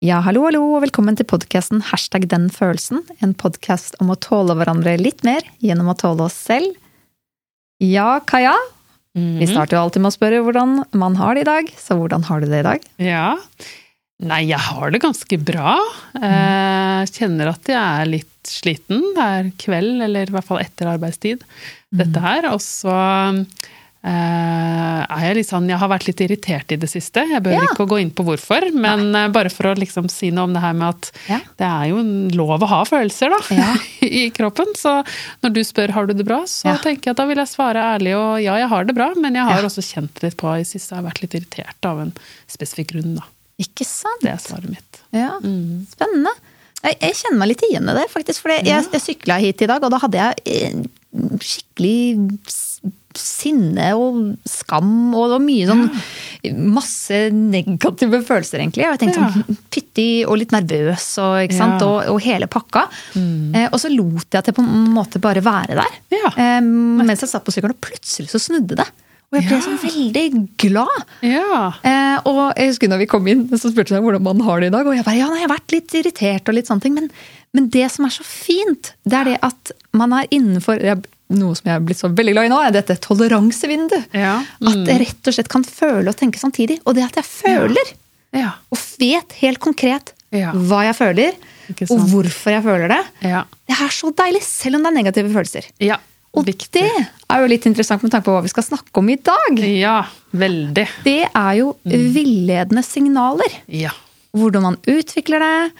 Ja, 0.00 0.22
hallo, 0.24 0.46
hallo, 0.46 0.62
og 0.78 0.80
velkommen 0.86 1.12
til 1.12 1.26
podkasten 1.28 1.82
Hashtag 1.90 2.22
den 2.32 2.46
følelsen. 2.48 3.02
En 3.20 3.34
podkast 3.36 3.98
om 4.00 4.08
å 4.08 4.14
tåle 4.16 4.54
hverandre 4.56 4.94
litt 4.96 5.20
mer 5.28 5.44
gjennom 5.60 5.90
å 5.92 5.94
tåle 6.00 6.24
oss 6.24 6.38
selv. 6.40 6.70
Ja, 7.84 8.14
Kaja? 8.24 8.54
Vi 9.12 9.44
starter 9.50 9.76
jo 9.76 9.82
alltid 9.82 10.00
med 10.00 10.08
å 10.08 10.14
spørre 10.14 10.38
hvordan 10.46 10.72
man 10.96 11.18
har 11.20 11.36
det 11.36 11.42
i 11.44 11.48
dag, 11.50 11.68
så 11.76 11.98
hvordan 12.00 12.24
har 12.30 12.40
du 12.40 12.48
det 12.48 12.62
i 12.62 12.66
dag? 12.70 12.88
Ja. 12.96 13.26
Nei, 14.24 14.40
jeg 14.48 14.64
har 14.70 14.96
det 14.96 15.02
ganske 15.04 15.40
bra. 15.52 15.76
Jeg 16.16 17.12
kjenner 17.18 17.52
at 17.52 17.68
jeg 17.68 17.76
er 17.76 18.08
litt 18.08 18.48
sliten. 18.48 19.04
Det 19.18 19.26
er 19.36 19.52
kveld, 19.60 20.00
eller 20.08 20.32
i 20.32 20.38
hvert 20.38 20.48
fall 20.48 20.64
etter 20.64 20.94
arbeidstid, 20.94 21.44
dette 21.92 22.24
her. 22.24 22.48
Og 22.54 22.64
så 22.64 22.96
eh, 24.04 25.00
er 25.04 25.24
jeg 25.26 25.36
litt 25.40 25.48
sånn 25.50 25.68
Jeg 25.68 25.78
har 25.80 25.90
vært 25.92 26.06
litt 26.08 26.20
irritert 26.24 26.72
i 26.72 26.78
det 26.80 26.88
siste. 26.90 27.22
Jeg 27.28 27.42
bør 27.44 27.52
Ja. 27.56 27.60
ikke 27.68 27.86
gå 27.90 27.98
inn 28.00 28.10
på 28.10 28.24
hvorfor, 28.24 28.66
men 28.74 29.14
eh, 29.14 29.28
bare 29.28 29.50
for 29.52 29.70
å 29.70 29.74
liksom 29.76 30.08
si 30.10 30.30
noe 30.30 30.44
om 30.48 30.52
det 30.56 30.62
her 30.62 30.72
med 30.72 30.88
at 30.88 31.10
Ja. 31.28 31.40
det 31.60 31.66
er 31.68 31.88
jo 31.90 31.98
en 31.98 32.28
lov 32.30 32.60
å 32.64 32.68
ha 32.68 32.84
følelser, 32.84 33.30
da, 33.30 33.40
Ja. 33.54 33.74
i 34.02 34.30
kroppen. 34.30 34.72
Så 34.76 35.04
når 35.42 35.52
du 35.52 35.60
spør 35.64 35.90
har 35.96 36.06
du 36.06 36.14
det 36.14 36.24
bra, 36.26 36.42
så 36.46 36.76
tenker 36.80 37.10
jeg 37.10 37.14
at 37.16 37.16
da 37.20 37.26
vil 37.26 37.36
jeg 37.42 37.48
svare 37.52 37.82
ærlig 37.98 38.14
og 38.16 38.40
ja, 38.42 38.56
jeg 38.56 38.68
har 38.68 38.84
det 38.84 38.94
bra, 38.94 39.12
men 39.16 39.34
jeg 39.34 39.44
har 39.44 39.62
også 39.62 39.82
kjent 39.84 40.22
litt 40.22 40.36
på 40.36 40.48
i 40.58 40.64
siste, 40.64 40.94
jeg 40.94 41.02
har 41.02 41.10
vært 41.10 41.20
litt 41.22 41.34
irritert 41.34 41.84
av 41.90 42.00
en 42.00 42.12
spesifikk 42.48 42.92
grunn, 42.94 43.14
da. 43.20 43.26
Ikke 43.60 43.84
sant? 43.84 44.22
Det 44.22 44.30
er 44.32 44.40
svaret 44.40 44.70
mitt. 44.70 45.02
Ja, 45.12 45.36
Mm. 45.42 45.86
spennende. 45.92 46.32
Jeg, 46.82 46.96
jeg 47.02 47.12
kjenner 47.12 47.38
meg 47.42 47.48
litt 47.48 47.62
igjen 47.68 47.90
i 47.90 47.92
det, 47.92 48.06
faktisk. 48.08 48.40
For 48.40 48.48
jeg, 48.48 48.64
jeg 48.64 49.00
sykla 49.04 49.36
hit 49.38 49.60
i 49.60 49.66
dag, 49.68 49.84
og 49.84 49.90
da 49.92 49.98
hadde 50.00 50.16
jeg 50.16 50.34
eh, 50.46 51.36
skikkelig 51.44 52.30
sinne 53.18 53.88
og 53.98 54.36
skam, 54.46 55.10
og 55.18 55.24
det 55.26 55.34
var 55.34 55.42
mye 55.42 55.66
sånn 55.66 55.88
Masse 56.72 57.18
negative 57.34 58.22
følelser, 58.24 58.62
egentlig. 58.62 58.86
Og 58.86 58.94
jeg 58.94 59.00
tenkte 59.02 59.20
Ja. 59.20 59.30
sånn 59.34 59.58
pytti 59.74 60.06
og 60.24 60.38
litt 60.40 60.54
nervøs 60.54 61.08
og? 61.20 61.52
Ja. 61.52 61.66
og, 61.84 62.08
og 62.14 62.20
hele 62.24 62.46
pakka. 62.48 62.86
Eh, 63.18 63.66
og 63.68 63.76
så 63.82 63.90
lot 63.92 64.30
jeg 64.32 64.46
det 64.46 64.54
på 64.56 64.62
en 64.64 64.86
måte 64.94 65.20
bare 65.20 65.42
være 65.44 65.76
der. 65.76 65.98
Ja. 66.14 66.30
Eh, 66.32 66.60
mens 66.62 67.20
jeg 67.20 67.28
satt 67.28 67.44
på 67.44 67.52
sykkelen, 67.52 67.74
og 67.76 67.80
plutselig 67.84 68.30
så 68.32 68.40
snudde 68.40 68.78
det. 68.80 68.86
Og 69.30 69.36
jeg 69.38 69.46
ble 69.50 69.58
Ja. 69.58 69.60
sånn 69.66 69.82
veldig 69.84 70.48
glad. 70.56 71.04
Ja. 71.22 71.72
Eh, 71.84 72.18
og 72.24 72.56
jeg 72.56 72.70
husker 72.72 72.88
når 72.88 72.98
vi 73.04 73.06
kom 73.12 73.26
inn, 73.28 73.44
så 73.50 73.68
spurte 73.70 73.92
jeg 73.92 74.02
hvordan 74.02 74.22
man 74.22 74.40
har 74.40 74.60
det 74.60 74.68
i 74.72 74.76
dag. 74.78 74.86
Og 74.86 74.96
jeg 74.96 75.04
bare 75.04 75.18
ja, 75.20 75.28
nei, 75.28 75.40
jeg 75.42 75.48
har 75.48 75.56
vært 75.58 75.72
litt 75.76 75.92
irritert 76.00 76.48
og 76.48 76.54
litt 76.56 76.66
sånne 76.72 76.80
ting. 76.82 76.94
Men, 76.94 77.10
men 77.52 77.68
det 77.68 77.90
som 77.92 78.06
er 78.06 78.16
så 78.16 78.24
fint, 78.24 78.94
det 79.04 79.12
er 79.20 79.24
det 79.34 79.38
at 79.42 79.72
man 79.92 80.12
er 80.14 80.26
innenfor 80.32 80.80
jeg, 80.80 81.04
Noe 81.30 81.54
som 81.54 81.68
jeg 81.70 81.76
er 81.78 81.80
blitt 81.86 82.00
så 82.00 82.08
veldig 82.10 82.32
glad 82.34 82.48
i 82.48 82.50
nå, 82.50 82.58
er 82.66 82.72
dette 82.74 82.96
toleransevinduet. 83.06 84.08
Ja. 84.18 84.40
At 84.66 84.80
jeg 84.88 85.00
rett 85.04 85.30
og 85.30 85.36
slett 85.36 85.48
kan 85.52 85.62
føle 85.66 86.10
og 86.10 86.16
tenke 86.18 86.40
samtidig. 86.42 86.80
Og 86.84 86.96
det 86.98 87.04
at 87.06 87.20
jeg 87.20 87.24
føler, 87.28 87.92
Ja. 88.34 88.52
og 88.70 88.78
vet 88.98 89.32
helt 89.40 89.58
konkret 89.60 90.12
Ja. 90.32 90.52
hva 90.52 90.84
jeg 90.86 90.94
føler, 90.96 91.32
og 91.90 91.98
hvorfor 92.10 92.50
jeg 92.54 92.62
føler 92.64 92.88
det, 92.88 93.04
Ja. 93.22 93.44
det 93.68 93.76
er 93.80 93.88
så 93.94 94.10
deilig, 94.14 94.42
selv 94.42 94.76
om 94.76 94.82
det 94.82 94.90
er 94.92 95.02
negative 95.02 95.32
følelser. 95.32 95.64
ja. 95.80 95.96
Og 96.32 96.44
Viktig. 96.46 96.70
det 96.82 97.08
er 97.28 97.40
jo 97.40 97.46
litt 97.48 97.64
interessant 97.66 98.02
med 98.04 98.12
tanke 98.12 98.24
på 98.26 98.30
hva 98.30 98.42
vi 98.42 98.48
skal 98.48 98.62
snakke 98.62 98.94
om 98.98 99.08
i 99.10 99.16
dag. 99.16 99.58
Ja, 99.58 100.04
veldig. 100.32 100.86
Det 101.02 101.26
er 101.34 101.54
jo 101.58 101.76
villedende 101.84 102.84
signaler. 102.84 103.50
Ja. 103.66 103.90
hvordan 104.32 104.62
man 104.62 104.76
utvikler 104.86 105.40
det, 105.40 105.72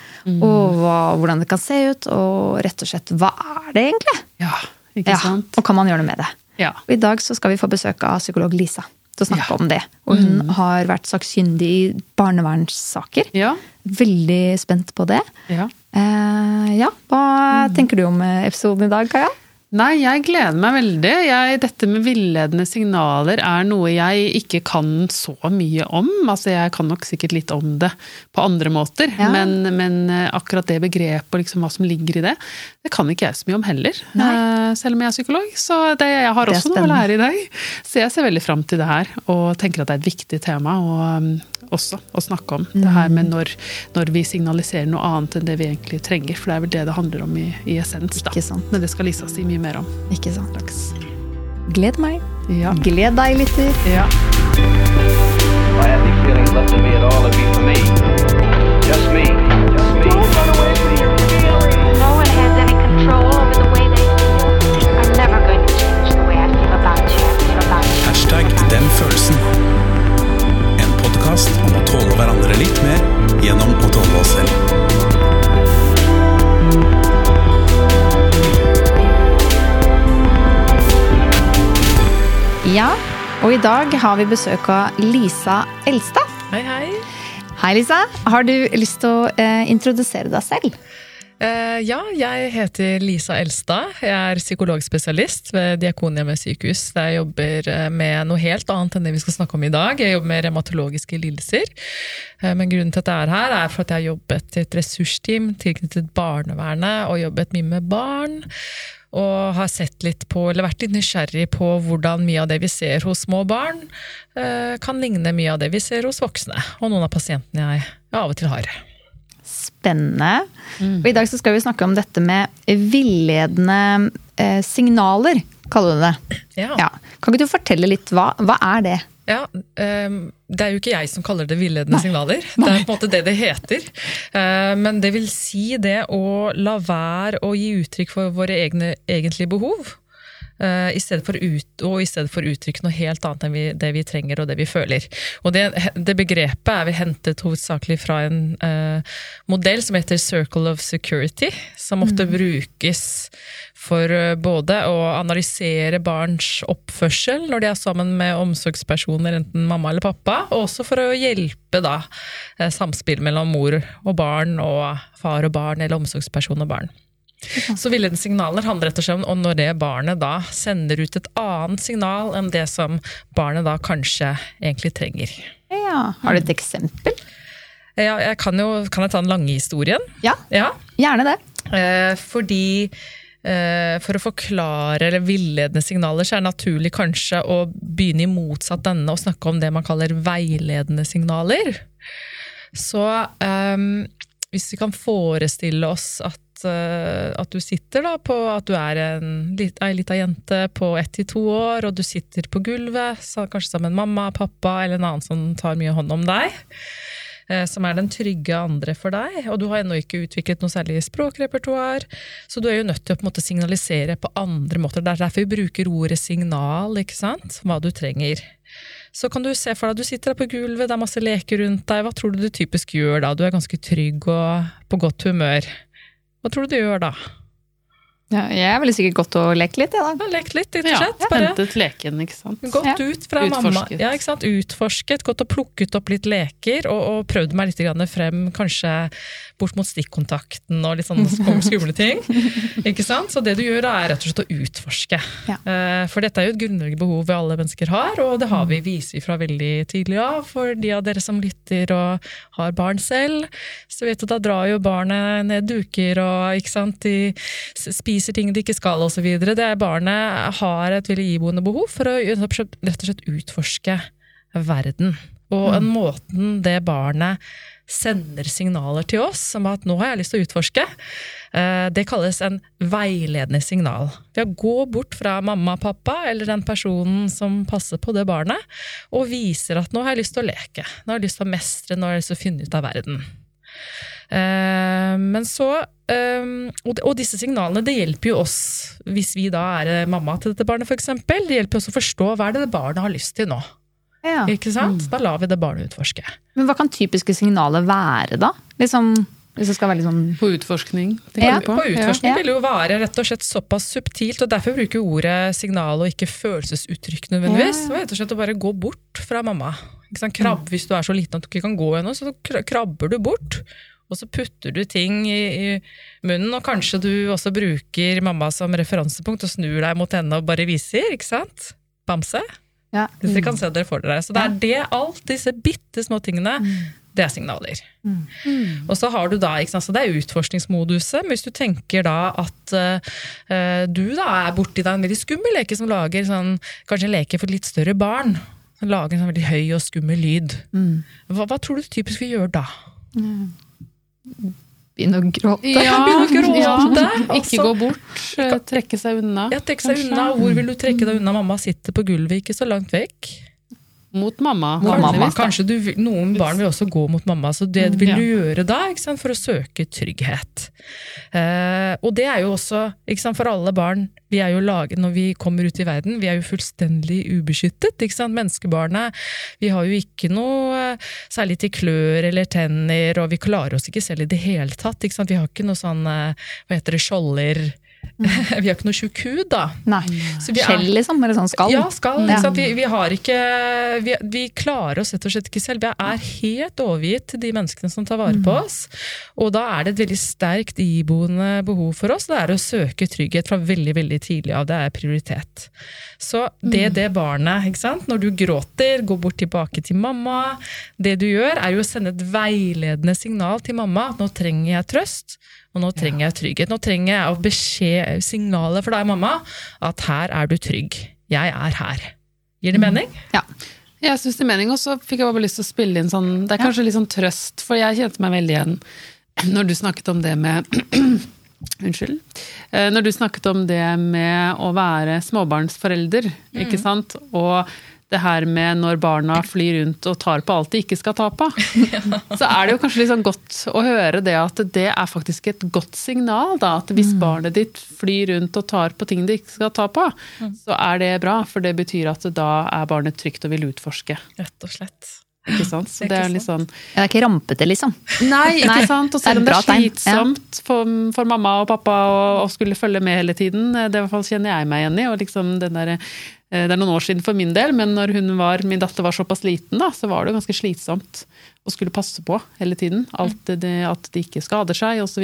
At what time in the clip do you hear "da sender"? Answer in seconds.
170.20-171.00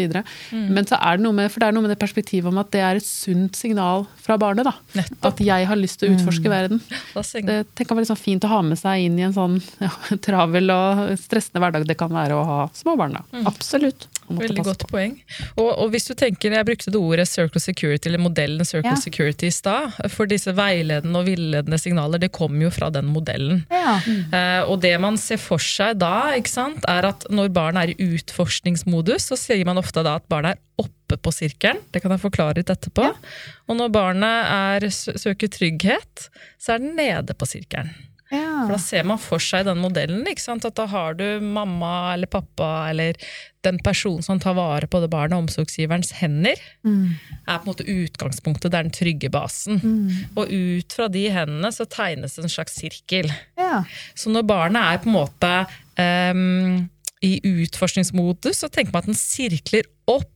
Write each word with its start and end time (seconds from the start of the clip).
Mm. 0.53 0.67
Men 0.77 0.87
så 0.87 0.99
er 1.01 1.17
det 1.19 1.25
noe 1.25 1.35
med, 1.35 1.51
for 1.51 1.65
det 1.65 1.67
er 1.71 1.75
noe 1.75 1.83
med 1.87 1.91
det 1.95 1.99
perspektivet 1.99 2.47
om 2.53 2.61
at 2.63 2.71
det 2.77 2.83
er 2.85 3.01
et 3.01 3.07
sunt 3.09 3.57
signal 3.59 4.05
fra 4.23 4.37
barnet. 4.39 4.69
da. 4.69 4.75
Nettopp. 5.01 5.27
At 5.33 5.43
jeg 5.49 5.67
har 5.67 5.81
lyst 5.81 5.99
til 5.99 6.13
å 6.13 6.15
utforske 6.19 6.53
verden. 6.53 6.79
Da 7.17 7.25
seng- 7.27 7.49
Det 7.49 7.59
jeg 7.81 7.89
var 7.91 8.03
litt 8.05 8.13
sånn 8.13 8.21
fint 8.23 8.45
å 8.47 8.53
ha 8.53 8.61
med 8.63 8.79
seg 8.79 9.07
inn 9.09 9.19
i 9.19 9.25
en 9.27 9.35
sånn 9.35 9.59
ja, 9.83 9.91
travel 10.23 10.71
og 10.77 11.17
stressende 11.25 11.65
hverdag 11.65 11.89
det 11.89 11.97
kan 11.99 12.13
være 12.15 12.37
å 12.39 12.45
ha 12.47 12.61
små 12.77 12.95
barn. 13.01 13.17
da. 13.19 13.43
Absolutt. 13.49 14.07
Veldig 14.29 14.65
godt 14.65 14.79
på. 14.85 14.89
poeng. 14.91 15.13
Og, 15.57 15.69
og 15.79 15.91
hvis 15.91 16.07
du 16.09 16.15
tenker, 16.15 16.51
Jeg 16.57 16.67
brukte 16.67 16.91
det 16.91 16.99
ordet 17.01 17.29
circle 17.29 17.61
security, 17.61 18.09
eller 18.09 18.19
modellen 18.19 18.65
circle 18.65 18.91
Ja. 18.91 19.01
security 19.01 19.47
i 19.47 19.51
stad. 19.51 19.93
For 20.11 20.27
disse 20.27 20.53
veiledende 20.57 21.19
og 21.19 21.27
villedende 21.27 21.79
signaler 21.79 22.19
det 22.19 22.33
kommer 22.33 22.63
jo 22.67 22.71
fra 22.71 22.91
den 22.91 23.07
modellen. 23.07 23.65
Ja. 23.71 24.01
Eh, 24.33 24.63
og 24.69 24.81
det 24.83 24.95
man 25.01 25.17
ser 25.17 25.37
for 25.39 25.59
seg 25.59 25.99
da, 25.99 26.33
sant, 26.47 26.85
er 26.89 27.07
at 27.13 27.27
når 27.31 27.53
barn 27.53 27.77
er 27.77 27.91
i 27.95 27.97
utforskningsmodus, 28.17 29.29
så 29.31 29.37
sier 29.39 29.65
man 29.67 29.79
ofte 29.79 30.03
da 30.07 30.17
at 30.21 30.29
barnet 30.29 30.57
er 30.57 30.63
oppe 30.83 31.17
på 31.23 31.33
sirkelen. 31.33 31.79
Det 31.93 32.03
kan 32.03 32.11
jeg 32.13 32.21
forklare 32.21 32.57
litt 32.59 32.71
etterpå. 32.73 33.13
Og 33.69 33.77
når 33.79 33.93
barnet 33.95 34.51
er, 34.83 34.89
søker 34.91 35.49
trygghet, 35.49 36.29
så 36.59 36.75
er 36.75 36.79
den 36.83 36.97
nede 36.99 37.35
på 37.35 37.47
sirkelen. 37.49 37.93
For 38.31 38.73
da 38.75 38.79
ser 38.83 39.05
man 39.07 39.21
for 39.23 39.43
seg 39.43 39.67
den 39.69 39.79
modellen, 39.79 40.25
ikke 40.27 40.43
sant? 40.43 40.65
at 40.67 40.75
da 40.79 40.87
har 40.91 41.15
du 41.15 41.25
mamma 41.41 42.15
eller 42.15 42.27
pappa 42.27 42.89
eller 42.91 43.19
den 43.67 43.79
personen 43.85 44.23
som 44.23 44.41
tar 44.43 44.57
vare 44.59 44.89
på 44.91 44.99
det 45.03 45.11
barnet, 45.13 45.39
omsorgsgiverens 45.39 46.13
hender, 46.19 46.59
er 46.87 47.61
på 47.61 47.67
en 47.67 47.71
måte 47.71 47.87
utgangspunktet, 47.87 48.71
det 48.73 48.79
er 48.79 48.89
den 48.89 48.95
trygge 48.95 49.31
basen. 49.31 49.79
Og 50.35 50.51
ut 50.51 50.97
fra 50.97 51.09
de 51.13 51.27
hendene 51.35 51.71
så 51.75 51.87
tegnes 51.91 52.39
en 52.39 52.51
slags 52.51 52.79
sirkel. 52.81 53.31
Ja. 53.59 53.85
Så 54.15 54.31
når 54.35 54.47
barnet 54.47 54.83
er 54.83 55.03
på 55.03 55.11
en 55.11 55.19
måte 55.19 55.53
um, 55.99 56.89
i 57.23 57.39
utforskningsmodus, 57.47 58.63
så 58.63 58.69
tenker 58.71 58.95
man 58.95 59.07
at 59.07 59.11
den 59.13 59.19
sirkler 59.19 59.87
opp 60.11 60.33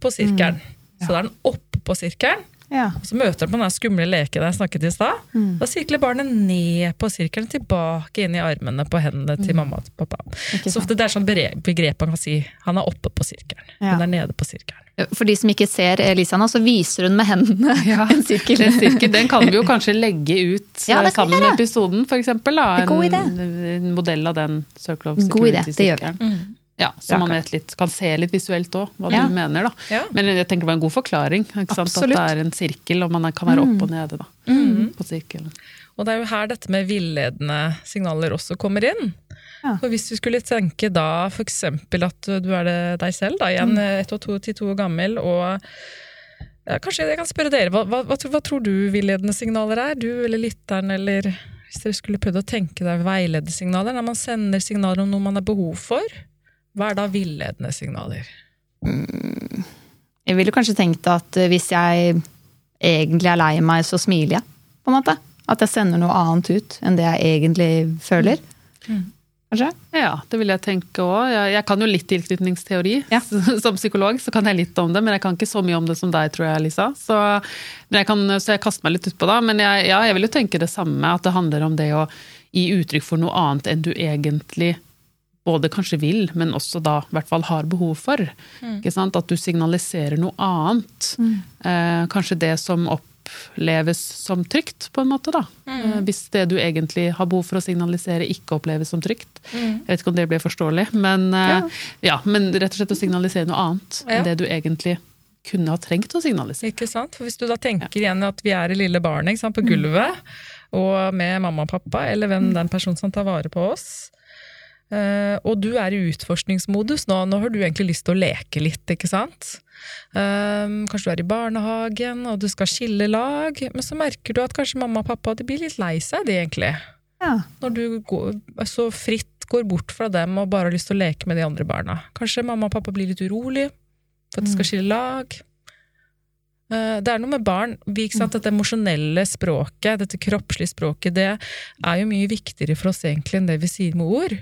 på 0.00 0.12
sirkelen. 0.12 0.60
Så 1.00 1.10
da 1.10 1.20
er 1.20 1.28
den 1.28 1.36
oppe 1.44 1.80
på 1.84 1.96
sirkelen, 1.98 2.44
Ja. 2.74 2.88
så 3.06 3.16
møter 3.18 3.46
han 3.46 3.52
på 3.54 3.60
den 3.60 3.74
skumle 3.74 4.06
leken 4.08 4.42
jeg 4.48 4.58
snakket 4.58 4.86
i 4.88 4.92
stad. 4.94 5.20
Da 5.60 5.68
sirkler 5.70 6.02
barnet 6.02 6.30
ned 6.30 6.96
på 6.98 7.10
sirkelen, 7.12 7.48
tilbake 7.50 8.26
inn 8.26 8.34
i 8.34 8.42
armene 8.42 8.86
på 8.90 9.00
hendene 9.02 9.38
til 9.40 9.56
mamma 9.56 9.78
og 9.80 9.92
pappa. 10.00 10.18
Ikke 10.56 10.72
Så 10.72 10.82
ofte 10.82 10.96
det 10.98 11.06
er 11.06 11.14
sånn 11.14 11.26
begrep 11.28 12.02
man 12.02 12.14
kan 12.16 12.20
si. 12.20 12.40
Han 12.66 12.80
er 12.80 12.88
oppe 12.90 13.12
på 13.14 13.26
sirkelen, 13.26 13.64
Ja. 13.80 13.94
hun 13.94 14.02
er 14.02 14.10
nede 14.18 14.34
på 14.34 14.48
sirkelen. 14.48 14.84
For 15.14 15.26
de 15.26 15.34
som 15.34 15.50
ikke 15.50 15.66
ser 15.66 15.98
Elisa 16.04 16.38
nå, 16.38 16.46
så 16.50 16.60
viser 16.62 17.08
hun 17.08 17.16
med 17.18 17.26
hendene 17.26 17.74
en 18.14 18.22
sirkel. 18.26 18.60
En 18.62 18.76
sirkel, 18.78 19.10
den 19.10 19.30
kan 19.30 19.42
vi 19.46 19.56
jo 19.56 19.64
kanskje 19.66 19.94
legge 19.96 20.36
ut 20.54 20.84
Ja, 20.90 21.02
eh, 21.02 21.10
sammen 21.14 21.40
med 21.40 21.54
episoden. 21.54 22.06
Da. 22.06 22.66
En. 22.84 23.14
En, 23.14 23.88
modell 23.94 24.26
av 24.26 24.36
den 24.38 24.64
Circle 24.78 25.14
of 25.16 25.24
God 25.28 25.48
idé, 25.50 25.64
det 25.66 25.88
gjør 25.88 26.04
vi. 26.04 26.12
Security-sirkelen. 26.14 26.54
Ja, 26.76 26.88
så 26.98 27.18
man 27.20 27.30
vet 27.30 27.52
litt, 27.52 27.76
kan 27.78 27.88
se 27.88 28.08
litt 28.18 28.32
visuelt 28.34 28.74
òg, 28.74 28.88
hva 28.98 29.10
Ja. 29.12 29.26
du 29.28 29.34
mener. 29.34 29.62
da. 29.68 29.70
Ja. 29.90 30.02
Men 30.12 30.26
jeg 30.26 30.48
tenker 30.48 30.66
det 30.66 30.70
var 30.72 30.78
en 30.80 30.80
god 30.80 30.92
forklaring. 30.92 31.44
Ikke 31.46 31.74
sant? 31.74 31.88
Absolutt. 31.88 32.16
At 32.18 32.28
det 32.30 32.36
er 32.38 32.40
en 32.44 32.50
sirkel, 32.52 33.04
og 33.04 33.12
man 33.14 33.30
kan 33.32 33.48
være 33.48 33.62
oppe 33.62 33.82
og 33.86 33.90
nede 33.90 34.18
da, 34.18 34.26
på 34.98 35.04
sirkelen. 35.06 35.52
Og 35.96 36.04
det 36.04 36.12
er 36.14 36.18
jo 36.18 36.24
her 36.32 36.46
dette 36.50 36.68
med 36.74 36.88
villedende 36.88 37.76
signaler 37.86 38.34
også 38.34 38.56
kommer 38.58 38.82
inn. 38.82 39.12
Ja. 39.62 39.76
For 39.78 39.88
hvis 39.88 40.08
du 40.10 40.16
skulle 40.18 40.40
tenke 40.42 40.90
da 40.92 41.26
f.eks. 41.30 41.62
at 41.64 42.26
du 42.42 42.50
er 42.52 42.64
det 42.66 42.98
deg 43.00 43.14
selv, 43.14 43.38
da, 43.38 43.46
igjen 43.54 43.78
ett 43.78 44.10
og 44.12 44.20
to 44.20 44.38
til 44.40 44.54
to 44.58 44.66
år 44.72 44.76
gammel, 44.82 45.16
og 45.22 45.60
ja, 46.66 46.78
kanskje 46.82 47.06
jeg 47.06 47.16
kan 47.20 47.28
spørre 47.30 47.50
dere, 47.54 47.70
hva, 47.70 47.84
hva, 47.86 48.02
hva, 48.04 48.16
tror- 48.18 48.32
hva 48.34 48.42
tror 48.42 48.62
du 48.64 48.90
villedende 48.90 49.32
signaler 49.32 49.78
er? 49.78 49.94
Du 49.94 50.08
eller 50.24 50.38
lytteren, 50.42 50.90
eller 50.90 51.22
hvis 51.30 51.82
dere 51.84 51.94
skulle 51.96 52.18
prøvd 52.18 52.42
å 52.42 52.46
tenke 52.46 52.84
deg 52.84 53.04
veiledende 53.06 53.52
signaler, 53.54 53.94
når 53.94 54.04
man 54.10 54.18
sender 54.18 54.58
signaler 54.64 55.02
om 55.04 55.10
noe 55.14 55.20
man 55.20 55.34
har 55.38 55.46
behov 55.46 55.76
for, 55.78 56.02
hva 56.74 56.90
er 56.90 56.98
da 56.98 57.06
villedende 57.10 57.70
signaler? 57.74 58.26
Jeg 60.24 60.38
ville 60.38 60.54
kanskje 60.54 60.76
tenkt 60.78 61.06
at 61.10 61.38
eh, 61.40 61.50
hvis 61.52 61.70
jeg 61.72 62.16
egentlig 62.84 63.30
er 63.30 63.40
lei 63.40 63.54
meg, 63.64 63.84
så 63.86 64.00
smiler 64.00 64.38
jeg. 64.38 64.46
på 64.84 64.92
en 64.92 64.98
måte. 64.98 65.16
At 65.50 65.60
jeg 65.60 65.72
sender 65.72 66.00
noe 66.00 66.14
annet 66.16 66.50
ut 66.50 66.78
enn 66.84 66.96
det 66.98 67.04
jeg 67.04 67.36
egentlig 67.36 67.72
føler. 68.04 68.40
Kanskje? 68.84 69.68
Ja, 69.94 70.14
det 70.28 70.38
vil 70.40 70.50
jeg 70.50 70.62
tenke 70.64 71.04
òg. 71.04 71.28
Jeg, 71.30 71.52
jeg 71.54 71.66
kan 71.68 71.84
jo 71.84 71.88
litt 71.88 72.06
tilknytningsteori. 72.10 72.94
Ja. 73.12 73.20
Som 73.64 73.78
psykolog 73.78 74.18
så 74.22 74.32
kan 74.34 74.48
jeg 74.50 74.58
litt 74.62 74.80
om 74.82 74.94
det, 74.96 75.02
men 75.04 75.14
jeg 75.14 75.22
kan 75.22 75.36
ikke 75.36 75.48
så 75.48 75.62
mye 75.64 75.78
om 75.78 75.86
det 75.88 75.98
som 76.00 76.10
deg, 76.14 76.32
tror 76.34 76.48
jeg, 76.48 76.64
Lisa. 76.64 76.88
Så, 76.98 77.18
men 77.90 78.00
jeg, 78.00 78.08
kan, 78.08 78.24
så 78.40 78.56
jeg 78.56 78.64
kaster 78.64 78.88
meg 78.88 78.96
litt 78.96 79.12
utpå 79.12 79.28
da. 79.30 79.38
Men 79.44 79.62
jeg, 79.62 79.84
ja, 79.92 80.00
jeg 80.08 80.16
vil 80.16 80.26
jo 80.26 80.32
tenke 80.40 80.60
det 80.62 80.72
samme, 80.72 81.12
at 81.12 81.22
det 81.22 81.36
handler 81.36 81.68
om 81.68 81.76
det 81.78 81.92
å 81.94 82.08
gi 82.54 82.66
uttrykk 82.74 83.04
for 83.04 83.20
noe 83.20 83.36
annet 83.36 83.70
enn 83.70 83.84
du 83.84 83.92
egentlig 83.94 84.74
både 85.44 85.68
kanskje 85.68 85.98
vil, 86.00 86.30
men 86.34 86.54
også 86.56 86.80
da 86.80 86.98
i 87.04 87.16
hvert 87.16 87.28
fall 87.28 87.42
har 87.50 87.66
behov 87.68 87.98
for. 88.00 88.20
Ikke 88.64 88.92
sant? 88.94 89.16
At 89.18 89.28
du 89.28 89.36
signaliserer 89.36 90.16
noe 90.20 90.32
annet. 90.40 91.10
Eh, 91.20 92.04
kanskje 92.12 92.38
det 92.40 92.54
som 92.62 92.86
oppleves 92.88 94.00
som 94.24 94.44
trygt, 94.44 94.88
på 94.92 95.04
en 95.04 95.10
måte. 95.12 95.32
da. 95.34 95.44
Mm. 95.68 96.04
hvis 96.04 96.28
det 96.32 96.46
du 96.48 96.56
egentlig 96.60 97.10
har 97.16 97.26
behov 97.26 97.44
for 97.48 97.58
å 97.60 97.64
signalisere, 97.64 98.26
ikke 98.28 98.56
oppleves 98.58 98.88
som 98.88 99.00
trygt. 99.04 99.40
Jeg 99.52 99.84
vet 99.86 100.00
ikke 100.00 100.12
om 100.12 100.16
det 100.16 100.28
blir 100.28 100.40
forståelig, 100.42 100.92
men, 100.92 101.32
eh, 101.34 101.68
ja. 102.00 102.20
men 102.24 102.52
rett 102.52 102.72
og 102.72 102.80
slett 102.80 102.96
å 102.96 103.00
signalisere 103.00 103.48
noe 103.48 103.56
annet 103.68 104.04
Ja. 104.06 104.16
enn 104.18 104.24
det 104.24 104.38
du 104.38 104.46
egentlig 104.46 104.98
kunne 105.44 105.68
ha 105.68 105.76
trengt 105.76 106.14
å 106.16 106.22
signalisere. 106.24 106.72
Ikke 106.72 106.88
sant? 106.88 107.16
For 107.16 107.24
hvis 107.28 107.36
du 107.36 107.46
da 107.46 107.56
tenker 107.56 108.00
igjen 108.00 108.22
at 108.24 108.40
vi 108.42 108.50
er 108.56 108.68
det 108.68 108.78
lille 108.80 109.00
barnet 109.00 109.40
på 109.40 109.64
gulvet, 109.66 110.16
og 110.72 111.12
med 111.14 111.42
mamma 111.42 111.62
og 111.62 111.68
pappa, 111.68 112.06
eller 112.08 112.28
hvem 112.28 112.52
den 112.54 112.68
personen 112.72 112.96
som 112.98 113.12
tar 113.12 113.24
vare 113.24 113.48
på 113.52 113.60
oss, 113.72 114.10
eh, 114.92 115.36
og 115.44 115.60
du 115.64 115.74
er 115.80 115.94
i 115.94 116.02
utforskningsmodus 116.10 117.06
nå, 117.10 117.20
nå 117.30 117.40
har 117.42 117.52
du 117.54 117.60
egentlig 117.62 117.92
lyst 117.92 118.06
til 118.08 118.16
å 118.16 118.22
leke 118.24 118.62
litt, 118.62 118.84
ikke 118.90 119.10
sant? 119.10 119.58
Um, 120.14 120.84
kanskje 120.88 121.08
du 121.08 121.12
er 121.12 121.22
i 121.24 121.28
barnehagen, 121.28 122.24
og 122.30 122.38
du 122.40 122.48
skal 122.48 122.68
skille 122.70 123.08
lag, 123.10 123.58
men 123.74 123.84
så 123.84 123.96
merker 123.98 124.36
du 124.36 124.42
at 124.44 124.54
kanskje 124.56 124.80
mamma 124.80 125.02
og 125.02 125.08
pappa 125.10 125.34
de 125.36 125.46
blir 125.46 125.60
litt 125.64 125.78
lei 125.82 125.96
seg, 126.04 126.24
de 126.28 126.36
egentlig. 126.38 126.72
Ja. 127.22 127.38
Når 127.62 127.74
du 127.76 127.84
går, 128.06 128.36
så 128.68 128.88
fritt 128.94 129.48
går 129.50 129.66
bort 129.68 129.92
fra 129.92 130.08
dem 130.12 130.38
og 130.40 130.48
bare 130.52 130.70
har 130.70 130.74
lyst 130.76 130.88
til 130.88 130.96
å 130.96 131.02
leke 131.02 131.28
med 131.28 131.36
de 131.40 131.44
andre 131.44 131.66
barna. 131.68 131.98
Kanskje 132.16 132.44
mamma 132.46 132.70
og 132.70 132.76
pappa 132.76 132.94
blir 132.94 133.10
litt 133.10 133.20
urolig 133.24 133.66
for 134.32 134.40
at 134.40 134.48
de 134.48 134.54
skal 134.54 134.68
skille 134.70 134.88
lag. 134.88 135.36
Uh, 136.72 136.98
Det 137.04 137.12
er 137.12 137.20
noe 137.20 137.34
med 137.34 137.44
barn, 137.44 137.76
vi, 137.86 138.08
sant? 138.14 138.32
dette 138.32 138.50
emosjonelle 138.50 139.26
språket, 139.28 140.00
dette 140.00 140.20
kroppslige 140.22 140.72
språket, 140.72 141.14
det 141.18 141.28
er 141.34 142.00
jo 142.00 142.08
mye 142.08 142.30
viktigere 142.30 142.76
for 142.78 142.94
oss 142.94 143.04
egentlig 143.04 143.42
enn 143.42 143.50
det 143.50 143.60
vi 143.62 143.70
sier 143.70 143.98
med 143.98 144.08
ord. 144.22 144.38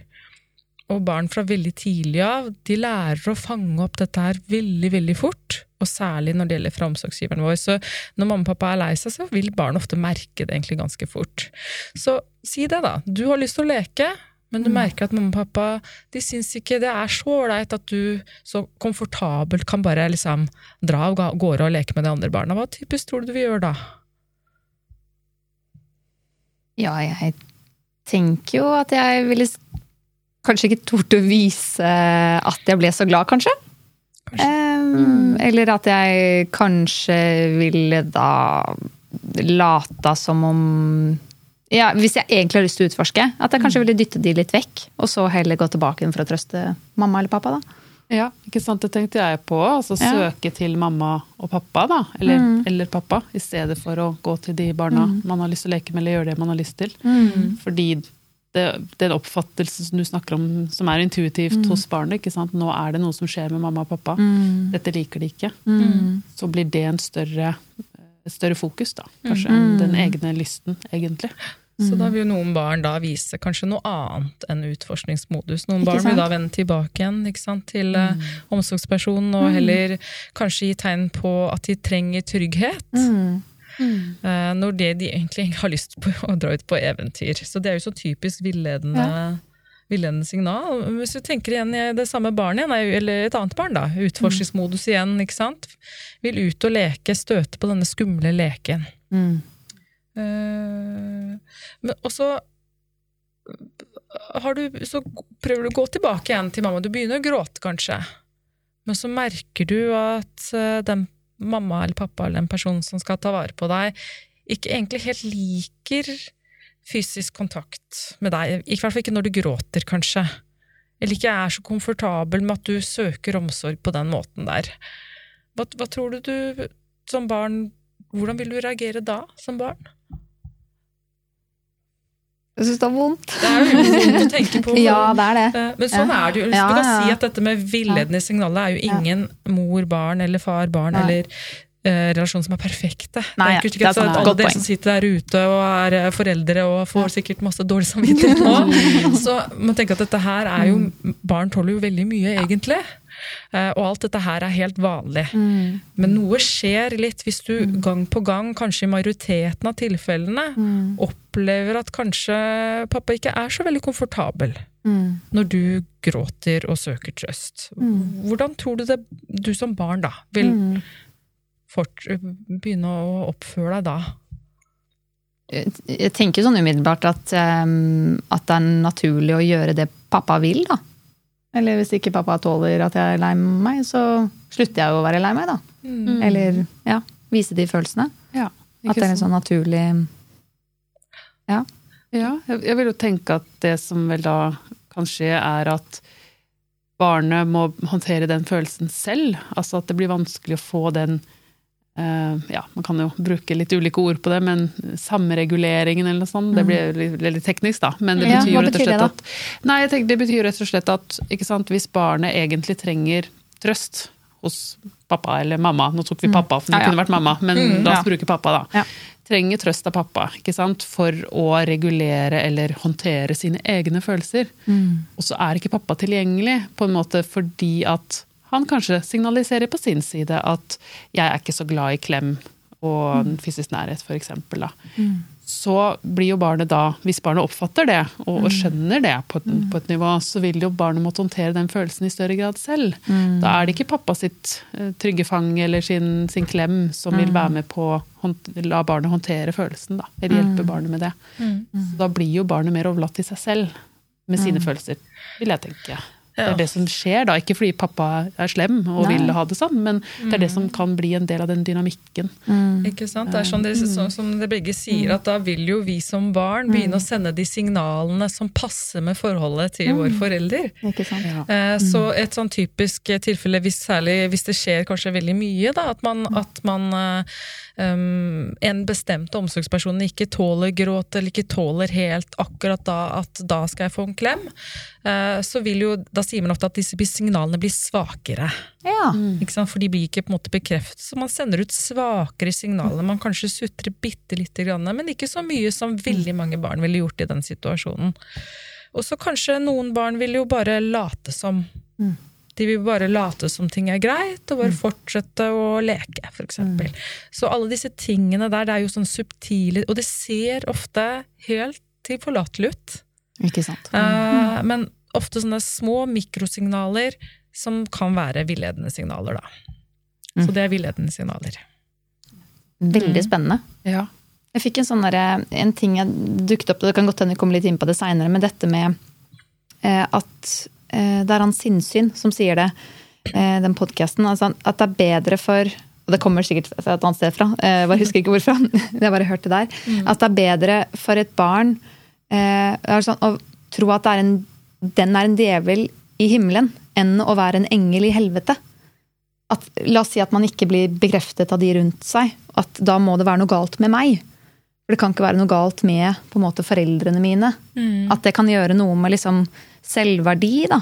Og 0.90 1.04
barn 1.06 1.28
fra 1.30 1.44
veldig 1.46 1.72
tidlig 1.78 2.22
av, 2.26 2.50
de 2.66 2.78
lærer 2.80 3.30
å 3.30 3.38
fange 3.38 3.78
opp 3.84 4.00
dette 4.00 4.24
her 4.24 4.40
veldig, 4.50 4.90
veldig 4.96 5.16
fort. 5.18 5.62
Og 5.82 5.88
særlig 5.88 6.34
når 6.38 6.48
det 6.48 6.58
gjelder 6.58 6.74
fra 6.74 6.88
omsorgsgiveren 6.90 7.44
vår. 7.44 7.56
Så 7.58 7.78
når 8.18 8.28
mamma 8.28 8.44
og 8.44 8.50
pappa 8.52 8.72
er 8.72 8.82
lei 8.82 8.92
seg, 8.98 9.14
så 9.14 9.28
vil 9.30 9.50
barn 9.56 9.78
ofte 9.78 9.98
merke 9.98 10.44
det 10.44 10.50
egentlig 10.50 10.78
ganske 10.82 11.08
fort. 11.10 11.48
Så 11.98 12.20
si 12.46 12.68
det, 12.70 12.82
da. 12.84 12.98
Du 13.06 13.24
har 13.30 13.40
lyst 13.40 13.58
til 13.58 13.66
å 13.66 13.72
leke, 13.72 14.10
men 14.52 14.66
du 14.66 14.68
merker 14.72 15.08
at 15.08 15.14
mamma 15.16 15.30
og 15.30 15.38
pappa 15.38 15.66
de 16.12 16.20
syns 16.20 16.50
ikke 16.58 16.76
det 16.82 16.90
er 16.90 17.10
så 17.10 17.38
ålreit 17.40 17.72
at 17.72 17.86
du 17.88 18.20
så 18.44 18.66
komfortabelt 18.82 19.64
kan 19.70 19.84
bare 19.84 20.10
liksom 20.12 20.44
dra 20.84 21.06
av 21.08 21.16
gårde 21.40 21.70
og 21.70 21.74
leke 21.78 21.96
med 21.96 22.04
de 22.04 22.12
andre 22.12 22.30
barna. 22.34 22.58
Hva 22.58 22.68
typisk 22.68 23.08
tror 23.08 23.22
du 23.22 23.32
du 23.32 23.36
vil 23.38 23.48
gjøre 23.48 23.64
da? 23.70 23.72
Ja, 26.80 26.98
jeg 27.04 27.34
tenker 28.08 28.58
jo 28.58 28.68
at 28.76 28.92
jeg 28.92 29.26
ville 29.30 29.48
kanskje 30.46 30.70
ikke 30.70 30.84
torde 30.90 31.18
å 31.20 31.26
vise 31.26 31.92
at 32.42 32.61
jeg 32.66 32.78
ble 32.80 32.90
så 32.94 33.06
glad, 33.08 33.26
kanskje. 33.30 33.52
Em, 34.40 35.37
Eller 35.40 35.68
at 35.75 35.84
jeg 35.90 36.46
kanskje 36.54 37.16
ville 37.58 38.02
da 38.08 38.64
lata 39.44 40.14
som 40.16 40.40
om 40.49 40.61
ja, 41.72 41.90
Hvis 41.96 42.16
jeg 42.18 42.26
egentlig 42.28 42.58
har 42.61 42.64
lyst 42.66 42.76
til 42.80 42.87
å 42.87 42.90
utforske, 42.90 43.25
at 43.40 43.52
jeg 43.54 43.62
kanskje 43.62 43.80
ville 43.80 43.96
dytte 43.96 44.20
de 44.20 44.34
litt 44.37 44.50
vekk. 44.52 44.82
Og 45.00 45.08
så 45.08 45.25
heller 45.32 45.56
gå 45.56 45.68
tilbake 45.72 46.04
inn 46.04 46.12
for 46.12 46.20
å 46.25 46.28
trøste 46.28 46.75
mamma 47.00 47.22
eller 47.22 47.32
pappa, 47.32 47.54
da. 47.56 47.78
Ja, 48.12 48.26
ikke 48.44 48.61
sant? 48.61 48.82
Det 48.84 48.90
tenkte 48.92 49.22
jeg 49.22 49.38
på. 49.49 49.56
Altså 49.56 49.96
Ja. 49.96 50.11
søke 50.12 50.52
til 50.52 50.76
mamma 50.76 51.22
og 51.40 51.49
pappa, 51.49 51.87
da. 51.88 52.00
Eller, 52.20 52.62
eller 52.68 52.84
pappa, 52.92 53.22
i 53.32 53.40
stedet 53.40 53.78
for 53.80 53.96
å 53.96 54.11
gå 54.20 54.34
til 54.44 54.54
de 54.58 54.70
barna 54.76 55.06
man 55.25 55.40
har 55.40 55.49
lyst 55.49 55.64
til 55.64 55.72
å 55.72 55.76
leke 55.78 55.94
med, 55.94 56.02
eller 56.02 56.18
gjøre 56.18 56.30
det 56.34 56.38
man 56.38 56.49
har 56.52 56.61
lyst 56.61 56.76
til. 56.76 56.92
Fordi 57.64 57.87
det, 58.52 58.66
den 59.00 59.14
oppfattelsen 59.14 59.87
som 59.88 60.00
du 60.00 60.04
snakker 60.04 60.37
om, 60.37 60.44
som 60.73 60.90
er 60.92 61.04
intuitivt 61.04 61.64
hos 61.71 61.87
barnet, 61.90 62.21
ikke 62.21 62.32
sant? 62.35 62.52
nå 62.52 62.68
er 62.75 62.94
det 62.94 63.00
noe 63.00 63.16
som 63.16 63.30
skjer 63.30 63.54
med 63.54 63.64
mamma 63.64 63.87
og 63.87 63.92
pappa. 63.94 64.16
Dette 64.75 64.92
liker 64.94 65.23
de 65.23 65.30
ikke. 65.32 65.52
Så 66.37 66.50
blir 66.52 66.68
det 66.68 66.85
en 66.90 67.00
større, 67.00 67.54
større 68.28 68.59
fokus, 68.59 68.92
da. 68.99 69.09
Kanskje 69.25 69.56
enn 69.56 69.75
den 69.80 69.97
egne 70.04 70.35
lysten, 70.37 70.76
egentlig. 70.92 71.32
Så 71.82 71.97
da 71.99 72.09
vil 72.12 72.23
jo 72.23 72.28
noen 72.28 72.52
barn 72.54 72.82
da 72.85 72.92
vise 73.02 73.38
kanskje 73.42 73.66
noe 73.71 73.80
annet 73.88 74.44
enn 74.52 74.61
utforskningsmodus. 74.68 75.64
Noen 75.71 75.87
barn 75.88 76.04
vil 76.04 76.18
da 76.18 76.28
vende 76.30 76.52
tilbake 76.54 77.00
igjen 77.02 77.23
ikke 77.26 77.42
sant, 77.42 77.64
til 77.73 77.97
mm. 77.97 78.21
omsorgspersonen, 78.54 79.32
og 79.38 79.49
heller 79.56 79.97
kanskje 80.38 80.71
gi 80.71 80.76
tegn 80.85 81.09
på 81.14 81.32
at 81.50 81.64
de 81.66 81.78
trenger 81.80 82.26
trygghet. 82.28 82.87
Eh, 83.81 84.50
når 84.59 84.76
det 84.79 84.91
de 85.00 85.09
egentlig 85.12 85.49
har 85.61 85.73
lyst 85.73 85.97
på 86.02 86.12
å 86.29 86.37
dra 86.37 86.52
ut 86.55 86.67
på 86.69 86.79
eventyr. 86.79 87.38
Så 87.47 87.62
det 87.62 87.73
er 87.73 87.81
jo 87.81 87.87
så 87.87 87.95
typisk 87.97 88.43
villedende, 88.45 89.07
villedende 89.93 90.29
signal. 90.29 90.85
Hvis 90.99 91.17
du 91.17 91.21
tenker 91.25 91.57
igjen 91.57 91.75
i 91.76 91.87
det 91.97 92.09
samme 92.11 92.35
barnet 92.37 92.71
eller 92.71 93.26
et 93.29 93.38
annet 93.38 93.57
barn, 93.59 93.76
da, 93.79 93.88
utforskningsmodus 94.09 94.88
igjen, 94.93 95.17
ikke 95.25 95.38
sant? 95.38 95.71
vil 96.23 96.38
ut 96.49 96.69
og 96.69 96.76
leke, 96.76 97.17
støte 97.19 97.59
på 97.59 97.71
denne 97.71 97.88
skumle 97.88 98.35
leken. 98.37 98.87
Mm. 99.12 99.43
men 101.81 101.93
også 102.05 102.26
har 104.12 104.55
du, 104.55 104.67
så 104.87 105.00
prøver 105.43 105.67
du 105.67 105.71
å 105.71 105.76
gå 105.81 105.87
tilbake 105.97 106.33
igjen 106.33 106.50
til 106.52 106.67
mamma. 106.67 106.83
Du 106.83 106.91
begynner 106.93 107.21
å 107.21 107.25
gråte, 107.25 107.62
kanskje. 107.64 108.00
men 108.85 108.99
så 108.99 109.09
merker 109.09 109.69
du 109.69 109.95
at 109.95 110.49
eh, 110.57 110.81
den 110.87 111.07
mamma 111.42 111.82
eller 111.84 111.99
pappa 111.99 112.26
eller 112.26 112.40
den 112.40 112.50
personen 112.50 112.82
som 112.87 113.00
skal 113.02 113.20
ta 113.22 113.32
vare 113.34 113.54
på 113.56 113.68
deg, 113.70 113.99
ikke 114.50 114.72
egentlig 114.72 115.02
helt 115.06 115.25
liker 115.26 116.08
fysisk 116.88 117.37
kontakt 117.38 118.16
med 118.25 118.34
deg. 118.34 118.64
I 118.66 118.78
hvert 118.78 118.92
fall 118.94 119.04
ikke 119.04 119.14
når 119.14 119.28
du 119.28 119.34
gråter, 119.38 119.87
kanskje. 119.87 120.25
Eller 121.02 121.16
ikke 121.16 121.34
er 121.34 121.54
så 121.54 121.62
komfortabel 121.66 122.44
med 122.44 122.61
at 122.61 122.68
du 122.68 122.82
søker 122.84 123.38
omsorg 123.38 123.80
på 123.82 123.94
den 123.94 124.11
måten 124.12 124.46
der. 124.49 124.70
Hva, 125.58 125.66
hva 125.78 125.88
tror 125.90 126.14
du 126.14 126.20
du 126.25 126.68
som 127.11 127.28
barn 127.30 127.70
Hvordan 128.12 128.37
vil 128.37 128.50
du 128.52 128.58
reagere 128.61 129.00
da, 129.00 129.22
som 129.40 129.56
barn? 129.56 129.87
Jeg 132.62 132.69
syns 132.71 132.78
det 132.83 132.87
er 132.88 132.95
vondt. 132.95 133.33
Det 133.42 133.49
er 133.50 133.59
jo 133.59 133.83
vondt 133.83 134.23
å 134.23 134.31
tenke 134.37 134.62
på. 134.69 134.76
Ja, 134.87 135.00
det 135.19 135.26
er 135.26 135.40
det. 135.40 135.47
Eh, 135.59 135.75
Men 135.83 135.90
sånn 135.97 136.14
er 136.14 136.33
det 136.37 136.40
jo. 136.45 136.47
Ja, 136.52 136.69
Du 136.71 136.75
kan 136.76 136.78
ja, 136.78 136.87
ja. 136.87 137.02
si 137.02 137.16
at 137.19 137.26
dette 137.26 137.45
med 137.45 137.66
villedende 137.75 138.23
signaler 138.23 138.71
er 138.71 138.76
jo 138.76 138.87
Ja. 138.87 139.00
ingen 139.02 139.26
mor-barn 139.50 140.23
eller 140.25 140.38
far-barn 140.42 140.95
Nei. 140.97 141.02
eller 141.02 141.28
eh, 141.83 142.12
relasjon 142.14 142.45
som 142.47 142.54
er 142.54 142.61
perfekte. 142.62 143.25
Nei, 143.40 143.49
det 143.49 143.50
er 143.50 143.57
ja, 143.57 143.61
ikke 143.66 143.81
det 143.83 143.88
er 143.90 143.99
at 144.07 144.19
alle 144.23 144.35
dere 144.38 144.52
som 144.54 144.62
sitter 144.62 145.00
der 145.00 145.07
ute 145.19 145.40
og 145.50 145.61
er 145.66 145.97
eh, 145.99 146.11
foreldre 146.14 146.64
og 146.71 146.81
får 146.90 147.11
sikkert 147.16 147.42
masse 147.42 147.66
dårlig 147.66 147.88
samvittighet 147.90 148.38
nå, 148.38 148.54
så 149.25 149.40
man 149.59 149.75
tenker 149.78 149.99
at 149.99 150.04
dette 150.07 150.21
her 150.23 150.47
er 150.52 150.69
jo. 150.71 150.76
Barn 151.26 151.50
tåler 151.50 151.75
jo 151.75 151.83
veldig 151.83 152.07
mye, 152.07 152.37
egentlig. 152.45 152.78
Eh, 153.52 153.71
Og 153.76 153.85
alt 153.87 154.00
dette 154.00 154.21
her 154.21 154.43
er 154.43 154.49
helt 154.50 154.76
vanlig. 154.79 155.26
Mm. 155.33 155.81
Men 155.97 156.14
noe 156.14 156.38
skjer 156.38 156.97
litt 156.99 157.23
hvis 157.25 157.43
du 157.45 157.67
gang 157.81 158.07
på 158.07 158.23
gang, 158.25 158.55
kanskje 158.55 158.85
i 158.88 158.93
majoriteten 158.93 159.69
av 159.69 159.75
tilfellene, 159.76 160.55
Mm. 160.57 160.99
opplever 160.99 161.76
at 161.79 161.93
kanskje 161.93 162.88
pappa 162.91 163.12
ikke 163.14 163.33
er 163.37 163.49
så 163.49 163.64
veldig 163.64 163.81
komfortabel 163.83 164.55
Mm. 164.85 165.21
når 165.33 165.49
du 165.49 165.83
gråter 166.02 166.69
og 166.69 166.76
søker 166.76 167.12
trøst. 167.14 167.71
Mm. 167.79 168.25
Hvordan 168.26 168.57
tror 168.57 168.76
du 168.79 168.85
det 168.85 168.99
du 169.31 169.55
som 169.55 169.75
barn 169.75 170.00
da 170.00 170.11
vil 170.33 170.47
Mm. 170.52 170.83
fort, 171.69 171.97
begynne 172.49 172.85
å 172.85 173.29
oppføre 173.33 173.76
deg 173.76 173.85
da? 173.85 174.14
Jeg 175.52 176.12
tenker 176.17 176.43
sånn 176.47 176.57
umiddelbart 176.57 177.05
at, 177.05 177.33
um, 177.37 178.17
at 178.33 178.47
det 178.49 178.55
er 178.57 178.69
naturlig 178.83 179.35
å 179.37 179.43
gjøre 179.45 179.75
det 179.76 179.88
pappa 180.11 180.38
vil, 180.41 180.64
da. 180.64 180.79
Eller 181.52 181.76
hvis 181.78 181.92
ikke 181.99 182.12
pappa 182.14 182.38
tåler 182.40 182.80
at 182.87 182.97
jeg 182.97 183.16
er 183.16 183.21
lei 183.21 183.35
meg, 183.37 183.82
så 183.85 184.25
slutter 184.52 184.85
jeg 184.85 184.97
å 184.97 185.02
være 185.04 185.21
lei 185.21 185.32
meg, 185.37 185.50
da. 185.50 185.59
Mm. 185.85 186.23
Eller 186.25 186.62
ja, 186.88 187.00
vise 187.32 187.56
de 187.59 187.66
følelsene. 187.68 188.09
Ja, 188.37 188.49
At 188.88 188.97
det 188.97 189.04
er 189.04 189.12
en 189.12 189.21
sånn 189.21 189.35
naturlig 189.35 189.82
Ja, 191.50 191.61
jeg, 192.12 192.59
jeg 192.64 192.76
vil 192.78 192.88
jo 192.88 192.97
tenke 192.97 193.38
at 193.40 193.47
det 193.64 193.76
som 193.80 194.06
vel 194.09 194.25
da 194.25 194.54
kan 194.92 195.09
skje, 195.09 195.32
er 195.37 195.71
at 195.73 196.00
barnet 197.00 197.49
må 197.49 197.66
håndtere 197.90 198.28
den 198.30 198.44
følelsen 198.49 198.90
selv. 198.92 199.38
Altså 199.56 199.80
at 199.80 199.88
det 199.88 199.97
blir 199.99 200.12
vanskelig 200.12 200.59
å 200.59 200.62
få 200.62 200.82
den 200.94 201.21
Ja, 201.94 202.62
man 202.72 202.82
kan 202.87 202.96
jo 203.02 203.11
bruke 203.20 203.52
litt 203.54 203.72
ulike 203.76 204.00
ord 204.00 204.22
på 204.25 204.30
det, 204.32 204.38
men 204.42 204.62
samreguleringen 204.96 206.06
eller 206.08 206.22
noe 206.25 206.30
sånt, 206.30 206.54
det 206.56 206.64
blir 206.64 206.94
litt, 206.96 207.20
litt 207.20 207.44
teknisk, 207.44 207.82
da. 207.84 207.90
Men 208.00 208.18
det 208.22 208.30
Ja, 208.30 208.40
betyr 208.40 208.54
jo 208.54 208.62
rett 208.64 208.78
og 208.78 208.87
slett 208.87 209.04
at 209.04 209.22
Nei, 209.68 209.76
jeg 209.82 209.90
tenker 209.92 210.08
det 210.08 210.18
betyr 210.22 210.42
rett 210.49 210.61
og 210.64 210.70
slett 210.70 210.88
at 210.88 211.18
ikke 211.28 211.44
sant, 211.49 211.68
hvis 211.68 211.87
barnet 211.92 212.32
egentlig 212.38 212.78
trenger 212.80 213.28
trøst 213.62 214.06
hos 214.42 214.76
pappa 215.06 215.37
eller 215.42 215.61
mamma. 215.61 215.90
Nå 215.94 216.02
tok 216.08 216.22
vi 216.25 216.32
pappa, 216.32 216.58
for 216.61 216.72
det 216.72 216.75
Mm. 216.75 216.80
Ja, 216.80 216.82
ja. 216.82 216.90
kunne 216.90 217.02
vært 217.04 217.12
mamma, 217.14 217.37
men 217.42 217.56
Mm, 217.58 217.84
la 217.84 217.92
ja. 217.92 217.99
oss 218.00 218.04
bruke 218.08 218.26
pappa, 218.26 218.50
da. 218.56 218.66
Ja. 218.80 218.84
Trenger 219.28 219.56
trøst 219.58 219.87
av 219.87 219.92
pappa 219.92 220.30
ikke 220.34 220.52
sant? 220.52 220.82
for 220.82 221.12
å 221.12 221.64
regulere 221.64 222.40
eller 222.42 222.68
håndtere 222.82 223.37
sine 223.37 223.61
egne 223.64 224.00
følelser. 224.02 224.49
Og 224.66 225.22
så 225.22 225.37
er 225.38 225.54
ikke 225.61 225.70
pappa 225.78 225.94
tilgjengelig, 225.94 226.66
på 226.76 226.84
en 226.88 226.92
måte 226.96 227.22
fordi 227.22 227.84
at 227.87 228.25
han 228.52 228.68
kanskje 228.68 229.02
signaliserer 229.04 229.71
på 229.73 229.80
sin 229.80 230.02
side 230.02 230.40
at 230.44 230.78
'jeg 231.12 231.26
er 231.26 231.38
ikke 231.38 231.56
så 231.56 231.66
glad 231.66 231.94
i 231.94 232.02
klem 232.02 232.38
og 232.82 233.26
fysisk 233.40 233.71
nærhet', 233.71 234.02
for 234.02 234.14
eksempel. 234.14 234.66
Så 235.47 235.97
blir 236.02 236.28
jo 236.32 236.37
barnet 236.37 236.68
da, 236.71 236.94
hvis 237.02 237.21
barnet 237.21 237.44
oppfatter 237.44 237.85
det, 237.87 238.06
og, 238.26 238.44
og 238.44 238.50
skjønner 238.50 239.02
det 239.02 239.14
på 239.28 239.38
et, 239.38 239.71
på 239.71 239.76
et 239.76 239.88
nivå, 239.88 240.21
så 240.21 240.40
vil 240.40 240.61
jo 240.62 240.71
barnet 240.71 241.02
måtte 241.02 241.21
håndtere 241.23 241.52
den 241.52 241.68
følelsen 241.68 242.06
i 242.06 242.11
større 242.11 242.37
grad 242.38 242.56
selv. 242.59 242.94
Da 243.42 243.61
er 243.61 243.66
det 243.66 243.75
ikke 243.75 243.90
pappa 243.97 244.14
sitt 244.14 244.62
eh, 244.78 244.92
trygge 244.99 245.25
fang 245.25 245.59
eller 245.61 245.80
sin, 245.80 246.28
sin 246.28 246.47
klem 246.47 246.92
som 246.92 247.14
vil 247.18 247.32
være 247.35 247.50
med 247.50 247.69
på 247.69 248.00
å 248.23 248.32
la 248.65 248.82
barnet 248.82 249.10
håndtere 249.10 249.52
følelsen, 249.52 249.99
da. 249.99 250.06
Eller 250.23 250.36
hjelpe 250.41 250.65
barnet 250.65 250.91
med 250.91 251.00
det. 251.00 251.12
Så 251.91 251.97
da 251.99 252.08
blir 252.08 252.32
jo 252.32 252.45
barnet 252.45 252.73
mer 252.73 252.86
overlatt 252.86 253.15
til 253.15 253.25
seg 253.25 253.38
selv 253.38 253.69
med 254.28 254.38
sine 254.38 254.60
følelser, 254.60 254.97
vil 255.41 255.49
jeg 255.49 255.60
tenke. 255.60 255.99
Det 256.36 256.45
er 256.47 256.56
det 256.56 256.68
som 256.71 256.86
skjer, 256.88 257.26
da. 257.28 257.36
Ikke 257.40 257.56
fordi 257.58 257.73
pappa 257.76 258.08
er 258.40 258.50
slem 258.50 258.78
og 258.86 259.04
Nei. 259.04 259.16
vil 259.18 259.32
ha 259.36 259.45
det 259.49 259.58
sånn, 259.58 259.76
men 259.84 260.00
det 260.23 260.38
er 260.38 260.45
det 260.47 260.50
som 260.54 260.68
kan 260.73 260.95
bli 260.97 261.12
en 261.18 261.26
del 261.28 261.45
av 261.45 261.50
den 261.50 261.64
dynamikken. 261.66 262.30
Ikke 262.88 263.08
sant? 263.10 263.32
Det 263.34 263.42
er 263.42 263.49
sånn 263.49 263.64
det, 263.66 263.75
sånn 263.76 264.12
som 264.12 264.30
det 264.40 264.49
begge 264.52 264.73
sier, 264.76 265.12
at 265.12 265.26
da 265.28 265.36
vil 265.45 265.64
jo 265.68 265.80
vi 265.84 265.99
som 266.04 266.30
barn 266.32 266.71
begynne 266.73 266.97
å 266.97 267.04
sende 267.04 267.34
de 267.36 267.45
signalene 267.49 268.28
som 268.32 268.49
passer 268.49 269.04
med 269.04 269.18
forholdet 269.18 269.76
til 269.80 269.92
vår 269.99 270.16
forelder. 270.21 270.71
Ikke 270.92 271.04
sant? 271.08 271.50
Eh, 271.52 271.76
Så 271.82 272.06
et 272.16 272.32
sånn 272.36 272.50
typisk 272.52 273.12
tilfelle, 273.25 273.60
hvis, 273.60 273.82
særlig 273.84 274.16
hvis 274.32 274.49
det 274.49 274.56
skjer 274.56 274.88
kanskje 274.88 275.12
veldig 275.18 275.36
mye, 275.36 275.75
da, 275.76 275.90
at 275.92 276.02
man, 276.06 276.25
at 276.38 276.62
man 276.66 276.88
eh, 276.97 277.36
um, 277.76 278.54
en 278.60 278.82
bestemt 278.88 279.34
omsorgsperson 279.36 280.00
ikke 280.06 280.28
tåler 280.32 280.73
gråt, 280.76 281.14
eller 281.16 281.32
ikke 281.32 281.47
tåler 281.50 281.92
helt 281.95 282.36
akkurat 282.42 282.82
da 282.86 282.99
at 283.21 283.42
da 283.49 283.62
skal 283.71 283.88
jeg 283.88 283.95
få 283.97 284.06
en 284.08 284.16
klem, 284.18 284.45
uh, 285.06 285.38
så 285.45 285.62
vil 285.64 285.86
jo, 285.86 285.92
da 286.14 286.22
sier 286.26 286.45
man 286.45 286.54
ofte 286.54 286.69
at 286.69 286.78
disse 286.78 286.97
signalene 287.08 287.61
blir 287.61 287.73
svakere. 287.73 288.49
Ja. 288.87 289.13
Ikke 289.43 289.54
sant? 289.54 289.71
For 289.71 289.82
de 289.82 289.91
blir 289.93 290.08
ikke 290.08 290.25
på 290.26 290.32
en 290.32 290.37
måte 290.37 290.52
bekreftet, 290.52 291.02
så 291.02 291.19
man 291.21 291.30
sender 291.32 291.63
ut 291.63 291.75
svakere 291.75 292.52
signaler. 292.54 293.04
Man 293.06 293.21
kanskje 293.23 293.50
sutrer 293.52 293.95
bitte 294.02 294.39
lite 294.39 294.67
grann, 294.67 294.85
men 294.85 295.13
ikke 295.13 295.30
så 295.30 295.45
mye 295.47 295.73
som 295.75 295.97
veldig 295.99 296.35
mange 296.39 296.61
barn 296.63 296.82
ville 296.85 297.02
gjort 297.02 297.25
i 297.25 297.30
den 297.30 297.43
situasjonen. 297.47 298.15
Og 298.93 299.06
så 299.06 299.17
kanskje 299.21 299.56
noen 299.63 299.95
barn 299.97 300.19
vil 300.21 300.37
jo 300.41 300.45
bare 300.49 300.80
late 300.85 301.32
som. 301.35 301.65
De 302.54 302.67
vil 302.69 302.82
bare 302.85 303.08
late 303.08 303.49
som 303.49 303.71
ting 303.73 303.89
er 303.89 304.00
greit, 304.02 304.45
og 304.52 304.61
bare 304.61 304.75
fortsette 304.76 305.47
å 305.56 305.78
leke, 305.85 306.26
for 306.35 306.45
eksempel. 306.45 306.93
Så 307.32 307.49
alle 307.49 307.71
disse 307.71 307.89
tingene 307.97 308.50
der, 308.52 308.69
det 308.69 308.75
er 308.75 308.85
jo 308.85 308.93
sånn 308.93 309.08
subtile, 309.08 309.87
og 309.89 309.97
det 309.97 310.04
ser 310.04 310.69
ofte 310.69 311.25
helt 311.49 311.80
tilforlatelig 312.04 312.75
ut. 312.75 312.99
Ikke 313.49 313.65
sant. 313.65 313.89
Uh, 313.95 314.61
men 314.69 314.85
ofte 315.18 315.42
sånne 315.42 315.60
små 315.62 316.02
mikrosignaler 316.10 317.16
som 317.56 317.82
kan 317.92 318.16
være 318.16 318.46
villedende 318.48 318.90
signaler, 318.92 319.38
da. 319.40 319.76
Så 320.32 320.48
det 320.54 320.64
er 320.64 320.72
villedende 320.72 321.12
signaler. 321.12 321.58
Veldig 322.80 323.22
spennende. 323.25 323.60
Ja. 323.84 324.06
Jeg 324.52 324.64
fikk 324.66 324.80
en 324.80 324.88
sånn 324.88 325.04
der, 325.04 325.44
en 325.48 325.72
ting 325.76 325.98
jeg 326.00 326.12
dukket 326.48 326.75
opp, 326.75 326.82
det 326.84 326.94
kan 326.96 327.08
godt 327.08 327.22
hende 327.22 327.36
vi 327.36 327.40
kommer 327.40 327.56
litt 327.56 327.68
inn 327.68 327.80
på 327.80 327.88
det 327.88 327.96
seinere, 327.96 328.32
men 328.32 328.42
dette 328.42 328.68
med 328.68 328.96
eh, 329.84 330.02
at 330.04 330.50
eh, 330.92 331.22
det 331.25 331.32
er 331.32 331.44
han 331.44 331.54
Sinnsyn 331.56 332.10
som 332.16 332.32
sier 332.34 332.58
det, 332.60 332.68
eh, 333.32 333.58
den 333.64 333.76
podkasten, 333.78 334.28
altså 334.28 334.52
at 334.52 334.80
det 334.80 334.88
er 334.88 334.98
bedre 334.98 335.40
for 335.40 335.72
og 336.02 336.16
det 336.16 336.18
kommer 336.22 336.42
sikkert 336.42 336.72
fra 336.82 336.96
et 336.96 337.04
annet 337.06 337.18
sted 337.20 337.34
fra, 337.36 337.46
eh, 337.62 337.82
jeg 337.82 337.90
bare 337.92 338.02
husker 338.02 338.20
ikke 338.20 338.32
hvorfra. 338.34 338.56
Jeg 339.02 339.12
bare 339.14 339.26
hørte 339.28 339.48
det 339.48 339.60
der. 339.60 339.82
At 340.10 340.18
det 340.18 340.26
er 340.26 340.34
bedre 340.58 340.78
for 340.98 341.20
et 341.20 341.30
barn 341.38 341.76
eh, 342.32 342.75
sånn, 343.06 343.20
å 343.22 343.36
tro 343.72 343.92
at 343.94 344.02
det 344.04 344.14
er 344.16 344.22
en, 344.25 344.32
den 344.82 345.16
er 345.16 345.28
en 345.28 345.38
djevel 345.38 345.86
i 346.18 346.28
himmelen, 346.28 346.73
enn 346.99 347.16
å 347.23 347.34
være 347.38 347.62
en 347.62 347.71
engel 347.73 348.10
i 348.10 348.14
helvete 348.14 348.58
at, 349.52 349.64
La 349.86 350.00
oss 350.02 350.12
si 350.14 350.21
at 350.23 350.32
man 350.32 350.45
ikke 350.47 350.66
blir 350.71 350.92
bekreftet 351.00 351.52
av 351.52 351.60
de 351.60 351.73
rundt 351.76 352.04
seg. 352.06 352.30
At 352.58 352.78
da 352.80 352.99
må 353.02 353.18
det 353.21 353.26
være 353.28 353.42
noe 353.42 353.50
galt 353.50 353.78
med 353.82 353.92
meg. 353.92 354.23
For 354.86 354.95
det 354.95 355.00
kan 355.02 355.12
ikke 355.14 355.26
være 355.26 355.40
noe 355.40 355.50
galt 355.50 355.82
med 355.86 356.16
på 356.32 356.40
en 356.40 356.47
måte 356.47 356.64
foreldrene 356.64 357.21
mine. 357.23 357.52
At 358.12 358.25
det 358.25 358.32
kan 358.36 358.49
gjøre 358.49 358.76
noe 358.78 358.97
med 358.99 359.12
liksom 359.14 359.42
selvverdi. 359.84 360.68
da. 360.73 360.80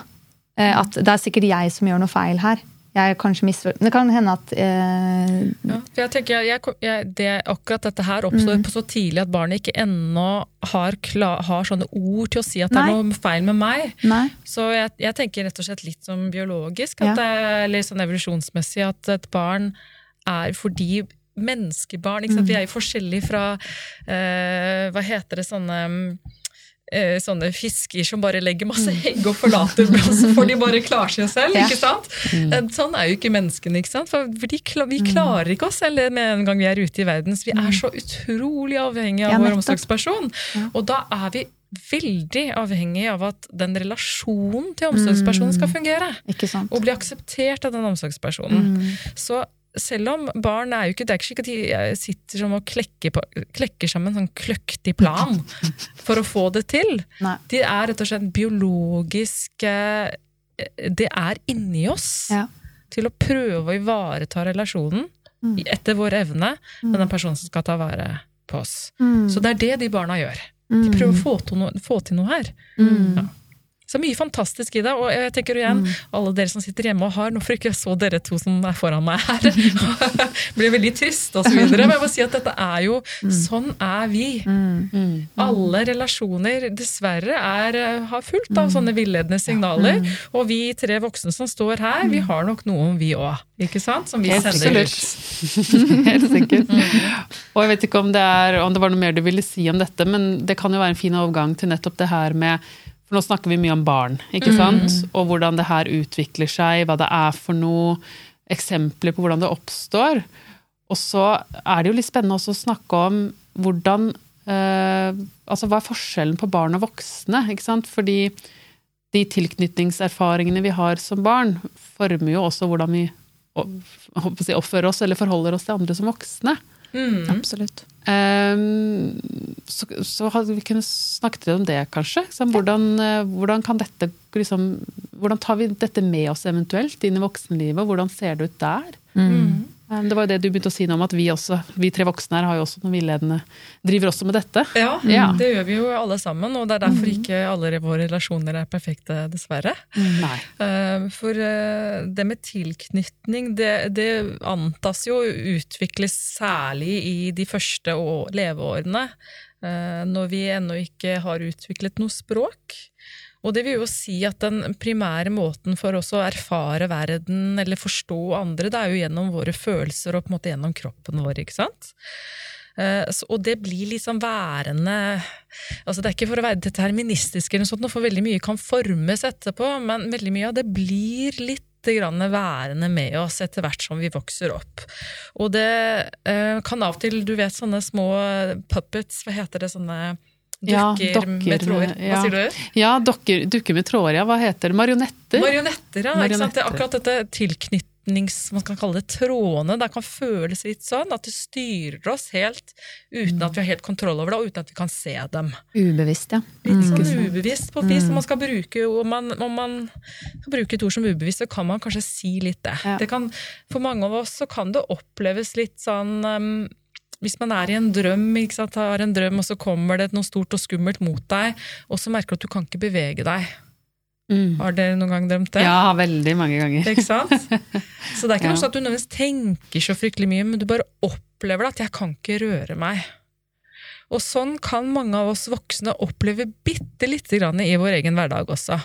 Eh, 0.57 0.71
At 0.77 0.93
det 0.99 1.09
er 1.09 1.19
sikkert 1.23 1.49
jeg 1.51 1.73
som 1.75 1.89
gjør 1.91 2.03
noe 2.05 2.11
feil 2.11 2.39
her. 2.43 2.63
Jeg 2.91 3.13
er 3.13 3.19
kanskje 3.21 3.47
misfor... 3.47 3.77
Det 3.79 3.93
kan 3.95 4.09
hende 4.11 4.33
at 4.35 4.53
eh, 4.59 5.35
Ja, 5.69 5.77
jeg 6.01 6.11
tenker, 6.11 6.43
jeg, 6.43 6.73
jeg, 6.83 7.07
det, 7.15 7.29
Akkurat 7.51 7.87
dette 7.87 8.03
her 8.07 8.27
oppstår 8.27 8.59
på 8.67 8.73
så 8.75 8.83
tidlig 8.83 9.23
at 9.23 9.31
barnet 9.31 9.61
ikke 9.61 9.77
ennå 9.85 10.27
har, 10.73 10.99
har 11.47 11.69
sånne 11.69 11.87
ord 11.87 12.33
til 12.35 12.43
å 12.43 12.47
si 12.47 12.65
at 12.67 12.75
det 12.75 12.83
er 12.83 12.91
noe 12.91 13.15
feil 13.15 13.47
med 13.47 13.61
meg. 13.61 13.95
Nei. 14.03 14.25
Så 14.43 14.67
jeg, 14.75 14.91
jeg 15.07 15.17
tenker 15.21 15.47
rett 15.47 15.63
og 15.63 15.69
slett 15.69 15.87
litt 15.87 16.03
som 16.05 16.27
biologisk, 16.35 17.05
at 17.05 17.13
Ja. 17.13 17.17
det 17.21 17.31
eller 17.69 17.87
sånn 17.87 18.03
evolusjonsmessig 18.03 18.85
at 18.89 19.15
et 19.15 19.31
barn 19.31 19.71
er 20.29 20.53
fordi 20.59 21.05
menneskebarn? 21.41 22.27
Mm. 22.27 22.45
Vi 22.49 22.59
er 22.59 22.67
jo 22.67 22.75
forskjellige 22.75 23.29
fra 23.31 23.45
eh, 24.11 24.91
Hva 24.93 25.03
heter 25.07 25.41
det 25.41 25.47
sånne 25.49 25.81
eh, 26.93 27.19
Sånne 27.23 27.53
fisker 27.55 28.05
som 28.07 28.21
bare 28.21 28.41
legger 28.43 28.67
masse 28.67 28.91
egg 29.07 29.25
og 29.27 29.37
forlater 29.39 29.87
og 29.91 30.35
for 30.35 30.45
de 30.51 30.57
bare 30.61 30.81
klarer 30.83 31.13
seg 31.15 31.29
selv. 31.31 31.55
Mm. 31.55 31.65
Ikke 31.67 31.79
sant? 31.79 32.09
Eh, 32.35 32.67
Sånn 32.75 32.95
er 32.99 33.09
jo 33.11 33.17
ikke 33.19 33.31
menneskene. 33.35 33.79
ikke 33.83 33.93
sant? 33.95 34.09
For 34.11 34.27
de, 34.27 34.59
Mm. 34.61 34.89
vi 34.91 34.99
klarer 35.13 35.51
ikke 35.55 35.67
oss 35.69 35.79
selv 35.83 36.11
med 36.13 36.39
en 36.41 36.45
gang 36.45 36.59
vi 36.59 36.65
er 36.67 36.77
ute 36.83 37.03
i 37.03 37.05
verden. 37.09 37.37
Så 37.37 37.45
vi 37.51 37.53
er 37.57 37.71
så 37.73 37.91
utrolig 37.93 38.77
avhengige 38.79 39.31
av 39.33 39.41
vår 39.41 39.57
omsorgsperson. 39.59 40.31
Og 40.75 40.85
da 40.87 41.05
er 41.11 41.31
vi 41.31 41.47
veldig 41.93 42.55
avhengig 42.59 43.07
av 43.13 43.23
at 43.23 43.47
den 43.55 43.75
relasjonen 43.79 44.73
til 44.77 44.89
omsorgspersonen 44.91 45.55
skal 45.55 45.69
fungere. 45.71 46.09
Og 46.71 46.83
bli 46.83 46.91
akseptert 46.91 47.65
av 47.65 47.73
den 47.73 47.85
omsorgspersonen. 47.85 48.97
Så 49.15 49.45
selv 49.79 50.11
om 50.11 50.25
barn 50.43 50.73
er 50.75 50.89
jo 50.89 50.95
ikke 50.95 51.05
Det 51.07 51.15
er 51.15 51.21
ikke 51.21 51.29
slik 51.29 51.43
at 51.43 51.49
de 51.51 51.59
eh, 51.77 51.93
sitter 51.99 52.43
som 52.43 52.55
og 52.57 52.65
klekker, 52.67 53.13
på, 53.15 53.23
klekker 53.57 53.91
sammen 53.91 54.13
en 54.13 54.25
sånn 54.25 54.33
kløktig 54.39 54.97
plan 54.99 55.37
for 56.05 56.19
å 56.21 56.27
få 56.27 56.49
det 56.55 56.65
til. 56.73 57.03
Nei. 57.23 57.37
De 57.53 57.63
er 57.63 57.91
rett 57.93 58.03
og 58.03 58.11
slett 58.11 58.27
biologisk 58.35 59.67
eh, 59.69 60.11
Det 60.91 61.07
er 61.09 61.41
inni 61.51 61.87
oss 61.93 62.31
Ja. 62.35 62.47
til 62.91 63.07
å 63.07 63.15
prøve 63.15 63.71
å 63.71 63.77
ivareta 63.79 64.45
relasjonen 64.49 65.07
mm. 65.07 65.59
etter 65.67 65.95
vår 65.99 66.19
evne 66.25 66.57
med 66.83 66.99
den 66.99 67.11
personen 67.13 67.39
som 67.39 67.47
skal 67.51 67.63
ta 67.67 67.79
vare 67.81 68.09
på 68.51 68.59
oss. 68.59 68.91
Mm. 68.99 69.29
Så 69.31 69.39
det 69.41 69.55
er 69.55 69.61
det 69.63 69.75
de 69.85 69.93
barna 69.95 70.19
gjør. 70.19 70.41
De 70.71 70.91
prøver 70.91 71.15
å 71.15 71.19
få 71.23 71.37
til 71.47 71.59
noe, 71.63 71.81
få 71.83 72.01
til 72.07 72.19
noe 72.19 72.31
her. 72.31 72.51
Mm. 72.79 73.15
Ja. 73.19 73.25
Så 73.91 73.99
mye 73.99 74.15
fantastisk 74.15 74.77
i 74.79 74.85
det. 74.87 74.93
Og 74.95 75.09
jeg 75.11 75.33
tenker 75.35 75.59
igjen, 75.59 75.83
alle 76.15 76.31
dere 76.37 76.53
som 76.53 76.63
sitter 76.63 76.91
hjemme 76.91 77.09
og 77.09 77.17
har 77.17 77.33
Nå 77.35 77.43
får 77.43 77.57
ikke 77.57 77.71
jeg 77.73 77.79
så 77.79 77.97
dere 77.99 78.21
to 78.23 78.39
som 78.39 78.61
er 78.67 78.77
foran 78.79 79.03
meg 79.07 79.19
her. 79.27 79.49
Blir 80.59 80.71
veldig 80.77 80.93
trist 80.95 81.35
og 81.39 81.49
så 81.49 81.55
videre. 81.57 81.89
Men 81.89 81.97
jeg 81.97 82.03
må 82.05 82.11
si 82.13 82.23
at 82.23 82.37
dette 82.39 82.55
er 82.55 82.87
jo 82.87 83.01
Sånn 83.35 83.73
er 83.83 84.07
vi. 84.13 84.29
Alle 85.41 85.83
relasjoner 85.91 86.69
dessverre 86.77 87.35
er, 87.35 87.79
eh, 87.79 88.07
har 88.11 88.25
fullt 88.27 88.59
av 88.61 88.71
sånne 88.73 88.95
villedende 88.95 89.41
signaler. 89.43 90.03
Og 90.35 90.47
vi 90.51 90.61
tre 90.79 91.01
voksne 91.03 91.35
som 91.35 91.49
står 91.51 91.83
her, 91.83 92.07
vi 92.13 92.23
har 92.25 92.47
nok 92.47 92.63
noen 92.69 92.99
vi 93.01 93.13
òg. 93.19 93.43
Ikke 93.61 93.81
sant? 93.83 94.09
Som 94.09 94.23
vi 94.25 94.31
Helt 94.33 94.47
sender 94.47 94.85
absolutt. 94.85 95.59
ut. 95.59 96.05
Helt 96.09 96.29
sikkert. 96.33 96.71
Og 97.55 97.65
jeg 97.65 97.73
vet 97.75 97.89
ikke 97.89 98.01
om 98.01 98.13
det, 98.15 98.23
er, 98.23 98.61
om 98.63 98.73
det 98.73 98.83
var 98.83 98.93
noe 98.93 99.03
mer 99.03 99.17
du 99.17 99.21
ville 99.25 99.45
si 99.45 99.67
om 99.73 99.81
dette, 99.81 100.07
men 100.09 100.47
det 100.47 100.57
kan 100.61 100.73
jo 100.73 100.81
være 100.81 100.95
en 100.95 101.01
fin 101.01 101.19
overgang 101.19 101.57
til 101.59 101.73
nettopp 101.73 101.99
det 102.01 102.09
her 102.13 102.37
med 102.39 102.71
For 103.11 103.19
nå 103.19 103.25
snakker 103.27 103.51
vi 103.51 103.57
mye 103.59 103.75
om 103.75 103.81
barn, 103.83 104.21
ikke 104.31 104.53
sant? 104.55 105.01
Og 105.19 105.25
hvordan 105.27 105.57
det 105.59 105.65
her 105.67 105.89
utvikler 105.91 106.47
seg, 106.47 106.85
hva 106.87 106.95
det 106.95 107.09
er 107.11 107.35
for 107.35 107.59
noe, 107.59 107.97
eksempler 108.51 109.11
på 109.15 109.25
hvordan 109.25 109.43
det 109.43 109.51
oppstår. 109.51 110.23
Og 110.91 110.99
så 110.99 111.25
er 111.59 111.83
det 111.83 111.91
jo 111.91 111.97
litt 111.97 112.07
spennende 112.07 112.39
også 112.39 112.55
å 112.55 112.61
snakke 112.61 113.01
om 113.09 113.19
hvordan 113.59 114.13
eh, 114.47 115.19
Altså 115.51 115.67
hva 115.67 115.81
er 115.81 115.89
forskjellen 115.89 116.39
på 116.39 116.47
barn 116.55 116.79
og 116.79 116.85
voksne? 116.87 117.43
ikke 117.51 117.67
sant? 117.67 117.91
Fordi 117.91 118.31
de 119.11 119.25
tilknytningserfaringene 119.27 120.63
vi 120.63 120.71
har 120.71 121.03
som 121.03 121.27
barn, 121.27 121.57
former 121.99 122.31
jo 122.31 122.45
også 122.47 122.71
hvordan 122.71 122.95
vi 122.95 123.09
oppfører 124.55 124.87
oss 124.93 125.03
eller 125.03 125.19
forholder 125.19 125.59
oss 125.59 125.67
til 125.67 125.81
andre 125.81 125.99
som 125.99 126.07
voksne. 126.07 126.55
Absolutt. 127.31 127.85
Um, 128.09 129.21
så, 129.69 129.87
så 130.07 130.31
hadde 130.33 130.57
vi 130.57 130.65
kunnet 130.65 130.87
snakket 130.87 131.47
litt 131.47 131.59
om 131.59 131.67
det, 131.69 131.81
kanskje. 131.95 132.25
Så 132.33 132.47
hvordan, 132.49 132.87
eh, 133.05 133.21
hvordan 133.29 133.65
kan 133.67 133.81
dette 133.81 134.11
liksom, 134.35 134.73
Hvordan 135.21 135.41
tar 135.43 135.59
vi 135.61 135.67
dette 135.69 136.01
med 136.01 136.31
oss 136.33 136.47
eventuelt 136.49 137.03
inn 137.05 137.19
i 137.19 137.21
voksenlivet? 137.21 137.85
Hvordan 137.85 138.09
ser 138.09 138.39
det 138.41 138.49
ut 138.49 138.55
der? 138.63 138.95
Mm. 139.13 139.67
Ehm, 139.91 140.09
det 140.09 140.15
var 140.15 140.27
jo 140.27 140.31
det 140.31 140.39
du 140.45 140.49
begynte 140.51 140.71
å 140.71 140.75
si 140.75 140.87
nå 140.87 140.95
om 140.95 141.03
at 141.03 141.15
vi 141.17 141.27
også, 141.33 141.59
vi 141.75 141.91
tre 141.91 142.05
voksne 142.07 142.39
her 142.39 142.47
har 142.47 142.59
jo 142.61 142.65
også 142.67 142.83
noen 142.85 142.95
villedende 142.95 143.41
Driver 143.87 144.11
også 144.13 144.27
med 144.29 144.37
dette. 144.39 144.63
Ja, 144.79 145.01
Ja. 145.09 145.27
det 145.37 145.49
gjør 145.55 145.65
vi 145.67 145.77
jo 145.81 145.89
alle 145.91 146.19
sammen, 146.23 146.55
og 146.57 146.69
det 146.69 146.77
er 146.79 146.85
derfor 146.87 147.11
ikke 147.11 147.41
alle 147.49 147.81
våre 147.83 148.07
relasjoner 148.07 148.61
er 148.63 148.67
perfekte, 148.71 149.29
dessverre. 149.33 149.75
Nei. 149.97 150.39
Eh, 150.63 151.09
For 151.11 151.31
eh, 151.35 152.07
det 152.07 152.27
med 152.27 152.43
tilknytning, 152.47 153.55
det, 153.59 153.95
det 153.97 154.39
antas 154.47 155.07
jo 155.09 155.21
utvikles 155.25 156.15
særlig 156.39 156.97
i 157.05 157.31
de 157.33 157.47
første 157.49 157.95
leveårene, 158.37 159.09
eh, 159.65 160.05
når 160.07 160.31
vi 160.31 160.45
ennå 160.55 160.77
ikke 160.87 161.19
har 161.25 161.43
utviklet 161.45 161.99
noe 161.99 162.13
språk. 162.13 162.77
Og 163.41 163.55
det 163.57 163.65
vil 163.65 163.79
jo 163.79 163.89
si 163.89 164.19
at 164.29 164.43
den 164.45 164.75
primære 164.81 165.33
måten 165.33 165.79
for 165.81 165.97
oss 165.97 166.13
å 166.13 166.21
erfare 166.25 166.91
verden 166.91 167.59
eller 167.61 167.81
forstå 167.81 168.21
andre, 168.37 168.69
det 168.73 168.81
er 168.81 168.93
jo 168.93 169.01
gjennom 169.01 169.33
våre 169.33 169.55
følelser 169.57 170.17
og 170.19 170.27
på 170.27 170.33
en 170.33 170.37
måte 170.37 170.53
gjennom 170.53 170.77
kroppen 170.77 171.23
vår, 171.25 171.41
ikke 171.45 171.57
sant? 171.57 171.95
Eh, 172.77 173.09
Og 173.29 173.41
det 173.43 173.57
blir 173.65 173.89
liksom 173.91 174.21
værende 174.23 175.21
altså 175.85 176.01
Det 176.01 176.11
er 176.11 176.15
ikke 176.15 176.29
for 176.31 176.41
å 176.41 176.45
være 176.47 176.63
deterministisk, 176.63 177.53
eller 177.53 177.65
noe 177.65 177.73
sånt, 177.73 177.91
for 177.91 178.05
veldig 178.05 178.23
mye 178.23 178.43
kan 178.45 178.61
formes 178.61 179.25
etterpå, 179.27 179.73
men 179.83 180.11
veldig 180.13 180.33
mye 180.37 180.51
av 180.53 180.55
det 180.61 180.69
blir 180.69 181.41
litt 181.43 181.67
grann 181.81 182.21
værende 182.31 182.91
med 182.93 183.17
oss 183.17 183.41
etter 183.41 183.65
hvert 183.65 183.83
som 183.83 183.99
vi 183.99 184.11
vokser 184.13 184.53
opp. 184.53 184.85
Og 185.41 185.49
det 185.55 185.65
eh, 186.29 186.61
kan 186.61 186.85
av 186.85 186.99
og 186.99 187.01
til, 187.03 187.23
du 187.25 187.33
vet 187.39 187.57
sånne 187.57 187.81
små 187.83 188.11
puppets, 188.69 189.25
hva 189.25 189.33
heter 189.41 189.65
det, 189.65 189.73
sånne 189.73 190.01
Ja, 190.61 190.91
dukker, 190.93 191.15
dokker 191.15 191.49
med 191.49 191.63
tråder. 191.65 191.93
Hva 191.97 192.09
ja. 192.11 192.17
sier 192.21 192.35
du? 192.35 192.65
Ja, 192.77 192.97
dokker, 193.01 193.45
dukker 193.49 193.77
med 193.77 193.87
tråder, 193.89 194.19
ja. 194.21 194.25
Hva 194.29 194.37
heter 194.41 194.73
det? 194.73 194.77
Marionetter? 194.77 195.41
Marionetter, 195.41 196.09
ja. 196.11 196.17
Sant? 196.37 196.59
Det 196.59 196.61
er 196.61 196.69
akkurat 196.69 196.97
dette 196.99 197.15
tilknytnings... 197.33 198.37
Man 198.53 198.65
kan 198.67 198.77
kalle 198.77 199.01
det 199.01 199.07
trådene. 199.15 199.79
Det 199.81 199.89
kan 199.95 200.05
føles 200.05 200.67
litt 200.69 200.85
sånn 200.85 201.15
at 201.17 201.25
det 201.25 201.33
styrer 201.33 202.11
oss 202.13 202.27
helt 202.35 202.75
uten 203.09 203.41
at 203.47 203.57
vi 203.57 203.63
har 203.63 203.71
helt 203.71 203.85
kontroll 203.87 204.21
over 204.21 204.35
det, 204.35 204.41
og 204.41 204.51
uten 204.51 204.67
at 204.67 204.73
vi 204.75 204.77
kan 204.83 204.93
se 204.93 205.15
dem. 205.33 205.49
Ubevisst, 205.73 206.37
ja. 206.37 206.43
Litt 206.69 206.91
sånn 206.91 207.25
ubevisst 207.31 207.73
på 207.73 207.81
et 207.81 207.95
vis. 207.95 208.11
Mm. 208.11 208.19
man 208.19 208.27
skal 208.27 208.41
bruke, 208.43 208.85
om 208.91 209.11
man, 209.17 209.33
om 209.41 209.57
man 209.57 209.79
skal 210.43 210.57
bruke 210.59 210.77
et 210.77 210.85
ord 210.85 210.97
som 210.99 211.09
ubevisst, 211.09 211.41
så 211.41 211.49
kan 211.49 211.71
man 211.71 211.81
kanskje 211.81 212.05
si 212.05 212.35
litt 212.45 212.61
det. 212.69 212.77
Ja. 212.85 212.99
det 213.01 213.09
kan, 213.09 213.31
for 213.73 213.81
mange 213.81 214.05
av 214.05 214.21
oss 214.21 214.37
så 214.43 214.51
kan 214.51 214.77
det 214.77 214.85
oppleves 214.93 215.55
litt 215.57 215.79
sånn 215.81 216.21
um, 216.21 216.53
hvis 217.21 217.37
man 217.41 217.53
er 217.53 217.71
i 217.71 217.77
en 217.77 217.91
drøm, 217.93 218.29
sant, 218.53 218.79
har 218.81 219.03
en 219.05 219.13
drøm, 219.17 219.41
og 219.43 219.45
så 219.45 219.57
kommer 219.61 220.01
det 220.01 220.13
noe 220.17 220.25
stort 220.25 220.57
og 220.57 220.61
skummelt 220.63 221.03
mot 221.05 221.21
deg, 221.29 221.59
og 221.89 222.01
så 222.01 222.13
merker 222.13 222.35
du 222.37 222.41
at 222.41 222.47
du 222.47 222.53
kan 222.53 222.65
ikke 222.65 222.81
bevege 222.81 223.27
deg. 223.27 223.51
Mm. 224.31 224.61
Har 224.61 224.73
dere 224.77 224.95
noen 224.95 225.11
gang 225.11 225.25
drømt 225.29 225.51
det? 225.57 225.65
Ja, 225.67 225.91
veldig 225.99 226.35
mange 226.39 226.61
ganger. 226.61 226.87
Ikke 226.93 227.03
sant? 227.03 227.33
Så 228.19 228.29
det 228.29 228.37
er 228.37 228.39
ikke 228.39 228.47
Ja. 228.47 228.53
noe 228.55 228.61
sånn 228.61 228.71
at 228.71 228.77
du 228.77 228.81
nødvendigvis 228.85 229.11
tenker 229.11 229.83
så 229.83 229.97
fryktelig 229.99 230.29
mye, 230.31 230.45
men 230.47 230.61
du 230.63 230.67
bare 230.71 230.87
opplever 231.03 231.67
det 231.67 231.73
at 231.75 231.81
'jeg 231.83 231.93
kan 231.99 232.15
ikke 232.15 232.39
røre 232.45 232.77
meg'. 232.79 233.03
Og 234.11 234.23
sånn 234.23 234.57
kan 234.63 234.87
mange 234.93 235.15
av 235.19 235.29
oss 235.35 235.49
voksne 235.51 235.95
oppleve 235.99 236.47
bitte 236.65 237.07
lite 237.11 237.39
grann 237.39 237.61
i 237.61 237.75
vår 237.79 237.99
egen 238.01 238.15
hverdag 238.15 238.47
også. 238.47 238.79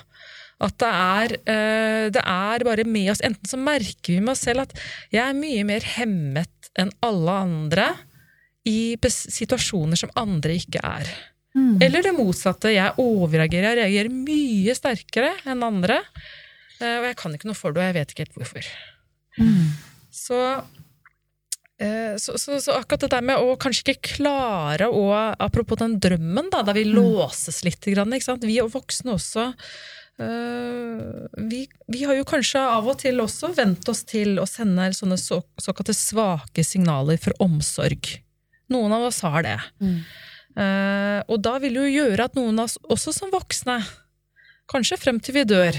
At 0.62 0.78
det 0.78 0.90
er, 0.90 1.34
eh, 1.46 2.10
det 2.10 2.22
er 2.26 2.64
bare 2.64 2.84
med 2.86 3.12
oss. 3.12 3.22
Enten 3.22 3.46
så 3.46 3.58
merker 3.58 4.14
vi 4.16 4.20
med 4.20 4.32
oss 4.32 4.42
selv 4.46 4.62
at 4.62 4.74
jeg 5.12 5.22
er 5.22 5.34
mye 5.34 5.64
mer 5.66 5.82
hemmet 5.82 6.70
enn 6.78 6.92
alle 7.04 7.32
andre 7.32 7.88
i 8.66 8.96
situasjoner 9.02 10.00
som 10.00 10.12
andre 10.18 10.56
ikke 10.60 10.82
er. 10.84 11.10
Eller 11.56 12.04
det 12.04 12.12
motsatte. 12.18 12.74
Jeg 12.74 12.98
overreagerer. 13.00 13.78
Jeg 13.78 13.78
reagerer 13.80 14.12
mye 14.12 14.74
sterkere 14.76 15.30
enn 15.48 15.64
andre. 15.64 16.02
Eh, 16.82 16.98
Og 17.00 17.06
jeg 17.08 17.16
kan 17.22 17.36
ikke 17.38 17.48
noe 17.48 17.56
for 17.56 17.72
det, 17.72 17.80
og 17.80 17.88
jeg 17.88 17.96
vet 17.96 18.12
ikke 18.12 18.26
helt 18.26 18.40
hvorfor. 18.42 18.72
Så, 20.16 20.40
eh, 21.80 22.16
så, 22.20 22.36
så, 22.40 22.58
så 22.64 22.76
akkurat 22.80 23.06
det 23.06 23.12
der 23.14 23.24
med 23.24 23.40
å 23.40 23.56
kanskje 23.60 23.94
ikke 23.96 24.16
klare 24.18 24.88
å 24.92 25.06
Apropos 25.40 25.80
den 25.80 25.98
drømmen, 26.04 26.50
da, 26.52 26.64
der 26.68 26.76
vi 26.78 26.86
låses 26.90 27.64
litt. 27.64 27.86
Vi 27.86 28.60
og 28.64 28.72
voksne 28.76 29.16
også. 29.16 29.48
eh, 30.20 31.40
vi, 31.52 31.66
vi 31.92 32.04
har 32.08 32.16
jo 32.20 32.28
kanskje 32.28 32.60
av 32.60 32.88
og 32.88 33.00
til 33.04 33.20
også 33.24 33.54
vent 33.56 33.88
oss 33.92 34.04
til 34.08 34.40
å 34.40 34.48
sende 34.50 34.92
sånne 34.96 35.18
så, 35.20 35.42
såkalte 35.60 35.96
svake 35.96 36.64
signaler 36.64 37.20
for 37.22 37.36
omsorg. 37.44 38.18
Noen 38.74 38.94
av 38.98 39.04
oss 39.10 39.20
har 39.26 39.44
det. 39.46 39.60
Eh, 40.56 41.20
og 41.28 41.42
da 41.44 41.58
vil 41.60 41.76
det 41.76 41.84
jo 41.86 41.94
gjøre 42.06 42.26
at 42.30 42.38
noen 42.40 42.60
av 42.62 42.70
oss, 42.70 42.78
også 42.90 43.14
som 43.14 43.32
voksne, 43.34 43.80
kanskje 44.72 44.98
frem 44.98 45.20
til 45.22 45.36
vi 45.36 45.44
dør, 45.46 45.76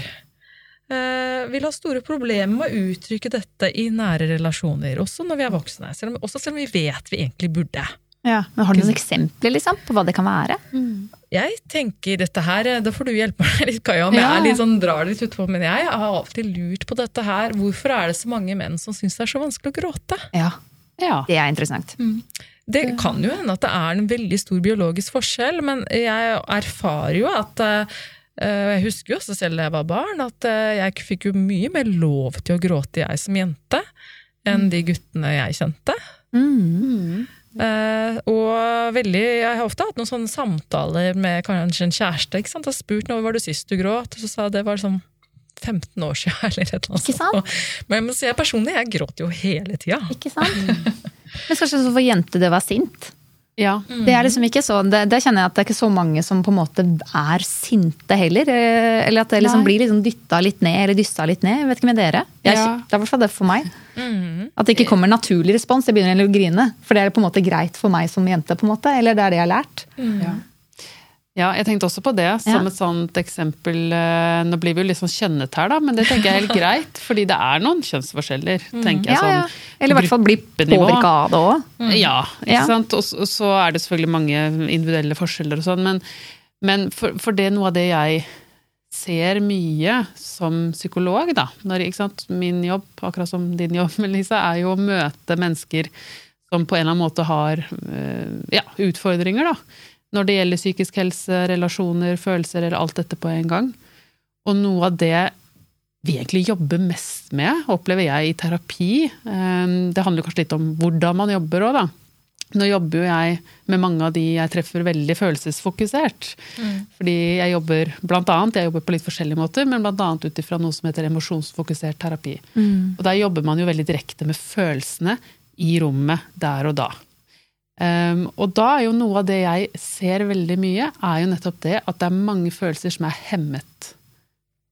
uh, 0.93 1.43
vil 1.51 1.65
ha 1.67 1.71
store 1.75 1.99
problemer 2.05 2.53
med 2.53 2.71
å 2.71 2.83
uttrykke 2.93 3.31
dette 3.33 3.71
i 3.75 3.89
nære 3.91 4.29
relasjoner, 4.37 5.01
også 5.03 5.25
når 5.27 5.39
vi 5.41 5.47
er 5.47 5.55
voksne. 5.55 5.89
Selv 5.97 6.13
om, 6.13 6.19
også 6.23 6.39
selv 6.39 6.55
om 6.55 6.61
vi 6.61 6.69
vet 6.71 7.11
vi 7.11 7.19
egentlig 7.25 7.49
burde. 7.57 7.83
Ja, 8.27 8.41
men 8.55 8.65
Har 8.67 8.75
du 8.75 8.81
noen 8.81 8.91
eksempler 8.95 9.53
liksom, 9.53 9.77
på 9.87 9.93
hva 9.95 10.03
det 10.07 10.13
kan 10.17 10.25
være? 10.27 10.57
Jeg 11.31 11.59
tenker 11.71 12.17
dette 12.19 12.41
her, 12.43 12.69
Da 12.83 12.91
får 12.91 13.07
du 13.07 13.11
hjelpe 13.15 13.43
meg 13.45 13.61
litt, 13.69 13.83
Kaja, 13.87 14.07
om 14.09 14.15
jeg 14.17 14.23
Ja. 14.23 14.31
er 14.37 14.43
litt 14.43 14.59
sånn, 14.59 14.77
drar 14.83 15.05
litt 15.07 15.21
utpå. 15.23 15.45
Men 15.47 15.63
jeg 15.63 15.85
har 15.87 16.07
alltid 16.07 16.49
lurt 16.55 16.87
på 16.89 16.95
dette 16.97 17.23
her. 17.23 17.51
Hvorfor 17.55 17.93
er 17.95 18.07
det 18.11 18.17
så 18.19 18.31
mange 18.31 18.55
menn 18.57 18.75
som 18.81 18.95
syns 18.95 19.15
det 19.19 19.27
er 19.27 19.31
så 19.31 19.43
vanskelig 19.43 19.71
å 19.73 19.77
gråte? 19.81 20.19
Ja, 20.35 20.51
Ja. 20.99 21.23
Det 21.27 21.37
er 21.37 21.47
interessant. 21.51 21.93
Det 22.67 22.83
kan 22.99 23.21
jo 23.23 23.31
hende 23.31 23.53
at 23.55 23.63
det 23.63 23.71
er 23.71 23.95
en 23.95 24.09
veldig 24.11 24.37
stor 24.41 24.59
biologisk 24.63 25.15
forskjell, 25.15 25.61
men 25.63 25.85
jeg 25.93 26.33
erfarer 26.51 27.15
jo 27.21 27.29
at 27.31 27.61
eh, 27.63 27.97
Jeg 28.43 28.83
husker 28.83 29.13
jo 29.13 29.19
også 29.21 29.37
selv 29.39 29.57
da 29.57 29.69
jeg 29.69 29.75
var 29.77 29.87
barn, 29.87 30.19
at 30.25 30.45
eh, 30.49 30.73
jeg 30.81 31.05
fikk 31.07 31.29
jo 31.29 31.33
mye 31.37 31.71
mer 31.73 31.87
lov 31.87 32.41
til 32.43 32.57
å 32.57 32.61
gråte, 32.61 33.05
jeg 33.05 33.23
som 33.23 33.39
jente, 33.39 33.79
enn 34.47 34.67
de 34.71 34.83
guttene 34.91 35.31
jeg 35.37 35.57
kjente. 35.61 35.95
Eh, 37.57 38.17
og 38.29 38.93
veldig, 38.93 39.23
jeg 39.41 39.57
har 39.57 39.65
ofte 39.65 39.87
hatt 39.87 39.97
noen 39.97 40.09
sånne 40.09 40.29
samtaler 40.29 41.17
med 41.17 41.45
kanskje 41.47 41.87
en 41.87 41.95
kjæreste. 41.95 42.41
ikke 42.43 42.51
sant? 42.51 42.67
Jeg 42.67 42.75
har 42.75 42.77
spurt 42.83 43.09
når 43.09 43.23
var 43.25 43.37
det 43.37 43.45
sist 43.47 43.71
du 43.71 43.77
gråt, 43.79 44.13
og 44.13 44.21
så 44.21 44.29
sa 44.29 44.45
jeg 44.45 44.59
det 44.59 44.65
var 44.67 44.81
sånn 44.81 44.99
15 45.63 46.03
år 46.05 46.19
siden. 46.19 46.37
eller 46.51 46.67
et 46.67 46.73
eller 46.75 46.91
annet 46.91 47.07
Ikke 47.07 47.17
sant? 47.17 47.39
sånt. 47.39 47.85
Men 47.89 48.11
si, 48.13 48.27
jeg 48.27 48.37
personlig, 48.37 48.75
jeg 48.77 48.91
gråter 48.99 49.25
jo 49.25 49.31
hele 49.33 49.79
tida. 49.81 50.03
Ikke 50.13 50.33
sant? 50.35 51.07
Men 51.47 51.57
kanskje 51.59 51.79
så 51.83 51.91
for 51.93 52.03
jente 52.03 52.39
det 52.41 52.49
var 52.53 52.63
sint? 52.65 53.11
Ja. 53.57 53.79
Det 54.05 54.13
er 54.13 54.21
liksom 54.27 54.43
ikke 54.45 54.61
så, 54.61 54.83
det, 54.85 54.99
det 55.09 55.17
kjenner 55.23 55.41
jeg 55.41 55.49
at 55.49 55.53
det 55.57 55.61
er 55.63 55.65
ikke 55.65 55.75
så 55.79 55.87
mange 55.89 56.21
som 56.21 56.43
på 56.45 56.51
en 56.53 56.59
måte 56.59 56.83
er 57.17 57.41
sinte 57.41 58.13
heller. 58.19 58.45
eh, 58.53 59.07
Eller 59.07 59.23
at 59.25 59.31
det 59.33 59.39
liksom 59.41 59.63
blir 59.65 59.79
liksom 59.81 60.03
dytta 60.05 60.37
litt 60.45 60.61
ned, 60.61 60.77
eller 60.83 60.93
dyssa 60.99 61.25
litt 61.25 61.41
ned. 61.41 61.63
Jeg 61.63 61.69
vet 61.71 61.81
ikke 61.81 61.89
med 61.89 61.97
dere. 61.97 62.21
Jeg, 62.45 62.53
Ja. 62.53 62.67
Det 62.85 62.93
er 62.93 62.99
i 62.99 63.01
hvert 63.01 63.09
fall 63.09 63.23
det 63.25 63.31
for 63.33 63.49
meg. 63.49 63.65
At 64.55 64.65
det 64.69 64.75
ikke 64.77 64.85
kommer 64.91 65.09
naturlig 65.09 65.55
respons. 65.57 65.87
Jeg 65.89 65.95
begynner 65.97 66.21
å 66.21 66.29
grine. 66.31 66.67
For 66.85 66.93
det 66.93 67.01
er 67.01 67.09
på 67.09 67.17
en 67.17 67.25
måte 67.31 67.41
greit 67.41 67.75
for 67.81 67.89
meg 67.89 68.11
som 68.13 68.27
jente, 68.29 68.53
på 68.55 68.67
en 68.67 68.75
måte. 68.75 68.93
Eller 68.93 69.17
det 69.17 69.25
er 69.25 69.33
det 69.33 69.39
jeg 69.41 69.47
har 69.49 69.55
lært. 69.57 69.85
Ja. 69.97 70.35
Ja, 71.37 71.51
jeg 71.53 71.67
tenkte 71.67 71.85
også 71.85 72.01
på 72.01 72.11
det 72.17 72.29
som 72.41 72.55
Ja. 72.63 72.69
et 72.71 72.73
sånt 72.77 73.17
eksempel. 73.21 73.91
eh, 73.93 74.43
Nå 74.49 74.57
blir 74.59 74.73
vi 74.73 74.81
jo 74.81 74.87
litt 74.89 74.97
sånn 74.97 75.11
kjønnet 75.13 75.53
her, 75.59 75.69
da, 75.69 75.77
men 75.79 75.95
det 75.95 76.07
tenker 76.09 76.25
jeg 76.31 76.33
er 76.33 76.39
helt 76.47 76.55
greit. 76.57 76.97
Fordi 77.03 77.25
det 77.29 77.37
er 77.37 77.59
noen 77.61 77.83
kjønnsforskjeller, 77.85 78.65
tenker 78.81 79.11
jeg. 79.11 79.19
Ja, 79.21 79.29
ja. 79.35 79.43
sånn 79.45 79.83
Eller 79.85 79.93
i 79.93 79.99
hvert 79.99 80.09
fall 80.09 80.23
bli 80.25 80.37
påvirka 80.37 81.11
av 81.13 81.29
det 81.35 81.37
òg. 81.37 81.93
Ja, 81.99 82.15
ikke 82.41 82.51
Ja. 82.57 82.65
sant. 82.65 82.93
Og, 82.97 83.03
så 83.29 83.51
er 83.67 83.71
det 83.71 83.81
selvfølgelig 83.83 84.09
mange 84.17 84.41
individuelle 84.73 85.13
forskjeller 85.15 85.61
og 85.61 85.63
sånn, 85.69 85.83
men, 85.85 86.01
men 86.61 86.89
for, 86.89 87.13
for 87.21 87.31
det 87.37 87.45
er 87.51 87.55
noe 87.55 87.67
av 87.69 87.73
det 87.77 87.87
jeg 87.91 88.25
ser 88.97 89.39
mye 89.43 90.07
som 90.17 90.71
psykolog, 90.73 91.29
da. 91.35 91.49
Når? 91.67 91.83
Min 92.33 92.63
jobb, 92.65 92.85
akkurat 93.03 93.29
som 93.29 93.51
din 93.55 93.75
jobb, 93.77 93.91
Melissa, 94.03 94.39
er 94.53 94.63
jo 94.63 94.73
å 94.73 94.79
møte 94.79 95.37
mennesker 95.37 95.89
som 96.49 96.65
på 96.65 96.77
en 96.77 96.87
eller 96.87 96.95
annen 96.95 97.03
måte 97.03 97.25
har 97.27 97.59
eh, 97.59 98.31
ja, 98.55 98.63
utfordringer, 98.79 99.43
da. 99.51 99.55
Når 100.15 100.25
det 100.27 100.37
gjelder 100.37 100.61
psykisk 100.61 100.95
helse, 101.01 101.41
relasjoner, 101.51 102.15
følelser 102.21 102.63
eller 102.63 102.77
alt 102.79 102.95
dette 102.95 103.17
på 103.19 103.27
en 103.31 103.47
gang. 103.51 103.73
Og 104.47 104.55
noe 104.55 104.87
av 104.87 104.95
det 104.97 105.29
vi 106.07 106.15
egentlig 106.15 106.45
jobber 106.47 106.79
mest 106.79 107.33
med, 107.35 107.65
opplever 107.73 108.05
jeg 108.07 108.29
i 108.29 108.35
terapi. 108.39 108.91
eh, 109.11 109.91
Det 109.91 110.03
handler 110.05 110.23
kanskje 110.23 110.45
litt 110.45 110.53
om 110.55 110.75
hvordan 110.79 111.15
man 111.19 111.29
jobber 111.33 111.65
òg, 111.67 111.73
da. 111.81 111.87
Nå 112.55 112.63
jobber 112.63 113.01
jo 113.01 113.03
jeg 113.03 113.39
med 113.67 113.79
mange 113.83 114.05
av 114.07 114.13
de 114.15 114.21
jeg 114.37 114.49
treffer 114.53 114.85
veldig 114.87 115.15
følelsesfokusert. 115.19 116.29
Fordi 116.95 117.15
jeg 117.41 117.51
jobber 117.51 117.91
blant 118.07 118.29
annet, 118.31 118.55
jeg 118.55 118.69
jobber 118.69 118.85
på 118.87 118.93
litt 118.95 119.03
forskjellige 119.03 119.35
måter, 119.41 119.65
men 119.67 119.83
annet 119.83 120.23
ut 120.29 120.39
ifra 120.39 120.55
noe 120.57 120.71
som 120.71 120.87
heter 120.87 121.09
emosjonsfokusert 121.09 121.99
terapi. 121.99 122.37
Og 122.95 123.03
der 123.03 123.19
jobber 123.19 123.43
man 123.43 123.59
jo 123.59 123.65
veldig 123.67 123.83
direkte 123.85 124.23
med 124.25 124.37
følelsene 124.39 125.17
i 125.57 125.75
rommet 125.83 126.23
der 126.39 126.67
og 126.71 126.75
da. 126.79 126.87
Um, 127.77 128.23
og 128.41 128.55
da 128.57 128.71
er 128.79 128.87
jo 128.87 128.95
noe 128.97 129.19
av 129.21 129.27
det 129.29 129.37
jeg 129.43 129.69
ser 129.77 130.25
veldig 130.25 130.57
mye, 130.57 130.89
er 130.89 131.21
jo 131.21 131.29
nettopp 131.29 131.59
det 131.61 131.75
at 131.83 131.99
det 132.01 132.07
er 132.09 132.25
mange 132.31 132.49
følelser 132.53 132.95
som 132.95 133.05
er 133.05 133.19
hemmet 133.29 133.91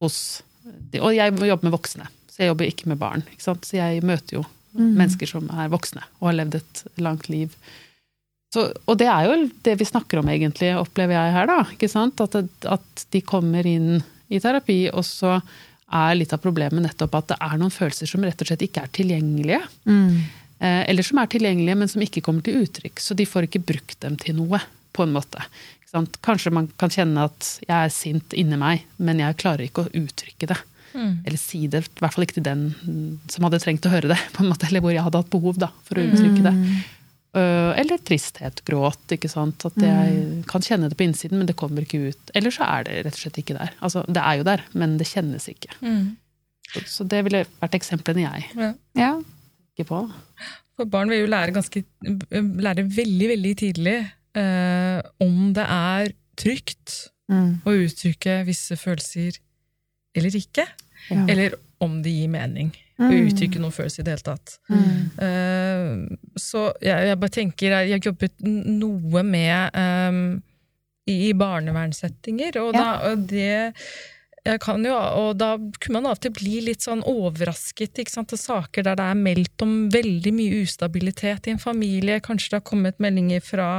hos 0.02 0.18
de, 0.66 0.98
Og 0.98 1.14
jeg 1.14 1.36
jobber 1.38 1.68
med 1.68 1.76
voksne, 1.76 2.08
så 2.32 2.42
jeg 2.42 2.50
jobber 2.50 2.66
ikke 2.68 2.90
med 2.90 2.98
barn. 2.98 3.24
Ikke 3.30 3.46
sant? 3.46 3.68
Så 3.68 3.78
jeg 3.78 4.02
møter 4.06 4.40
jo 4.40 4.46
mennesker 4.76 5.30
som 5.30 5.46
er 5.54 5.70
voksne 5.72 6.02
og 6.20 6.32
har 6.32 6.40
levd 6.40 6.58
et 6.58 6.82
langt 7.00 7.30
liv. 7.32 7.54
Så, 8.56 8.66
og 8.88 8.98
det 9.00 9.08
er 9.12 9.28
jo 9.28 9.38
det 9.68 9.76
vi 9.80 9.88
snakker 9.88 10.20
om 10.22 10.32
egentlig, 10.32 10.74
opplever 10.80 11.16
jeg 11.16 11.36
her, 11.36 11.50
da. 11.52 11.60
Ikke 11.76 11.92
sant? 11.92 12.22
At, 12.24 12.36
at 12.72 13.06
de 13.14 13.22
kommer 13.24 13.68
inn 13.68 14.00
i 14.32 14.42
terapi, 14.42 14.80
og 14.92 15.06
så 15.08 15.38
er 15.96 16.18
litt 16.18 16.34
av 16.34 16.42
problemet 16.42 16.82
nettopp 16.82 17.20
at 17.20 17.34
det 17.34 17.38
er 17.46 17.60
noen 17.62 17.74
følelser 17.74 18.10
som 18.10 18.24
rett 18.26 18.42
og 18.42 18.50
slett 18.50 18.64
ikke 18.66 18.86
er 18.88 18.94
tilgjengelige. 18.96 19.62
Eh, 19.92 20.42
eller 20.60 21.04
som 21.04 21.20
er 21.20 21.28
tilgjengelige, 21.28 21.76
men 21.78 21.90
som 21.92 22.02
ikke 22.06 22.22
kommer 22.26 22.42
til 22.46 22.62
uttrykk. 22.64 23.00
Så 23.04 23.16
de 23.18 23.26
får 23.28 23.50
ikke 23.50 23.64
brukt 23.68 24.00
dem 24.02 24.16
til 24.22 24.36
noe, 24.38 24.62
på 24.96 25.04
en 25.04 25.12
måte. 25.16 25.42
Ikke 25.82 25.92
sant? 25.92 26.16
Kanskje 26.24 26.54
man 26.56 26.70
kan 26.80 26.90
kjenne 26.94 27.26
at 27.28 27.50
jeg 27.68 27.76
er 27.76 27.92
sint 27.92 28.34
inni 28.34 28.56
meg, 28.58 28.86
men 28.98 29.20
jeg 29.20 29.36
klarer 29.42 29.66
ikke 29.68 29.84
å 29.86 29.92
uttrykke 29.92 30.48
det. 30.54 30.62
Eller 31.28 31.36
si 31.42 31.66
det, 31.68 31.82
i 31.84 32.00
hvert 32.00 32.14
fall 32.16 32.24
ikke 32.24 32.38
til 32.38 32.46
den 32.48 32.62
mm, 32.72 33.16
som 33.28 33.44
hadde 33.44 33.60
trengt 33.60 33.84
å 33.86 33.92
høre 33.92 34.08
det, 34.14 34.20
på 34.38 34.46
en 34.46 34.52
måte, 34.54 34.70
eller 34.70 34.80
hvor 34.86 34.94
jeg 34.96 35.04
hadde 35.04 35.20
hatt 35.20 35.34
behov 35.34 35.58
da, 35.60 35.68
for 35.84 36.00
å 36.00 36.06
uttrykke 36.08 36.46
det. 36.46 36.54
Øh, 37.36 37.72
Eller 37.82 38.00
tristhet, 38.00 38.62
gråt. 38.64 39.02
ikke 39.12 39.28
sant? 39.28 39.66
At 39.68 39.76
jeg 39.84 40.44
kan 40.48 40.64
kjenne 40.64 40.88
det 40.88 40.96
på 40.96 41.04
innsiden, 41.04 41.38
men 41.42 41.50
det 41.50 41.58
kommer 41.60 41.84
ikke 41.84 42.14
ut. 42.14 42.32
Eller 42.34 42.56
så 42.56 42.64
er 42.64 42.88
det 42.88 43.02
rett 43.04 43.18
og 43.18 43.20
slett 43.26 43.42
ikke 43.44 43.58
der. 43.58 43.74
Altså, 43.84 44.06
Det 44.08 44.24
er 44.24 44.38
jo 44.40 44.46
der, 44.48 44.64
men 44.72 44.96
det 44.98 45.10
kjennes 45.12 45.50
ikke. 45.52 45.76
Så, 46.72 46.86
så 46.88 47.04
det 47.12 47.20
ville 47.28 47.44
vært 47.60 47.76
eksemplene 47.76 48.24
jeg 48.24 48.48
Ja. 48.96 49.12
Gikk 49.78 49.88
på. 49.90 50.02
For 50.76 50.86
barn 50.92 51.10
vil 51.12 51.22
jo 51.24 51.32
lære, 51.32 51.54
ganske, 51.56 51.84
lære 52.68 52.84
veldig, 52.96 53.28
veldig 53.32 53.54
tidlig 53.62 53.98
eh, 54.36 55.02
om 55.24 55.52
det 55.56 55.66
er 55.72 56.14
trygt 56.40 57.10
Mm. 57.26 57.56
å 57.66 57.72
uttrykke 57.74 58.34
visse 58.46 58.76
følelser 58.78 59.40
eller 60.14 60.36
ikke. 60.38 60.62
Ja. 61.10 61.24
Eller 61.26 61.56
om 61.82 61.96
det 62.06 62.12
gir 62.14 62.28
mening 62.30 62.68
å 63.00 63.08
Mm. 63.10 63.32
uttrykke 63.32 63.58
noen 63.64 63.74
følelser 63.74 64.04
i 64.04 64.06
det 64.06 64.14
hele 64.14 64.28
tatt. 64.28 64.60
Mm. 64.70 65.00
Eh, 65.26 66.18
så 66.38 66.68
jeg, 66.86 67.08
jeg 67.10 67.20
bare 67.20 67.34
tenker 67.34 67.74
Jeg 67.82 67.92
har 67.96 68.06
jobbet 68.12 68.32
noe 68.46 69.24
med 69.24 69.72
eh, 69.74 70.40
i, 71.08 71.30
i 71.30 71.34
barnevernssettinger, 71.34 72.60
og, 72.62 72.76
Ja. 72.76 72.84
da, 72.84 73.10
og 73.10 73.26
det 73.28 73.74
jeg 74.46 74.62
kan 74.62 74.84
jo, 74.86 74.94
og 74.94 75.38
da 75.42 75.56
kunne 75.82 75.98
man 75.98 76.12
av 76.12 76.20
og 76.20 76.22
til 76.22 76.34
bli 76.36 76.60
litt 76.68 76.86
sånn 76.86 77.02
overrasket 77.10 78.02
ikke 78.04 78.14
sant, 78.14 78.30
til 78.30 78.38
saker 78.38 78.86
der 78.86 79.00
det 79.00 79.08
er 79.10 79.18
meldt 79.18 79.64
om 79.66 79.74
veldig 79.94 80.34
mye 80.38 80.60
ustabilitet 80.62 81.50
i 81.50 81.56
en 81.56 81.62
familie. 81.62 82.22
Kanskje 82.22 82.52
det 82.52 82.60
har 82.60 82.68
kommet 82.70 83.02
meldinger 83.02 83.42
fra 83.42 83.70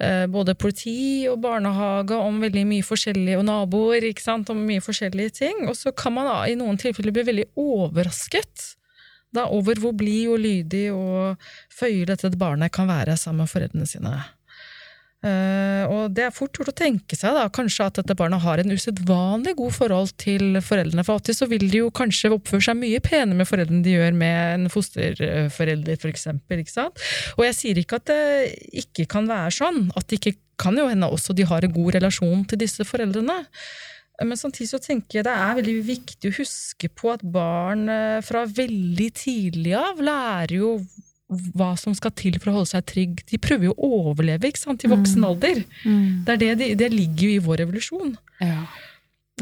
eh, 0.00 0.24
både 0.32 0.56
politi 0.56 1.26
og 1.28 1.42
barnehage 1.44 2.16
om 2.16 2.40
veldig 2.46 2.64
mye 2.72 2.86
forskjellige, 2.88 3.36
og 3.36 3.44
naboer 3.50 4.08
ikke 4.08 4.24
sant, 4.24 4.52
om 4.52 4.64
mye 4.64 4.84
forskjellige 4.84 5.36
ting. 5.42 5.66
Og 5.68 5.76
så 5.76 5.92
kan 5.92 6.16
man 6.16 6.30
da 6.30 6.38
i 6.48 6.56
noen 6.56 6.80
tilfeller 6.80 7.12
bli 7.12 7.28
veldig 7.28 7.46
overrasket 7.60 8.72
da 9.36 9.44
over 9.52 9.76
hvor 9.82 9.92
blid 9.92 10.30
og 10.32 10.40
lydig 10.40 10.86
og 10.94 11.48
føyelig 11.74 12.14
dette 12.14 12.38
barnet 12.40 12.72
kan 12.72 12.88
være 12.88 13.18
sammen 13.20 13.44
med 13.44 13.52
foreldrene 13.52 13.88
sine. 13.90 14.14
Eh, 15.24 15.84
og 15.88 16.12
det 16.14 16.26
er 16.26 16.34
fort 16.34 16.54
gjort 16.54 16.70
å 16.70 16.76
tenke 16.76 17.16
seg 17.16 17.34
da, 17.34 17.46
kanskje 17.52 17.86
at 17.88 17.98
dette 18.00 18.16
barnet 18.18 18.42
har 18.44 18.60
en 18.60 18.74
usedvanlig 18.74 19.56
god 19.58 19.74
forhold 19.74 20.12
til 20.20 20.60
foreldrene. 20.62 21.04
For 21.06 21.16
alltid 21.16 21.38
så 21.38 21.48
vil 21.50 21.66
de 21.72 21.82
jo 21.82 21.92
kanskje 21.94 22.34
oppføre 22.36 22.68
seg 22.68 22.78
mye 22.78 23.00
penere 23.04 23.38
med 23.38 23.48
foreldrene 23.48 23.82
de 23.86 23.96
gjør 23.96 24.18
med 24.20 24.38
en 24.58 24.70
fosterforelder, 24.72 25.98
for 26.02 26.12
eksempel, 26.12 26.62
ikke 26.62 26.76
sant? 26.76 27.02
Og 27.38 27.46
jeg 27.48 27.58
sier 27.60 27.82
ikke 27.82 28.00
at 28.02 28.12
det 28.12 28.22
ikke 28.84 29.08
kan 29.16 29.28
være 29.30 29.56
sånn, 29.56 29.86
at 29.96 30.06
det 30.10 30.20
ikke 30.20 30.36
kan 30.60 30.78
jo 30.78 30.86
hende 30.88 31.08
også 31.12 31.36
de 31.36 31.48
har 31.48 31.64
en 31.64 31.74
god 31.74 31.98
relasjon 31.98 32.46
til 32.48 32.60
disse 32.62 32.86
foreldrene. 32.88 33.42
Men 34.24 34.38
samtidig 34.40 34.70
så 34.70 34.80
tenker 34.80 35.18
jeg 35.18 35.26
det 35.26 35.34
er 35.36 35.58
veldig 35.58 35.74
viktig 35.84 36.30
å 36.30 36.36
huske 36.38 36.88
på 36.88 37.10
at 37.12 37.24
barn 37.24 37.84
eh, 37.92 38.22
fra 38.24 38.46
veldig 38.48 39.10
tidlig 39.16 39.74
av 39.76 40.00
lærer 40.00 40.56
jo 40.56 40.70
hva 41.28 41.72
som 41.78 41.94
skal 41.96 42.12
til 42.14 42.36
for 42.38 42.52
å 42.52 42.58
holde 42.60 42.70
seg 42.70 42.84
trygg. 42.86 43.22
De 43.26 43.38
prøver 43.42 43.70
jo 43.70 43.76
å 43.76 43.88
overleve 44.12 44.50
ikke 44.50 44.62
sant, 44.62 44.84
i 44.86 44.90
voksen 44.92 45.24
alder. 45.26 45.64
Det, 45.82 46.36
er 46.36 46.42
det, 46.42 46.50
de, 46.60 46.74
det 46.78 46.90
ligger 46.92 47.24
jo 47.26 47.32
i 47.34 47.46
vår 47.46 47.64
revolusjon. 47.64 48.12
Ja. 48.40 48.60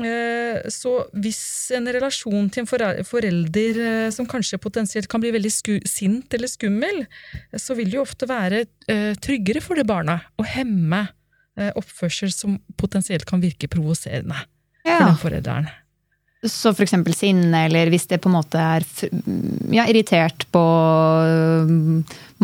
Eh, 0.03 0.65
Så 0.75 0.93
hvis 1.15 1.71
en 1.77 1.87
relasjon 1.87 2.49
til 2.51 2.65
en 2.65 3.05
forelder 3.07 3.77
eh, 3.79 4.09
som 4.11 4.27
kanskje 4.27 4.59
potensielt 4.59 5.07
kan 5.11 5.23
bli 5.23 5.31
veldig 5.37 5.53
sint 5.87 6.35
eller 6.35 6.51
skummel, 6.51 7.05
eh, 7.05 7.61
så 7.63 7.77
vil 7.79 7.93
det 7.93 8.01
jo 8.01 8.07
ofte 8.07 8.27
være 8.27 8.65
tryggere 9.23 9.63
for 9.63 9.79
det 9.79 9.87
barnet 9.89 10.27
å 10.37 10.45
hemme 10.45 11.07
oppførsel 11.79 12.33
som 12.35 12.57
potensielt 12.77 13.23
kan 13.29 13.39
virke 13.39 13.69
provoserende 13.71 14.41
for 14.83 15.05
den 15.07 15.21
forelderen. 15.21 15.69
Så 16.45 16.75
eksempel 16.85 17.15
sinne, 17.17 17.65
eller 17.67 17.89
hvis 17.93 18.09
det 18.11 18.21
på 18.23 18.29
en 18.31 18.37
måte 18.37 18.61
er 18.61 18.85
ja, 19.73 19.87
irritert 19.89 20.47
på 20.53 20.65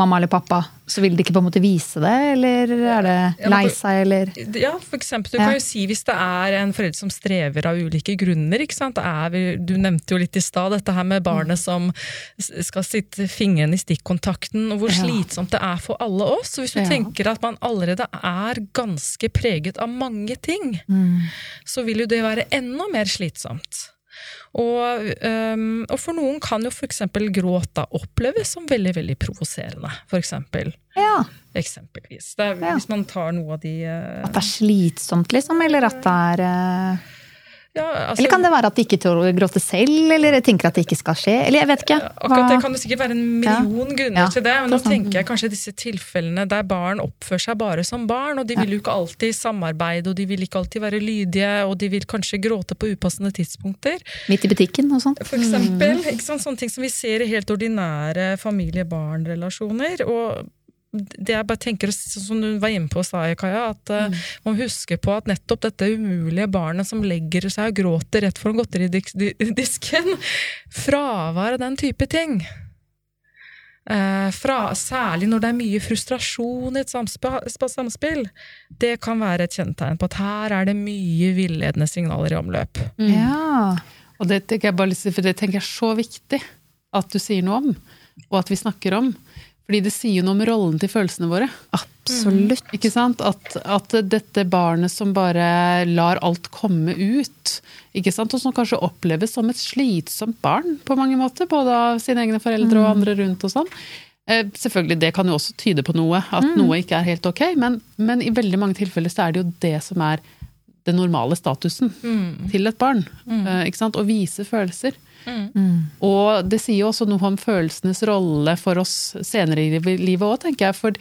mamma 0.01 0.17
eller 0.19 0.31
pappa, 0.33 0.63
så 0.91 1.03
vil 1.05 1.15
de 1.15 1.23
ikke 1.23 1.35
på 1.37 1.41
en 1.43 1.47
måte 1.47 1.61
vise 1.63 2.01
det, 2.03 2.15
eller 2.35 2.73
er 2.97 3.07
det 3.07 3.51
lei 3.53 3.63
seg, 3.71 4.01
eller 4.07 4.33
Ja, 4.59 4.73
for 4.83 4.97
eksempel. 4.99 5.31
Du 5.31 5.39
kan 5.39 5.53
jo 5.55 5.61
si 5.63 5.85
hvis 5.87 6.03
det 6.09 6.17
er 6.17 6.57
en 6.63 6.73
forelder 6.75 6.99
som 6.99 7.13
strever 7.15 7.69
av 7.71 7.79
ulike 7.79 8.17
grunner. 8.19 8.65
ikke 8.65 8.75
sant? 8.75 8.99
Er, 8.99 9.29
vi- 9.31 9.57
du 9.61 9.77
nevnte 9.79 10.17
jo 10.17 10.19
litt 10.23 10.37
i 10.41 10.43
stad 10.43 10.73
dette 10.75 10.93
her 10.97 11.05
med 11.07 11.23
barnet 11.23 11.61
som 11.61 11.93
skal 12.41 12.83
sitte 12.89 13.29
fingeren 13.31 13.77
i 13.77 13.81
stikkontakten, 13.81 14.67
og 14.73 14.81
hvor 14.83 14.91
slitsomt 14.97 15.53
det 15.55 15.61
er 15.63 15.77
for 15.85 16.01
alle 16.01 16.27
oss. 16.41 16.57
Så 16.57 16.65
hvis 16.65 16.75
du 16.75 16.83
tenker 16.89 17.31
at 17.31 17.43
man 17.45 17.57
allerede 17.63 18.09
er 18.25 18.61
ganske 18.75 19.29
preget 19.31 19.79
av 19.79 19.89
mange 19.89 20.37
ting, 20.43 20.81
Mm. 20.89 21.29
så 21.65 21.85
vil 21.87 21.99
jo 22.03 22.07
det 22.07 22.23
være 22.25 22.49
enda 22.51 22.89
mer 22.93 23.05
slitsomt. 23.05 23.91
Og, 24.59 25.05
um, 25.23 25.85
og 25.87 25.99
for 26.03 26.17
noen 26.17 26.41
kan 26.43 26.65
jo 26.67 26.73
f.eks. 26.75 27.05
gråt 27.37 27.71
da 27.79 27.85
oppleves 27.95 28.57
som 28.57 28.67
veldig 28.67 28.97
veldig 28.97 29.15
provoserende. 29.23 29.93
For 30.11 30.19
eksempel. 30.19 30.73
Ja. 30.99 31.21
Eksempelvis. 31.55 32.33
Det 32.39 32.49
er, 32.49 32.59
Ja. 32.59 32.75
Hvis 32.75 32.89
man 32.91 33.05
tar 33.07 33.31
noe 33.37 33.55
av 33.55 33.63
de 33.63 33.77
uh, 33.87 34.25
At 34.27 34.35
det 34.35 34.43
er 34.43 34.49
slitsomt, 34.49 35.31
liksom, 35.35 35.63
eller 35.63 35.87
at 35.87 36.03
det 36.03 36.17
er 36.35 36.43
øh, 36.47 37.09
ja, 37.71 37.85
altså, 37.87 38.19
Eller 38.19 38.31
kan 38.33 38.43
det 38.43 38.51
være 38.51 38.67
at 38.73 38.79
de 38.79 38.83
ikke 38.83 38.97
tør 38.99 39.21
å 39.23 39.27
gråte 39.35 39.61
selv, 39.63 40.11
eller 40.11 40.35
tenker 40.43 40.67
at 40.67 40.75
det 40.75 40.83
ikke 40.89 40.97
skal 40.99 41.15
skje? 41.19 41.35
Eller 41.47 41.63
jeg 41.63 41.69
vet 41.71 41.85
ikke. 41.85 41.99
Akkurat 42.11 42.49
det 42.51 42.57
kan 42.65 42.75
det 42.75 42.81
sikkert 42.83 43.03
være 43.05 43.15
en 43.15 43.23
million 43.45 43.93
grunner 43.95 44.25
Ja, 44.25 44.27
til 44.35 44.43
det, 44.43 44.55
men 44.65 44.75
nå 44.75 44.81
er 44.81 44.87
tenker 44.91 45.21
jeg 45.21 45.29
kanskje 45.29 45.53
disse 45.53 45.75
tilfellene 45.79 46.49
der 46.51 46.67
barn 46.67 47.03
oppfører 47.05 47.45
seg 47.47 47.61
bare 47.63 47.87
som 47.87 48.09
barn, 48.11 48.43
og 48.43 48.51
de 48.51 48.59
vil 48.59 48.75
jo 48.75 48.81
ikke 48.83 48.97
alltid 48.97 49.39
samarbeide, 49.39 50.11
og 50.11 50.19
de 50.19 50.27
vil 50.33 50.43
ikke 50.49 50.65
alltid 50.65 50.83
være 50.83 51.03
lydige, 51.05 51.53
og 51.71 51.77
de 51.79 51.93
vil 51.95 52.09
kanskje 52.11 52.43
gråte 52.43 52.75
på 52.75 52.91
upassende 52.91 53.31
tidspunkter. 53.39 54.03
Midt 54.33 54.49
i 54.49 54.51
butikken 54.51 54.91
og 54.97 55.05
sånt. 55.07 55.23
For 55.31 55.39
eksempel, 55.39 56.03
ikke 56.11 56.27
sant? 56.27 56.43
sånne 56.43 56.59
ting 56.59 56.73
som 56.73 56.83
vi 56.83 56.91
ser 56.91 57.23
i 57.23 57.31
helt 57.31 57.51
ordinære 57.55 58.33
familie-barn-relasjoner. 58.41 60.03
Og 60.11 60.51
det 60.91 61.37
jeg 61.37 61.47
bare 61.47 61.61
tenker, 61.63 61.93
sånn 61.95 62.25
som 62.25 62.41
du 62.43 62.49
var 62.63 62.73
inne 62.75 62.91
på, 62.91 62.99
og 63.03 63.07
sa 63.07 63.23
Kaja, 63.39 63.69
at 63.77 63.93
eh, 63.95 64.25
man 64.47 64.57
husker 64.59 64.99
på 64.99 65.13
at 65.15 65.29
nettopp 65.31 65.63
dette 65.69 65.93
umulige 65.95 66.49
barnet 66.51 66.89
som 66.89 67.05
legger 67.07 67.47
seg 67.53 67.71
og 67.71 67.79
gråter 67.79 68.27
rett 68.27 68.41
foran 68.41 68.59
godteridisken, 68.59 70.11
fravær 70.75 71.55
av 71.55 71.63
den 71.63 71.79
type 71.79 72.11
ting. 72.11 72.41
Eh, 73.91 74.29
fra, 74.35 74.59
særlig 74.77 75.31
når 75.31 75.41
det 75.45 75.49
er 75.53 75.59
mye 75.61 75.81
frustrasjon 75.83 76.77
i 76.77 76.83
et 76.83 76.93
samspill, 76.93 78.27
det 78.83 78.97
kan 79.03 79.23
være 79.23 79.47
et 79.47 79.57
kjennetegn 79.57 79.99
på 79.99 80.11
at 80.11 80.19
her 80.21 80.59
er 80.59 80.69
det 80.69 80.77
mye 80.79 81.31
villedende 81.39 81.89
signaler 81.91 82.35
i 82.35 82.41
omløp. 82.41 82.83
Ja. 82.99 83.79
Og 84.21 84.29
det 84.31 84.45
tenker 84.51 84.73
jeg 84.73 84.79
bare 84.83 84.99
for 84.99 85.25
det 85.25 85.39
tenker 85.39 85.61
jeg 85.61 85.65
er 85.65 85.71
så 85.71 85.95
viktig 85.97 86.43
at 86.99 87.15
du 87.15 87.23
sier 87.23 87.47
noe 87.47 87.63
om, 87.63 87.75
og 88.29 88.41
at 88.43 88.51
vi 88.51 88.59
snakker 88.59 88.99
om. 88.99 89.15
Fordi 89.69 89.81
det 89.87 89.93
sier 89.95 90.17
jo 90.19 90.25
noe 90.27 90.35
om 90.35 90.41
rollen 90.49 90.79
til 90.83 90.91
følelsene 90.91 91.29
våre. 91.31 91.47
Absolutt. 91.77 92.63
Ikke 92.75 92.91
sant? 92.91 93.21
At, 93.23 93.55
at 93.63 93.95
dette 94.11 94.43
barnet 94.51 94.91
som 94.91 95.13
bare 95.15 95.85
lar 95.87 96.19
alt 96.27 96.49
komme 96.55 96.95
ut, 96.97 97.53
ikke 97.95 98.11
sant? 98.15 98.35
og 98.35 98.43
som 98.43 98.55
kanskje 98.57 98.81
oppleves 98.83 99.35
som 99.37 99.49
et 99.53 99.61
slitsomt 99.61 100.41
barn 100.43 100.79
på 100.87 100.97
mange 100.99 101.19
måter, 101.21 101.47
både 101.51 101.71
av 101.77 102.01
sine 102.03 102.25
egne 102.27 102.41
foreldre 102.43 102.83
og 102.83 102.89
andre 102.97 103.15
rundt 103.21 103.47
og 103.47 103.53
sånn. 103.55 103.71
Eh, 104.31 104.43
Selvfølgelig, 104.59 104.99
det 105.05 105.13
kan 105.15 105.31
jo 105.31 105.39
også 105.39 105.55
tyde 105.59 105.83
på 105.87 105.95
noe, 105.95 106.19
at 106.31 106.45
noe 106.59 106.81
ikke 106.83 106.99
er 106.99 107.07
helt 107.13 107.27
ok, 107.31 107.45
men, 107.59 107.79
men 107.99 108.23
i 108.27 108.31
veldig 108.35 108.59
mange 108.63 108.79
tilfeller 108.79 109.11
så 109.11 109.29
er 109.29 109.33
det 109.37 109.45
jo 109.45 109.53
det 109.63 109.77
som 109.87 110.03
er 110.07 110.23
den 110.89 110.97
normale 110.99 111.37
statusen 111.39 111.93
til 112.51 112.67
et 112.67 112.79
barn. 112.81 113.05
eh, 113.29 113.65
Ikke 113.71 113.77
sant? 113.85 113.99
Å 114.01 114.07
vise 114.09 114.43
følelser. 114.49 114.99
Og 116.07 116.49
det 116.49 116.61
sier 116.63 116.83
jo 116.83 116.91
også 116.91 117.07
noe 117.09 117.23
om 117.29 117.39
følelsenes 117.41 118.03
rolle 118.09 118.57
for 118.61 118.81
oss 118.81 119.17
senere 119.27 119.67
i 119.67 119.81
livet 120.01 120.27
òg, 120.27 120.39
tenker 120.47 120.71
jeg. 120.71 120.79
For 120.79 120.99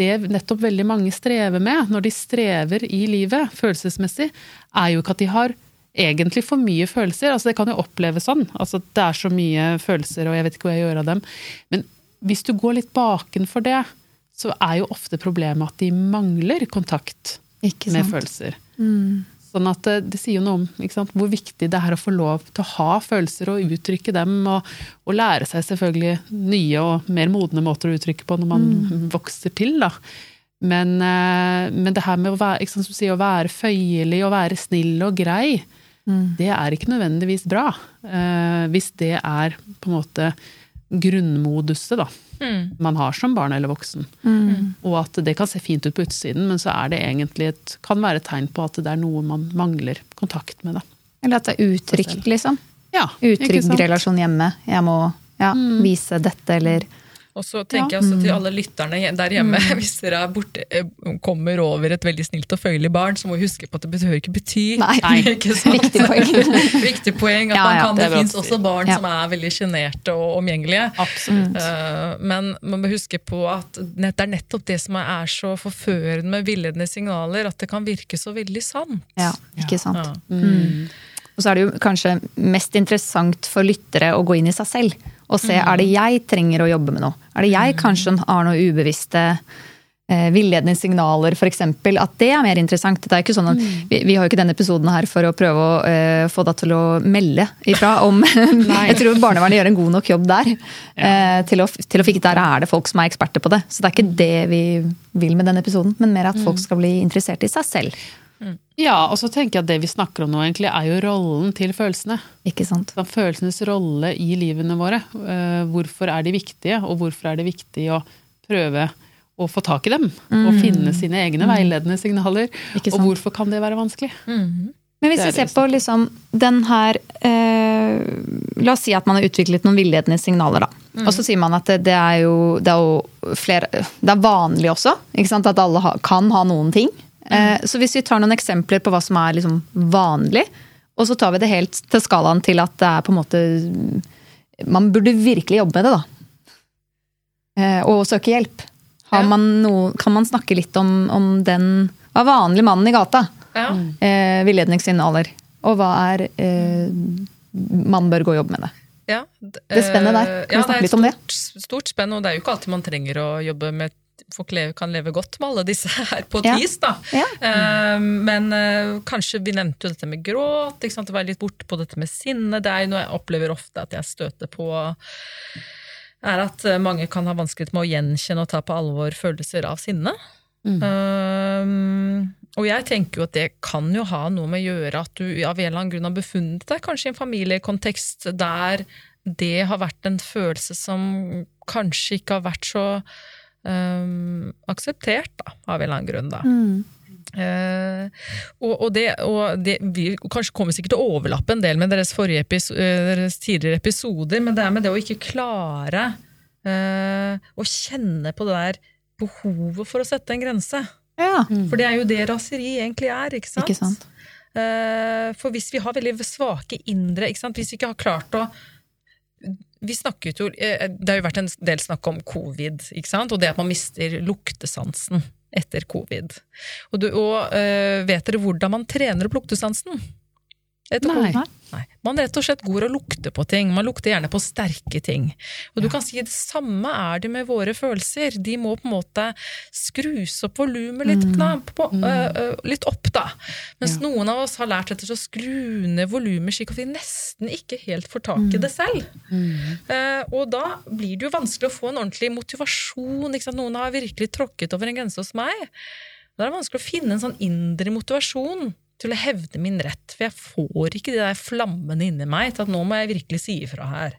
det 0.00 0.30
nettopp 0.32 0.62
veldig 0.64 0.86
mange 0.88 1.12
strever 1.14 1.62
med, 1.62 1.90
når 1.92 2.06
de 2.06 2.14
strever 2.14 2.86
i 2.88 3.04
livet 3.10 3.52
følelsesmessig, 3.56 4.30
er 4.74 4.92
jo 4.94 5.02
ikke 5.02 5.16
at 5.16 5.22
de 5.22 5.30
har 5.32 5.56
egentlig 5.92 6.44
for 6.46 6.60
mye 6.60 6.86
følelser. 6.88 7.32
Altså 7.34 7.50
Det 7.50 7.56
kan 7.58 7.68
jo 7.68 7.80
oppleves 7.82 8.28
sånn. 8.28 8.46
Altså 8.56 8.80
Det 8.80 9.02
er 9.04 9.18
så 9.18 9.32
mye 9.32 9.66
følelser, 9.82 10.28
og 10.28 10.36
jeg 10.38 10.46
vet 10.46 10.56
ikke 10.56 10.70
hva 10.70 10.76
jeg 10.76 10.86
gjør 10.86 11.02
av 11.02 11.10
dem. 11.10 11.20
Men 11.74 11.84
hvis 12.22 12.44
du 12.46 12.54
går 12.56 12.78
litt 12.78 12.92
bakenfor 12.96 13.64
det, 13.66 13.82
så 14.38 14.54
er 14.62 14.80
jo 14.80 14.88
ofte 14.94 15.18
problemet 15.20 15.68
at 15.68 15.82
de 15.82 15.90
mangler 15.92 16.64
kontakt 16.72 17.38
med 17.62 18.08
følelser. 18.08 18.56
Sånn 19.52 19.68
at 19.68 19.82
det, 19.84 19.98
det 20.14 20.20
sier 20.20 20.38
jo 20.38 20.44
noe 20.46 20.62
om 20.62 20.90
sant, 20.92 21.12
hvor 21.12 21.28
viktig 21.28 21.68
det 21.68 21.78
er 21.78 21.92
å 21.92 22.00
få 22.00 22.14
lov 22.14 22.46
til 22.48 22.64
å 22.64 22.70
ha 22.78 22.96
følelser 23.04 23.52
og 23.52 23.74
uttrykke 23.76 24.14
dem, 24.16 24.38
og, 24.48 24.68
og 25.04 25.18
lære 25.18 25.48
seg 25.48 25.66
selvfølgelig 25.68 26.14
nye 26.32 26.80
og 26.80 27.10
mer 27.12 27.32
modne 27.32 27.64
måter 27.64 27.90
å 27.90 27.98
uttrykke 27.98 28.26
på 28.28 28.38
når 28.40 28.48
man 28.48 28.66
vokser 29.12 29.52
til. 29.58 29.76
da. 29.82 29.92
Men, 30.62 30.96
eh, 31.02 31.68
men 31.74 31.92
det 31.92 32.06
her 32.06 32.20
med 32.22 32.32
å 32.32 32.40
være, 32.40 32.66
sant, 32.70 32.88
sier, 32.88 33.12
å 33.12 33.20
være 33.20 33.52
føyelig 33.52 34.22
og 34.24 34.34
være 34.34 34.58
snill 34.60 35.04
og 35.04 35.16
grei, 35.20 35.60
det 36.38 36.48
er 36.50 36.74
ikke 36.74 36.90
nødvendigvis 36.90 37.44
bra. 37.46 37.68
Eh, 38.02 38.64
hvis 38.72 38.90
det 38.98 39.14
er 39.20 39.54
på 39.78 39.90
en 39.90 39.94
måte 39.94 40.32
grunnmoduset 40.92 41.98
da, 41.98 42.06
man 42.78 42.96
har 42.96 43.12
som 43.16 43.34
barn 43.34 43.52
eller 43.56 43.70
voksen. 43.70 44.06
Og 44.82 44.96
at 45.00 45.20
det 45.24 45.34
kan 45.38 45.48
se 45.48 45.60
fint 45.62 45.86
ut 45.86 45.94
på 45.94 46.04
utsiden, 46.04 46.48
men 46.50 46.60
så 46.60 46.72
er 46.74 46.92
det 46.92 47.00
egentlig 47.06 47.52
et, 47.52 47.76
kan 47.86 48.02
være 48.02 48.20
et 48.20 48.26
tegn 48.28 48.48
på 48.52 48.66
at 48.66 48.80
det 48.82 48.90
er 48.92 49.00
noe 49.00 49.22
man 49.24 49.48
mangler 49.56 50.02
kontakt 50.18 50.60
med. 50.66 50.76
Da. 50.76 50.84
Eller 51.24 51.40
at 51.40 51.48
det 51.48 51.56
er 51.56 51.76
utrygt, 51.76 52.26
liksom. 52.28 52.58
Ja, 52.92 53.06
Utrygg 53.24 53.70
relasjon 53.80 54.18
hjemme. 54.20 54.50
Jeg 54.68 54.84
må 54.84 54.96
ja, 55.40 55.52
vise 55.80 56.18
dette, 56.20 56.58
eller 56.58 56.84
Og 57.32 57.44
så 57.46 57.62
tenker 57.64 57.96
jeg 57.96 58.02
også 58.02 58.18
til 58.20 58.32
alle 58.34 58.50
lytterne 58.52 58.98
der 59.16 59.34
hjemme, 59.38 59.60
hvis 59.78 59.94
dere 60.02 60.18
er 60.26 60.32
borte, 60.34 60.64
eh, 60.68 60.84
kommer 61.24 61.62
over 61.64 61.94
et 61.96 62.04
veldig 62.04 62.26
snilt 62.28 62.52
og 62.52 62.60
føyelig 62.60 62.90
barn, 62.92 63.16
så 63.16 63.30
må 63.30 63.38
vi 63.40 63.46
huske 63.46 63.68
på 63.70 63.78
at 63.80 63.86
det 63.86 63.92
behøver 63.94 64.18
ikke 64.20 64.34
bety. 64.34 64.64
Nei. 64.82 64.98
ikke 65.32 65.54
sant? 65.56 65.78
Viktig 65.78 66.04
poeng. 66.10 66.50
Viktig 66.88 67.14
poeng 67.16 67.54
at 67.54 67.56
Ja, 67.56 67.64
man 67.64 67.78
ja, 67.78 67.86
det 67.96 68.04
det, 68.04 68.18
fins 68.18 68.36
også 68.42 68.58
barn 68.62 68.90
Ja. 68.92 68.98
som 69.00 69.08
er 69.08 69.30
veldig 69.32 69.52
sjenerte 69.54 70.16
og 70.16 70.36
omgjengelige. 70.42 70.90
Absolutt. 71.00 71.56
Uh, 71.56 72.20
Men 72.20 72.52
man 72.60 72.84
må 72.84 72.90
huske 72.92 73.20
på 73.22 73.46
at 73.48 73.80
det 73.80 74.12
er 74.12 74.32
nettopp 74.34 74.66
det 74.68 74.76
som 74.82 75.00
er 75.00 75.30
så 75.32 75.54
forførende 75.60 76.28
med 76.36 76.44
villedende 76.48 76.88
signaler, 76.90 77.48
at 77.48 77.56
det 77.62 77.70
kan 77.70 77.86
virke 77.86 78.20
så 78.20 78.34
veldig 78.36 78.64
sant. 78.64 79.00
Ja, 79.16 79.32
ikke 79.56 79.80
sant. 79.80 80.04
Ja. 80.04 80.12
Mm. 80.28 80.92
Og 81.32 81.40
så 81.40 81.48
er 81.50 81.56
det 81.56 81.64
jo 81.64 81.72
kanskje 81.80 82.18
mest 82.36 82.76
interessant 82.76 83.48
for 83.48 83.64
lyttere 83.64 84.12
å 84.12 84.20
gå 84.26 84.36
inn 84.36 84.52
i 84.52 84.54
seg 84.54 84.68
selv 84.68 85.11
og 85.32 85.40
se 85.40 85.58
er 85.58 85.80
det 85.80 85.90
jeg 85.90 86.24
trenger 86.30 86.64
å 86.64 86.70
jobbe 86.74 86.94
med 86.94 87.06
noe. 87.06 87.30
Er 87.34 87.46
det 87.46 87.52
jeg 87.54 87.76
kanskje 87.80 88.16
har 88.20 88.44
noe 88.46 88.58
ubevisste 88.70 89.22
eh, 90.12 90.28
villedende 90.34 90.74
signaler, 90.76 91.36
f.eks. 91.36 91.62
At 91.64 92.14
det 92.20 92.30
er 92.34 92.44
mer 92.44 92.60
interessant. 92.60 93.00
Det 93.02 93.16
er 93.16 93.24
ikke 93.24 93.36
sånn 93.36 93.52
at, 93.54 93.62
vi, 93.90 94.02
vi 94.04 94.16
har 94.16 94.26
jo 94.26 94.30
ikke 94.30 94.40
denne 94.42 94.56
episoden 94.56 94.90
her 94.92 95.08
for 95.10 95.26
å 95.28 95.34
prøve 95.36 95.66
å 95.66 95.74
eh, 95.88 96.24
få 96.32 96.44
deg 96.48 96.58
til 96.62 96.74
å 96.76 96.82
melde 97.00 97.48
ifra 97.72 97.94
om 98.06 98.20
Jeg 98.90 98.98
tror 99.00 99.20
barnevernet 99.22 99.60
gjør 99.60 99.72
en 99.72 99.78
god 99.80 99.94
nok 99.98 100.10
jobb 100.12 100.26
der. 100.30 100.54
eh, 100.96 101.38
til, 101.48 101.64
å, 101.64 101.68
til 101.68 102.02
å 102.02 102.08
fikse 102.08 102.26
Der 102.28 102.42
er 102.42 102.64
det 102.64 102.70
folk 102.70 102.90
som 102.90 103.02
er 103.02 103.12
eksperter 103.12 103.44
på 103.44 103.52
det. 103.52 103.62
Så 103.68 103.82
det 103.82 103.90
er 103.90 103.96
ikke 103.96 104.16
det 104.22 104.34
vi 104.52 104.64
vil 105.22 105.36
med 105.36 105.48
denne 105.48 105.64
episoden, 105.64 105.96
men 106.00 106.14
mer 106.14 106.30
at 106.30 106.40
folk 106.44 106.60
skal 106.60 106.80
bli 106.80 106.98
interessert 107.02 107.44
i 107.44 107.50
seg 107.52 107.66
selv. 107.68 108.02
Ja, 108.80 108.96
og 109.12 109.18
så 109.20 109.28
tenker 109.30 109.58
jeg 109.60 109.64
at 109.66 109.68
det 109.70 109.80
vi 109.84 109.90
snakker 109.90 110.24
om 110.24 110.32
nå, 110.34 110.40
egentlig, 110.42 110.70
er 110.72 110.88
jo 110.88 110.98
rollen 111.04 111.52
til 111.54 111.74
følelsene. 111.76 112.16
Ikke 112.48 112.64
sant? 112.66 112.90
Sånn, 112.96 113.06
Følelsenes 113.06 113.60
rolle 113.68 114.14
i 114.16 114.32
livene 114.40 114.74
våre. 114.80 115.02
Eh, 115.14 115.62
Hvorfor 115.70 116.10
er 116.10 116.24
de 116.26 116.32
viktige, 116.34 116.80
og 116.82 116.98
hvorfor 117.02 117.32
er 117.32 117.38
det 117.40 117.46
viktig 117.52 117.86
å 117.94 118.00
prøve 118.48 118.88
å 119.38 119.48
få 119.48 119.62
tak 119.64 119.86
i 119.86 119.94
dem? 119.94 120.08
Og 120.32 120.60
finne 120.60 120.92
sine 120.96 121.20
egne 121.24 121.46
veiledende 121.48 121.98
signaler. 122.00 122.48
Ikke 122.78 122.94
Og 122.96 123.04
hvorfor 123.06 123.34
kan 123.34 123.50
det 123.52 123.60
være 123.62 123.78
vanskelig? 123.78 124.10
Men 125.02 125.10
hvis 125.10 125.24
vi 125.26 125.32
ser 125.34 125.50
på 125.50 125.64
liksom 125.66 126.04
den 126.30 126.60
her 126.68 126.96
eh, 127.26 128.02
La 128.62 128.72
oss 128.76 128.84
si 128.86 128.92
at 128.94 129.06
man 129.08 129.18
har 129.18 129.26
utviklet 129.26 129.64
noen 129.66 129.74
villedende 129.76 130.18
signaler, 130.20 130.62
da. 130.62 130.68
Og 131.06 131.10
så 131.14 131.24
sier 131.26 131.40
man 131.40 131.54
at 131.56 131.66
det, 131.66 131.80
det, 131.88 131.94
er 131.96 132.20
jo, 132.22 132.58
det 132.62 132.70
er 132.70 132.82
jo 132.84 133.34
flere 133.38 133.68
Det 133.98 134.12
er 134.12 134.20
vanlig 134.22 134.70
også, 134.70 134.92
ikke 135.16 135.32
sant? 135.32 135.48
at 135.50 135.58
alle 135.58 135.80
ha, 135.82 135.94
kan 136.04 136.30
ha 136.30 136.44
noen 136.46 136.70
ting. 136.74 136.90
Eh, 137.30 137.60
så 137.68 137.78
hvis 137.78 137.94
vi 137.96 138.02
tar 138.02 138.18
noen 138.22 138.32
eksempler 138.34 138.80
på 138.82 138.90
hva 138.90 139.00
som 139.04 139.16
er 139.20 139.36
liksom 139.38 139.60
vanlig, 139.92 140.42
og 140.98 141.06
så 141.08 141.14
tar 141.16 141.32
vi 141.32 141.38
det 141.42 141.48
helt 141.48 141.78
til 141.90 142.00
skalaen 142.04 142.42
til 142.44 142.58
at 142.60 142.74
det 142.82 142.88
er 142.88 143.04
på 143.06 143.12
en 143.12 143.18
måte 143.20 143.38
Man 144.68 144.90
burde 144.92 145.14
virkelig 145.16 145.58
jobbe 145.62 145.74
med 145.80 145.84
det, 145.86 145.92
da. 145.94 146.02
Eh, 147.62 147.80
og 147.88 148.04
søke 148.08 148.32
hjelp. 148.32 148.62
Har 149.12 149.24
man 149.28 149.42
noe, 149.62 149.90
kan 150.00 150.14
man 150.14 150.24
snakke 150.24 150.56
litt 150.56 150.76
om, 150.80 150.92
om 151.12 151.26
den 151.44 151.90
Hva 152.14 152.22
er 152.22 152.28
vanlig 152.28 152.64
mannen 152.64 152.88
i 152.88 152.94
gata? 152.94 153.26
Ja. 153.52 153.66
eh, 154.00 154.40
villedningssignaler. 154.48 155.28
Og 155.68 155.76
hva 155.76 155.90
er 156.14 156.22
eh, 156.40 156.88
Man 157.52 158.08
bør 158.12 158.24
gå 158.24 158.32
og 158.32 158.38
jobbe 158.42 158.54
med 158.56 158.64
det. 158.64 158.70
Ja, 159.12 159.18
Det 159.42 159.82
spennet 159.84 160.14
der. 160.16 160.30
eh, 160.30 160.46
Kan 160.48 160.62
vi 160.62 160.64
snakke 160.64 160.84
litt 160.86 160.92
stort, 160.92 160.98
om 161.00 161.04
det? 161.04 161.12
et 161.12 161.34
stort, 161.36 161.62
stort 161.66 161.88
spenn, 161.92 162.12
og 162.16 162.22
det 162.22 162.30
er 162.30 162.38
jo 162.38 162.44
ikke 162.44 162.54
alltid 162.54 162.72
man 162.72 162.84
trenger 162.86 163.18
å 163.20 163.28
jobbe 163.44 163.72
med 163.82 163.92
Folk 164.32 164.52
leve, 164.54 164.72
kan 164.78 164.92
leve 164.94 165.12
godt 165.12 165.38
med 165.40 165.48
alle 165.50 165.64
disse 165.68 165.90
her 165.92 166.22
på 166.30 166.40
et 166.40 166.48
Ja. 166.50 166.54
vis, 166.60 166.78
da. 166.80 166.94
Ja. 167.12 167.26
Uh, 167.42 168.00
men 168.00 168.48
uh, 168.52 169.00
kanskje 169.08 169.40
vi 169.44 169.54
nevnte 169.56 169.88
jo 169.88 169.92
dette 169.92 170.08
med 170.08 170.22
gråt, 170.24 170.78
ikke 170.80 170.94
sant? 170.94 171.10
var 171.12 171.26
litt 171.28 171.40
borte 171.42 171.66
på 171.68 171.76
dette 171.80 171.98
med 172.00 172.08
sinne. 172.10 172.60
Det 172.62 172.70
er 172.70 172.84
jo 172.86 172.92
noe 172.94 173.02
jeg 173.02 173.14
opplever 173.18 173.52
ofte 173.54 173.82
at 173.84 173.96
jeg 173.96 174.08
støter 174.08 174.50
på, 174.52 174.68
er 176.22 176.44
at 176.44 176.64
eh, 176.70 176.78
mange 176.78 177.08
kan 177.10 177.26
ha 177.26 177.34
vanskelighet 177.34 177.72
med 177.74 177.82
å 177.82 177.90
gjenkjenne 177.90 178.44
og 178.44 178.50
ta 178.52 178.60
på 178.62 178.76
alvor 178.76 179.10
følelser 179.18 179.66
av 179.66 179.80
sinne. 179.82 180.14
Um, 180.62 182.34
og 182.54 182.66
jeg 182.68 182.84
tenker 182.86 183.18
jo 183.22 183.26
at 183.26 183.34
det 183.34 183.46
kan 183.64 183.88
jo 183.94 184.04
ha 184.06 184.26
noe 184.30 184.46
med 184.50 184.62
å 184.62 184.74
gjøre 184.76 185.00
at 185.02 185.14
du 185.18 185.24
av 185.42 185.58
en 185.58 185.66
eller 185.66 185.80
annen 185.80 185.90
grunn 185.94 186.06
har 186.06 186.14
befunnet 186.14 186.66
deg 186.68 186.82
kanskje 186.84 187.08
i 187.08 187.12
en 187.12 187.18
familiekontekst 187.18 188.28
der 188.38 188.84
det 189.24 189.64
har 189.70 189.80
vært 189.82 190.06
en 190.08 190.18
følelse 190.22 190.74
som 190.76 191.02
kanskje 191.70 192.20
ikke 192.20 192.38
har 192.38 192.46
vært 192.46 192.68
så 192.72 192.84
um, 193.68 194.50
akseptert, 194.72 195.32
da, 195.40 195.54
av 195.66 195.78
en 195.78 195.86
eller 195.86 195.96
annen 195.98 196.10
grunn. 196.10 196.32
da. 196.32 196.42
Eh, 197.32 198.26
og, 198.60 198.72
og, 198.74 198.88
det, 198.92 199.06
og 199.24 199.62
det 199.64 199.78
vi 199.94 200.10
kanskje 200.20 200.52
kommer 200.56 200.74
sikkert 200.76 200.92
til 200.92 201.00
å 201.00 201.14
overlappe 201.16 201.54
en 201.54 201.62
del 201.64 201.78
med 201.80 201.92
deres, 201.94 202.12
episo 202.12 202.76
eh, 202.76 203.06
deres 203.08 203.38
tidligere 203.40 203.80
episoder, 203.80 204.42
men 204.44 204.56
det 204.58 204.66
er 204.66 204.74
med 204.74 204.84
det 204.84 204.92
å 204.92 204.98
ikke 205.00 205.20
klare 205.32 206.10
uh, 206.68 207.38
å 207.56 207.64
kjenne 207.64 208.34
på 208.36 208.48
det 208.48 208.58
der 208.58 208.80
behovet 209.22 209.88
for 209.88 210.02
å 210.02 210.08
sette 210.08 210.34
en 210.34 210.44
grense. 210.44 210.82
Ja, 211.20 211.44
For 211.68 211.78
det 211.78 211.86
er 211.86 211.98
jo 212.00 212.08
det 212.08 212.24
raseri 212.30 212.78
egentlig 212.80 213.10
er, 213.12 213.36
ikke 213.36 213.50
sant? 213.50 213.68
ikke 213.68 213.78
sant. 213.78 214.06
Eh, 214.52 215.28
For 215.38 215.52
hvis 215.54 215.70
vi 215.72 215.80
har 215.80 215.94
veldig 215.96 216.24
svake 216.26 216.78
indre, 216.90 217.28
ikke 217.30 217.40
sant? 217.40 217.56
hvis 217.56 217.72
vi 217.72 217.78
ikke 217.78 217.92
har 217.92 218.00
klart 218.00 218.36
å 218.36 218.46
vi 219.82 219.96
snakket 219.98 220.40
jo, 220.40 220.48
eh, 220.54 220.88
Det 220.88 221.10
har 221.10 221.20
jo 221.20 221.26
vært 221.26 221.40
en 221.42 221.52
del 221.60 221.82
snakk 221.82 222.06
om 222.06 222.20
covid, 222.22 222.88
ikke 222.94 223.10
sant? 223.10 223.32
og 223.34 223.42
det 223.42 223.52
at 223.52 223.60
man 223.60 223.70
mister 223.70 224.20
luktesansen 224.22 225.22
etter 225.52 225.84
covid. 225.90 226.32
Og, 226.92 227.00
du, 227.02 227.08
og 227.10 227.52
øh, 227.52 228.02
vet 228.08 228.24
dere 228.24 228.40
hvordan 228.40 228.72
man 228.72 228.86
trener 228.88 229.28
opp 229.28 229.36
luktesansen? 229.36 230.00
Vet 230.92 231.04
du 231.04 231.12
Nei. 231.12 231.32
Nei. 231.72 231.82
Man 232.04 232.18
rett 232.20 232.36
og 232.36 232.44
slett 232.44 232.62
går 232.66 232.84
og 232.88 232.92
lukter 232.98 233.32
på 233.34 233.44
ting. 233.48 233.70
Man 233.72 233.86
lukter 233.86 234.12
gjerne 234.12 234.28
på 234.32 234.40
sterke 234.42 235.00
ting. 235.04 235.30
Og 235.72 235.84
du 235.84 235.88
kan 235.92 236.02
si 236.04 236.18
det 236.20 236.32
samme 236.32 236.90
er 236.90 237.22
det 237.22 237.30
med 237.32 237.46
våre 237.48 237.72
følelser. 237.76 238.36
De 238.42 238.58
må 238.60 238.74
på 238.76 238.88
en 238.88 238.94
måte 238.96 239.28
skrus 239.72 240.34
opp 240.44 240.60
volumet 240.60 241.08
litt, 241.08 241.24
mm. 241.24 241.64
på, 241.72 241.88
øh, 241.96 242.26
øh, 242.42 242.60
litt 242.68 242.84
opp, 242.90 243.08
da. 243.14 243.24
Mens 243.80 243.96
noen 244.02 244.28
av 244.28 244.42
oss 244.44 244.58
har 244.60 244.68
lært 244.68 244.92
etter 244.92 245.14
å 245.14 245.18
skru 245.18 245.88
ned 245.88 246.10
volumet 246.12 246.58
slik 246.58 246.74
at 246.74 246.82
vi 246.82 246.88
nesten 246.90 247.52
ikke 247.52 247.80
helt 247.86 248.10
får 248.12 248.26
tak 248.28 248.44
i 248.52 248.60
det 248.60 248.72
selv. 248.74 249.08
Eh, 249.32 250.22
og 250.28 250.50
da 250.52 250.82
blir 250.90 251.16
det 251.16 251.28
jo 251.28 251.34
vanskelig 251.38 251.70
å 251.70 251.76
få 251.78 251.92
en 251.92 252.02
ordentlig 252.02 252.32
motivasjon. 252.34 253.32
Ikke 253.32 253.48
sant? 253.48 253.60
Noen 253.62 253.80
har 253.80 253.94
virkelig 253.94 254.32
tråkket 254.34 254.76
over 254.76 254.90
en 254.90 255.00
grense 255.00 255.22
hos 255.22 255.32
meg. 255.38 255.56
Da 256.36 256.44
er 256.44 256.50
det 256.50 256.58
vanskelig 256.58 256.80
å 256.80 256.84
finne 256.90 257.16
en 257.16 257.22
sånn 257.22 257.40
indre 257.44 257.92
motivasjon 257.94 258.72
til 259.02 259.14
å 259.14 259.18
hevde 259.18 259.60
min 259.62 259.78
rett. 259.82 260.14
For 260.14 260.28
jeg 260.28 260.36
får 260.38 260.98
ikke 260.98 261.14
de 261.14 261.22
der 261.22 261.38
flammene 261.38 262.08
inni 262.08 262.28
meg 262.28 262.56
til 262.56 262.66
at 262.66 262.72
nå 262.72 262.82
må 262.86 263.00
jeg 263.00 263.12
virkelig 263.16 263.42
si 263.44 263.60
ifra 263.66 263.88
her. 263.90 264.18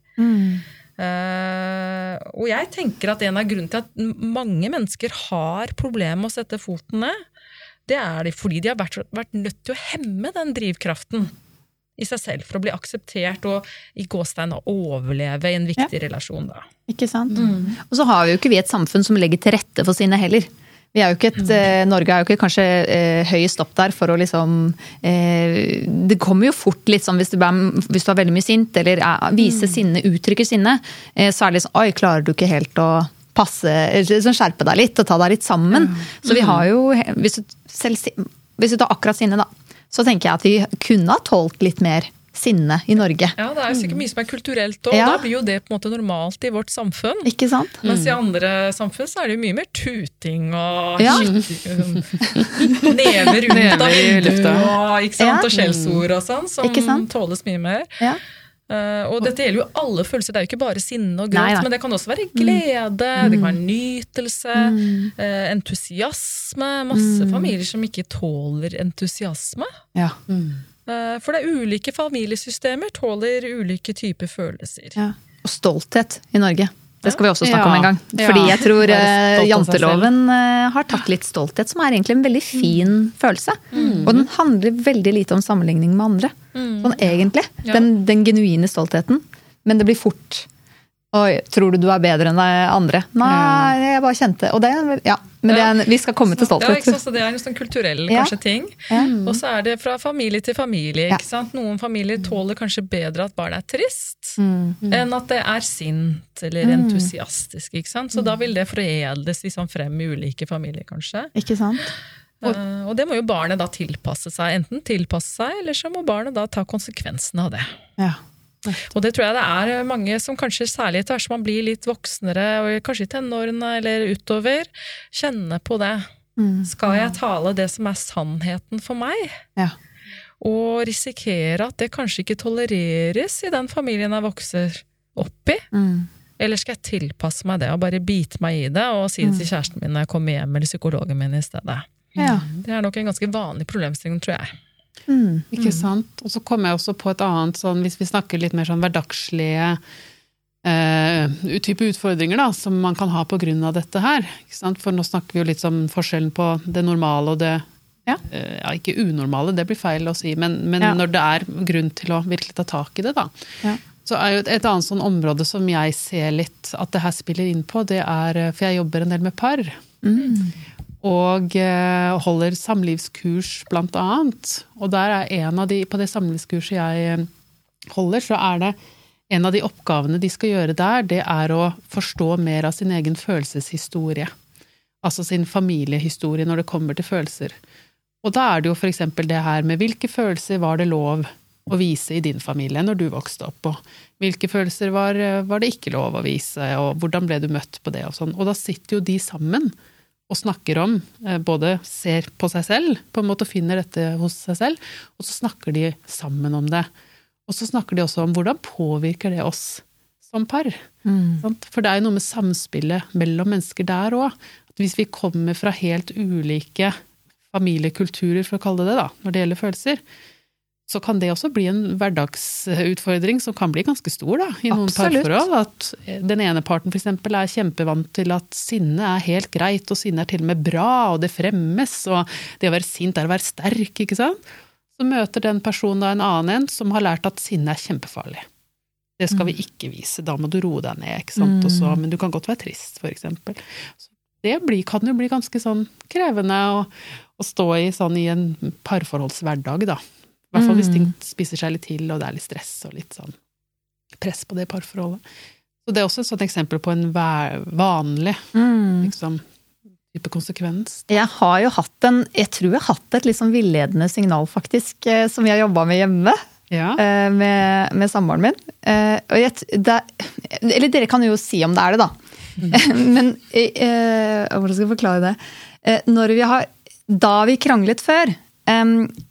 Eh, 0.94 2.16
og 2.38 2.50
jeg 2.52 2.70
tenker 2.76 3.14
at 3.14 3.24
en 3.26 3.40
av 3.42 3.48
grunnene 3.50 3.72
til 3.74 3.82
at 3.82 4.26
mange 4.38 4.70
mennesker 4.70 5.16
har 5.30 5.74
problemer 5.80 6.22
med 6.22 6.30
å 6.30 6.36
sette 6.36 6.62
foten 6.62 7.02
ned, 7.08 7.30
det 7.90 7.98
er 8.00 8.28
det 8.28 8.36
fordi 8.38 8.62
de 8.64 8.72
har 8.72 8.80
vært, 8.80 9.02
vært 9.12 9.34
nødt 9.36 9.60
til 9.66 9.74
å 9.74 9.82
hemme 9.90 10.32
den 10.36 10.54
drivkraften 10.56 11.26
i 12.00 12.06
seg 12.08 12.22
selv 12.22 12.48
for 12.48 12.58
å 12.58 12.64
bli 12.64 12.72
akseptert 12.74 13.44
og 13.50 13.68
i 14.00 14.06
gåstein 14.10 14.56
overleve 14.70 15.52
i 15.52 15.58
en 15.60 15.68
viktig 15.70 16.02
relasjon. 16.06 16.48
da. 16.50 16.64
Ikke 16.90 17.10
sant? 17.10 17.38
Og 17.90 17.98
så 18.00 18.08
har 18.10 18.26
vi 18.26 18.34
jo 18.34 18.40
ikke 18.40 18.54
vi 18.54 18.62
et 18.62 18.72
samfunn 18.72 19.06
som 19.06 19.20
legger 19.20 19.42
til 19.42 19.58
rette 19.58 19.86
for 19.86 19.98
sine 19.98 20.18
heller. 20.20 20.48
Vi 20.94 21.02
er 21.02 21.10
jo 21.10 21.18
ikke 21.18 21.32
et, 21.32 21.50
eh, 21.50 21.84
Norge 21.90 22.14
er 22.14 22.22
jo 22.22 22.28
ikke 22.28 22.44
kanskje 22.44 22.64
eh, 22.64 23.24
høyest 23.26 23.62
opp 23.64 23.72
der 23.80 23.94
for 23.96 24.14
å 24.14 24.18
liksom 24.20 24.52
eh, 25.02 25.82
Det 25.90 26.20
kommer 26.22 26.52
jo 26.52 26.54
fort 26.54 26.92
litt 26.92 27.06
sånn 27.06 27.18
hvis 27.18 27.34
du, 27.34 27.40
er, 27.42 27.62
hvis 27.90 28.06
du 28.06 28.12
er 28.14 28.20
veldig 28.20 28.36
mye 28.36 28.46
sint, 28.46 28.78
eller 28.78 29.02
er, 29.02 29.34
viser 29.34 29.72
sinne, 29.72 30.04
uttrykker 30.06 30.46
sinne, 30.46 30.78
eh, 31.16 31.32
så 31.34 31.48
er 31.48 31.54
det 31.54 31.62
liksom 31.62 31.82
Oi, 31.82 31.88
klarer 31.98 32.26
du 32.26 32.34
ikke 32.36 32.52
helt 32.52 32.78
å 32.82 32.92
passe 33.34 33.74
sånn 34.06 34.38
Skjerpe 34.38 34.68
deg 34.70 34.78
litt 34.78 35.02
og 35.02 35.10
ta 35.10 35.18
deg 35.24 35.34
litt 35.34 35.46
sammen. 35.46 35.90
Så 36.22 36.38
vi 36.38 36.46
har 36.46 36.68
jo 36.70 36.92
Hvis 37.18 37.40
du, 37.40 37.56
selv, 37.66 38.28
hvis 38.62 38.76
du 38.76 38.78
tar 38.78 38.94
akkurat 38.94 39.18
sinne, 39.18 39.40
da, 39.42 39.48
så 39.90 40.06
tenker 40.06 40.30
jeg 40.30 40.38
at 40.38 40.46
vi 40.46 40.84
kunne 40.92 41.18
ha 41.18 41.26
tålt 41.26 41.66
litt 41.66 41.82
mer 41.82 42.06
sinne 42.44 42.78
i 42.92 42.96
Norge. 43.00 43.30
Ja, 43.40 43.48
Det 43.56 43.64
er 43.64 43.72
jo 43.74 43.80
sikkert 43.82 44.00
mye 44.04 44.12
som 44.12 44.20
er 44.24 44.28
kulturelt, 44.30 44.88
og 44.92 44.94
Ja. 44.98 45.06
da 45.14 45.18
blir 45.24 45.32
jo 45.38 45.42
det 45.48 45.58
på 45.66 45.72
en 45.72 45.78
måte 45.80 45.92
normalt 45.94 46.44
i 46.44 46.52
vårt 46.54 46.70
samfunn. 46.74 47.24
Ikke 47.30 47.48
sant? 47.50 47.80
Mens 47.84 48.06
i 48.06 48.12
andre 48.14 48.54
samfunn 48.76 49.08
så 49.10 49.24
er 49.24 49.32
det 49.32 49.38
jo 49.38 49.44
mye 49.48 49.58
mer 49.62 49.70
tuting 49.74 50.52
og 50.54 51.02
Ja. 51.02 51.16
Never 52.94 53.44
ut 53.48 53.82
av 53.82 53.90
vinduet 53.90 54.24
lufta. 54.28 54.54
og, 54.60 55.04
ikke? 55.08 55.26
Ja. 55.28 55.40
og 55.44 55.52
skjellsord 55.54 56.12
og 56.18 56.24
sånn, 56.26 56.48
som 56.52 56.68
Ikke 56.70 56.84
sant? 56.86 57.10
tåles 57.14 57.44
mye 57.48 57.60
mer. 57.62 57.86
Ja. 58.02 58.16
Uh, 58.74 59.04
og 59.12 59.20
dette 59.26 59.44
gjelder 59.44 59.60
jo 59.60 59.66
alle 59.78 60.06
følelser, 60.08 60.34
det 60.34 60.40
er 60.40 60.46
jo 60.46 60.50
ikke 60.54 60.62
bare 60.64 60.82
sinne 60.82 61.20
og 61.26 61.30
gråt, 61.34 61.60
men 61.62 61.74
det 61.74 61.82
kan 61.84 61.92
også 61.94 62.10
være 62.10 62.26
glede, 62.34 62.98
det 63.30 63.38
kan 63.38 63.44
være 63.44 63.60
nytelse, 63.60 64.56
eh, 65.20 65.52
entusiasme. 65.52 66.70
Masse 66.90 67.28
familier 67.30 67.68
som 67.68 67.84
ikke 67.86 68.06
tåler 68.10 68.74
entusiasme. 68.82 69.68
Ja. 70.00 70.10
Eh, 70.88 71.18
for 71.24 71.32
det 71.36 71.44
er 71.44 71.60
ulike 71.64 71.94
familiesystemer 71.96 72.92
tåler 72.96 73.46
ulike 73.60 73.94
typer 73.96 74.28
følelser. 74.32 74.90
Ja. 74.98 75.12
Og 75.44 75.52
stolthet 75.52 76.20
i 76.36 76.42
Norge. 76.44 76.70
Det 77.04 77.12
skal 77.12 77.26
vi 77.26 77.30
også 77.34 77.48
snakke 77.50 77.66
Ja. 77.68 77.72
om 77.72 77.76
en 77.76 77.84
gang. 77.84 77.98
Fordi 78.16 78.44
jeg 78.48 78.60
tror 78.64 78.90
eh, 78.96 79.42
janteloven 79.50 80.22
eh, 80.32 80.70
har 80.72 80.84
tatt 80.88 81.10
litt 81.12 81.26
stolthet, 81.28 81.68
som 81.68 81.82
er 81.84 81.92
egentlig 81.98 82.16
en 82.16 82.24
veldig 82.24 82.44
fin 82.44 82.94
følelse. 83.20 83.58
Og 84.06 84.08
den 84.14 84.28
handler 84.38 84.72
veldig 84.72 85.14
lite 85.14 85.36
om 85.36 85.42
sammenligning 85.44 85.92
med 85.98 86.06
andre. 86.06 86.30
Sånn 86.56 86.96
egentlig. 87.04 87.44
Den, 87.68 88.06
den 88.08 88.24
genuine 88.24 88.68
stoltheten. 88.72 89.20
Men 89.68 89.78
det 89.80 89.86
blir 89.90 90.00
fort 90.00 90.46
Oi, 91.14 91.36
tror 91.54 91.72
du 91.72 91.78
du 91.78 91.90
er 91.94 92.00
bedre 92.02 92.32
enn 92.32 92.40
de 92.42 92.46
andre? 92.74 93.04
Nei, 93.14 93.76
jeg 93.84 94.02
bare 94.02 94.18
kjente 94.18 94.50
Og 94.54 94.62
det 94.64 94.72
er 94.74 95.02
Ja. 95.06 95.18
Men 95.44 95.56
det 95.56 95.60
er, 95.62 95.72
en- 95.84 95.90
vi 95.92 95.98
skal 96.00 96.14
komme 96.16 96.38
til 96.38 96.48
Ja, 96.48 96.56
ikke 96.58 96.82
stolthet. 96.82 97.00
sant? 97.02 97.14
Det 97.14 97.22
er 97.22 97.28
en 97.28 97.36
sånn 97.36 97.54
kulturell 97.58 98.08
kanskje 98.08 98.40
ting. 98.40 98.68
Ja. 98.90 99.02
Og 99.28 99.36
så 99.36 99.50
er 99.60 99.62
det 99.62 99.74
fra 99.82 99.98
familie 100.00 100.40
til 100.42 100.54
familie. 100.56 101.10
Ikke 101.12 101.22
sant? 101.28 101.52
Noen 101.54 101.78
familier 101.78 102.18
tåler 102.24 102.56
kanskje 102.56 102.88
bedre 102.88 103.26
at 103.26 103.36
barnet 103.36 103.58
er 103.60 103.78
trist, 103.78 104.38
Mm. 104.40 104.76
enn 104.94 105.14
at 105.14 105.28
det 105.28 105.42
er 105.46 105.60
sint 105.60 106.42
eller 106.42 106.64
entusiastisk. 106.78 107.74
ikke 107.74 107.88
sant? 107.92 108.12
Så 108.14 108.24
da 108.24 108.36
vil 108.38 108.54
det 108.54 108.68
foredles 108.70 109.44
liksom 109.44 109.70
frem 109.70 110.00
i 110.00 110.06
ulike 110.16 110.48
familier, 110.48 110.86
kanskje. 110.86 111.26
Ikke 111.36 111.58
sant? 111.58 111.78
Eh, 112.42 112.86
og 112.88 112.96
det 112.96 113.06
må 113.08 113.16
jo 113.16 113.22
barnet 113.24 113.58
da 113.58 113.68
tilpasse 113.68 114.32
seg. 114.32 114.56
Enten 114.66 114.82
tilpasse 114.82 115.36
seg, 115.38 115.52
eller 115.62 115.74
så 115.74 115.92
må 115.94 116.06
barnet 116.06 116.34
da 116.34 116.46
ta 116.48 116.64
konsekvensene 116.64 117.46
av 117.46 117.52
det. 117.52 117.66
Ja. 117.98 118.14
Og 118.94 119.04
det 119.04 119.14
tror 119.16 119.28
jeg 119.28 119.36
det 119.38 119.46
er 119.76 119.88
mange 119.88 120.18
som 120.24 120.38
kanskje 120.40 120.70
særlig 120.72 121.04
etter 121.04 121.18
hvert 121.18 121.26
som 121.26 121.36
man 121.36 121.46
blir 121.46 121.66
litt 121.68 121.88
voksnere, 121.90 122.48
og 122.64 122.84
kanskje 122.86 123.08
i 123.08 123.14
tenårene 123.16 123.78
eller 123.80 124.08
utover, 124.14 124.70
kjenner 125.12 125.64
på 125.64 125.80
det. 125.82 125.96
Mm. 126.40 126.64
Skal 126.66 126.98
jeg 126.98 127.16
tale 127.20 127.54
det 127.58 127.68
som 127.74 127.90
er 127.90 128.00
sannheten 128.00 128.82
for 128.82 128.98
meg? 128.98 129.20
Ja. 129.60 129.74
Og 130.44 130.84
risikere 130.90 131.70
at 131.70 131.78
det 131.80 131.92
kanskje 131.94 132.24
ikke 132.24 132.40
tolereres 132.42 133.38
i 133.46 133.54
den 133.54 133.70
familien 133.72 134.16
jeg 134.16 134.26
vokser 134.26 134.84
opp 135.20 135.54
i? 135.54 135.60
Mm. 135.76 136.04
Eller 136.44 136.60
skal 136.60 136.76
jeg 136.76 136.86
tilpasse 136.90 137.48
meg 137.48 137.62
det 137.62 137.70
og 137.72 137.80
bare 137.84 138.02
bite 138.04 138.42
meg 138.44 138.66
i 138.66 138.70
det 138.74 138.86
og 138.98 139.06
si 139.14 139.24
det 139.28 139.38
til 139.40 139.52
kjæresten 139.54 139.84
min 139.84 139.94
når 139.94 140.08
jeg 140.08 140.14
kommer 140.16 140.40
hjem, 140.40 140.56
eller 140.58 140.72
psykologen 140.72 141.20
min 141.20 141.38
i 141.38 141.44
stedet? 141.46 141.80
Ja. 142.18 142.38
Det 142.66 142.74
er 142.74 142.84
nok 142.84 142.98
en 143.00 143.10
ganske 143.10 143.30
vanlig 143.34 143.68
problemstilling, 143.70 144.20
tror 144.24 144.36
jeg. 144.36 144.58
Mm. 145.08 145.44
Ikke 145.52 145.72
sant? 145.76 146.24
Og 146.24 146.32
så 146.32 146.40
kommer 146.46 146.70
jeg 146.72 146.80
også 146.80 146.94
på 146.98 147.12
et 147.12 147.22
annet, 147.26 147.60
sånn, 147.60 147.82
hvis 147.84 148.00
vi 148.00 148.08
snakker 148.08 148.40
litt 148.42 148.56
mer 148.56 148.70
sånn 148.70 148.82
hverdagslige 148.84 149.74
eh, 150.64 151.60
type 151.64 151.86
utfordringer 151.92 152.40
da, 152.40 152.50
som 152.56 152.80
man 152.82 152.96
kan 152.96 153.12
ha 153.14 153.26
av 153.26 153.74
dette 153.76 154.00
her. 154.04 154.26
Ikke 154.46 154.60
sant? 154.60 154.82
For 154.82 154.96
nå 154.96 155.04
snakker 155.04 155.34
vi 155.34 155.44
jo 155.44 155.50
litt 155.52 155.64
om 155.68 155.86
forskjellen 155.92 156.32
på 156.36 156.54
det 156.66 156.86
normale 156.86 157.36
og 157.36 157.40
det 157.44 157.62
Ja. 158.06 158.18
eh, 158.32 158.60
ja, 158.60 158.74
ikke 158.76 158.98
unormale, 159.00 159.56
det 159.56 159.66
blir 159.66 159.80
feil 159.80 160.04
å 160.08 160.16
si, 160.16 160.36
men, 160.36 160.70
men 160.70 160.82
Ja. 160.82 160.94
når 160.94 161.08
det 161.12 161.22
er 161.22 161.46
grunn 161.66 161.90
til 161.96 162.12
å 162.12 162.24
virkelig 162.24 162.54
ta 162.56 162.64
tak 162.64 163.00
i 163.00 163.02
det, 163.02 163.16
da. 163.16 163.30
Ja. 163.64 163.78
Så 164.04 164.18
er 164.20 164.34
jo 164.34 164.40
et, 164.40 164.48
et 164.50 164.66
annet 164.66 164.84
sånn 164.84 165.00
område 165.02 165.46
som 165.48 165.66
jeg 165.70 165.94
ser 165.96 166.32
litt 166.32 166.74
at 166.76 166.92
det 166.92 167.00
her 167.00 167.12
spiller 167.12 167.48
inn 167.48 167.64
på, 167.64 167.86
det 167.88 168.02
er 168.04 168.36
eh, 168.36 168.52
For 168.52 168.68
jeg 168.68 168.82
jobber 168.82 169.02
en 169.06 169.10
del 169.16 169.22
med 169.24 169.36
par. 169.40 169.64
Mm. 170.04 170.52
Og 171.04 171.56
eh, 171.60 172.14
holder 172.24 172.56
samlivskurs, 172.56 173.64
blant 173.72 173.96
annet. 174.00 174.62
Og 174.80 174.92
der 174.94 175.18
er 175.18 175.32
en 175.44 175.60
av 175.60 175.68
de, 175.68 175.82
på 175.84 176.00
det 176.00 176.08
samlivskurset 176.12 176.78
jeg 176.78 177.08
eh, 177.12 177.26
holder, 177.92 178.24
så 178.24 178.40
er 178.40 178.62
det 178.62 178.74
en 179.34 179.48
av 179.48 179.56
de 179.56 179.64
oppgavene 179.66 180.20
de 180.22 180.30
skal 180.32 180.54
gjøre 180.54 180.78
der, 180.78 181.06
det 181.10 181.22
er 181.26 181.52
å 181.52 181.72
forstå 181.92 182.36
mer 182.44 182.68
av 182.70 182.76
sin 182.76 182.92
egen 182.94 183.16
følelseshistorie. 183.18 184.28
Altså 185.04 185.26
sin 185.28 185.48
familiehistorie 185.50 186.48
når 186.48 186.62
det 186.62 186.70
kommer 186.70 186.96
til 186.96 187.08
følelser. 187.08 187.56
Og 188.24 188.36
da 188.36 188.54
er 188.54 188.64
det 188.64 188.72
jo 188.72 188.76
eksempel 188.88 189.28
det 189.28 189.42
her 189.44 189.66
med 189.68 189.82
hvilke 189.82 190.08
følelser 190.08 190.62
var 190.64 190.80
det 190.80 190.88
lov 190.92 191.26
å 191.72 191.80
vise 191.80 192.18
i 192.18 192.24
din 192.24 192.40
familie 192.44 192.84
når 192.84 193.00
du 193.00 193.06
vokste 193.12 193.48
opp, 193.48 193.72
og 193.72 193.80
hvilke 194.24 194.50
følelser 194.52 194.92
var, 194.96 195.18
var 195.48 195.64
det 195.64 195.74
ikke 195.74 195.94
lov 195.96 196.18
å 196.20 196.24
vise, 196.24 196.64
og 196.80 197.00
hvordan 197.00 197.28
ble 197.28 197.40
du 197.44 197.50
møtt 197.52 197.80
på 197.84 197.92
det 197.96 198.04
og 198.08 198.16
sånn. 198.16 198.36
Og 198.36 198.48
da 198.48 198.56
sitter 198.56 198.98
jo 199.00 199.06
de 199.08 199.16
sammen 199.20 199.70
og 200.32 200.40
snakker 200.40 200.80
om, 200.82 200.98
eh, 201.26 201.38
både 201.38 201.78
ser 201.86 202.30
på 202.40 202.50
seg 202.52 202.66
selv, 202.66 203.02
på 203.14 203.22
en 203.22 203.30
måte 203.30 203.48
finner 203.48 203.82
dette 203.82 204.14
hos 204.22 204.38
seg 204.48 204.60
selv, 204.60 204.92
og 205.20 205.28
så 205.28 205.44
snakker 205.44 205.76
de 205.76 205.92
sammen 206.10 206.54
om 206.58 206.70
det. 206.72 206.86
Og 207.48 207.58
så 207.58 207.68
snakker 207.68 207.98
de 207.98 208.06
også 208.06 208.24
om 208.24 208.34
hvordan 208.36 208.62
påvirker 208.64 209.34
det 209.36 209.44
oss 209.44 209.82
som 210.34 210.48
par. 210.50 210.70
Mm. 211.04 211.44
For 211.70 211.84
det 211.84 211.92
er 211.92 212.00
jo 212.00 212.08
noe 212.08 212.18
med 212.18 212.26
samspillet 212.26 213.16
mellom 213.20 213.52
mennesker 213.54 213.86
der 213.86 214.16
òg. 214.18 214.38
Hvis 214.80 214.96
vi 214.98 215.06
kommer 215.06 215.54
fra 215.54 215.74
helt 215.76 216.16
ulike 216.16 216.94
familiekulturer, 217.54 218.42
for 218.48 218.58
å 218.58 218.64
kalle 218.64 218.88
det 218.88 218.96
det, 218.96 219.02
da, 219.04 219.10
når 219.22 219.34
det 219.34 219.44
gjelder 219.44 219.60
følelser, 219.60 220.00
så 220.90 221.00
kan 221.00 221.20
det 221.22 221.30
også 221.32 221.50
bli 221.54 221.66
en 221.72 221.96
hverdagsutfordring 221.98 223.40
som 223.42 223.56
kan 223.56 223.72
bli 223.74 223.86
ganske 223.88 224.12
stor 224.12 224.42
da, 224.42 224.50
i 224.62 224.72
noen 224.74 224.90
Absolutt. 224.92 225.24
parforhold. 225.24 225.56
At 225.64 226.26
den 226.28 226.44
ene 226.44 226.64
parten 226.66 226.94
eksempel 226.94 227.38
er 227.40 227.50
kjempevant 227.50 228.12
til 228.16 228.34
at 228.36 228.58
sinne 228.58 229.16
er 229.16 229.24
helt 229.26 229.50
greit, 229.54 229.88
og 229.90 230.00
sinne 230.00 230.26
er 230.26 230.30
til 230.30 230.44
og 230.44 230.52
med 230.52 230.64
bra, 230.66 230.92
og 231.16 231.22
det 231.24 231.32
fremmes, 231.34 231.96
og 232.12 232.30
det 232.62 232.70
å 232.70 232.76
være 232.76 232.88
sint 232.88 233.20
er 233.20 233.30
å 233.30 233.34
være 233.34 233.48
sterk, 233.48 234.04
ikke 234.06 234.20
sant? 234.20 234.54
Så 234.94 235.08
møter 235.08 235.42
den 235.42 235.64
personen 235.64 236.04
da 236.04 236.12
en 236.14 236.22
annen 236.22 236.58
en 236.60 236.68
som 236.70 236.92
har 236.94 237.06
lært 237.08 237.26
at 237.26 237.42
sinne 237.42 237.74
er 237.74 237.82
kjempefarlig. 237.82 238.44
Det 239.22 239.30
skal 239.32 239.48
vi 239.48 239.56
ikke 239.62 239.90
vise, 239.94 240.24
da 240.26 240.36
må 240.38 240.50
du 240.52 240.60
roe 240.62 240.82
deg 240.84 241.00
ned, 241.00 241.22
ikke 241.24 241.38
sant? 241.38 241.64
Og 241.64 241.72
så, 241.72 241.94
men 241.98 242.12
du 242.12 242.18
kan 242.20 242.34
godt 242.34 242.50
være 242.50 242.66
trist, 242.66 243.00
eksempel. 243.08 243.56
Så 243.96 244.12
det 244.44 244.58
blir, 244.66 244.82
kan 244.86 245.06
jo 245.08 245.14
bli 245.16 245.30
ganske 245.32 245.62
sånn 245.62 245.86
krevende 246.12 246.58
å, 246.76 246.82
å 247.40 247.46
stå 247.46 247.68
i 247.80 247.88
sånn 247.96 248.18
i 248.20 248.28
en 248.34 248.44
parforholdshverdag, 248.84 249.88
da. 249.88 249.98
I 250.54 250.58
hvert 250.60 250.68
fall 250.70 250.78
hvis 250.78 250.92
ting 250.94 251.08
spiser 251.26 251.58
seg 251.58 251.72
litt 251.74 251.88
til, 251.88 252.04
og 252.14 252.20
det 252.22 252.28
er 252.30 252.36
litt 252.38 252.46
stress 252.46 252.74
og 252.86 252.94
litt 252.94 253.16
sånn 253.18 253.34
press 254.22 254.44
på 254.46 254.54
det 254.56 254.68
parforholdet. 254.70 255.20
Så 255.84 255.92
det 255.96 256.00
er 256.04 256.06
også 256.06 256.22
et 256.22 256.30
sånt 256.30 256.44
eksempel 256.46 256.80
på 256.80 256.92
en 256.94 257.08
vanlig 257.12 258.36
Mm. 258.54 259.02
liksom, 259.08 259.40
type 260.14 260.30
konsekvens. 260.30 261.02
Jeg 261.10 261.26
har 261.40 261.58
jo 261.64 261.70
hatt 261.74 262.06
en 262.08 262.22
Jeg 262.38 262.52
tror 262.54 262.70
jeg 262.72 262.80
har 262.80 262.94
hatt 262.96 263.18
et 263.18 263.26
litt 263.26 263.36
sånn 263.40 263.52
villedende 263.52 264.08
signal, 264.14 264.46
faktisk, 264.46 265.08
eh, 265.10 265.26
som 265.28 265.46
jeg 265.50 265.60
jobba 265.60 265.86
med 265.90 265.98
hjemme. 266.04 266.34
Ja. 266.74 266.94
eh, 266.98 267.30
med, 267.30 267.94
med 267.94 268.10
samboeren 268.10 268.42
min. 268.48 268.56
Eh, 268.82 269.20
jeg, 269.42 269.52
det, 269.78 269.98
eller 270.62 270.88
dere 270.90 271.08
kan 271.10 271.22
jo 271.26 271.36
si 271.38 271.64
om 271.66 271.74
det 271.76 271.82
er 271.84 271.98
det, 271.98 272.06
da. 272.06 272.10
Men 273.18 273.34
eh, 273.52 274.46
hvordan 274.54 274.74
skal 274.78 274.86
jeg 274.86 274.94
forklare 274.94 275.22
det? 275.26 275.36
Når 276.08 276.32
vi 276.38 276.42
har, 276.48 276.66
da 277.10 277.34
vi 277.50 277.58
kranglet 277.60 278.00
før, 278.02 278.32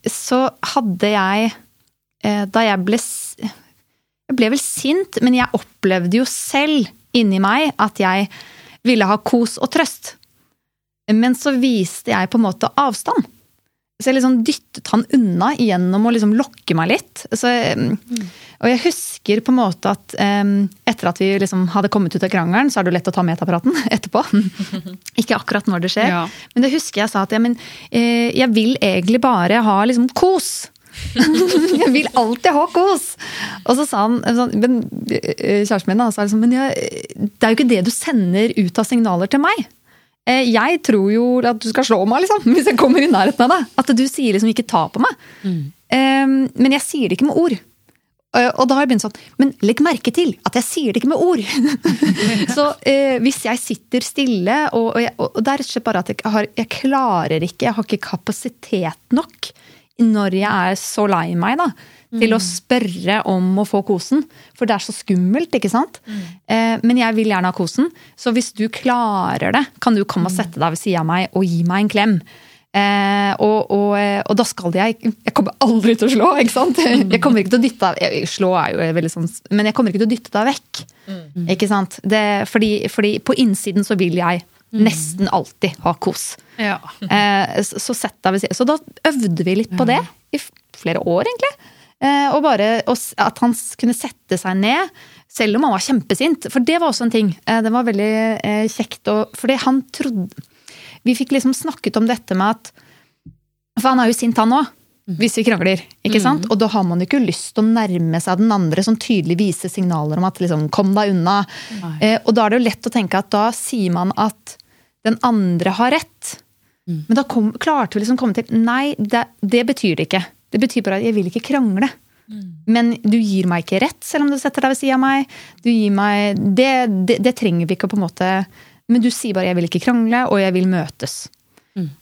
så 0.08 0.38
hadde 0.74 1.08
jeg 1.08 1.52
eh, 2.24 2.42
Da 2.52 2.64
jeg 2.66 2.84
ble 2.84 2.98
Jeg 3.00 4.36
ble 4.36 4.50
vel 4.52 4.60
sint, 4.60 5.20
men 5.24 5.36
jeg 5.38 5.48
opplevde 5.56 6.20
jo 6.20 6.26
selv 6.28 6.88
inni 7.16 7.40
meg 7.42 7.72
at 7.80 8.00
jeg 8.00 8.28
ville 8.86 9.06
ha 9.08 9.18
kos 9.20 9.58
og 9.60 9.68
trøst. 9.72 10.14
Men 11.12 11.36
så 11.36 11.52
viste 11.60 12.14
jeg 12.14 12.30
på 12.32 12.38
en 12.40 12.46
måte 12.46 12.70
avstand. 12.80 13.26
Så 14.02 14.10
jeg 14.10 14.18
liksom 14.18 14.40
dyttet 14.46 14.90
han 14.92 15.04
unna 15.14 15.52
gjennom 15.54 16.06
å 16.06 16.12
liksom 16.14 16.34
lokke 16.38 16.76
meg 16.78 16.90
litt. 16.94 17.24
Så, 17.30 17.50
um, 17.78 17.94
og 18.62 18.70
jeg 18.70 18.82
husker 18.84 19.42
på 19.44 19.54
en 19.54 19.58
måte 19.60 19.92
at 19.94 20.16
um, 20.18 20.52
etter 20.88 21.10
at 21.10 21.22
vi 21.22 21.30
liksom 21.42 21.68
hadde 21.74 21.90
kommet 21.92 22.16
ut 22.16 22.22
av 22.22 22.32
krangelen, 22.32 22.70
så 22.72 22.80
er 22.80 22.86
det 22.86 22.92
jo 22.92 22.96
lett 22.98 23.10
å 23.12 23.14
ta 23.14 23.24
metapraten 23.26 23.78
etterpå. 23.94 24.24
Ikke 25.22 25.38
akkurat 25.38 25.70
når 25.70 25.86
det 25.86 25.94
skjer. 25.94 26.12
Ja. 26.12 26.26
Men 26.54 26.66
det 26.66 26.74
husker 26.74 27.04
jeg 27.04 27.14
sa 27.14 27.24
at 27.26 27.34
ja, 27.34 27.42
men, 27.42 27.56
eh, 27.90 28.30
jeg 28.34 28.50
vil 28.54 28.76
egentlig 28.80 29.22
bare 29.22 29.62
ha 29.64 29.80
liksom 29.88 30.10
kos. 30.18 30.52
jeg 31.82 31.90
vil 31.94 32.08
alltid 32.18 32.52
ha 32.52 32.64
kos! 32.72 33.12
Og 33.64 33.78
så 33.78 33.86
sa 33.88 34.06
han 34.06 34.20
sånn, 34.36 34.56
men, 34.60 34.80
eh, 35.08 35.62
Kjæresten 35.64 35.92
min 35.92 36.02
da, 36.02 36.10
sa 36.12 36.26
liksom, 36.26 36.42
men 36.44 36.56
jeg, 36.56 36.90
det 37.16 37.46
er 37.46 37.54
jo 37.54 37.58
ikke 37.58 37.70
det 37.70 37.84
du 37.86 37.92
sender 37.94 38.52
ut 38.58 38.82
av 38.82 38.88
signaler 38.88 39.30
til 39.32 39.42
meg. 39.44 39.64
Eh, 40.28 40.44
Jeg 40.52 40.82
tror 40.86 41.08
jo 41.12 41.24
at 41.42 41.58
du 41.58 41.68
skal 41.72 41.84
slå 41.88 42.00
meg, 42.06 42.22
liksom, 42.26 42.46
hvis 42.54 42.68
jeg 42.70 42.78
kommer 42.80 43.02
i 43.02 43.10
nærheten 43.10 43.42
av 43.48 43.56
deg. 43.56 43.68
At 43.82 43.92
du 43.98 44.04
sier 44.08 44.32
liksom 44.36 44.52
ikke 44.52 44.66
ta 44.70 44.86
på 44.92 45.02
meg. 45.02 45.18
Eh, 45.42 46.26
Men 46.26 46.72
jeg 46.78 46.84
sier 46.84 47.08
det 47.10 47.18
ikke 47.18 47.28
med 47.32 47.40
ord. 47.42 47.56
Eh, 48.32 48.48
Og 48.56 48.64
da 48.68 48.74
har 48.78 48.86
jeg 48.86 48.92
begynt 48.94 49.04
sånn, 49.04 49.16
men 49.42 49.50
legg 49.66 49.82
merke 49.84 50.12
til 50.14 50.30
at 50.48 50.54
jeg 50.56 50.64
sier 50.64 50.92
det 50.94 51.02
ikke 51.02 51.10
med 51.12 51.20
ord. 51.20 51.42
så 52.56 52.68
eh, 52.88 53.18
hvis 53.20 53.42
jeg 53.44 53.60
sitter 53.60 54.06
stille, 54.06 54.60
og, 54.72 54.94
og, 54.94 55.00
jeg, 55.04 55.12
og 55.20 55.36
det 55.42 55.52
er 55.52 55.60
rett 55.60 55.68
og 55.68 55.74
slett 55.74 55.88
bare 55.90 56.00
at 56.06 56.12
jeg, 56.14 56.22
har, 56.36 56.48
jeg 56.62 56.70
klarer 56.78 57.44
ikke, 57.44 57.66
jeg 57.68 57.76
har 57.76 57.88
ikke 57.90 58.00
kapasitet 58.08 59.18
nok 59.18 59.50
når 60.02 60.34
jeg 60.34 60.48
er 60.72 60.78
så 60.80 61.04
lei 61.06 61.34
meg, 61.38 61.60
da, 61.60 61.66
til 62.20 62.34
å 62.36 62.40
spørre 62.42 63.22
om 63.30 63.58
å 63.62 63.66
få 63.68 63.82
kosen. 63.88 64.24
For 64.58 64.68
det 64.68 64.76
er 64.76 64.84
så 64.84 64.94
skummelt, 64.94 65.54
ikke 65.56 65.70
sant? 65.72 66.00
Eh, 66.46 66.76
men 66.82 67.00
jeg 67.00 67.16
vil 67.18 67.32
gjerne 67.32 67.48
ha 67.50 67.56
kosen. 67.56 67.90
Så 68.20 68.34
hvis 68.36 68.52
du 68.58 68.66
klarer 68.72 69.54
det, 69.56 69.66
kan 69.80 69.96
du 69.96 70.04
komme 70.04 70.28
og 70.30 70.34
sette 70.34 70.60
deg 70.60 70.74
ved 70.74 70.80
sida 70.80 71.02
av 71.02 71.08
meg 71.08 71.30
og 71.32 71.46
gi 71.46 71.62
meg 71.68 71.86
en 71.86 71.92
klem. 71.92 72.16
Eh, 72.72 73.32
og, 73.44 73.68
og, 73.68 73.90
eh, 74.00 74.22
og 74.24 74.36
da 74.40 74.46
skal 74.48 74.72
jeg 74.72 74.94
Jeg 75.04 75.32
kommer 75.36 75.52
aldri 75.60 75.92
til 75.92 76.08
å 76.08 76.12
slå, 76.14 76.28
ikke 76.40 76.54
sant? 76.54 76.78
Jeg 76.80 77.20
kommer 77.20 77.42
ikke 77.42 77.52
til 77.52 77.60
å 77.60 77.64
dytte 77.66 77.90
deg 77.98 78.24
Slå 78.32 78.54
er 78.56 78.70
jo 78.72 78.86
veldig 78.96 79.10
sånn 79.12 79.26
Men 79.52 79.68
jeg 79.68 79.76
kommer 79.76 79.92
ikke 79.92 80.00
til 80.00 80.08
å 80.08 80.12
dytte 80.14 80.32
deg 80.32 80.48
vekk. 80.48 80.80
Ikke 81.52 81.68
sant? 81.68 81.98
Det, 82.00 82.22
fordi, 82.48 82.70
fordi 82.88 83.18
på 83.20 83.36
innsiden 83.44 83.84
så 83.84 83.98
vil 84.00 84.16
jeg 84.16 84.40
nesten 84.72 85.28
alltid 85.28 85.76
ha 85.84 85.92
kos. 86.00 86.38
Ja. 86.56 86.78
Eh, 87.04 87.60
så 87.60 87.80
så 87.82 87.96
sett 87.96 88.16
deg 88.24 88.38
ved 88.38 88.44
siden. 88.44 88.56
Så 88.56 88.64
da 88.68 88.78
øvde 89.10 89.44
vi 89.44 89.56
litt 89.60 89.76
på 89.76 89.84
det 89.88 90.00
i 90.32 90.40
flere 90.40 91.02
år, 91.04 91.28
egentlig. 91.28 91.52
Eh, 92.02 92.28
og 92.34 92.42
bare 92.42 92.68
at 92.82 93.42
han 93.44 93.54
kunne 93.78 93.94
sette 93.94 94.38
seg 94.40 94.58
ned, 94.58 94.90
selv 95.30 95.56
om 95.56 95.68
han 95.68 95.74
var 95.76 95.84
kjempesint. 95.84 96.48
For 96.52 96.64
det 96.66 96.80
var 96.80 96.90
også 96.90 97.06
en 97.06 97.14
ting. 97.14 97.32
Eh, 97.46 97.60
det 97.62 97.72
var 97.72 97.86
veldig 97.86 98.12
eh, 98.42 98.64
kjekt. 98.72 99.10
Fordi 99.38 99.58
han 99.62 99.82
trodde 99.94 100.48
Vi 101.02 101.14
fikk 101.18 101.32
liksom 101.34 101.54
snakket 101.54 101.96
om 101.98 102.06
dette 102.06 102.34
med 102.38 102.54
at 102.56 102.72
For 103.80 103.88
han 103.90 104.02
er 104.02 104.10
jo 104.10 104.18
sint, 104.18 104.38
han 104.38 104.54
òg. 104.54 104.70
Hvis 105.18 105.34
vi 105.40 105.42
krangler. 105.44 105.80
ikke 106.06 106.20
sant? 106.22 106.44
Og 106.46 106.58
da 106.60 106.68
har 106.70 106.84
man 106.86 107.00
jo 107.02 107.08
ikke 107.08 107.18
lyst 107.24 107.56
til 107.56 107.64
å 107.64 107.72
nærme 107.74 108.20
seg 108.22 108.38
den 108.38 108.52
andre 108.54 108.84
som 108.86 108.94
tydelig 108.96 109.34
viser 109.40 109.72
signaler 109.72 110.20
om 110.20 110.24
at 110.28 110.38
liksom, 110.38 110.68
'kom 110.70 110.94
deg 110.94 111.10
unna'. 111.10 111.40
Eh, 112.00 112.18
og 112.24 112.34
da 112.34 112.46
er 112.46 112.50
det 112.50 112.60
jo 112.60 112.68
lett 112.68 112.86
å 112.86 112.94
tenke 112.94 113.18
at 113.18 113.30
da 113.30 113.50
sier 113.50 113.90
man 113.90 114.12
at 114.16 114.56
den 115.04 115.18
andre 115.22 115.70
har 115.70 115.90
rett. 115.90 116.38
Men 116.86 117.16
da 117.18 117.24
kom, 117.24 117.52
klarte 117.52 117.94
vi 117.94 118.04
liksom 118.04 118.16
å 118.16 118.22
komme 118.22 118.34
til 118.34 118.46
Nei, 118.58 118.94
det, 118.98 119.26
det 119.42 119.66
betyr 119.66 119.96
det 119.96 120.06
ikke. 120.06 120.24
Det 120.52 120.60
betyr 120.62 120.84
bare 120.86 121.00
at 121.00 121.06
jeg 121.08 121.16
vil 121.16 121.28
ikke 121.32 121.44
krangle. 121.52 121.88
Men 122.70 122.94
du 123.02 123.18
gir 123.18 123.48
meg 123.50 123.64
ikke 123.64 123.80
rett, 123.82 123.98
selv 124.06 124.24
om 124.24 124.30
du 124.30 124.38
setter 124.40 124.62
deg 124.64 124.72
ved 124.72 124.78
siden 124.78 124.94
av 124.94 125.00
meg. 125.02 125.26
Du 125.64 125.68
gir 125.68 125.90
meg, 125.92 126.38
det, 126.56 126.68
det, 127.08 127.18
det 127.26 127.32
trenger 127.36 127.66
vi 127.68 127.74
ikke 127.76 127.90
på 127.90 127.98
en 127.98 128.04
måte 128.06 128.28
Men 128.88 129.00
du 129.02 129.10
sier 129.10 129.34
bare 129.34 129.46
'jeg 129.50 129.56
vil 129.56 129.68
ikke 129.68 129.84
krangle', 129.84 130.26
og 130.30 130.38
'jeg 130.38 130.52
vil 130.54 130.66
møtes'. 130.68 131.28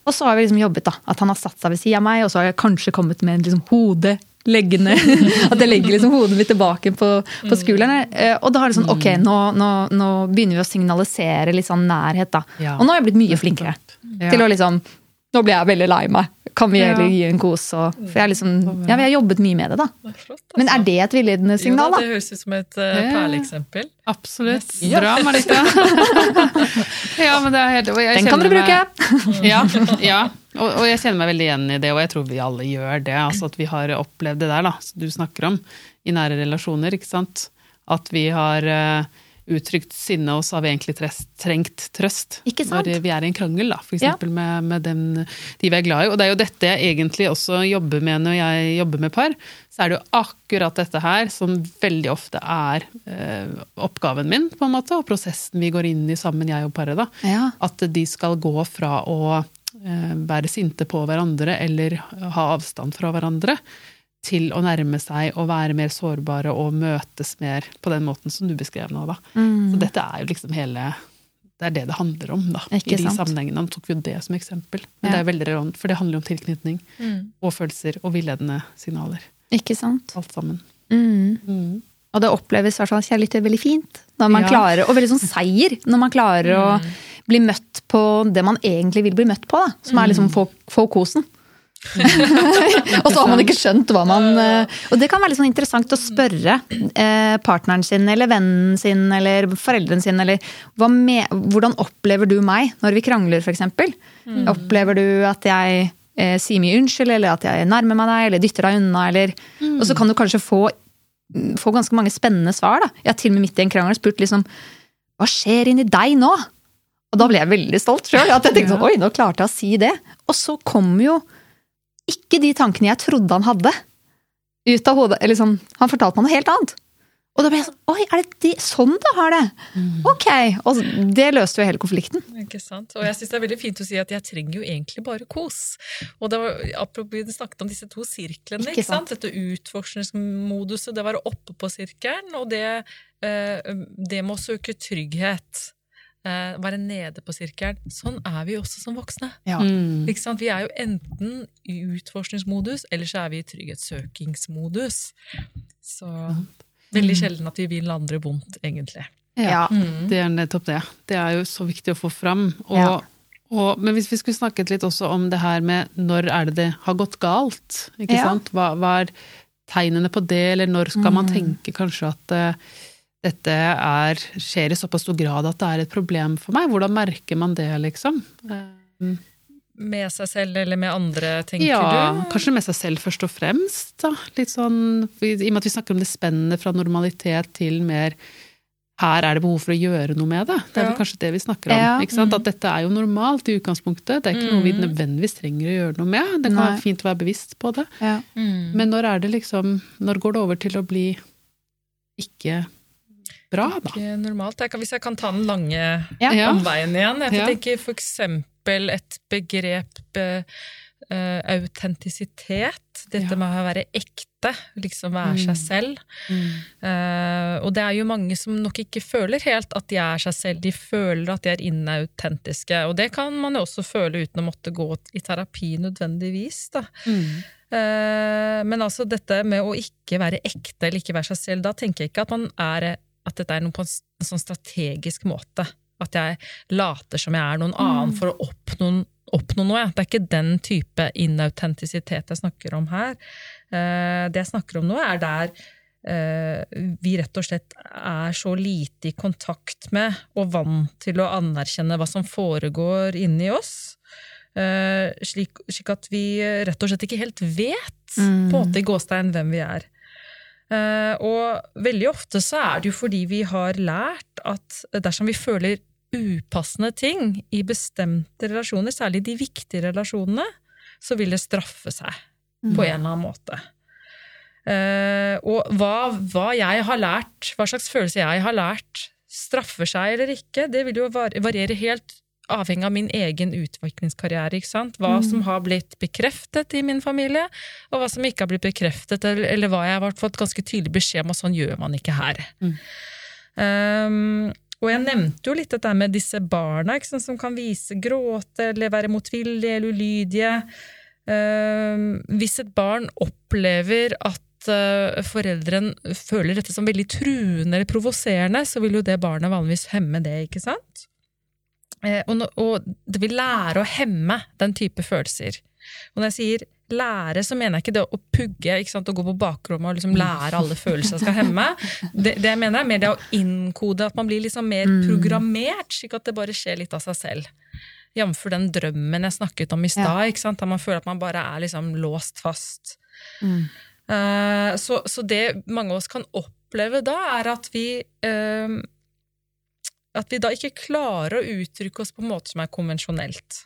Og 0.05 0.13
så 0.13 0.25
har 0.25 0.35
vi 0.35 0.43
liksom 0.43 0.59
jobbet, 0.59 0.83
da. 0.83 0.91
At 1.07 1.19
han 1.19 1.29
har 1.29 1.35
satt 1.39 1.57
seg 1.59 1.71
ved 1.71 1.79
siden 1.79 1.97
av 1.97 2.03
meg, 2.03 2.23
og 2.25 2.31
så 2.31 2.39
har 2.39 2.45
jeg 2.51 2.55
kanskje 2.57 2.91
kommet 2.91 3.21
med 3.23 3.35
en 3.35 3.41
liksom 3.43 3.61
hode 3.69 4.17
leggende 4.45 4.91
At 5.51 5.59
jeg 5.61 5.69
legger 5.69 5.91
liksom 5.95 6.11
hodet 6.11 6.35
mitt 6.37 6.47
tilbake 6.49 6.91
på, 6.91 7.09
på 7.49 7.55
skulderen. 7.55 8.07
Eh, 8.11 8.37
Og 8.41 8.51
da 8.51 8.59
har 8.59 8.69
det 8.69 8.75
sånn 8.79 8.89
Ok, 8.89 9.05
nå, 9.21 9.35
nå, 9.55 9.69
nå 9.93 10.09
begynner 10.33 10.57
vi 10.59 10.63
å 10.65 10.67
signalisere 10.67 11.53
litt 11.53 11.65
sånn 11.67 11.85
nærhet, 11.87 12.31
da. 12.31 12.41
Og 12.79 12.85
nå 12.85 12.91
har 12.91 12.99
jeg 12.99 13.11
blitt 13.13 13.21
mye 13.21 13.37
flinkere 13.37 13.75
til 14.31 14.41
å 14.41 14.47
liksom 14.49 14.81
Nå 15.33 15.43
blir 15.43 15.53
jeg 15.55 15.67
veldig 15.67 15.87
lei 15.87 16.07
meg. 16.11 16.25
Kan 16.61 16.69
vi 16.73 16.79
Ja. 16.83 16.91
heller 16.91 17.09
gi 17.09 17.23
en 17.25 17.39
kos? 17.41 17.63
Og, 17.73 17.95
for 17.97 18.19
jeg, 18.19 18.23
er 18.27 18.31
liksom, 18.35 18.51
ja, 18.85 18.97
vi 18.99 19.05
har 19.07 19.13
jobbet 19.15 19.39
mye 19.41 19.57
med 19.57 19.71
det, 19.73 19.77
da. 19.81 19.87
Det 20.05 20.11
er 20.13 20.19
flott, 20.27 20.43
altså. 20.45 20.59
Men 20.61 20.69
er 20.75 20.83
det 20.85 20.97
et 21.07 21.15
villedende 21.17 21.57
signal, 21.61 21.89
jo, 21.89 21.95
da? 21.95 21.97
Jo, 21.97 22.05
Det 22.05 22.13
høres 22.13 22.29
ut 22.31 22.41
som 22.43 22.53
et 22.59 22.77
uh, 22.77 22.83
Ja. 22.85 23.07
perleeksempel. 23.15 23.87
Absolutt. 24.11 24.75
Bra, 24.91 25.15
Marita. 25.25 25.57
ja, 27.25 27.39
men 27.41 27.55
det 27.55 27.61
er 27.63 27.73
helt 27.77 27.91
jeg 27.97 28.19
Den 28.21 28.29
kan 28.29 28.43
dere 28.45 28.53
bruke! 28.53 28.77
meg-! 28.77 29.41
Ja, 29.51 29.63
ja. 30.03 30.21
Og, 30.59 30.67
og 30.81 30.85
jeg 30.85 30.99
kjenner 30.99 31.21
meg 31.21 31.31
veldig 31.31 31.45
igjen 31.47 31.65
i 31.71 31.79
det, 31.79 31.91
og 31.95 32.01
jeg 32.03 32.11
tror 32.11 32.25
vi 32.27 32.39
alle 32.43 32.67
gjør 32.67 33.03
det. 33.07 33.15
Altså 33.15 33.47
at 33.47 33.57
vi 33.59 33.67
har 33.71 33.93
opplevd 33.95 34.41
det 34.43 34.49
der 34.51 34.65
da, 34.67 34.73
som 34.83 35.01
du 35.01 35.07
snakker 35.11 35.47
om, 35.47 35.59
i 36.03 36.13
nære 36.15 36.37
relasjoner. 36.41 36.97
ikke 36.97 37.07
sant? 37.07 37.47
At 37.91 38.09
vi 38.11 38.25
har 38.33 38.65
eh, 38.67 39.21
uttrykt 39.49 39.91
sinne, 39.95 40.35
og 40.37 40.43
så 40.45 40.57
har 40.57 40.61
vi 40.65 40.69
egentlig 40.69 40.93
trest, 40.99 41.25
trengt 41.41 41.87
trøst. 41.97 42.41
Ikke 42.47 42.65
sant? 42.67 42.85
Når 42.87 43.01
vi 43.03 43.09
er 43.11 43.25
i 43.25 43.29
en 43.31 43.35
krangel, 43.35 43.71
da, 43.73 43.79
for 43.83 43.97
Ja. 44.01 44.13
med, 44.21 44.63
med 44.63 44.81
den, 44.85 45.01
de 45.59 45.69
vi 45.69 45.75
er 45.75 45.81
glad 45.85 46.05
i. 46.05 46.09
Og 46.11 46.17
det 46.17 46.25
er 46.27 46.29
jo 46.33 46.39
dette 46.43 46.69
jeg 46.69 46.93
egentlig 46.95 47.29
også 47.31 47.61
jobber 47.67 48.01
med 48.05 48.21
når 48.21 48.37
jeg 48.37 48.77
jobber 48.77 48.99
med 48.99 49.11
par. 49.15 49.35
Så 49.71 49.83
er 49.83 49.89
det 49.89 49.97
jo 49.97 50.03
akkurat 50.21 50.75
dette 50.75 50.99
her 51.01 51.31
som 51.33 51.55
veldig 51.81 52.11
ofte 52.11 52.39
er 52.43 52.85
eh, 53.07 53.47
oppgaven 53.81 54.29
min, 54.29 54.49
på 54.53 54.65
en 54.67 54.75
måte, 54.75 54.95
og 54.99 55.07
prosessen 55.09 55.59
vi 55.63 55.71
går 55.73 55.89
inn 55.89 56.05
i 56.11 56.19
sammen, 56.19 56.47
jeg 56.51 56.67
og 56.67 56.73
paret. 56.77 56.97
da. 56.99 57.07
Ja. 57.27 57.49
At 57.59 57.81
de 57.91 58.05
skal 58.05 58.37
gå 58.41 58.53
fra 58.69 59.01
å 59.09 59.39
eh, 59.41 60.13
være 60.27 60.47
sinte 60.51 60.85
på 60.85 61.03
hverandre 61.09 61.57
eller 61.63 61.97
ha 62.37 62.51
avstand 62.55 62.93
fra 62.95 63.11
hverandre, 63.15 63.57
til 64.21 64.51
å 64.53 64.61
nærme 64.61 64.99
seg 65.01 65.33
og 65.35 65.47
være 65.49 65.73
mer 65.77 65.89
sårbare 65.89 66.51
og 66.53 66.73
møtes 66.77 67.35
mer 67.41 67.65
på 67.81 67.89
den 67.93 68.03
måten 68.05 68.29
som 68.33 68.47
du 68.47 68.53
beskrev 68.55 68.91
nå. 68.93 69.05
Da. 69.09 69.15
Mm. 69.35 69.71
Så 69.73 69.79
dette 69.81 70.03
er 70.03 70.21
jo 70.21 70.29
liksom 70.33 70.53
hele 70.53 70.91
Det 71.61 71.67
er 71.67 71.73
det 71.75 71.87
det 71.91 71.93
handler 71.99 72.31
om, 72.33 72.43
da. 72.53 72.59
Ikke 72.73 72.93
I 72.93 72.95
de 72.97 73.03
sant? 73.03 73.19
sammenhengene. 73.19 73.53
Nå 73.61 73.69
tok 73.69 73.85
vi 73.85 73.93
jo 73.93 74.01
det 74.01 74.15
som 74.25 74.33
eksempel. 74.33 74.81
Men 75.01 75.11
Ja. 75.11 75.11
det 75.11 75.19
er 75.21 75.31
veldig 75.31 75.45
relevant, 75.47 75.77
for 75.77 75.87
det 75.89 75.97
handler 75.97 76.17
om 76.17 76.23
tilknytning 76.23 76.79
Mm. 76.99 77.27
og 77.43 77.53
følelser 77.53 77.97
og 78.03 78.13
villedende 78.13 78.63
signaler. 78.75 79.19
Ikke 79.51 79.75
sant? 79.77 80.11
Alt 80.17 80.31
sammen. 80.33 80.59
Mm. 80.89 81.37
Mm. 81.47 81.81
Og 82.15 82.21
det 82.21 82.29
oppleves 82.31 82.79
i 82.79 82.81
hvert 82.81 82.89
fall 82.89 83.01
kjærlighet 83.05 83.43
veldig 83.45 83.59
fint. 83.59 83.99
Når 84.19 84.31
man 84.31 84.41
Ja. 84.41 84.49
klarer, 84.49 84.89
Og 84.89 84.95
veldig 84.95 85.09
sånn 85.13 85.21
seier, 85.29 85.77
når 85.85 85.99
man 85.99 86.09
klarer 86.09 86.55
å 86.57 86.79
Mm. 86.81 86.89
bli 87.27 87.39
møtt 87.39 87.81
på 87.87 88.33
det 88.33 88.43
man 88.43 88.57
egentlig 88.63 89.03
vil 89.03 89.13
bli 89.13 89.25
møtt 89.25 89.45
på. 89.47 89.63
Da, 89.63 89.73
som 89.83 89.99
er 89.99 90.07
liksom 90.07 90.29
få, 90.31 90.49
få 90.67 90.89
kosen. 90.89 91.23
og 93.01 93.07
så 93.09 93.15
har 93.17 93.29
man 93.29 93.39
ikke 93.41 93.55
skjønt 93.57 93.89
hva 93.89 94.03
man 94.05 94.27
eh, 94.37 94.73
Og 94.93 94.99
det 95.01 95.07
kan 95.09 95.17
være 95.17 95.31
litt 95.31 95.39
sånn 95.39 95.47
interessant 95.49 95.89
å 95.89 95.97
spørre 95.97 96.59
eh, 96.77 97.37
partneren 97.41 97.81
sin 97.85 98.05
eller 98.11 98.29
vennen 98.29 98.77
sin 98.77 99.07
eller 99.09 99.47
foreldrene 99.57 100.03
sin 100.03 100.21
eller 100.21 100.37
hva 100.77 100.91
me, 100.93 101.23
Hvordan 101.31 101.73
opplever 101.81 102.29
du 102.29 102.37
meg 102.45 102.75
når 102.85 102.99
vi 102.99 103.03
krangler, 103.07 103.41
f.eks.? 103.41 103.65
Mm. 104.29 104.45
Opplever 104.53 104.99
du 104.99 105.25
at 105.25 105.49
jeg 105.49 105.89
eh, 106.21 106.37
sier 106.41 106.61
mye 106.61 106.77
unnskyld, 106.83 107.15
eller 107.17 107.33
at 107.33 107.49
jeg 107.49 107.65
nærmer 107.73 107.97
meg 107.97 108.13
deg, 108.13 108.27
eller 108.29 108.45
dytter 108.45 108.69
deg 108.69 108.79
unna, 108.83 109.07
eller 109.09 109.35
Og 109.71 109.83
så 109.89 109.97
kan 109.97 110.11
du 110.11 110.17
kanskje 110.21 110.43
få, 110.43 110.63
få 111.57 111.73
ganske 111.73 111.97
mange 111.97 112.13
spennende 112.13 112.53
svar, 112.53 112.85
da. 112.85 112.93
Jeg 113.01 113.13
har 113.15 113.21
til 113.25 113.33
og 113.33 113.39
med 113.39 113.47
midt 113.47 113.57
i 113.57 113.65
en 113.65 113.73
krangel 113.73 113.97
spurt 113.97 114.21
liksom 114.21 114.45
Hva 115.17 115.33
skjer 115.33 115.73
inni 115.73 115.89
deg 115.89 116.13
nå? 116.21 116.31
Og 117.11 117.19
da 117.19 117.27
ble 117.27 117.41
jeg 117.41 117.51
veldig 117.57 117.79
stolt 117.81 118.07
sjøl. 118.07 118.29
At 118.31 118.45
jeg 118.47 118.55
tenkte 118.55 118.77
sånn, 118.77 118.85
oi, 118.85 118.95
nå 119.01 119.09
klarte 119.11 119.43
jeg 119.43 119.49
å 119.49 119.51
si 119.51 119.75
det. 119.81 119.91
Og 120.29 120.37
så 120.37 120.55
kom 120.63 120.93
jo 121.03 121.17
ikke 122.11 122.41
de 122.43 122.53
tankene 122.57 122.91
jeg 122.91 123.01
trodde 123.07 123.39
han 123.39 123.47
hadde, 123.47 123.73
ut 124.69 124.87
av 124.91 124.99
hodet. 124.99 125.19
Eller 125.23 125.39
sånn, 125.39 125.57
han 125.79 125.91
fortalte 125.91 126.19
meg 126.19 126.29
noe 126.29 126.37
helt 126.37 126.51
annet. 126.53 126.77
Og 127.31 127.45
da 127.45 127.49
ble 127.51 127.61
jeg 127.61 127.67
sånn 127.69 127.77
Oi, 127.93 128.03
er 128.11 128.21
det 128.21 128.37
de, 128.43 128.49
sånn 128.59 128.91
du 128.99 129.07
har 129.15 129.31
det? 129.31 129.41
Ok. 130.07 130.27
Og 130.67 130.81
det 131.15 131.29
løste 131.31 131.61
jo 131.61 131.67
hele 131.67 131.79
konflikten. 131.79 132.23
Ikke 132.43 132.59
sant? 132.59 132.91
Og 132.99 133.05
jeg 133.07 133.15
syns 133.17 133.31
det 133.31 133.37
er 133.37 133.43
veldig 133.45 133.57
fint 133.61 133.81
å 133.83 133.87
si 133.87 133.99
at 134.01 134.11
jeg 134.11 134.25
trenger 134.27 134.57
jo 134.59 134.63
egentlig 134.65 135.03
bare 135.05 135.27
kos. 135.31 135.59
Og 136.19 136.31
det 136.31 136.41
var, 136.41 136.59
apropos 136.83 137.23
du 137.27 137.31
snakket 137.31 137.63
om 137.63 137.71
disse 137.71 137.87
to 137.91 138.03
sirklene, 138.07 138.67
Ikke 138.67 138.83
ikke 138.83 138.87
sant? 138.89 139.13
dette 139.15 139.31
utforskningsmoduset, 139.31 140.91
det 140.97 141.07
være 141.07 141.23
oppe 141.31 141.55
på 141.55 141.71
sirkelen, 141.71 142.35
og 142.39 142.49
det, 142.51 142.83
eh, 143.23 143.71
det 143.95 144.23
med 144.25 144.35
å 144.35 144.41
søke 144.41 144.75
trygghet. 144.75 145.71
Eh, 146.25 146.57
være 146.61 146.77
nede 146.77 147.21
på 147.25 147.33
sirkelen. 147.33 147.77
Sånn 147.89 148.19
er 148.25 148.43
vi 148.45 148.57
også 148.59 148.81
som 148.83 148.95
voksne. 148.97 149.31
Ja. 149.49 149.59
Mm. 149.59 150.07
Ikke 150.11 150.21
sant? 150.21 150.39
Vi 150.41 150.49
er 150.53 150.65
jo 150.67 150.71
enten 150.77 151.47
i 151.65 151.79
utforskningsmodus, 151.97 152.85
eller 152.91 153.05
så 153.09 153.25
er 153.25 153.29
vi 153.33 153.39
i 153.41 153.47
trygghetssøkingsmodus. 153.51 154.99
Så 155.81 156.09
veldig 156.93 157.15
sjelden 157.17 157.47
at 157.49 157.57
vi 157.61 157.67
vil 157.71 157.89
andre 157.93 158.19
vondt, 158.21 158.59
egentlig. 158.63 159.05
Ja. 159.39 159.65
Det 160.11 160.19
er 160.19 160.29
nettopp 160.29 160.65
det. 160.67 160.81
Det 161.07 161.17
er 161.17 161.37
jo 161.39 161.45
så 161.47 161.65
viktig 161.65 161.93
å 161.95 161.99
få 162.01 162.11
fram. 162.11 162.49
Og, 162.67 162.77
Ja. 162.77 162.99
og, 163.51 163.79
men 163.79 163.95
hvis 163.95 164.09
vi 164.11 164.17
skulle 164.19 164.37
snakket 164.37 164.69
litt 164.69 164.83
også 164.83 165.07
om 165.09 165.29
det 165.31 165.39
her 165.39 165.61
med 165.61 165.89
når 165.97 166.27
er 166.29 166.45
det 166.51 166.55
det 166.55 166.69
har 166.83 166.93
gått 166.99 167.17
galt? 167.19 167.89
Ikke 167.97 168.15
Ja. 168.19 168.23
sant? 168.29 168.51
Hva, 168.51 168.75
hva 168.75 169.01
er 169.01 169.09
tegnene 169.71 170.09
på 170.11 170.19
det, 170.27 170.51
eller 170.53 170.67
når 170.67 170.89
skal 170.91 171.11
Mm. 171.11 171.13
man 171.13 171.27
tenke 171.27 171.71
kanskje 171.73 172.09
at 172.09 172.31
eh, 172.31 172.53
dette 173.21 173.53
er, 173.53 174.21
skjer 174.41 174.73
i 174.73 174.77
såpass 174.79 175.03
stor 175.05 175.17
grad 175.19 175.45
at 175.45 175.59
det 175.61 175.67
er 175.75 175.83
et 175.83 175.91
problem 175.93 176.37
for 176.41 176.55
meg? 176.57 176.69
Hvordan 176.71 176.93
merker 176.95 177.37
man 177.37 177.53
det, 177.57 177.67
liksom? 177.83 178.21
Eh, 178.49 179.11
Med 179.81 180.11
seg 180.13 180.27
selv 180.29 180.57
eller 180.61 180.77
med 180.77 180.91
andre, 180.93 181.29
tenker 181.47 181.67
ja, 181.69 181.81
du? 182.13 182.23
kanskje 182.33 182.53
med 182.53 182.65
seg 182.65 182.75
selv 182.77 183.01
først 183.01 183.23
og 183.25 183.31
fremst. 183.33 183.93
Da. 184.03 184.11
Litt 184.37 184.51
sånn, 184.53 185.07
I 185.21 185.33
og 185.37 185.47
med 185.53 185.61
at 185.61 185.67
vi 185.69 185.73
snakker 185.73 185.95
om 185.95 186.01
det 186.01 186.09
spennet 186.09 186.61
fra 186.61 186.73
normalitet 186.75 187.49
til 187.57 187.79
mer 187.85 188.17
her 189.01 189.25
er 189.25 189.33
det 189.33 189.41
behov 189.41 189.63
for 189.63 189.73
å 189.73 189.77
gjøre 189.79 190.13
noe 190.13 190.29
med 190.29 190.45
det. 190.51 190.59
Det 190.73 190.77
er 190.77 190.83
vel 190.85 190.91
Ja. 190.93 190.97
kanskje 190.99 191.17
det 191.23 191.31
vi 191.33 191.39
snakker 191.41 191.71
om. 191.73 191.77
Ja. 191.79 191.93
Ikke 192.03 192.13
sant? 192.13 192.33
At 192.37 192.43
dette 192.45 192.69
er 192.69 192.83
jo 192.83 192.89
normalt 192.93 193.47
i 193.49 193.55
utgangspunktet. 193.57 194.21
Det 194.21 194.29
er 194.29 194.35
ikke 194.37 194.51
noe 194.53 194.61
vi 194.67 194.73
nødvendigvis 194.77 195.33
trenger 195.39 195.65
å 195.71 195.77
gjøre 195.79 195.97
noe 195.97 196.11
med. 196.11 196.35
Det 196.43 196.51
kan 196.51 196.59
Nei. 196.59 196.67
være 196.69 196.81
fint 196.83 197.01
å 197.01 197.07
være 197.09 197.21
bevisst 197.23 197.55
på 197.57 197.71
det. 197.73 197.87
Ja. 197.99 198.19
Mm. 198.37 198.75
Men 198.77 198.91
når 198.93 199.07
er 199.15 199.19
det 199.23 199.31
liksom 199.33 199.81
Når 200.01 200.19
går 200.21 200.33
det 200.33 200.41
over 200.43 200.55
til 200.61 200.77
å 200.77 200.85
bli 200.85 201.17
ikke 202.21 202.59
bra, 203.51 203.67
da? 203.83 203.91
Normalt. 204.21 204.59
Jeg 204.63 204.71
kan, 204.71 204.79
hvis 204.81 204.93
jeg 204.95 205.03
kan 205.03 205.17
ta 205.19 205.31
den 205.35 205.43
lange 205.49 205.81
Ja. 206.21 206.49
Omveien 206.51 206.95
igjen. 206.95 207.21
Jeg 207.27 207.47
tenker 207.55 207.77
for 207.81 207.93
eksempel 207.97 208.89
et 208.93 209.19
begrep 209.31 209.99
eh, 210.17 210.43
autentisitet. 211.49 212.77
Dette 213.11 213.31
Ja. 213.33 213.35
med 213.35 213.49
å 213.57 213.63
være 213.65 213.85
ekte, 213.93 214.53
liksom 214.77 215.11
være 215.11 215.33
Mm. 215.35 215.45
seg 215.45 215.57
selv. 215.57 215.97
Eh, 216.81 217.59
og 217.65 217.73
det 217.73 217.83
er 217.83 217.93
jo 217.97 218.05
mange 218.05 218.37
som 218.37 218.55
nok 218.55 218.73
ikke 218.79 219.01
føler 219.01 219.41
helt 219.41 219.73
at 219.75 219.87
de 219.87 219.97
er 219.97 220.17
seg 220.17 220.33
selv. 220.33 220.61
De 220.61 220.71
føler 220.71 221.29
at 221.33 221.41
de 221.41 221.49
er 221.49 221.57
inautentiske. 221.61 222.87
Og 222.87 222.95
det 222.95 223.11
kan 223.11 223.33
man 223.33 223.53
jo 223.55 223.61
også 223.65 223.83
føle 223.83 224.21
uten 224.25 224.41
å 224.41 224.51
måtte 224.51 224.71
gå 224.71 224.97
i 225.13 225.19
terapi 225.19 225.77
nødvendigvis. 225.79 226.69
da. 226.71 226.83
Mm. 227.05 227.43
Men 228.67 228.79
altså 228.81 229.05
dette 229.07 229.43
med 229.45 229.61
å 229.61 229.73
ikke 229.75 230.19
være 230.19 230.41
ekte 230.43 230.83
eller 230.87 230.99
ikke 230.99 231.13
være 231.15 231.31
seg 231.31 231.37
selv, 231.37 231.61
da 231.63 231.71
tenker 231.73 232.03
jeg 232.03 232.11
ikke 232.11 232.21
at, 232.23 232.29
man 232.31 232.51
er, 232.59 232.97
at 233.27 233.37
dette 233.37 233.55
er 233.55 233.63
noe 233.63 233.75
på 233.75 233.85
en, 233.85 233.91
sånn 234.25 234.41
strategisk 234.41 235.25
måte. 235.29 235.65
At 236.01 236.17
jeg 236.17 236.37
later 236.73 237.21
som 237.21 237.37
jeg 237.37 237.43
er 237.43 237.61
noen 237.61 237.75
annen 237.79 238.15
for 238.17 238.31
å 238.31 238.47
oppnå, 238.47 238.89
oppnå 239.37 239.65
noe. 239.67 239.83
Det 239.91 240.03
er 240.03 240.09
ikke 240.09 240.31
den 240.31 240.55
type 240.63 241.09
inautentisitet 241.19 242.33
jeg 242.33 242.41
snakker 242.41 242.75
om 242.77 242.89
her. 242.93 243.13
Eh, 243.69 244.25
det 244.33 244.41
jeg 244.41 244.51
snakker 244.53 244.81
om 244.81 244.89
nå, 244.89 244.97
er 245.01 245.21
der 245.21 245.53
eh, 246.09 246.65
vi 247.03 247.15
rett 247.21 247.37
og 247.37 247.45
slett 247.45 247.77
er 247.77 248.33
så 248.37 248.55
lite 248.57 249.11
i 249.11 249.15
kontakt 249.17 249.91
med 249.95 250.17
og 250.35 250.51
vant 250.57 250.97
til 251.03 251.21
å 251.21 251.29
anerkjenne 251.37 251.99
hva 252.01 252.09
som 252.09 252.25
foregår 252.25 253.19
inni 253.21 253.51
oss. 253.53 253.99
Eh, 254.57 255.13
slik, 255.23 255.61
slik 255.69 255.93
at 255.93 256.09
vi 256.11 256.25
rett 256.67 256.81
og 256.81 256.91
slett 256.91 257.05
ikke 257.05 257.21
helt 257.21 257.45
vet 257.45 257.97
på 258.17 258.25
en 258.25 258.49
måte 258.51 258.81
i 258.81 258.87
gåstein 258.87 259.29
hvem 259.31 259.53
vi 259.53 259.61
er. 259.63 259.85
Eh, 260.71 261.15
og 261.19 261.81
veldig 261.83 262.07
ofte 262.11 262.39
så 262.43 262.61
er 262.63 262.81
det 262.81 262.91
jo 262.91 262.99
fordi 263.01 263.25
vi 263.27 263.41
har 263.47 263.79
lært 263.79 264.43
at 264.47 264.83
dersom 265.03 265.27
vi 265.27 265.35
føler 265.35 265.81
upassende 266.15 266.91
ting 266.95 267.37
i 267.55 267.61
bestemte 267.67 268.49
relasjoner, 268.51 268.91
særlig 268.91 269.23
de 269.27 269.37
viktige 269.39 269.85
relasjonene, 269.89 270.45
så 271.01 271.15
vil 271.19 271.33
det 271.33 271.41
straffe 271.41 271.91
seg 271.93 272.11
på 272.61 272.83
en 272.85 272.99
eller 272.99 273.13
annen 273.15 273.23
måte. 273.23 273.57
Eh, 274.69 275.37
og 275.41 275.71
hva, 275.73 276.11
hva 276.13 276.51
jeg 276.53 276.83
har 276.85 276.99
lært, 276.99 277.53
hva 277.57 277.65
slags 277.65 277.89
følelse 277.89 278.21
jeg 278.21 278.43
har 278.45 278.53
lært, 278.53 279.07
straffer 279.31 279.89
seg 279.89 280.17
eller 280.17 280.33
ikke, 280.35 280.67
det 280.69 280.83
vil 280.87 281.03
jo 281.03 281.07
variere 281.11 281.77
helt 281.79 282.20
avhengig 282.53 282.87
av 282.87 282.95
min 282.95 283.09
egen 283.15 283.53
utviklingskarriere. 283.57 284.59
ikke 284.59 284.69
sant? 284.69 284.99
Hva 285.01 285.17
som 285.25 285.43
har 285.47 285.63
blitt 285.65 285.97
bekreftet 286.01 286.75
i 286.77 286.83
min 286.85 287.01
familie, 287.03 287.47
og 287.91 288.01
hva 288.01 288.09
som 288.11 288.25
ikke 288.27 288.45
har 288.45 288.51
blitt 288.53 288.67
bekreftet, 288.67 289.23
eller, 289.25 289.47
eller 289.49 289.71
hva 289.71 289.85
jeg 289.87 290.01
har 290.03 290.19
fått 290.19 290.39
ganske 290.41 290.63
tydelig 290.63 290.93
beskjed 290.99 291.25
om 291.25 291.33
at 291.33 291.41
sånn 291.41 291.57
gjør 291.57 291.79
man 291.81 291.95
ikke 291.97 292.17
her. 292.17 292.43
Um, 293.55 294.51
og 294.81 294.89
jeg 294.89 295.03
nevnte 295.03 295.45
jo 295.45 295.57
litt 295.57 295.73
dette 295.73 295.91
med 295.93 296.13
disse 296.13 296.39
barna 296.41 296.95
ikke 296.97 297.11
sant, 297.11 297.25
som 297.25 297.37
kan 297.39 297.53
vise 297.57 297.97
gråte 298.01 298.71
eller 298.71 298.93
være 298.93 299.11
motvillige 299.13 299.77
eller 299.77 299.93
ulydige. 299.93 300.55
Um, 301.29 302.07
hvis 302.39 302.57
et 302.63 302.71
barn 302.73 303.05
opplever 303.21 304.15
at 304.25 304.71
uh, 304.71 305.21
foreldren 305.25 305.91
føler 306.17 306.57
dette 306.57 306.73
som 306.73 306.87
veldig 306.89 307.05
truende 307.13 307.77
eller 307.77 307.89
provoserende, 307.89 308.65
så 308.65 308.81
vil 308.81 308.97
jo 308.97 309.05
det 309.05 309.21
barnet 309.21 309.53
vanligvis 309.53 309.91
hemme 309.93 310.23
det, 310.25 310.47
ikke 310.47 310.63
sant? 310.63 311.05
Eh, 312.05 312.21
og, 312.27 312.45
og 312.59 312.85
det 313.05 313.21
vil 313.21 313.35
lære 313.37 313.81
å 313.81 313.89
hemme 313.97 314.39
den 314.61 314.75
type 314.77 315.05
følelser. 315.05 315.61
Og 316.13 316.21
når 316.21 316.31
jeg 316.31 316.37
sier 316.37 316.65
lære, 316.91 317.43
så 317.45 317.55
mener 317.55 317.79
jeg 317.79 317.85
ikke 317.85 317.95
det 317.95 318.03
å 318.03 318.19
pugge 318.35 318.77
ikke 318.81 318.91
sant, 318.91 319.09
og 319.09 319.19
gå 319.19 319.25
på 319.29 319.37
bakrommet 319.39 319.93
og 319.93 319.97
liksom 319.97 320.17
lære 320.19 320.59
alle 320.59 320.75
følelser 320.77 321.17
jeg 321.17 321.23
skal 321.23 321.37
hemme. 321.39 321.67
Det, 322.11 322.35
det 322.41 322.51
jeg 322.51 322.59
mener 322.59 322.81
er 322.81 322.89
mer 322.89 323.01
det 323.01 323.11
å 323.13 323.19
innkode, 323.37 324.09
at 324.11 324.17
man 324.19 324.27
blir 324.29 324.43
liksom 324.43 324.67
mer 324.67 324.91
programmert, 325.05 325.87
slik 325.95 326.17
at 326.17 326.27
det 326.27 326.35
bare 326.37 326.55
skjer 326.55 326.81
litt 326.81 326.95
av 326.97 327.03
seg 327.05 327.17
selv. 327.17 327.51
Jf. 328.17 328.41
den 328.51 328.65
drømmen 328.75 329.23
jeg 329.23 329.37
snakket 329.37 329.71
om 329.71 329.85
i 329.87 329.91
stad, 329.91 330.25
ja. 330.27 330.51
der 330.59 330.67
man 330.67 330.81
føler 330.83 330.99
at 330.99 331.07
man 331.07 331.21
bare 331.21 331.45
er 331.53 331.63
liksom 331.63 331.93
låst 332.03 332.41
fast. 332.43 332.97
Eh, 334.11 334.71
så, 334.75 335.01
så 335.05 335.23
det 335.23 335.61
mange 335.71 335.93
av 335.93 336.01
oss 336.01 336.11
kan 336.11 336.25
oppleve 336.35 336.99
da, 337.07 337.15
er 337.37 337.53
at 337.53 337.69
vi 337.71 337.85
eh, 338.01 338.75
at 340.15 340.31
vi 340.33 340.39
da 340.43 340.49
ikke 340.51 340.73
klarer 340.75 341.39
å 341.39 341.43
uttrykke 341.61 342.01
oss 342.03 342.11
på 342.11 342.21
en 342.23 342.31
måte 342.33 342.51
som 342.51 342.61
er 342.63 342.67
konvensjonelt. 342.67 343.61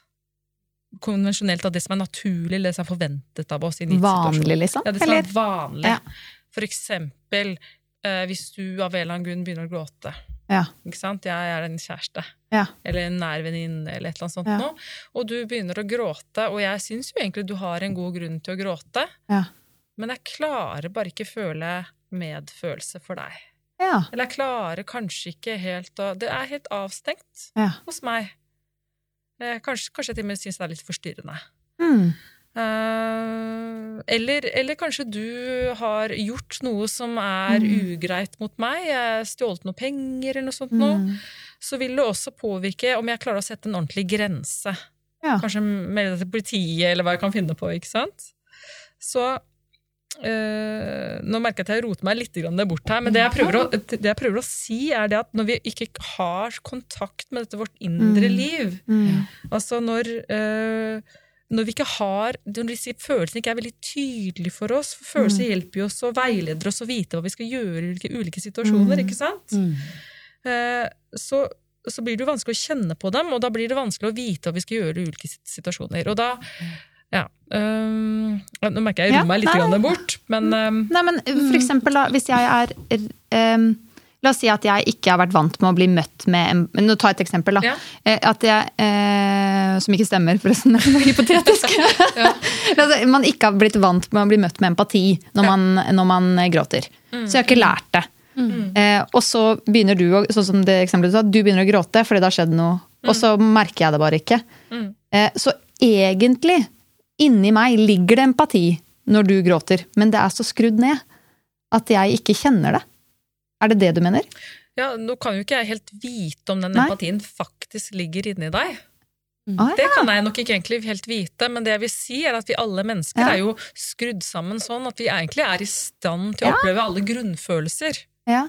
Konvensjonelt 1.03 1.65
av 1.67 1.73
det 1.75 1.81
som 1.83 1.95
er 1.95 2.03
naturlig, 2.03 2.53
eller 2.55 2.69
det 2.71 2.77
som 2.77 2.85
er 2.85 2.91
forventet 2.91 3.51
av 3.51 3.63
oss. 3.67 3.81
Vanlig, 3.81 4.57
liksom? 4.61 4.85
Ja, 4.85 4.93
det 4.95 5.01
som 5.03 5.11
er 5.15 5.31
vanlig. 5.33 5.89
Ja. 5.89 5.97
For 6.55 6.63
eksempel 6.67 7.55
eh, 8.05 8.23
hvis 8.29 8.45
du 8.55 8.79
av 8.83 8.93
en 8.95 9.01
eller 9.01 9.17
annen 9.17 9.25
grunn 9.27 9.43
begynner 9.47 9.67
å 9.67 9.71
gråte. 9.73 10.13
Ja. 10.47 10.61
Ikke 10.85 10.99
sant? 10.99 11.25
Jeg 11.25 11.51
er 11.55 11.65
en 11.65 11.79
kjæreste, 11.81 12.21
Ja. 12.53 12.67
eller 12.85 13.07
en 13.07 13.17
nær 13.19 13.41
venninne, 13.43 13.89
eller 13.89 14.11
et 14.11 14.15
eller 14.19 14.27
annet 14.27 14.35
sånt 14.37 14.47
Ja. 14.47 14.57
noe, 14.61 14.75
og 15.17 15.27
du 15.27 15.39
begynner 15.49 15.73
å 15.81 15.87
gråte, 15.89 16.45
og 16.51 16.59
jeg 16.61 16.79
syns 16.85 17.09
jo 17.11 17.19
egentlig 17.19 17.47
du 17.49 17.55
har 17.57 17.81
en 17.81 17.95
god 17.97 18.13
grunn 18.19 18.39
til 18.39 18.53
å 18.55 18.59
gråte, 18.61 19.07
Ja. 19.27 19.43
men 19.97 20.09
jeg 20.13 20.23
klarer 20.37 20.93
bare 20.93 21.09
ikke 21.09 21.25
føle 21.25 21.87
medfølelse 22.13 23.01
for 23.01 23.15
deg. 23.15 23.33
Ja. 23.81 24.05
Eller 24.11 24.23
jeg 24.25 24.35
klarer 24.37 24.83
kanskje 24.87 25.33
ikke 25.33 25.57
helt 25.59 25.99
å 25.99 26.13
Det 26.15 26.29
er 26.31 26.45
helt 26.47 26.67
avstengt 26.71 27.49
ja. 27.59 27.73
hos 27.85 28.01
meg. 28.07 28.29
Eh, 29.41 29.57
Kanskje, 29.59 29.91
kanskje 29.91 30.13
jeg 30.13 30.15
til 30.21 30.25
og 30.25 30.29
med 30.31 30.39
syns 30.39 30.57
det 30.61 30.63
er 30.63 30.71
litt 30.71 30.85
forstyrrende. 30.87 31.35
Mm. 31.83 32.05
Uh, 32.55 33.99
eller, 34.07 34.45
eller 34.55 34.77
kanskje 34.79 35.03
du 35.11 35.25
har 35.79 36.13
gjort 36.15 36.59
noe 36.63 36.87
som 36.91 37.17
er 37.19 37.59
Mm. 37.59 37.95
ugreit 37.95 38.37
mot 38.39 38.53
meg, 38.61 38.85
jeg 38.87 39.27
stjålet 39.33 39.65
noe 39.67 39.73
penger 39.75 40.29
eller 40.37 40.47
noe 40.49 40.55
sånt 40.55 40.71
noe. 40.71 40.95
Mm. 41.01 41.17
Så 41.59 41.79
vil 41.81 41.95
det 41.95 42.05
også 42.05 42.31
påvirke 42.31 42.95
om 42.97 43.07
jeg 43.11 43.19
klarer 43.19 43.41
å 43.41 43.45
sette 43.45 43.67
en 43.69 43.75
ordentlig 43.75 44.05
grense. 44.07 44.71
Ja. 45.23 45.35
Kanskje 45.41 45.61
melde 45.65 46.15
det 46.15 46.19
til 46.23 46.31
politiet, 46.31 46.91
eller 46.91 47.03
hva 47.03 47.15
jeg 47.15 47.23
kan 47.25 47.33
finne 47.33 47.55
på. 47.57 47.71
ikke 47.75 47.89
sant? 47.89 48.31
Så 49.01 49.39
eh, 50.23 51.19
Nå 51.25 51.39
merker 51.43 51.63
jeg 51.63 51.67
at 51.67 51.73
jeg 51.75 51.83
roter 51.85 52.05
meg 52.07 52.17
litt 52.19 52.37
grann 52.37 52.61
bort 52.69 52.87
her, 52.91 53.01
men 53.03 53.13
det 53.15 53.21
jeg, 53.23 53.33
prøver 53.35 53.57
å, 53.59 53.65
det 53.73 54.05
jeg 54.11 54.17
prøver 54.19 54.39
å 54.39 54.45
si, 54.45 54.79
er 54.95 55.09
det 55.11 55.19
at 55.23 55.29
når 55.35 55.49
vi 55.49 55.59
ikke 55.71 55.87
har 56.15 56.55
kontakt 56.63 57.27
med 57.31 57.45
dette 57.45 57.59
vårt 57.59 57.75
indre 57.79 58.29
Mm. 58.29 58.35
liv, 58.37 58.79
Mm. 58.87 59.25
Altså 59.51 59.79
når, 59.83 60.07
uh, 60.29 61.01
når 61.51 61.65
vi 61.67 61.73
ikke 61.75 61.85
har 61.99 62.37
Når 62.45 62.71
følelsene 62.97 63.41
ikke 63.41 63.51
er 63.53 63.59
veldig 63.59 63.73
tydelige 63.81 64.51
for 64.53 64.71
oss 64.73 64.93
for 64.95 65.05
Følelser 65.25 65.49
hjelper 65.51 65.79
jo 65.81 65.85
oss 65.85 66.01
og 66.03 66.15
veileder 66.17 66.67
oss 66.67 66.81
å 66.81 66.87
vite 66.89 67.17
hva 67.17 67.23
vi 67.23 67.29
skal 67.33 67.45
gjøre 67.51 67.83
i 67.83 67.91
ulike, 67.93 68.09
ulike 68.13 68.41
situasjoner. 68.41 69.03
ikke 69.03 69.17
sant? 69.17 69.53
Mm. 69.53 69.75
Eh, 70.45 70.89
så, 71.17 71.45
så 71.87 72.01
blir 72.05 72.17
det 72.17 72.25
jo 72.25 72.31
vanskelig 72.31 72.55
å 72.57 72.63
kjenne 72.65 72.95
på 72.97 73.11
dem, 73.13 73.31
og 73.33 73.41
da 73.41 73.49
blir 73.53 73.69
det 73.69 73.77
vanskelig 73.77 74.11
å 74.11 74.15
vite 74.17 74.49
hva 74.49 74.55
vi 74.57 74.61
skal 74.65 74.77
gjøre 74.81 75.01
i 75.01 75.05
ulike 75.09 75.29
situasjoner. 75.29 76.07
Og 76.09 76.17
da 76.17 76.31
ja, 77.13 77.27
Um, 77.53 78.39
Nå 78.65 78.81
merker 78.81 79.05
jeg 79.05 79.11
jeg 79.11 79.13
Ja, 79.13 79.21
roer 79.21 79.27
meg 79.29 79.43
litt 79.43 79.69
nei. 79.69 79.77
bort, 79.83 80.15
men 80.33 80.47
um, 80.49 80.79
Nei, 80.89 81.01
men 81.05 81.19
for 81.27 81.53
eksempel 81.59 81.93
da, 81.93 82.07
hvis 82.09 82.25
jeg 82.31 82.41
er 82.41 82.71
um, 83.53 83.67
La 84.25 84.31
oss 84.33 84.39
si 84.41 84.49
at 84.49 84.65
jeg 84.65 84.87
ikke 84.89 85.11
har 85.13 85.19
vært 85.21 85.35
vant 85.35 85.59
med 85.61 85.69
å 85.69 85.75
bli 85.77 85.85
møtt 85.93 86.25
med 86.33 86.49
en 86.73 86.87
Nå 86.87 86.95
tar 86.97 87.13
jeg 87.13 87.19
et 87.19 87.23
eksempel, 87.27 87.59
da. 87.59 87.61
Ja. 87.69 87.75
At 88.31 88.41
jeg, 88.49 88.71
eh, 88.81 89.75
som 89.85 89.93
ikke 89.93 90.07
stemmer, 90.09 90.39
forresten. 90.41 90.73
Det 90.73 90.89
er 90.89 91.05
hypotetisk. 91.05 91.75
La 92.81 92.87
man 93.13 93.27
ikke 93.29 93.51
har 93.51 93.59
blitt 93.61 93.77
vant 93.77 94.09
med 94.09 94.23
å 94.23 94.27
bli 94.33 94.41
møtt 94.41 94.57
med 94.63 94.71
empati 94.73 95.03
når, 95.37 95.45
man, 95.45 95.67
når 95.99 96.09
man 96.15 96.31
gråter. 96.49 96.89
Så 97.13 97.27
jeg 97.29 97.37
har 97.43 97.45
ikke 97.45 97.61
lært 97.61 97.91
det. 97.93 98.03
Eh, 98.81 99.01
og 99.13 99.21
så 99.23 99.43
begynner 99.69 99.95
du, 100.01 100.07
å- 100.17 100.25
sånn 100.33 100.49
som 100.49 100.65
det 100.65 100.81
eksempelet 100.87 101.13
du 101.13 101.19
sa, 101.19 101.21
du 101.21 101.37
begynner 101.43 101.61
å 101.61 101.69
gråte 101.69 102.01
fordi 102.07 102.23
det 102.25 102.31
har 102.31 102.39
skjedd 102.41 102.57
noe. 102.57 102.79
Og 103.05 103.13
så 103.13 103.35
merker 103.37 103.85
jeg 103.85 103.93
det 103.93 104.01
bare 104.01 104.23
ikke. 104.23 104.41
Eh, 105.13 105.29
så 105.37 105.53
egentlig, 105.85 106.63
inni 107.21 107.51
meg, 107.55 107.77
ligger 107.79 108.15
det 108.19 108.25
empati 108.31 108.65
når 109.07 109.27
du 109.29 109.35
gråter. 109.45 109.85
Men 109.95 110.11
det 110.11 110.19
er 110.19 110.33
så 110.33 110.43
skrudd 110.45 110.79
ned 110.81 110.99
at 111.75 111.91
jeg 111.91 112.19
ikke 112.19 112.35
kjenner 112.37 112.79
det. 112.79 112.83
Er 113.63 113.71
det 113.71 113.79
det 113.79 113.93
du 113.95 114.01
mener? 114.05 114.25
Ja, 114.75 114.95
Nå 114.99 115.15
kan 115.21 115.35
jo 115.37 115.45
ikke 115.45 115.61
jeg 115.61 115.69
helt 115.71 115.91
vite 116.03 116.51
om 116.51 116.61
den 116.61 116.73
Nei. 116.75 116.83
empatien 116.89 117.21
faktisk 117.23 117.93
ligger 117.95 118.27
inni 118.33 118.49
deg. 118.51 118.75
Ah, 119.61 119.69
Det 119.77 119.85
kan 119.93 120.07
jeg 120.09 120.23
nok 120.25 120.39
ikke 120.41 120.55
egentlig 120.55 120.83
helt 120.83 121.05
vite, 121.07 121.47
men 121.53 121.63
det 121.63 121.71
jeg 121.75 121.81
vil 121.83 121.89
si 121.93 122.25
er 122.25 122.33
at 122.33 122.47
vi 122.49 122.55
alle 122.57 122.81
mennesker 122.83 123.21
Ja. 123.21 123.29
er 123.35 123.37
jo 123.43 123.53
skrudd 123.77 124.23
sammen 124.25 124.57
sånn 124.59 124.87
at 124.87 124.97
vi 124.97 125.05
egentlig 125.05 125.45
er 125.45 125.61
i 125.61 125.65
stand 125.69 126.37
til 126.37 126.47
å 126.47 126.49
Ja. 126.49 126.55
oppleve 126.57 126.81
alle 126.81 127.01
grunnfølelser. 127.05 128.03
Ja. 128.27 128.47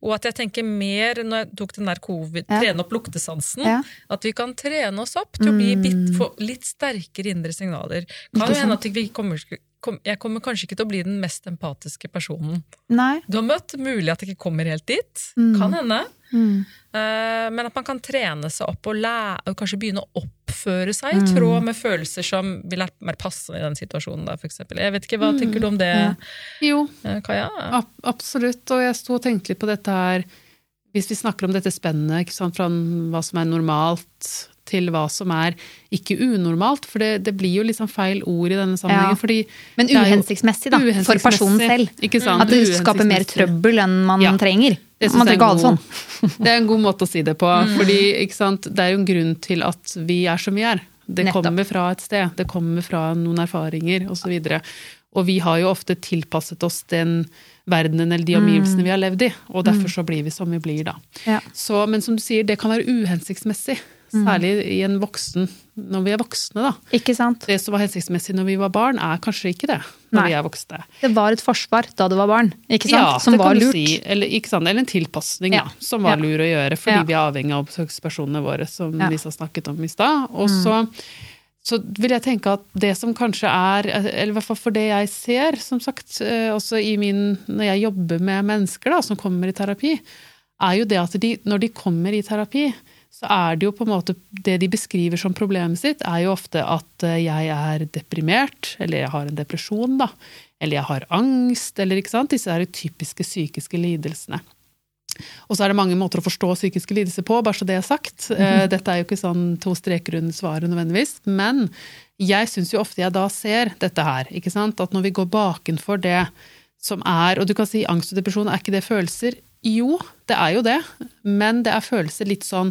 Og 0.00 0.14
at 0.14 0.22
jeg 0.28 0.34
tenker 0.34 0.62
mer 0.64 1.14
når 1.24 1.44
jeg 1.44 1.56
tok 1.58 1.72
den 1.74 1.86
der 1.90 1.98
covid, 1.98 2.44
Ja. 2.48 2.60
trene 2.60 2.80
opp 2.84 2.92
luktesansen, 2.92 3.64
Ja. 3.64 3.82
at 4.10 4.22
vi 4.22 4.32
kan 4.32 4.54
trene 4.54 4.98
oss 5.00 5.16
opp 5.16 5.32
til 5.32 5.48
å 5.50 5.56
bli 5.56 5.74
Mm. 5.74 5.82
bitt, 5.82 6.16
få 6.16 6.34
litt 6.38 6.62
sterkere 6.62 7.32
indre 7.34 7.52
signaler. 7.52 8.06
Kan 8.34 8.48
jo 8.48 8.54
hende 8.54 8.74
at 8.74 8.84
vi 8.84 9.08
kommer, 9.08 9.38
kom, 9.80 9.98
jeg 10.04 10.18
kommer 10.18 10.40
kanskje 10.44 10.66
ikke 10.66 10.76
til 10.80 10.86
å 10.86 10.90
bli 10.90 11.02
den 11.06 11.20
mest 11.22 11.46
empatiske 11.46 12.08
personen 12.12 12.62
Nei. 12.90 13.20
du 13.28 13.38
har 13.38 13.46
møtt. 13.46 13.76
Mulig 13.78 14.10
at 14.12 14.20
jeg 14.24 14.32
ikke 14.34 14.44
kommer 14.48 14.66
helt 14.66 14.86
dit. 14.86 15.24
Mm. 15.38 15.52
Kan 15.58 15.72
hende. 15.78 16.00
Mm. 16.32 16.64
Eh, 16.92 17.50
Men 17.54 17.66
at 17.66 17.74
man 17.78 17.84
kan 17.86 18.00
trene 18.04 18.50
seg 18.52 18.68
opp 18.68 18.86
og, 18.90 18.96
lære, 19.00 19.38
og 19.46 19.56
kanskje 19.56 19.78
begynne 19.80 20.02
å 20.04 20.22
oppføre 20.22 20.92
seg 20.96 21.14
Mm. 21.14 21.22
i 21.22 21.32
tråd 21.34 21.62
med 21.64 21.76
følelser 21.78 22.24
som 22.26 22.50
vil 22.68 22.78
være 22.84 22.92
mer 23.00 23.16
passende 23.16 23.60
i 23.60 23.62
den 23.64 23.74
situasjonen. 23.78 24.26
Der, 24.26 24.36
for 24.36 24.48
eksempel. 24.48 24.78
jeg 24.78 24.92
vet 24.92 25.06
ikke, 25.06 25.18
Hva 25.22 25.32
tenker 25.38 25.60
du 25.60 25.66
om 25.66 25.78
det, 25.78 26.16
Jo, 26.60 26.88
eh, 27.04 27.20
Kaja? 27.20 27.48
ab 27.72 27.86
absolutt. 28.04 28.68
Og 28.70 28.80
jeg 28.82 28.94
sto 28.96 29.14
og 29.14 29.22
tenkte 29.22 29.50
litt 29.54 29.58
på 29.60 29.66
dette 29.70 29.88
her 29.90 30.24
Hvis 30.94 31.08
vi 31.10 31.14
snakker 31.16 31.44
om 31.44 31.52
dette 31.52 31.70
spennet 31.70 32.30
fra 32.32 32.66
hva 32.68 33.22
som 33.22 33.38
er 33.38 33.44
normalt 33.44 34.48
til 34.68 34.90
hva 34.94 35.06
som 35.12 35.32
er 35.34 35.56
ikke 35.94 36.18
unormalt, 36.20 36.84
for 36.88 37.02
det, 37.02 37.24
det 37.26 37.34
blir 37.40 37.56
jo 37.60 37.64
liksom 37.66 37.88
feil 37.90 38.20
ord 38.28 38.52
i 38.52 38.58
denne 38.58 38.76
sammenhengen. 38.80 39.16
Ja. 39.16 39.20
fordi 39.22 39.38
Men 39.80 39.88
uhensiktsmessig, 39.94 40.72
da. 40.74 40.78
uhensiktsmessig. 40.82 41.08
For 41.08 41.24
personen 41.30 41.62
selv. 41.64 41.88
Ikke 42.04 42.20
sant? 42.24 42.44
At 42.44 42.52
det 42.52 42.62
skaper 42.76 43.08
mer 43.08 43.24
trøbbel 43.28 43.80
enn 43.84 43.98
man 44.08 44.20
Ja. 44.24 44.36
trenger. 44.40 44.76
Det 44.98 45.12
Man 45.14 45.28
er 45.28 45.36
det 45.36 45.38
god. 45.40 45.60
sånn. 45.62 45.78
Det 46.42 46.48
er 46.50 46.56
en 46.58 46.66
god 46.66 46.80
måte 46.82 47.06
å 47.06 47.08
si 47.08 47.22
det 47.22 47.36
på. 47.38 47.46
fordi 47.78 47.98
ikke 48.26 48.34
sant, 48.34 48.62
Det 48.62 48.78
er 48.82 48.90
jo 48.92 48.98
en 48.98 49.06
grunn 49.06 49.34
til 49.40 49.62
at 49.62 49.94
vi 49.96 50.24
er 50.26 50.36
som 50.42 50.54
vi 50.54 50.62
er. 50.66 50.80
Det 51.08 51.24
Nettopp. 51.24 51.44
kommer 51.44 51.64
fra 51.64 51.90
et 51.92 52.00
sted. 52.00 52.30
Det 52.36 52.46
kommer 52.50 52.82
fra 52.84 53.14
noen 53.14 53.38
erfaringer 53.38 54.10
osv. 54.10 54.28
Og, 54.28 54.42
så 54.44 54.60
og 55.16 55.24
vi 55.24 55.38
har 55.38 55.58
jo 55.62 55.70
ofte 55.70 55.94
tilpasset 55.96 56.62
oss 56.66 56.82
den 56.90 57.24
verdenen 57.68 58.12
eller 58.12 58.24
de 58.28 58.36
omgivelsene 58.36 58.84
vi 58.84 58.90
har 58.92 58.98
levd 59.00 59.22
i. 59.22 59.32
Og 59.54 59.64
derfor 59.64 59.88
så 59.88 60.04
blir 60.04 60.22
vi 60.26 60.30
som 60.30 60.50
vi 60.50 60.58
blir, 60.58 60.84
da. 60.84 60.96
Ja. 61.24 61.40
Så, 61.54 61.86
men 61.88 62.02
som 62.04 62.16
du 62.16 62.22
sier, 62.22 62.44
det 62.44 62.58
kan 62.60 62.70
være 62.70 62.84
uhensiktsmessig. 62.86 63.78
Særlig 64.12 64.50
i 64.64 64.78
en 64.86 64.98
voksen, 65.02 65.48
når 65.78 66.02
vi 66.06 66.12
er 66.14 66.18
voksne, 66.20 66.62
da. 66.64 66.72
Ikke 66.96 67.14
sant? 67.16 67.44
Det 67.46 67.58
som 67.60 67.74
var 67.74 67.82
hensiktsmessig 67.84 68.34
når 68.34 68.46
vi 68.48 68.56
var 68.60 68.70
barn, 68.74 68.98
er 68.98 69.20
kanskje 69.22 69.52
ikke 69.52 69.68
det 69.68 69.78
når 70.10 70.18
Nei. 70.22 70.26
vi 70.30 70.36
er 70.38 70.42
voksne. 70.46 70.78
Det 71.02 71.10
var 71.14 71.32
et 71.36 71.42
forsvar 71.44 71.88
da 71.94 72.08
du 72.08 72.16
var 72.16 72.30
barn, 72.30 72.52
ikke 72.72 72.88
sant? 72.88 72.96
Ja, 73.04 73.18
Som 73.20 73.36
var 73.36 73.54
lurt. 73.54 73.72
Si. 73.76 74.00
Eller? 74.04 74.26
Eller 74.58 74.78
en 74.80 74.86
tilpasning, 74.88 75.52
Ja. 75.54 75.64
da, 75.64 75.70
som 75.78 76.02
var 76.02 76.16
Ja. 76.16 76.22
lur 76.22 76.38
å 76.38 76.48
gjøre, 76.48 76.78
fordi 76.80 77.06
vi 77.06 77.12
er 77.12 77.30
avhengig 77.30 77.52
av 77.54 77.66
besøkspersonene 77.66 78.42
våre, 78.42 78.66
som 78.66 78.98
Ja. 78.98 79.08
Lisa 79.08 79.28
snakket 79.30 79.68
om 79.68 79.82
i 79.84 79.88
stad. 79.88 80.28
Og 80.32 80.48
så, 80.48 80.88
så 81.62 81.78
vil 82.00 82.10
jeg 82.10 82.22
tenke 82.22 82.46
at 82.52 82.62
det 82.74 82.96
som 82.96 83.12
kanskje 83.14 83.48
er, 83.48 83.86
eller 83.86 84.32
i 84.32 84.36
hvert 84.38 84.44
fall 84.48 84.56
for 84.56 84.70
det 84.70 84.88
jeg 84.88 85.08
ser, 85.10 85.56
som 85.56 85.78
sagt, 85.80 86.20
eh, 86.22 86.48
også 86.50 86.80
i 86.82 86.96
min, 86.96 87.36
når 87.46 87.64
jeg 87.76 87.82
jobber 87.82 88.18
med 88.20 88.44
mennesker 88.46 88.90
da, 88.90 89.00
som 89.02 89.16
kommer 89.16 89.48
i 89.48 89.52
terapi, 89.52 90.00
er 90.60 90.78
jo 90.80 90.84
det 90.86 90.98
at 90.98 91.12
de, 91.20 91.36
når 91.46 91.60
de 91.60 91.68
kommer 91.68 92.12
i 92.16 92.22
terapi, 92.22 92.72
så 93.18 93.26
er 93.34 93.56
det 93.58 93.66
jo 93.66 93.74
på 93.74 93.82
en 93.86 93.90
måte 93.90 94.14
Det 94.30 94.58
de 94.62 94.68
beskriver 94.70 95.18
som 95.18 95.34
problemet 95.34 95.80
sitt, 95.80 96.04
er 96.06 96.22
jo 96.24 96.34
ofte 96.36 96.62
at 96.62 97.06
eh, 97.06 97.24
jeg 97.24 97.48
er 97.54 97.86
deprimert, 97.94 98.76
eller 98.78 99.02
jeg 99.02 99.14
har 99.14 99.26
en 99.26 99.40
depresjon, 99.40 99.96
da. 99.98 100.12
Eller 100.62 100.78
jeg 100.78 100.88
har 100.90 101.06
angst, 101.14 101.78
eller 101.82 101.98
ikke 101.98 102.14
sant. 102.14 102.30
Disse 102.34 102.52
er 102.52 102.62
jo 102.62 102.70
typiske 102.70 103.26
psykiske 103.26 103.80
lidelsene. 103.80 104.40
Og 105.48 105.56
så 105.56 105.64
er 105.64 105.72
det 105.72 105.78
mange 105.80 105.96
måter 105.98 106.20
å 106.20 106.26
forstå 106.26 106.52
psykiske 106.54 106.94
lidelser 106.94 107.24
på, 107.26 107.40
bare 107.42 107.58
så 107.58 107.66
det 107.66 107.78
er 107.78 107.86
sagt. 107.86 108.28
Eh, 108.34 108.66
Dette 108.70 108.92
er 108.92 109.00
jo 109.00 109.08
ikke 109.08 109.18
sånn 109.18 109.56
to 109.62 109.74
streker 109.78 110.20
under 110.20 110.36
svaret 110.36 110.70
nødvendigvis. 110.70 111.18
Men 111.26 111.66
jeg 112.22 112.50
syns 112.52 112.70
jo 112.74 112.82
ofte 112.82 113.02
jeg 113.02 113.14
da 113.16 113.26
ser 113.32 113.72
dette 113.82 114.04
her, 114.04 114.30
ikke 114.30 114.52
sant. 114.54 114.78
At 114.84 114.94
når 114.94 115.08
vi 115.08 115.14
går 115.18 115.30
bakenfor 115.32 116.02
det 116.04 116.22
som 116.78 117.00
er 117.02 117.40
Og 117.40 117.48
du 117.50 117.56
kan 117.58 117.66
si 117.66 117.80
angst 117.90 118.12
og 118.12 118.20
depresjon, 118.20 118.46
er 118.46 118.60
ikke 118.60 118.76
det 118.76 118.84
følelser? 118.86 119.34
Jo, 119.66 119.96
det 120.30 120.36
er 120.38 120.52
jo 120.54 120.62
det. 120.62 120.78
Men 121.26 121.64
det 121.66 121.72
er 121.74 121.82
følelser 121.82 122.30
litt 122.30 122.46
sånn 122.46 122.70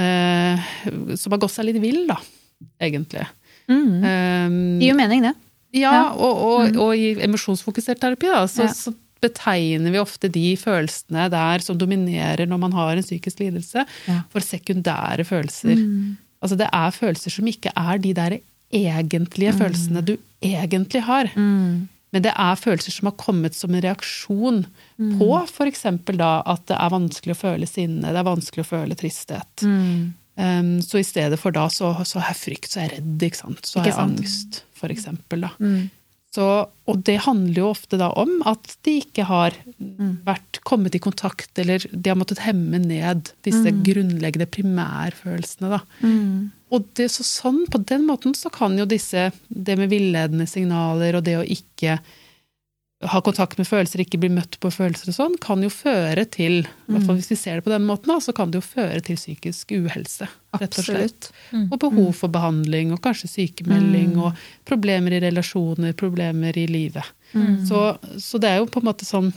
eh, 0.00 1.14
Som 1.20 1.34
har 1.34 1.40
gått 1.42 1.52
seg 1.54 1.68
litt 1.68 1.80
vill, 1.82 2.06
da, 2.08 2.16
egentlig. 2.80 3.26
Mm. 3.70 3.84
Um, 4.02 4.56
Det 4.80 4.86
gir 4.86 4.92
jo 4.94 4.96
mening, 4.98 5.22
det. 5.28 5.34
ja, 5.78 5.92
Ja. 5.92 6.02
og, 6.12 6.40
og, 6.48 6.76
og 6.88 6.96
i 6.98 7.12
emosjonsfokusert 7.22 8.00
terapi 8.02 8.26
da, 8.32 8.42
så, 8.50 8.66
Ja. 8.66 8.72
så 8.74 8.94
betegner 9.20 9.92
vi 9.92 10.00
ofte 10.00 10.30
de 10.32 10.56
følelsene 10.56 11.28
der 11.30 11.60
som 11.62 11.76
dominerer 11.78 12.46
når 12.48 12.58
man 12.58 12.72
har 12.72 12.96
en 12.96 13.02
psykisk 13.04 13.38
lidelse, 13.44 13.84
Ja. 14.08 14.22
for 14.32 14.40
sekundære 14.40 15.26
følelser. 15.28 15.76
Altså 16.42 16.56
det 16.56 16.68
er 16.72 16.90
følelser 16.96 17.30
som 17.30 17.46
ikke 17.46 17.70
er 17.76 17.98
de 18.00 18.14
der 18.16 18.38
egentlige 18.72 19.52
følelsene 19.58 20.02
du 20.04 20.16
egentlig 20.42 21.02
har. 21.04 21.28
Men 22.10 22.24
det 22.24 22.32
er 22.34 22.58
følelser 22.58 22.94
som 22.94 23.06
har 23.10 23.16
kommet 23.20 23.54
som 23.54 23.74
en 23.74 23.82
reaksjon 23.84 24.64
på 25.20 25.28
f.eks. 25.44 25.84
da 26.18 26.30
at 26.42 26.64
det 26.66 26.78
er 26.78 26.90
vanskelig 26.90 27.36
å 27.36 27.40
føle 27.42 27.68
sinne, 27.70 28.10
det 28.10 28.18
er 28.18 28.26
vanskelig 28.26 28.64
å 28.66 28.70
føle 28.72 28.96
tristhet. 28.98 29.66
Um, 30.40 30.80
så 30.82 30.98
i 30.98 31.04
stedet 31.04 31.38
for 31.40 31.52
da 31.52 31.68
så, 31.68 31.92
så 32.08 32.18
har 32.22 32.32
jeg 32.32 32.40
frykt, 32.40 32.72
så 32.72 32.80
er 32.80 32.88
jeg 32.88 32.92
redd, 32.98 33.24
ikke 33.28 33.40
sant. 33.42 33.62
Så 33.66 33.80
har 33.80 33.90
jeg 33.90 33.98
angst, 34.00 34.62
for 34.74 34.92
eksempel. 34.94 35.46
Så, 36.30 36.44
og 36.86 37.00
det 37.08 37.16
handler 37.24 37.56
jo 37.58 37.70
ofte 37.72 37.98
da 37.98 38.12
om 38.14 38.36
at 38.46 38.76
de 38.86 39.00
ikke 39.00 39.24
har 39.26 39.56
vært 40.28 40.60
kommet 40.62 40.94
i 40.94 41.00
kontakt, 41.02 41.50
eller 41.58 41.82
de 41.90 42.12
har 42.12 42.18
måttet 42.18 42.44
hemme 42.44 42.78
ned 42.78 43.32
disse 43.46 43.72
grunnleggende 43.82 44.46
primærfølelsene. 44.46 45.72
Da. 45.74 45.80
Og 46.70 46.86
det, 46.94 47.08
så 47.10 47.26
sånn, 47.26 47.64
på 47.66 47.82
den 47.82 48.06
måten 48.06 48.36
så 48.38 48.52
kan 48.54 48.78
jo 48.78 48.86
disse, 48.86 49.32
det 49.48 49.74
med 49.80 49.90
villedende 49.90 50.46
signaler 50.46 51.18
og 51.18 51.26
det 51.26 51.34
å 51.40 51.46
ikke 51.46 51.98
ha 53.00 53.20
kontakt 53.24 53.56
med 53.56 53.64
følelser, 53.68 54.02
ikke 54.02 54.18
bli 54.20 54.28
møtt 54.34 54.58
på 54.60 54.68
følelser 54.72 55.08
og 55.08 55.16
sånn, 55.16 55.36
kan 55.40 55.62
jo 55.64 55.70
føre 55.72 56.26
til, 56.28 56.60
mm. 56.66 56.90
hvert 56.92 57.06
fall 57.08 57.16
hvis 57.16 57.30
vi 57.32 57.38
ser 57.40 57.58
det 57.58 57.64
på 57.64 57.72
den 57.72 57.86
måten, 57.88 58.12
da, 58.12 58.18
så 58.20 58.34
kan 58.36 58.52
det 58.52 58.60
jo 58.60 58.66
føre 58.66 59.00
til 59.06 59.16
psykisk 59.16 59.72
uhelse. 59.72 60.28
rett 60.60 60.76
og 60.82 60.84
slett. 60.84 61.30
Absolutt. 61.30 61.70
Og 61.72 61.78
behov 61.80 62.10
for 62.18 62.32
behandling, 62.34 62.92
og 62.92 63.00
kanskje 63.04 63.30
sykemelding, 63.32 64.18
og 64.20 64.36
problemer 64.68 65.16
i 65.16 65.22
relasjoner, 65.24 65.96
problemer 65.96 66.58
i 66.60 66.66
livet. 66.68 67.08
Så, 67.64 67.86
så 68.18 68.40
det 68.42 68.50
er 68.50 68.60
jo 68.60 68.68
på 68.68 68.82
en 68.82 68.90
måte 68.90 69.06
sånn 69.06 69.30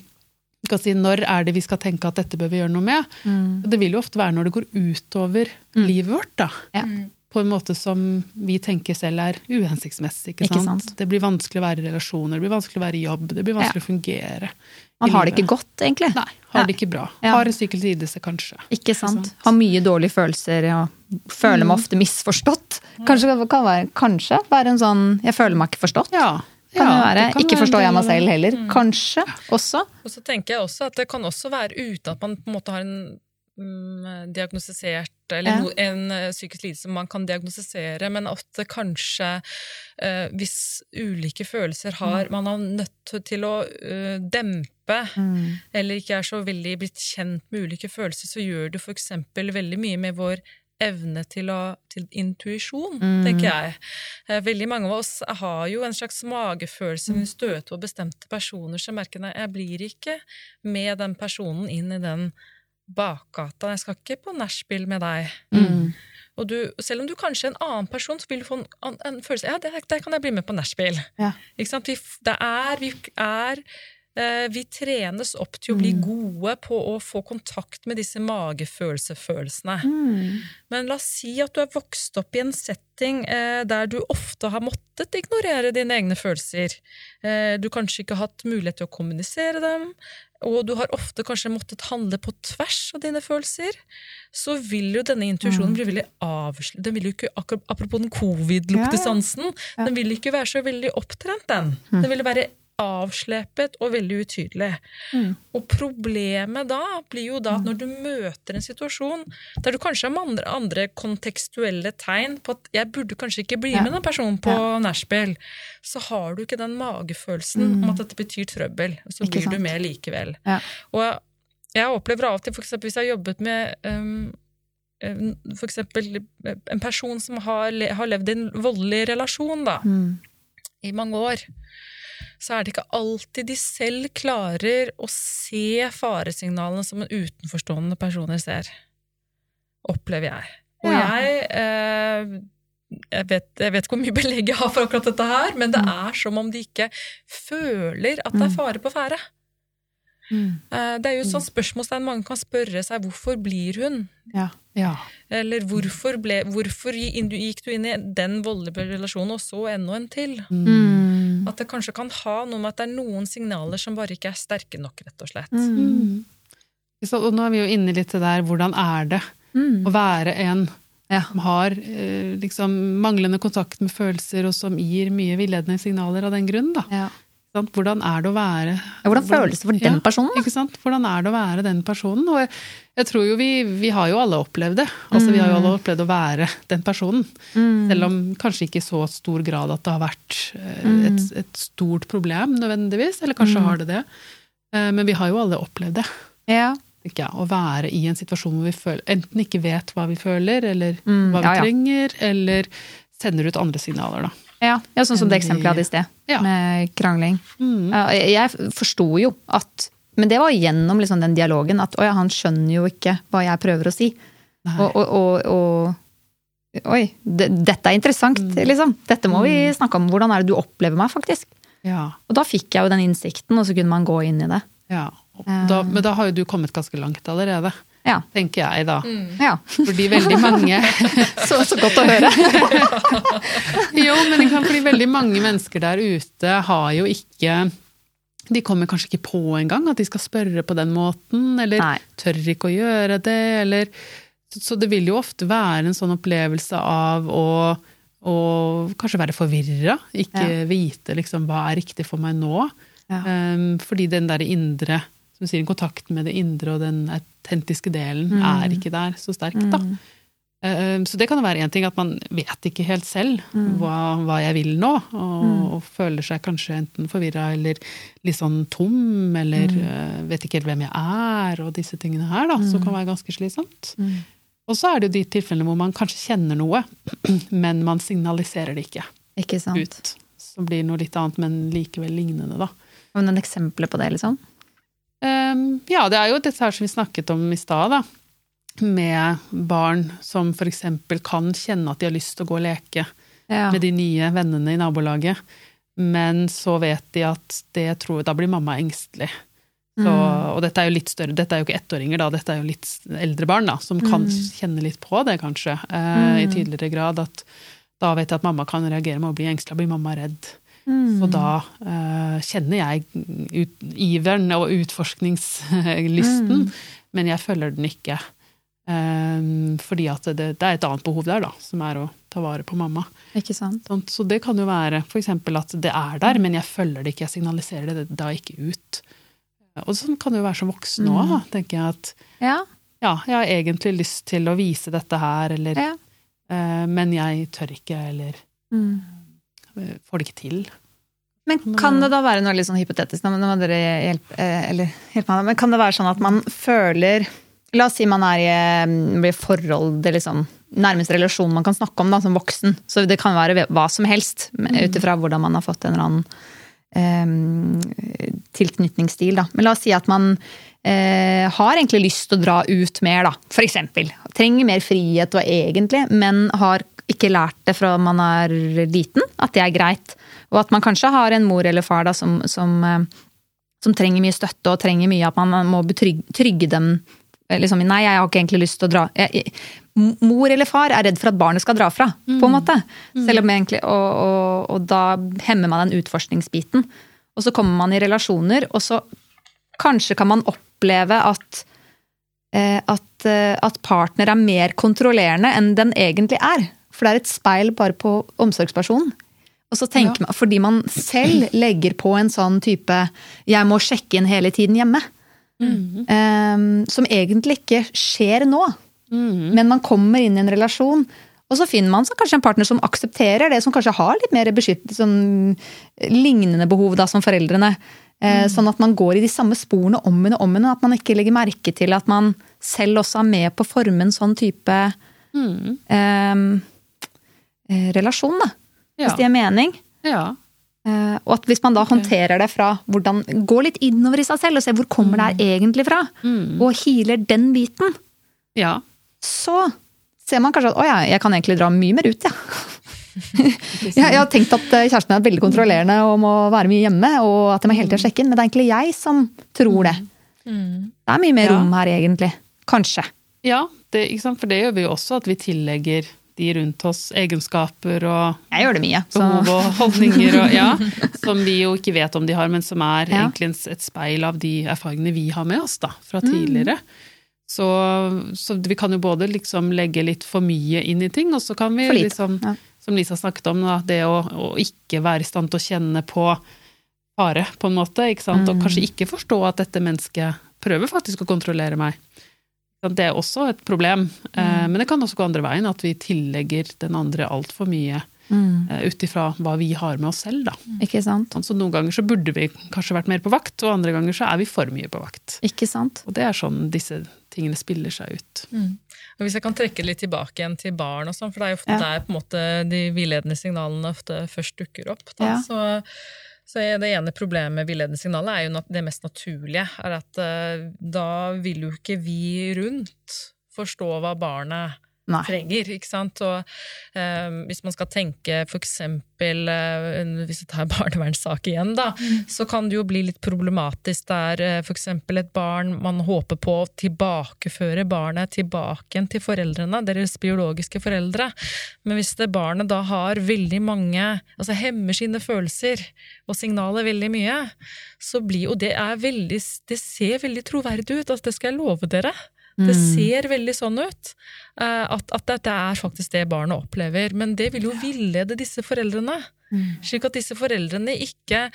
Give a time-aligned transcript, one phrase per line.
[0.69, 3.15] kan si, Når er det vi skal tenke at dette bør vi gjøre noe med?
[3.67, 6.31] Det vil jo ofte være når det går utover livet vårt.
[6.39, 6.47] da.
[6.71, 6.85] Ja.
[7.33, 10.35] På en måte som vi tenker selv er uhensiktsmessig.
[10.35, 10.83] Ikke Ikke sant?
[10.85, 10.97] sant.
[10.99, 13.43] Det blir vanskelig å være i relasjoner, det blir vanskelig å være i jobb, det
[13.47, 14.49] blir vanskelig å fungere.
[15.01, 16.11] Man har det ikke godt, egentlig.
[16.15, 16.65] Nei, har Ja.
[16.67, 17.09] det ikke bra.
[17.23, 17.31] Ja.
[17.33, 18.55] Har en psykisk lidelse, kanskje.
[18.71, 19.25] Ikke sant?
[19.25, 19.35] sant?
[19.43, 20.89] Har mye dårlige følelser og
[21.33, 22.79] føler meg ofte misforstått.
[23.05, 26.11] Kanskje det kan være, kanskje være en sånn 'jeg føler meg ikke forstått'.
[26.13, 26.41] Ja,
[26.73, 27.15] Kan ja, det være.
[27.27, 28.51] det kan ikke være forstår jeg meg selv heller.
[28.51, 28.69] heller.
[28.73, 29.81] Kanskje også.
[30.05, 32.53] Og så tenker jeg også at det kan også være uten at man på en
[32.53, 33.19] måte har en mm,
[33.55, 39.29] diagnostisert eller no, en eh, psykisk lidelse man kan diagnostisere, men at det kanskje
[40.01, 44.99] eh, hvis ulike følelser har Man er nødt til å uh, dempe,
[45.73, 49.11] eller ikke er så veldig blitt kjent med ulike følelser, så gjør det f.eks.
[49.35, 50.41] veldig mye med vår
[50.83, 53.75] evne til, å, til intuisjon, tenker jeg.
[54.27, 58.29] Eh, Veldig mange av oss har jo en slags magefølelse når vi støter på bestemte
[58.31, 60.17] personer, så merker jeg jeg blir ikke
[60.67, 62.31] med den personen inn i den
[62.95, 63.73] bakgata.
[63.73, 65.29] Jeg skal ikke på nachspiel med deg.
[66.35, 68.97] Og du, selv om du kanskje er en annen person, så vil du få en,
[69.05, 70.97] en følelse Ja, der, der kan jeg bli med på nachspiel.
[71.19, 71.31] Ja.
[71.57, 71.87] Ikke sant?
[71.87, 73.61] Vi, det er, vi er
[74.53, 79.77] Vi trenes opp til å bli gode på å få kontakt med disse magefølelsefølelsene.
[80.69, 83.99] Men la oss si at du er vokst opp i en setting eh, der du
[84.13, 86.77] ofte har måttet ignorere dine egne følelser.
[87.25, 89.89] Eh, du kanskje ikke har hatt mulighet til å kommunisere dem,
[90.43, 93.77] og du har ofte kanskje måttet handle på tvers av dine følelser.
[94.35, 96.81] Så vil jo denne intuisjonen bli veldig avslørt.
[96.83, 101.73] Den vil jo ikke, apropos den covid-luktesansen, den vil ikke være så veldig opptrent, den.
[101.93, 102.49] Den vil være
[102.81, 104.69] avslepet og veldig utydelig.
[105.53, 106.79] Og problemet da
[107.11, 109.25] blir jo da at når du møter en situasjon
[109.61, 113.73] der du kanskje har andre, andre kontekstuelle tegn på at 'jeg burde kanskje ikke bli
[113.73, 113.83] Ja.
[113.83, 114.51] med den personen på
[114.81, 115.37] nachspiel',
[115.83, 118.97] så har du ikke den magefølelsen om at dette betyr trøbbel.
[119.05, 120.35] Og så Ikke blir du med likevel.
[120.45, 120.59] Ja.
[120.93, 121.19] Og
[121.75, 124.33] jeg opplever av og til, eksempel hvis jeg har jobbet med um,
[125.03, 126.25] um, eksempel
[126.71, 130.19] en person som har, har levd i en voldelig relasjon da, Mm.
[130.83, 131.37] i mange år,
[132.39, 138.41] så er det ikke alltid de selv klarer å se faresignalene som en utenforstående personer
[138.41, 138.69] ser.
[139.89, 140.51] Opplever jeg.
[140.83, 142.33] Og jeg eh,
[143.09, 145.71] jeg vet, jeg vet ikke hvor mye belegg jeg har for akkurat dette her, men
[145.73, 145.89] det Mm.
[146.07, 146.89] er som om de ikke
[147.25, 149.17] føler at det er fare på ferde.
[150.31, 150.61] Mm.
[150.71, 154.09] Eh, Det er jo et sånt spørsmålstegn mange kan spørre seg hvorfor blir hun?
[154.33, 154.49] Ja.
[154.75, 154.95] Ja.
[155.29, 160.07] Eller hvorfor, ble, hvorfor gikk du inn i den voldelige relasjonen, og så enda en
[160.07, 160.37] til?
[160.49, 161.12] Mm.
[161.47, 164.29] At det kanskje kan ha noe med at det er noen signaler som bare ikke
[164.31, 165.51] er sterke nok, rett og slett.
[165.51, 166.23] Mm.
[167.03, 169.21] Så, og nå er vi jo inne litt til der, hvordan er det
[169.53, 169.83] Mm.
[169.85, 170.69] å være en
[171.11, 171.21] Ja.
[171.29, 172.71] som har eh, liksom
[173.03, 176.83] manglende kontakt med følelser, og som gir mye villedende signaler av den grunn, da.
[176.89, 177.09] Ja.
[177.53, 180.31] Hvordan er det å være Ja, Hvordan føles det for den personen?
[180.33, 180.41] da?
[180.41, 180.73] Ikke sant?
[180.81, 182.25] Hvordan er det å være den personen?
[182.27, 182.49] Og jeg,
[182.99, 183.47] jeg tror jo vi,
[183.81, 184.85] vi har jo alle opplevd det.
[185.09, 187.23] Altså Vi har jo alle opplevd å være den personen.
[187.55, 187.89] Mm.
[187.89, 191.57] Selv om kanskje ikke i så stor grad at det har vært eh, et, et
[191.57, 193.21] stort problem nødvendigvis.
[193.25, 194.03] Eller kanskje har det det.
[194.75, 196.05] Eh, Men vi har jo alle opplevd det.
[196.53, 196.73] Ja.
[197.03, 200.63] Ikke, Å være i en situasjon hvor vi føler, enten ikke vet hva vi føler,
[200.69, 201.63] eller Mm, hva vi ja, ja.
[201.65, 202.69] trenger, eller
[203.19, 204.31] sender ut andre signaler, da.
[204.63, 206.37] Ja, ja, sånn som det eksempelet jeg hadde i sted, Ja.
[206.45, 207.35] med krangling.
[207.59, 207.89] Mm.
[208.15, 212.73] Jeg forsto jo at Men det var gjennom liksom den dialogen at ja, han skjønner
[212.75, 214.11] jo ikke hva jeg prøver å si.
[214.77, 215.99] Og, og, og, og
[216.89, 218.55] Oi, det, dette er interessant, Mm.
[218.65, 218.95] liksom.
[219.05, 220.07] Dette må vi snakke om.
[220.09, 221.45] Hvordan er det du opplever meg, faktisk?
[221.85, 224.47] Ja, Og da fikk jeg jo den innsikten, og så kunne man gå inn i
[224.49, 224.61] det.
[224.89, 225.09] ja.
[225.67, 227.71] Da, men da har jo du kommet ganske langt allerede,
[228.05, 228.19] Ja.
[228.33, 228.99] tenker jeg da.
[229.41, 229.55] ja.
[229.65, 230.77] Fordi veldig mange
[231.49, 232.29] Så, så godt å høre.
[233.97, 237.57] Jo, men det kan fordi veldig mange mennesker der ute har jo ikke
[238.51, 241.97] De kommer kanskje ikke på engang at de skal spørre på den måten, eller Nei.
[242.19, 243.85] tør ikke å gjøre det, eller
[244.53, 247.75] Så det vil jo ofte være en sånn opplevelse av å,
[248.21, 248.35] å
[248.99, 250.65] kanskje være forvirra, ikke Ja.
[250.69, 252.69] vite liksom hva er riktig for meg nå.
[253.09, 253.23] Ja.
[253.55, 255.01] Um, fordi den der indre,
[255.39, 258.43] som sier, kontakten med det indre og den autentiske delen Mm.
[258.63, 259.77] er ikke der så sterk, da.
[259.77, 259.97] Eh,
[260.63, 263.73] Så det kan jo være én ting, at man vet ikke helt selv Mm.
[263.81, 267.75] hva, hva jeg vil nå, og, og føler seg kanskje enten forvirra eller
[268.23, 269.81] litt sånn tom, eller Mm.
[269.83, 273.09] eh, vet ikke helt hvem jeg er, og disse tingene her, da, som kan være
[273.11, 273.91] ganske slitsomt.
[273.99, 274.15] Mm.
[274.71, 276.83] Og så er det jo de tilfellene hvor man kanskje kjenner noe,
[277.51, 279.03] men man signaliserer det ikke
[279.35, 279.77] Ikke sant.
[279.83, 280.15] ut.
[280.39, 282.67] Så blir noe litt annet, men likevel lignende, da.
[283.13, 284.37] Har du noen eksempler på det, liksom?
[285.23, 288.01] Um, ja, det er jo dette her som vi snakket om i stad, da.
[288.81, 290.81] Med barn som f.eks.
[291.23, 293.05] kan kjenne at de har lyst til å gå og leke
[293.51, 293.69] Ja.
[293.71, 295.37] med de nye vennene i nabolaget,
[295.97, 299.29] men så vet de at det tror Da blir mamma engstelig.
[299.95, 300.55] Så, Mm.
[300.55, 302.65] Og dette er jo litt større, dette er jo ikke ettåringer, da, dette er jo
[302.65, 304.51] litt eldre barn, da, som kan Mm.
[304.57, 307.19] kjenne litt på det, kanskje, eh, i tydeligere grad.
[307.19, 307.43] At
[308.01, 310.47] da vet jeg at mamma kan reagere med å bli engstelig, blir mamma redd.
[310.87, 311.19] Mm.
[311.19, 313.05] Så da eh, kjenner jeg
[313.53, 316.71] ut, iveren og utforskningslysten,
[317.13, 318.19] men jeg følger den ikke.
[318.87, 322.41] Eh, fordi at det, det er et annet behov der, da, som er å ta
[322.43, 323.05] vare på mamma.
[323.37, 323.85] Ikke sant?
[323.87, 325.29] Sånn, så det kan jo være f.eks.
[325.29, 329.01] at det er der, men jeg følger det ikke, jeg signaliserer det da ikke ut.
[329.87, 331.49] Og sånn kan det jo være som voksen òg, Mm.
[331.53, 332.13] tenker jeg at
[332.43, 332.57] Ja.
[333.01, 335.93] ja, jeg har egentlig lyst til å vise dette her, eller ja.
[336.51, 338.33] uh, Men jeg tør ikke, eller
[338.73, 339.01] Mm.
[339.77, 340.65] eh, får det ikke til.
[341.45, 343.21] Men kan det da være noe litt sånn hypotetisk,
[343.59, 343.77] dere
[344.13, 347.27] hjelpe, eh, eller hjelpe men kan det være sånn at man føler
[347.73, 350.43] La oss si man er i eh, blir forhold, det er liksom
[350.73, 352.75] nærmeste relasjon man kan snakke om da, som voksen.
[352.89, 356.07] Så det kan være hva som helst, ut ifra hvordan man har fått en eller
[356.07, 356.25] annen
[356.97, 359.35] eh, tilknytningsstil.
[359.41, 359.47] Da.
[359.53, 360.33] Men la oss si at man
[360.85, 364.09] eh, har egentlig lyst til å dra ut mer, da, for eksempel.
[364.37, 368.53] Trenger mer frihet og egentlig, men har ikke lært det fra man er
[368.89, 370.15] liten, at det er greit.
[370.53, 373.01] Og at man kanskje har en mor eller far da, som, som, eh,
[373.83, 376.95] som trenger mye støtte og trenger mye at man må trygge dem.
[377.49, 379.53] Eh, Liksom, nei, jeg har ikke egentlig lyst til å dra jeg, jeg,
[380.25, 382.73] Mor eller far er redd for at barnet skal dra fra, på en måte.
[383.13, 385.01] Selv om egentlig, og, og, og da
[385.45, 386.87] hemmer man den utforskningsbiten.
[387.37, 388.97] Og så kommer man i relasjoner, og så
[389.81, 391.61] kanskje kan man oppleve at
[392.53, 396.69] eh, at, eh, at partner er mer kontrollerende enn den egentlig er.
[396.93, 399.13] For det er et speil bare på omsorgspersonen.
[399.73, 403.09] Og så tenker man, Fordi man selv legger på en sånn type
[403.45, 405.01] 'jeg må sjekke inn hele tiden hjemme'.
[405.61, 408.63] Eh, som egentlig ikke skjer nå.
[409.13, 411.03] Men man kommer inn i en relasjon,
[411.51, 414.31] og så finner man så kanskje en partner som aksepterer det, som kanskje har litt
[414.33, 415.53] mer beskyttelse, sånn,
[416.09, 417.75] lignende behov da, som foreldrene.
[418.23, 418.47] Mm.
[418.49, 420.85] Sånn at man går i de samme sporene om igjen og om igjen, og at
[420.87, 422.31] man ikke legger merke til at man
[422.63, 424.77] selv også er med på å forme en sånn type
[425.35, 425.77] mm.
[425.93, 426.43] eh,
[427.99, 428.49] relasjon, da.
[428.95, 429.05] Ja.
[429.05, 429.75] Hvis det gir mening.
[430.07, 430.31] Ja.
[430.83, 434.41] Eh, og at hvis man da håndterer det fra hvordan Gå litt innover i seg
[434.41, 436.01] selv og se hvor kommer det her egentlig fra,
[436.59, 437.93] og healer den biten,
[438.59, 438.73] ja.
[439.23, 439.69] så
[440.27, 442.33] ser man kanskje at å ja, jeg kan egentlig dra mye mer ut, ja.
[443.87, 447.11] jeg, jeg har tenkt at eh, kjæresten er veldig kontrollerende og må være mye hjemme,
[447.23, 449.23] og at jeg må hele tida sjekke inn, men det er egentlig jeg som
[449.55, 449.95] tror det.
[450.43, 451.55] Det er mye mer Ja.
[451.55, 452.31] rom her, egentlig.
[452.67, 453.05] Kanskje.
[453.47, 453.61] Ja,
[453.95, 458.35] det, for det gjør vi jo også, at vi tillegger de rundt oss egenskaper og
[458.51, 459.01] Jeg gjør det mye.
[459.13, 459.19] Så.
[459.19, 460.67] behov og holdninger og, ja,
[461.25, 463.23] som vi jo ikke vet om de har, men som er Ja.
[463.27, 466.29] egentlig et speil av de erfaringene vi har med oss da, fra Mm.
[466.31, 466.77] tidligere.
[467.53, 467.65] Så,
[468.39, 471.53] så vi kan jo både liksom legge litt for mye inn i ting, og så
[471.55, 472.55] kan vi liksom, ja.
[472.81, 476.01] som Lisa snakket om, da, det å, å ikke være i stand til å kjenne
[476.07, 476.23] på
[477.19, 478.47] fare, på en måte, ikke sant?
[478.49, 478.63] og Mm.
[478.63, 481.93] kanskje ikke forstå at dette mennesket prøver faktisk å kontrollere meg.
[482.89, 484.39] Det er også et problem, Mm.
[484.39, 488.01] eh, men det kan også gå andre veien, at vi tillegger den andre altfor mye
[488.31, 488.69] Mm.
[488.71, 490.45] eh, ut ifra hva vi har med oss selv.
[490.45, 490.53] Da.
[490.81, 491.29] Ikke sant?
[491.35, 494.13] Sånn, Så noen ganger så burde vi kanskje vært mer på vakt, og andre ganger
[494.13, 495.39] så er vi for mye på vakt.
[495.43, 496.03] Ikke sant?
[496.07, 498.45] Og det er sånn disse tingene spiller seg ut.
[499.19, 501.55] Og Hvis jeg kan trekke litt tilbake igjen til barn, og sånn, for det er
[501.55, 501.77] jo ofte Ja.
[501.79, 505.03] der på en måte de villedende signalene ofte først dukker opp.
[505.17, 505.25] Da.
[505.25, 505.41] Ja.
[505.41, 505.83] Så,
[506.47, 509.63] så det ene problemet med villedende signaler er jo at det mest naturlige.
[509.63, 513.19] er at eh, Da vil jo ikke vi rundt
[513.53, 515.19] forstå hva barnet Nei.
[515.27, 515.67] trenger.
[515.75, 516.21] ikke sant?
[516.23, 516.53] Og
[516.95, 519.99] um, Hvis man skal tenke for eksempel eh,
[520.29, 521.89] Hvis vi tar barnevernssak igjen, da,
[522.31, 526.39] så kan det jo bli litt problematisk der uh, for eksempel et barn man håper
[526.39, 531.29] på å tilbakeføre barnet tilbake til foreldrene, deres biologiske foreldre.
[531.83, 534.03] Men hvis det barnet da har veldig mange
[534.37, 535.81] Altså hemmer sine følelser
[536.29, 537.35] og signaler veldig mye,
[538.01, 539.39] så blir jo det er veldig
[539.69, 542.13] Det ser veldig troverdig ut, altså det skal jeg love dere.
[542.57, 544.13] Det ser veldig sånn ut.
[544.61, 547.13] eh, At, at det er faktisk det barnet opplever.
[547.13, 549.19] Men det vil jo villede disse foreldrene.
[549.85, 551.51] Slik at disse foreldrene ikke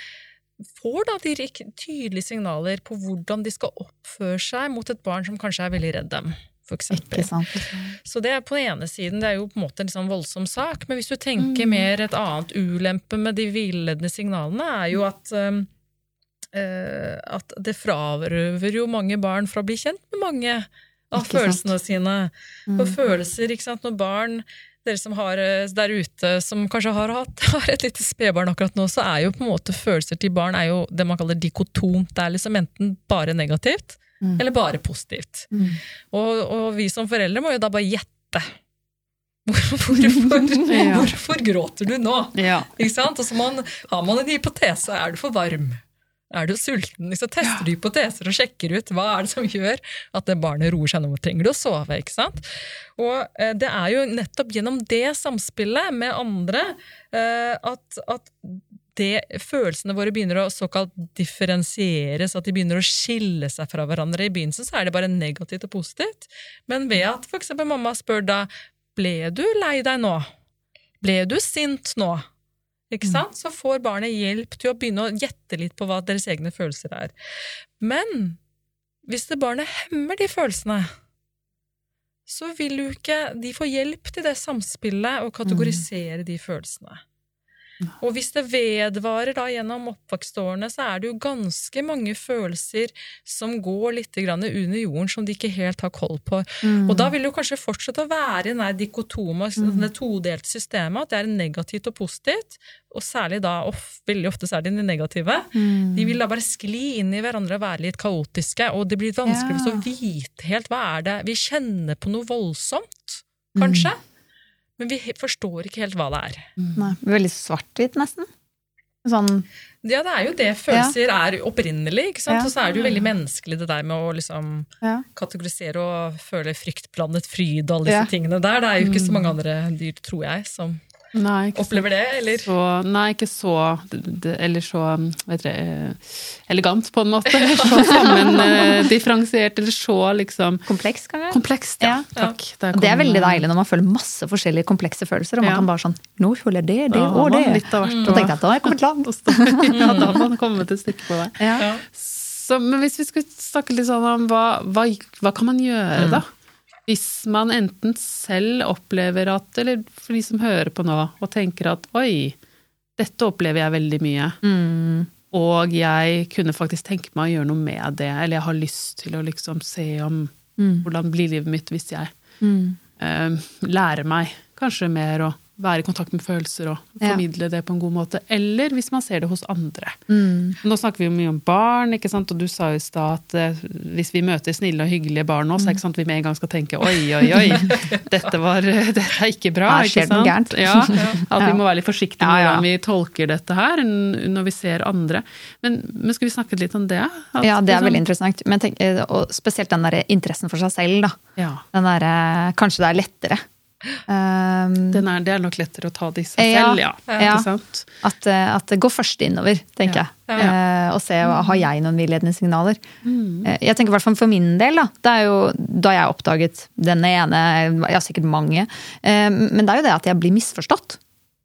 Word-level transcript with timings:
får 0.80 1.04
da 1.06 1.16
de 1.22 1.34
tydelige 1.78 2.22
signaler 2.32 2.78
på 2.82 2.94
hvordan 2.98 3.42
de 3.46 3.50
skal 3.50 3.70
oppføre 3.78 4.38
seg 4.42 4.70
mot 4.70 4.88
et 4.90 5.02
barn 5.02 5.24
som 5.24 5.38
kanskje 5.38 5.64
er 5.66 5.70
veldig 5.70 5.92
redd 5.94 6.08
dem. 6.10 6.32
For 6.68 6.74
eksempel. 6.76 7.22
Så 8.04 8.20
det 8.20 8.30
er 8.34 8.40
på 8.44 8.54
den 8.58 8.66
ene 8.74 8.86
siden, 8.90 9.20
det 9.22 9.28
er 9.30 9.36
jo 9.38 9.46
på 9.48 9.56
en 9.56 9.64
måte 9.64 9.80
en 9.86 9.88
sånn 9.88 10.10
voldsom 10.10 10.46
sak, 10.46 10.84
men 10.88 10.98
hvis 10.98 11.08
du 11.08 11.16
tenker 11.16 11.64
mer 11.70 12.00
et 12.04 12.12
annet 12.14 12.52
ulempe 12.58 13.16
med 13.16 13.34
de 13.38 13.46
villedende 13.54 14.10
signalene, 14.12 14.66
er 14.84 14.90
jo 14.92 15.06
at 15.06 15.32
um, 15.32 15.62
uh, 16.54 17.16
at 17.38 17.54
det 17.56 17.74
frarøver 17.78 18.76
jo 18.82 18.86
mange 18.86 19.16
barn 19.16 19.46
fra 19.48 19.62
å 19.62 19.66
bli 19.66 19.78
kjent 19.80 20.02
med 20.12 20.20
mange 20.26 20.58
av 21.12 21.22
Ikke 21.22 21.30
sant? 21.30 21.38
følelsene 21.38 21.78
sine. 21.80 22.16
For 22.66 22.90
følelser, 22.98 23.54
ikke 23.54 23.64
sant, 23.70 23.84
når 23.86 23.94
barn 24.00 24.42
dere 24.88 24.96
som 25.00 25.12
har 25.18 25.36
eh, 25.42 25.66
der 25.76 25.92
ute, 25.92 26.28
som 26.44 26.62
kanskje 26.72 26.92
har 26.96 27.10
hatt 27.12 27.42
har 27.52 27.66
et 27.74 27.82
lite 27.84 28.04
spedbarn 28.04 28.48
akkurat 28.52 28.76
nå, 28.78 28.86
så 28.88 29.02
er 29.04 29.24
jo 29.26 29.32
på 29.36 29.44
en 29.44 29.50
måte 29.52 29.74
følelser 29.76 30.16
til 30.20 30.30
barn 30.32 30.56
er 30.56 30.70
jo 30.70 30.78
det 30.90 31.04
man 31.08 31.18
kaller 31.20 31.36
dikotomt. 31.36 32.12
Det 32.16 32.24
er 32.24 32.32
liksom 32.36 32.56
enten 32.60 32.94
bare 33.10 33.34
negativt, 33.36 33.98
eller 34.22 34.50
bare 34.54 34.80
positivt. 34.82 35.44
Og, 36.12 36.30
og 36.48 36.70
vi 36.78 36.88
som 36.90 37.06
foreldre 37.10 37.42
må 37.44 37.52
jo 37.54 37.60
da 37.62 37.68
bare 37.72 37.84
gjette. 37.88 38.40
Hvorfor, 39.48 39.94
hvorfor, 39.96 40.72
Ja. 40.76 40.96
hvorfor 41.00 41.40
gråter 41.44 41.88
du 41.88 41.94
nå? 42.02 42.16
Ja. 42.36 42.58
Ikke 42.76 42.92
sant? 42.92 43.20
Og 43.22 43.24
så 43.24 43.36
man, 43.38 43.62
har 43.90 44.02
man 44.04 44.18
en 44.20 44.28
hypotese. 44.28 44.92
Er 44.92 45.14
du 45.14 45.20
for 45.20 45.32
varm? 45.32 45.70
Er 46.28 46.48
du 46.48 46.54
sulten? 46.60 47.12
Så 47.16 47.28
tester 47.32 47.64
du 47.64 47.72
hypoteser 47.72 48.28
og 48.28 48.36
sjekker 48.36 48.74
ut 48.76 48.92
hva 48.92 49.06
er 49.14 49.24
det 49.24 49.32
som 49.32 49.46
gjør 49.48 49.80
at 50.18 50.28
det 50.28 50.36
barnet 50.42 50.74
roer 50.74 50.90
seg 50.92 51.04
nå. 51.04 51.14
Trenger 51.24 51.48
du 51.48 51.52
å 51.52 51.56
sove? 51.56 52.00
ikke 52.02 52.12
sant? 52.12 52.42
Og 53.00 53.16
eh, 53.40 53.54
det 53.56 53.70
er 53.70 53.94
jo 53.94 54.04
nettopp 54.10 54.52
gjennom 54.52 54.82
det 54.90 55.06
samspillet 55.16 55.94
med 55.96 56.12
andre 56.12 56.64
eh, 57.16 57.56
at, 57.56 58.02
at 58.04 58.28
det, 58.98 59.22
følelsene 59.40 59.94
våre 59.96 60.12
begynner 60.14 60.42
å 60.42 60.48
såkalt 60.52 60.92
differensieres, 61.16 62.34
at 62.36 62.46
de 62.46 62.54
begynner 62.54 62.80
å 62.80 62.84
skille 62.84 63.48
seg 63.52 63.70
fra 63.70 63.86
hverandre. 63.88 64.26
I 64.26 64.34
begynnelsen 64.34 64.66
så 64.66 64.80
er 64.80 64.88
det 64.88 64.94
bare 64.96 65.10
negativt 65.10 65.68
og 65.68 65.76
positivt, 65.78 66.28
men 66.70 66.90
ved 66.90 67.06
at 67.08 67.28
eksempel 67.38 67.68
mamma 67.70 67.94
spør 67.96 68.26
da 68.26 68.40
ble 68.98 69.30
du 69.30 69.44
lei 69.62 69.78
deg 69.86 70.02
nå? 70.02 70.16
Ble 71.04 71.22
du 71.30 71.38
sint 71.42 71.94
nå? 72.00 72.16
Ikke 72.94 73.08
sant? 73.10 73.36
Så 73.36 73.50
får 73.52 73.82
barnet 73.84 74.14
hjelp 74.14 74.56
til 74.56 74.72
å 74.72 74.76
begynne 74.78 75.08
å 75.08 75.12
gjette 75.12 75.58
litt 75.60 75.74
på 75.76 75.88
hva 75.88 76.00
deres 76.04 76.28
egne 76.30 76.52
følelser 76.54 76.94
er. 76.96 77.12
Men 77.84 78.38
hvis 79.08 79.28
det 79.28 79.40
barnet 79.40 79.68
hemmer 79.68 80.16
de 80.20 80.28
følelsene, 80.30 80.80
så 82.28 82.50
vil 82.56 82.76
jo 82.76 82.88
ikke 82.92 83.18
de 83.40 83.54
få 83.56 83.68
hjelp 83.68 84.10
til 84.12 84.24
det 84.26 84.34
samspillet 84.36 85.24
og 85.24 85.32
kategorisere 85.36 86.24
de 86.28 86.36
følelsene. 86.40 86.98
Og 88.02 88.14
hvis 88.16 88.32
det 88.34 88.44
vedvarer 88.50 89.36
da 89.36 89.46
gjennom 89.52 89.90
oppvekstårene, 89.92 90.70
så 90.72 90.86
er 90.88 91.02
det 91.02 91.10
jo 91.10 91.18
ganske 91.22 91.84
mange 91.86 92.14
følelser 92.18 92.92
som 93.26 93.56
går 93.62 93.98
litt 94.00 94.18
grann 94.18 94.44
under 94.46 94.80
jorden, 94.80 95.10
som 95.12 95.26
de 95.26 95.36
ikke 95.36 95.52
helt 95.54 95.84
har 95.84 95.92
koll 95.94 96.18
på. 96.26 96.42
Og 96.88 96.94
da 96.98 97.08
vil 97.12 97.24
det 97.24 97.30
jo 97.30 97.36
kanskje 97.38 97.60
fortsette 97.60 98.04
å 98.04 98.10
være 98.10 98.50
i 98.50 98.54
den 98.54 98.64
mm. 98.64 98.80
dikotome, 98.80 99.50
det 99.78 99.92
todelte 99.96 100.50
systemet, 100.50 101.06
at 101.06 101.14
det 101.14 101.20
er 101.20 101.32
negativt 101.38 101.90
og 101.90 101.98
positivt, 102.00 102.58
og 102.96 103.04
særlig 103.04 103.40
da, 103.44 103.60
of, 103.68 103.78
veldig 104.08 104.30
ofte 104.30 104.48
særlig 104.48 104.72
de 104.78 104.84
negative. 104.86 105.36
Mm. 105.52 105.94
De 105.96 106.06
vil 106.08 106.22
da 106.22 106.28
bare 106.30 106.44
skli 106.44 106.98
inn 107.02 107.12
i 107.14 107.22
hverandre 107.24 107.58
og 107.58 107.64
være 107.64 107.84
litt 107.84 108.00
kaotiske, 108.00 108.70
og 108.74 108.88
det 108.90 108.98
blir 109.00 109.16
vanskelig 109.16 109.58
for 109.58 109.60
oss 109.60 109.70
å 109.70 109.82
vite 109.84 110.48
helt 110.48 110.70
hva 110.72 110.82
er 110.96 111.06
det 111.06 111.16
Vi 111.28 111.36
kjenner 111.38 111.98
på 112.00 112.12
noe 112.12 112.26
voldsomt, 112.28 113.20
kanskje, 113.58 113.92
men 114.78 114.90
vi 114.90 114.98
forstår 115.18 115.66
ikke 115.68 115.84
helt 115.84 115.96
hva 115.98 116.08
det 116.14 116.20
er. 116.30 116.42
Nei, 116.78 116.92
veldig 117.02 117.30
svart-hvitt, 117.34 117.98
nesten. 118.00 118.28
Sånn 119.08 119.44
Ja, 119.86 120.02
det 120.04 120.10
er 120.12 120.24
jo 120.26 120.32
det 120.36 120.48
følelser 120.58 121.10
er 121.14 121.36
opprinnelig, 121.46 122.08
ikke 122.10 122.22
sant? 122.24 122.40
Ja. 122.40 122.44
Og 122.44 122.50
så 122.52 122.64
er 122.64 122.72
det 122.74 122.80
jo 122.80 122.86
veldig 122.88 123.02
menneskelig 123.06 123.58
det 123.60 123.68
der 123.70 123.86
med 123.86 123.94
å 123.94 124.10
liksom 124.16 124.48
ja. 124.82 124.96
kategorisere 125.16 125.80
og 125.80 126.18
føle 126.20 126.52
fryktblandet 126.58 127.28
fryd 127.30 127.70
og 127.70 127.76
alle 127.76 127.88
disse 127.92 128.02
Ja. 128.02 128.10
tingene 128.10 128.40
der. 128.42 128.60
Det 128.60 128.68
er 128.72 128.82
jo 128.82 128.90
ikke 128.90 129.04
så 129.06 129.14
mange 129.14 129.30
andre 129.30 129.54
dyr, 129.78 130.02
tror 130.02 130.24
jeg, 130.26 130.46
som 130.50 130.74
Nei, 131.16 131.52
opplever 131.56 131.88
det, 131.94 132.00
eller? 132.18 132.36
så, 132.42 132.56
nei, 132.84 133.14
ikke 133.14 133.24
så 133.30 133.52
Eller 134.36 134.60
så 134.60 134.82
vet 135.24 135.40
dere, 135.46 135.54
eh, 135.54 135.94
elegant, 136.52 136.90
på 136.92 137.00
en 137.00 137.14
måte. 137.14 137.32
Eller 137.32 137.56
så 137.62 137.78
sammendifferensiert, 137.88 139.58
eller 139.58 139.72
så 139.72 139.96
liksom 140.18 140.58
Kompleks, 140.68 141.06
kanskje? 141.08 141.32
komplekst. 141.32 141.82
Ja, 141.82 142.02
Ja. 142.14 142.28
takk. 142.28 142.44
Og 142.74 142.80
det 142.82 142.90
er 142.90 142.96
veldig 143.00 143.22
eh, 143.22 143.26
deilig 143.28 143.48
når 143.48 143.56
man 143.62 143.68
føler 143.68 143.88
masse 143.88 144.28
forskjellige 144.28 144.68
komplekse 144.68 145.06
følelser, 145.08 145.38
og 145.40 145.44
man 145.44 145.52
Ja. 145.52 145.56
kan 145.62 145.66
bare 145.66 145.78
sånn 145.86 145.96
Nå 146.20 146.34
føler 146.36 146.60
jeg 146.60 146.66
det, 146.66 146.92
det 146.92 147.02
og 147.02 147.32
det. 147.32 147.44
litt 147.54 147.72
av 147.74 147.86
hvert 147.86 148.04
Da 148.04 148.12
å- 148.12 148.14
tenkte 148.14 148.28
jeg 148.28 148.36
at 148.36 148.40
da 148.40 148.48
har 148.48 148.54
jeg 148.58 148.62
kommet 148.62 148.82
langt. 148.82 149.06
Ja, 149.80 149.92
da 149.94 150.06
har 150.12 150.18
man 150.28 150.36
kommet 150.36 150.70
et 150.70 150.80
stykke 150.80 151.04
på 151.08 151.14
vei. 151.16 151.30
Ja. 151.40 151.58
Ja. 151.58 151.76
Så, 151.92 152.58
men 152.60 152.80
hvis 152.80 152.96
vi 152.98 153.04
skulle 153.04 153.26
snakke 153.28 153.74
litt 153.76 153.86
sånn 153.86 154.04
om 154.04 154.26
hva, 154.28 154.62
hva, 154.64 154.84
hva 155.20 155.32
kan 155.36 155.46
man 155.46 155.58
gjøre, 155.60 156.10
da? 156.10 156.22
Hvis 156.88 157.26
man 157.28 157.50
enten 157.52 157.92
selv 158.00 158.62
opplever 158.64 159.28
at, 159.34 159.58
eller 159.60 159.82
for 159.92 160.16
de 160.16 160.22
som 160.24 160.40
hører 160.40 160.70
på 160.72 160.86
nå, 160.88 160.96
og 161.20 161.30
tenker 161.34 161.68
at 161.74 161.84
oi, 161.98 162.32
dette 162.98 163.26
opplever 163.28 163.60
jeg 163.60 163.74
veldig 163.76 164.00
mye, 164.02 164.30
Mm. 164.42 165.06
og 165.36 165.70
jeg 165.76 166.28
kunne 166.32 166.54
faktisk 166.56 166.88
tenke 166.88 167.10
meg 167.14 167.28
å 167.28 167.34
gjøre 167.36 167.50
noe 167.50 167.60
med 167.66 167.96
det, 168.00 168.08
eller 168.08 168.38
jeg 168.38 168.46
har 168.48 168.54
lyst 168.56 168.98
til 169.04 169.18
å 169.18 169.24
liksom 169.26 169.60
se 169.62 170.00
om 170.00 170.28
Mm. 170.58 170.82
hvordan 170.82 171.10
blir 171.12 171.28
livet 171.28 171.46
mitt 171.52 171.68
hvis 171.70 171.90
jeg 171.92 172.08
Mm. 172.40 172.76
eh, 173.00 173.30
lærer 173.62 174.04
meg 174.04 174.28
kanskje 174.56 174.90
mer 174.90 175.18
å 175.20 175.34
være 175.58 175.82
i 175.82 175.86
kontakt 175.86 176.12
med 176.14 176.22
følelser 176.22 176.68
og 176.70 176.78
Ja. 177.00 177.08
formidle 177.10 177.48
det 177.50 177.64
på 177.66 177.72
en 177.74 177.80
god 177.82 177.92
måte. 177.92 178.20
Eller 178.30 178.70
hvis 178.70 178.92
man 178.92 179.02
ser 179.02 179.20
det 179.20 179.28
hos 179.28 179.42
andre. 179.48 179.90
Mm. 180.08 180.54
Nå 180.64 180.76
snakker 180.78 180.98
vi 180.98 181.04
jo 181.08 181.10
mye 181.10 181.28
om 181.32 181.40
barn, 181.44 181.92
ikke 181.94 182.08
sant? 182.10 182.30
og 182.30 182.38
du 182.38 182.46
sa 182.46 182.70
jo 182.70 182.76
i 182.76 182.82
stad 182.82 183.18
at 183.18 183.34
eh, 183.34 183.54
hvis 183.96 184.12
vi 184.14 184.22
møter 184.22 184.54
snille 184.54 184.82
og 184.86 184.88
hyggelige 184.88 185.26
barn 185.26 185.48
nå, 185.50 185.58
så 185.58 185.66
er 185.66 185.72
det 185.72 185.76
ikke 185.76 185.84
sant 185.86 185.98
at 185.98 186.02
vi 186.04 186.06
med 186.12 186.16
en 186.18 186.22
gang 186.28 186.36
skal 186.38 186.48
tenke 186.52 186.78
oi, 186.78 186.94
oi, 187.14 187.32
oi, 187.34 187.48
dette, 188.14 188.38
var, 188.38 188.60
dette 188.98 189.02
er 189.02 189.32
ikke 189.34 189.52
bra. 189.58 189.72
Her 189.80 189.84
ikke 189.90 189.94
skjer 189.96 190.08
det 190.08 190.16
noe 190.16 190.28
gærent. 190.30 190.54
Ja, 190.68 190.76
at 191.30 191.42
vi 191.48 191.52
må 191.58 191.64
være 191.66 191.80
litt 191.80 191.88
forsiktige 191.90 192.22
med 192.22 192.34
Ja, 192.34 192.38
ja. 192.38 192.48
hvordan 192.54 192.62
vi 192.68 192.78
tolker 192.86 193.26
dette 193.34 193.54
her 193.58 193.82
når 193.84 194.44
vi 194.48 194.54
ser 194.54 194.86
andre. 194.86 195.22
Men, 195.62 195.80
men 195.92 196.14
skal 196.14 196.28
vi 196.30 196.34
snakke 196.38 196.58
litt 196.60 196.74
om 196.78 196.86
det? 196.86 197.02
At 197.34 197.44
Ja, 197.44 197.60
det 197.60 197.74
er 197.74 197.80
liksom- 197.80 197.90
veldig 197.90 198.02
interessant. 198.04 198.42
Men 198.46 198.60
tenk, 198.62 198.78
eh, 198.80 199.02
og 199.08 199.30
spesielt 199.34 199.70
den 199.70 199.82
der 199.82 200.04
interessen 200.08 200.48
for 200.50 200.56
seg 200.58 200.70
selv, 200.72 201.02
da. 201.02 201.10
Ja, 201.36 201.52
Den 201.74 201.82
der, 201.84 202.52
Kanskje 202.58 202.84
det 202.86 202.90
er 202.94 203.00
lettere. 203.02 203.38
Um, 203.78 204.72
er, 204.90 205.20
det 205.22 205.30
er 205.36 205.42
nok 205.42 205.54
lettere 205.60 205.86
å 205.86 205.94
ta 205.94 206.08
det 206.10 206.24
i 206.24 206.26
seg 206.26 206.48
Ja, 206.50 206.64
selv, 206.74 206.80
ja. 206.82 207.18
ja. 207.22 207.34
At, 208.08 208.26
eh, 208.26 208.48
at 208.56 208.66
det 208.72 208.78
går 208.82 208.90
først 208.90 209.22
innover, 209.22 209.60
tenker 209.78 210.00
Ja, 210.02 210.06
jeg. 210.34 210.46
Eh, 210.48 210.88
og 210.96 210.98
se 211.04 211.18
har 211.22 211.58
jeg 211.60 211.84
noen 211.84 212.00
villedende 212.00 212.34
signaler. 212.34 212.80
Mm. 213.04 213.46
Uh, 213.46 213.52
jeg 213.62 213.76
tenker 213.78 213.92
i 213.92 213.94
hvert 213.94 214.04
fall 214.08 214.18
For 214.18 214.30
min 214.30 214.56
del, 214.58 214.80
da. 214.82 214.88
Det 215.06 215.14
jo 215.28 215.36
da 215.56 215.94
jeg 215.94 216.10
oppdaget 216.16 216.64
denne 216.74 217.12
ene, 217.20 217.42
jeg 217.86 217.98
har 218.00 218.04
sikkert 218.04 218.26
mange. 218.34 218.66
uh, 218.66 219.28
men 219.30 219.62
det 219.62 219.70
er 219.76 219.82
jo 219.82 219.86
det 219.86 219.94
at 219.94 220.10
jeg 220.10 220.20
blir 220.24 220.34
misforstått. 220.34 220.98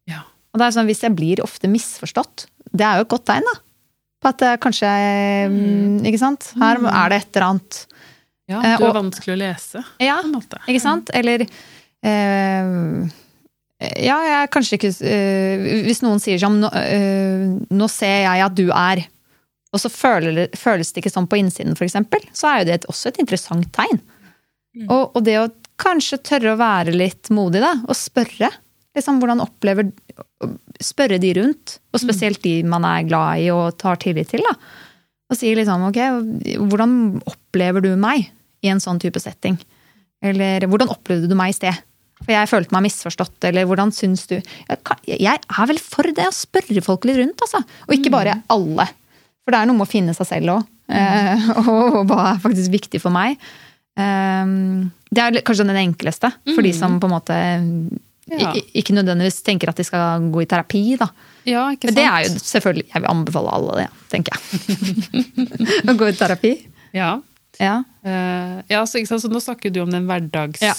Ja. 0.09 0.23
Og 0.53 0.61
det 0.61 0.67
er 0.67 0.75
sånn, 0.79 0.89
Hvis 0.89 1.05
jeg 1.05 1.15
blir 1.19 1.43
ofte 1.45 1.69
misforstått, 1.69 2.47
det 2.73 2.87
er 2.87 2.97
jo 2.97 3.05
et 3.05 3.13
godt 3.13 3.27
tegn, 3.29 3.45
da. 3.45 3.59
På 4.23 4.31
at 4.31 4.41
kanskje 4.63 4.89
mm, 5.51 6.01
Ikke 6.07 6.21
sant? 6.21 6.49
Her 6.57 6.79
er 6.81 7.11
det 7.11 7.17
et 7.21 7.35
eller 7.37 7.49
annet 7.53 7.81
ja, 8.49 8.59
du 8.59 8.83
er 8.83 8.89
og- 8.89 8.97
vanskelig 8.97 9.33
å 9.33 9.39
lese, 9.39 9.83
Ja, 10.03 10.17
på 10.19 10.27
en 10.27 10.33
måte. 10.35 10.59
ikke 10.67 10.81
sant? 10.83 11.09
Eller 11.15 11.45
eh, 12.05 13.09
Ja, 14.03 14.17
jeg 14.23 14.35
er 14.37 14.51
kanskje 14.53 14.77
ikke 14.79 14.91
eh, 15.07 15.65
Hvis 15.87 16.03
noen 16.05 16.21
sier 16.23 16.39
sånn 16.41 16.61
nå, 16.63 16.69
eh, 16.77 17.47
nå 17.73 17.89
ser 17.91 18.23
jeg 18.25 18.45
at 18.45 18.55
du 18.59 18.67
er 18.69 19.05
Og 19.73 19.81
så 19.81 19.91
føler, 19.91 20.47
føles 20.59 20.93
det 20.93 21.03
ikke 21.03 21.13
sånn 21.13 21.29
på 21.29 21.39
innsiden, 21.41 21.73
eksempel, 21.73 22.23
så 22.35 22.51
er 22.51 22.59
jo 22.61 22.67
det 22.69 22.75
et, 22.77 22.89
også 22.91 23.09
et 23.09 23.23
interessant 23.23 23.65
tegn. 23.73 24.03
Og, 24.85 25.15
og 25.17 25.23
det 25.25 25.39
å 25.41 25.47
kanskje 25.81 26.19
tørre 26.21 26.53
å 26.53 26.59
være 26.59 26.93
litt 26.93 27.31
modig, 27.33 27.63
da, 27.63 27.71
og 27.87 27.97
spørre. 27.97 28.51
Liksom, 28.93 29.19
hvordan 29.21 29.41
opplever 29.43 29.89
Spørre 30.83 31.17
de 31.21 31.31
rundt, 31.37 31.77
og 31.93 32.01
spesielt 32.01 32.41
de 32.43 32.57
man 32.67 32.83
er 32.85 33.05
glad 33.07 33.41
i 33.41 33.47
og 33.53 33.77
tar 33.79 33.97
tillit 34.01 34.29
til. 34.33 34.43
da. 34.43 34.53
Og 35.31 35.37
si 35.39 35.53
liksom 35.55 35.85
ok, 35.87 35.99
hvordan 36.69 36.95
opplever 37.29 37.81
du 37.85 37.93
meg 37.97 38.27
i 38.61 38.69
en 38.69 38.81
sånn 38.83 38.99
type 39.01 39.21
setting? 39.23 39.55
Eller 40.23 40.65
hvordan 40.67 40.91
opplevde 40.91 41.29
du 41.31 41.35
meg 41.39 41.53
i 41.53 41.57
sted? 41.57 41.79
For 42.23 42.33
jeg 42.33 42.49
følte 42.51 42.75
meg 42.75 42.85
misforstått, 42.87 43.37
eller 43.49 43.67
hvordan 43.67 43.91
syns 43.95 44.25
du 44.29 44.37
Jeg 44.37 45.39
er 45.39 45.67
vel 45.69 45.79
for 45.83 46.07
det 46.15 46.27
å 46.29 46.35
spørre 46.35 46.83
folk 46.85 47.07
litt 47.09 47.19
rundt, 47.19 47.43
altså. 47.43 47.63
Og 47.87 47.97
ikke 47.97 48.13
bare 48.13 48.37
alle. 48.53 48.87
For 49.43 49.51
det 49.53 49.59
er 49.59 49.67
noe 49.69 49.79
med 49.79 49.87
å 49.87 49.91
finne 49.91 50.15
seg 50.15 50.29
selv 50.29 50.55
òg. 50.57 50.69
Og 51.73 52.01
hva 52.09 52.33
er 52.33 52.41
faktisk 52.43 52.73
viktig 52.73 53.01
for 53.03 53.13
meg. 53.15 53.39
Um, 53.99 54.91
Det 55.13 55.21
er 55.21 55.43
kanskje 55.45 55.67
den 55.69 55.77
enkleste 55.83 56.31
for 56.49 56.65
de 56.65 56.71
som 56.73 56.99
på 56.99 57.09
en 57.09 57.13
måte 57.13 57.35
Ja. 58.31 58.53
ikke 58.73 58.95
nødvendigvis 58.95 59.43
tenker 59.43 59.69
at 59.69 59.77
de 59.77 59.83
skal 59.83 60.29
gå 60.31 60.41
i 60.41 60.47
terapi. 60.49 60.97
da. 60.97 61.09
Ja, 61.45 61.67
ikke 61.75 61.91
Men 61.91 61.95
det 61.95 62.05
er 62.07 62.23
jo 62.23 62.39
selvfølgelig 62.39 62.87
Jeg 62.87 63.01
vil 63.01 63.11
anbefale 63.11 63.51
alle 63.51 63.75
det, 63.81 63.89
tenker 64.09 64.33
jeg. 64.33 65.83
Å 65.91 65.97
gå 65.99 66.07
i 66.07 66.15
terapi. 66.17 66.53
Ja. 66.95 67.19
Ja. 67.59 67.83
Uh, 68.05 68.63
ja, 68.71 68.81
så, 68.87 69.03
sant? 69.05 69.21
så 69.21 69.29
nå 69.29 69.41
snakker 69.43 69.73
du 69.73 69.83
om 69.83 69.91
den 69.91 70.07
hverdags... 70.09 70.63
Ja. 70.63 70.73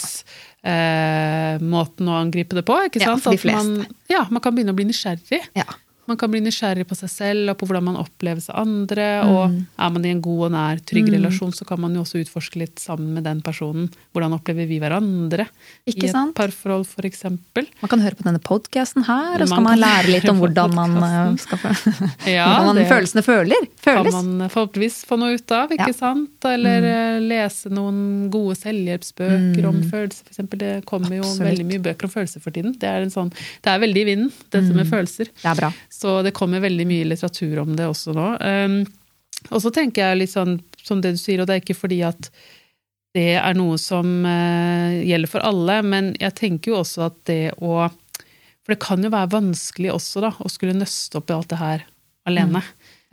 Eh, 0.65 1.61
måten 1.61 2.09
å 2.09 2.17
angripe 2.23 2.57
det 2.57 2.65
på, 2.67 2.77
ikke 2.89 3.01
Ja, 3.03 3.13
sant? 3.15 3.23
for 3.25 3.37
de 3.37 3.53
At 3.53 3.65
Man, 3.65 3.87
ja, 4.09 4.25
man 4.31 4.41
kan 4.45 4.55
begynne 4.57 4.73
å 4.73 4.79
bli 4.79 4.87
nysgjerrig. 4.91 5.43
ja. 5.55 5.65
Man 6.07 6.19
kan 6.21 6.31
bli 6.31 6.41
nysgjerrig 6.45 6.85
på 6.91 6.97
seg 6.99 7.11
selv 7.13 7.51
og 7.53 7.59
på 7.61 7.67
hvordan 7.69 7.85
man 7.87 7.97
oppleves 8.01 8.51
av 8.53 8.63
andre. 8.65 9.07
Mm. 9.25 9.31
Og 9.33 9.55
er 9.87 9.91
man 9.95 10.05
i 10.05 10.11
en 10.13 10.21
god 10.25 10.43
og 10.49 10.53
nær, 10.53 10.81
trygg 10.85 11.09
relasjon, 11.15 11.53
så 11.57 11.65
kan 11.69 11.81
man 11.81 11.95
jo 11.97 12.03
også 12.05 12.21
utforske 12.25 12.61
litt 12.61 12.79
sammen 12.83 13.15
med 13.17 13.25
den 13.25 13.41
personen. 13.47 13.89
Hvordan 14.13 14.35
opplever 14.37 14.67
vi 14.69 14.79
hverandre 14.83 15.47
Ikke 15.89 16.05
i 16.05 16.09
et 16.11 16.13
sant? 16.15 16.35
parforhold, 16.37 16.85
for 16.91 17.07
eksempel. 17.09 17.67
Man 17.81 17.89
kan 17.93 18.01
høre 18.05 18.19
på 18.19 18.27
denne 18.27 18.41
podkasten 18.45 19.07
her, 19.09 19.41
og 19.41 19.49
så 19.49 19.55
kan 19.59 19.65
man 19.71 19.81
lære 19.81 20.13
litt 20.13 20.29
om 20.29 20.39
hvordan 20.43 20.75
man 20.77 20.97
eh, 21.03 21.37
skal 21.41 21.59
Ja, 22.37 22.49
Hvordan 22.61 22.77
det 22.81 22.87
følelsene 22.91 23.25
føler. 23.25 23.69
kan 23.85 24.05
man 24.13 24.49
forhåpentligvis 24.53 25.01
få 25.09 25.19
noe 25.21 25.39
ut 25.39 25.51
av, 25.57 25.73
ikke 25.73 25.89
Ja. 25.93 25.97
sant? 25.97 26.45
Eller 26.45 26.85
mm. 26.85 27.29
lese 27.31 27.71
noen 27.73 28.29
gode 28.33 28.57
selvhjelpsbøker 28.61 29.67
om 29.69 29.81
følelser, 29.91 30.25
for 30.25 30.33
eksempel. 30.35 30.59
Det 30.65 30.73
kommer 30.89 31.17
jo 31.19 31.23
Mm. 31.35 31.41
Veldig 31.45 31.65
mye 31.67 31.81
bøker 31.83 32.05
om 32.07 32.11
følelser 32.13 32.41
for 32.45 32.51
tiden. 32.55 32.75
Det 32.79 32.87
er, 32.89 33.03
en 33.03 33.11
sånn, 33.11 33.31
det 33.65 33.71
er 33.73 33.79
veldig 33.83 34.01
i 34.03 34.05
vinden, 34.07 34.31
dette 34.53 34.67
som 34.69 34.77
med 34.77 34.87
følelser. 34.87 35.29
Det 35.41 35.49
er 35.51 35.57
bra. 35.59 35.71
Så 36.05 36.19
det 36.27 36.35
kommer 36.37 36.61
veldig 36.61 36.85
mye 36.91 37.07
litteratur 37.09 37.63
om 37.63 37.73
det 37.79 37.89
også 37.89 38.13
nå. 38.13 38.27
Um, 38.45 38.83
og 39.49 39.61
så 39.65 39.73
tenker 39.73 40.05
jeg 40.05 40.21
litt 40.21 40.33
sånn 40.35 40.59
som 40.85 41.01
det 41.01 41.15
du 41.17 41.21
sier, 41.21 41.41
og 41.41 41.49
det 41.49 41.57
er 41.57 41.63
ikke 41.65 41.77
fordi 41.79 42.03
at 42.05 42.29
det 43.17 43.37
er 43.39 43.55
noe 43.57 43.79
som 43.79 44.09
eh, 44.27 45.01
gjelder 45.07 45.31
for 45.31 45.45
alle, 45.47 45.77
men 45.87 46.11
jeg 46.19 46.35
tenker 46.35 46.73
jo 46.73 46.81
også 46.81 47.05
at 47.07 47.21
det 47.31 47.55
å 47.63 47.85
For 48.65 48.73
det 48.75 48.81
kan 48.83 49.05
jo 49.05 49.11
være 49.13 49.31
vanskelig 49.35 49.93
også, 49.93 50.23
da, 50.25 50.33
å 50.41 50.51
skulle 50.51 50.75
nøste 50.77 51.21
opp 51.21 51.31
i 51.31 51.35
alt 51.37 51.51
det 51.53 51.61
her 51.61 51.85
alene. 52.27 52.63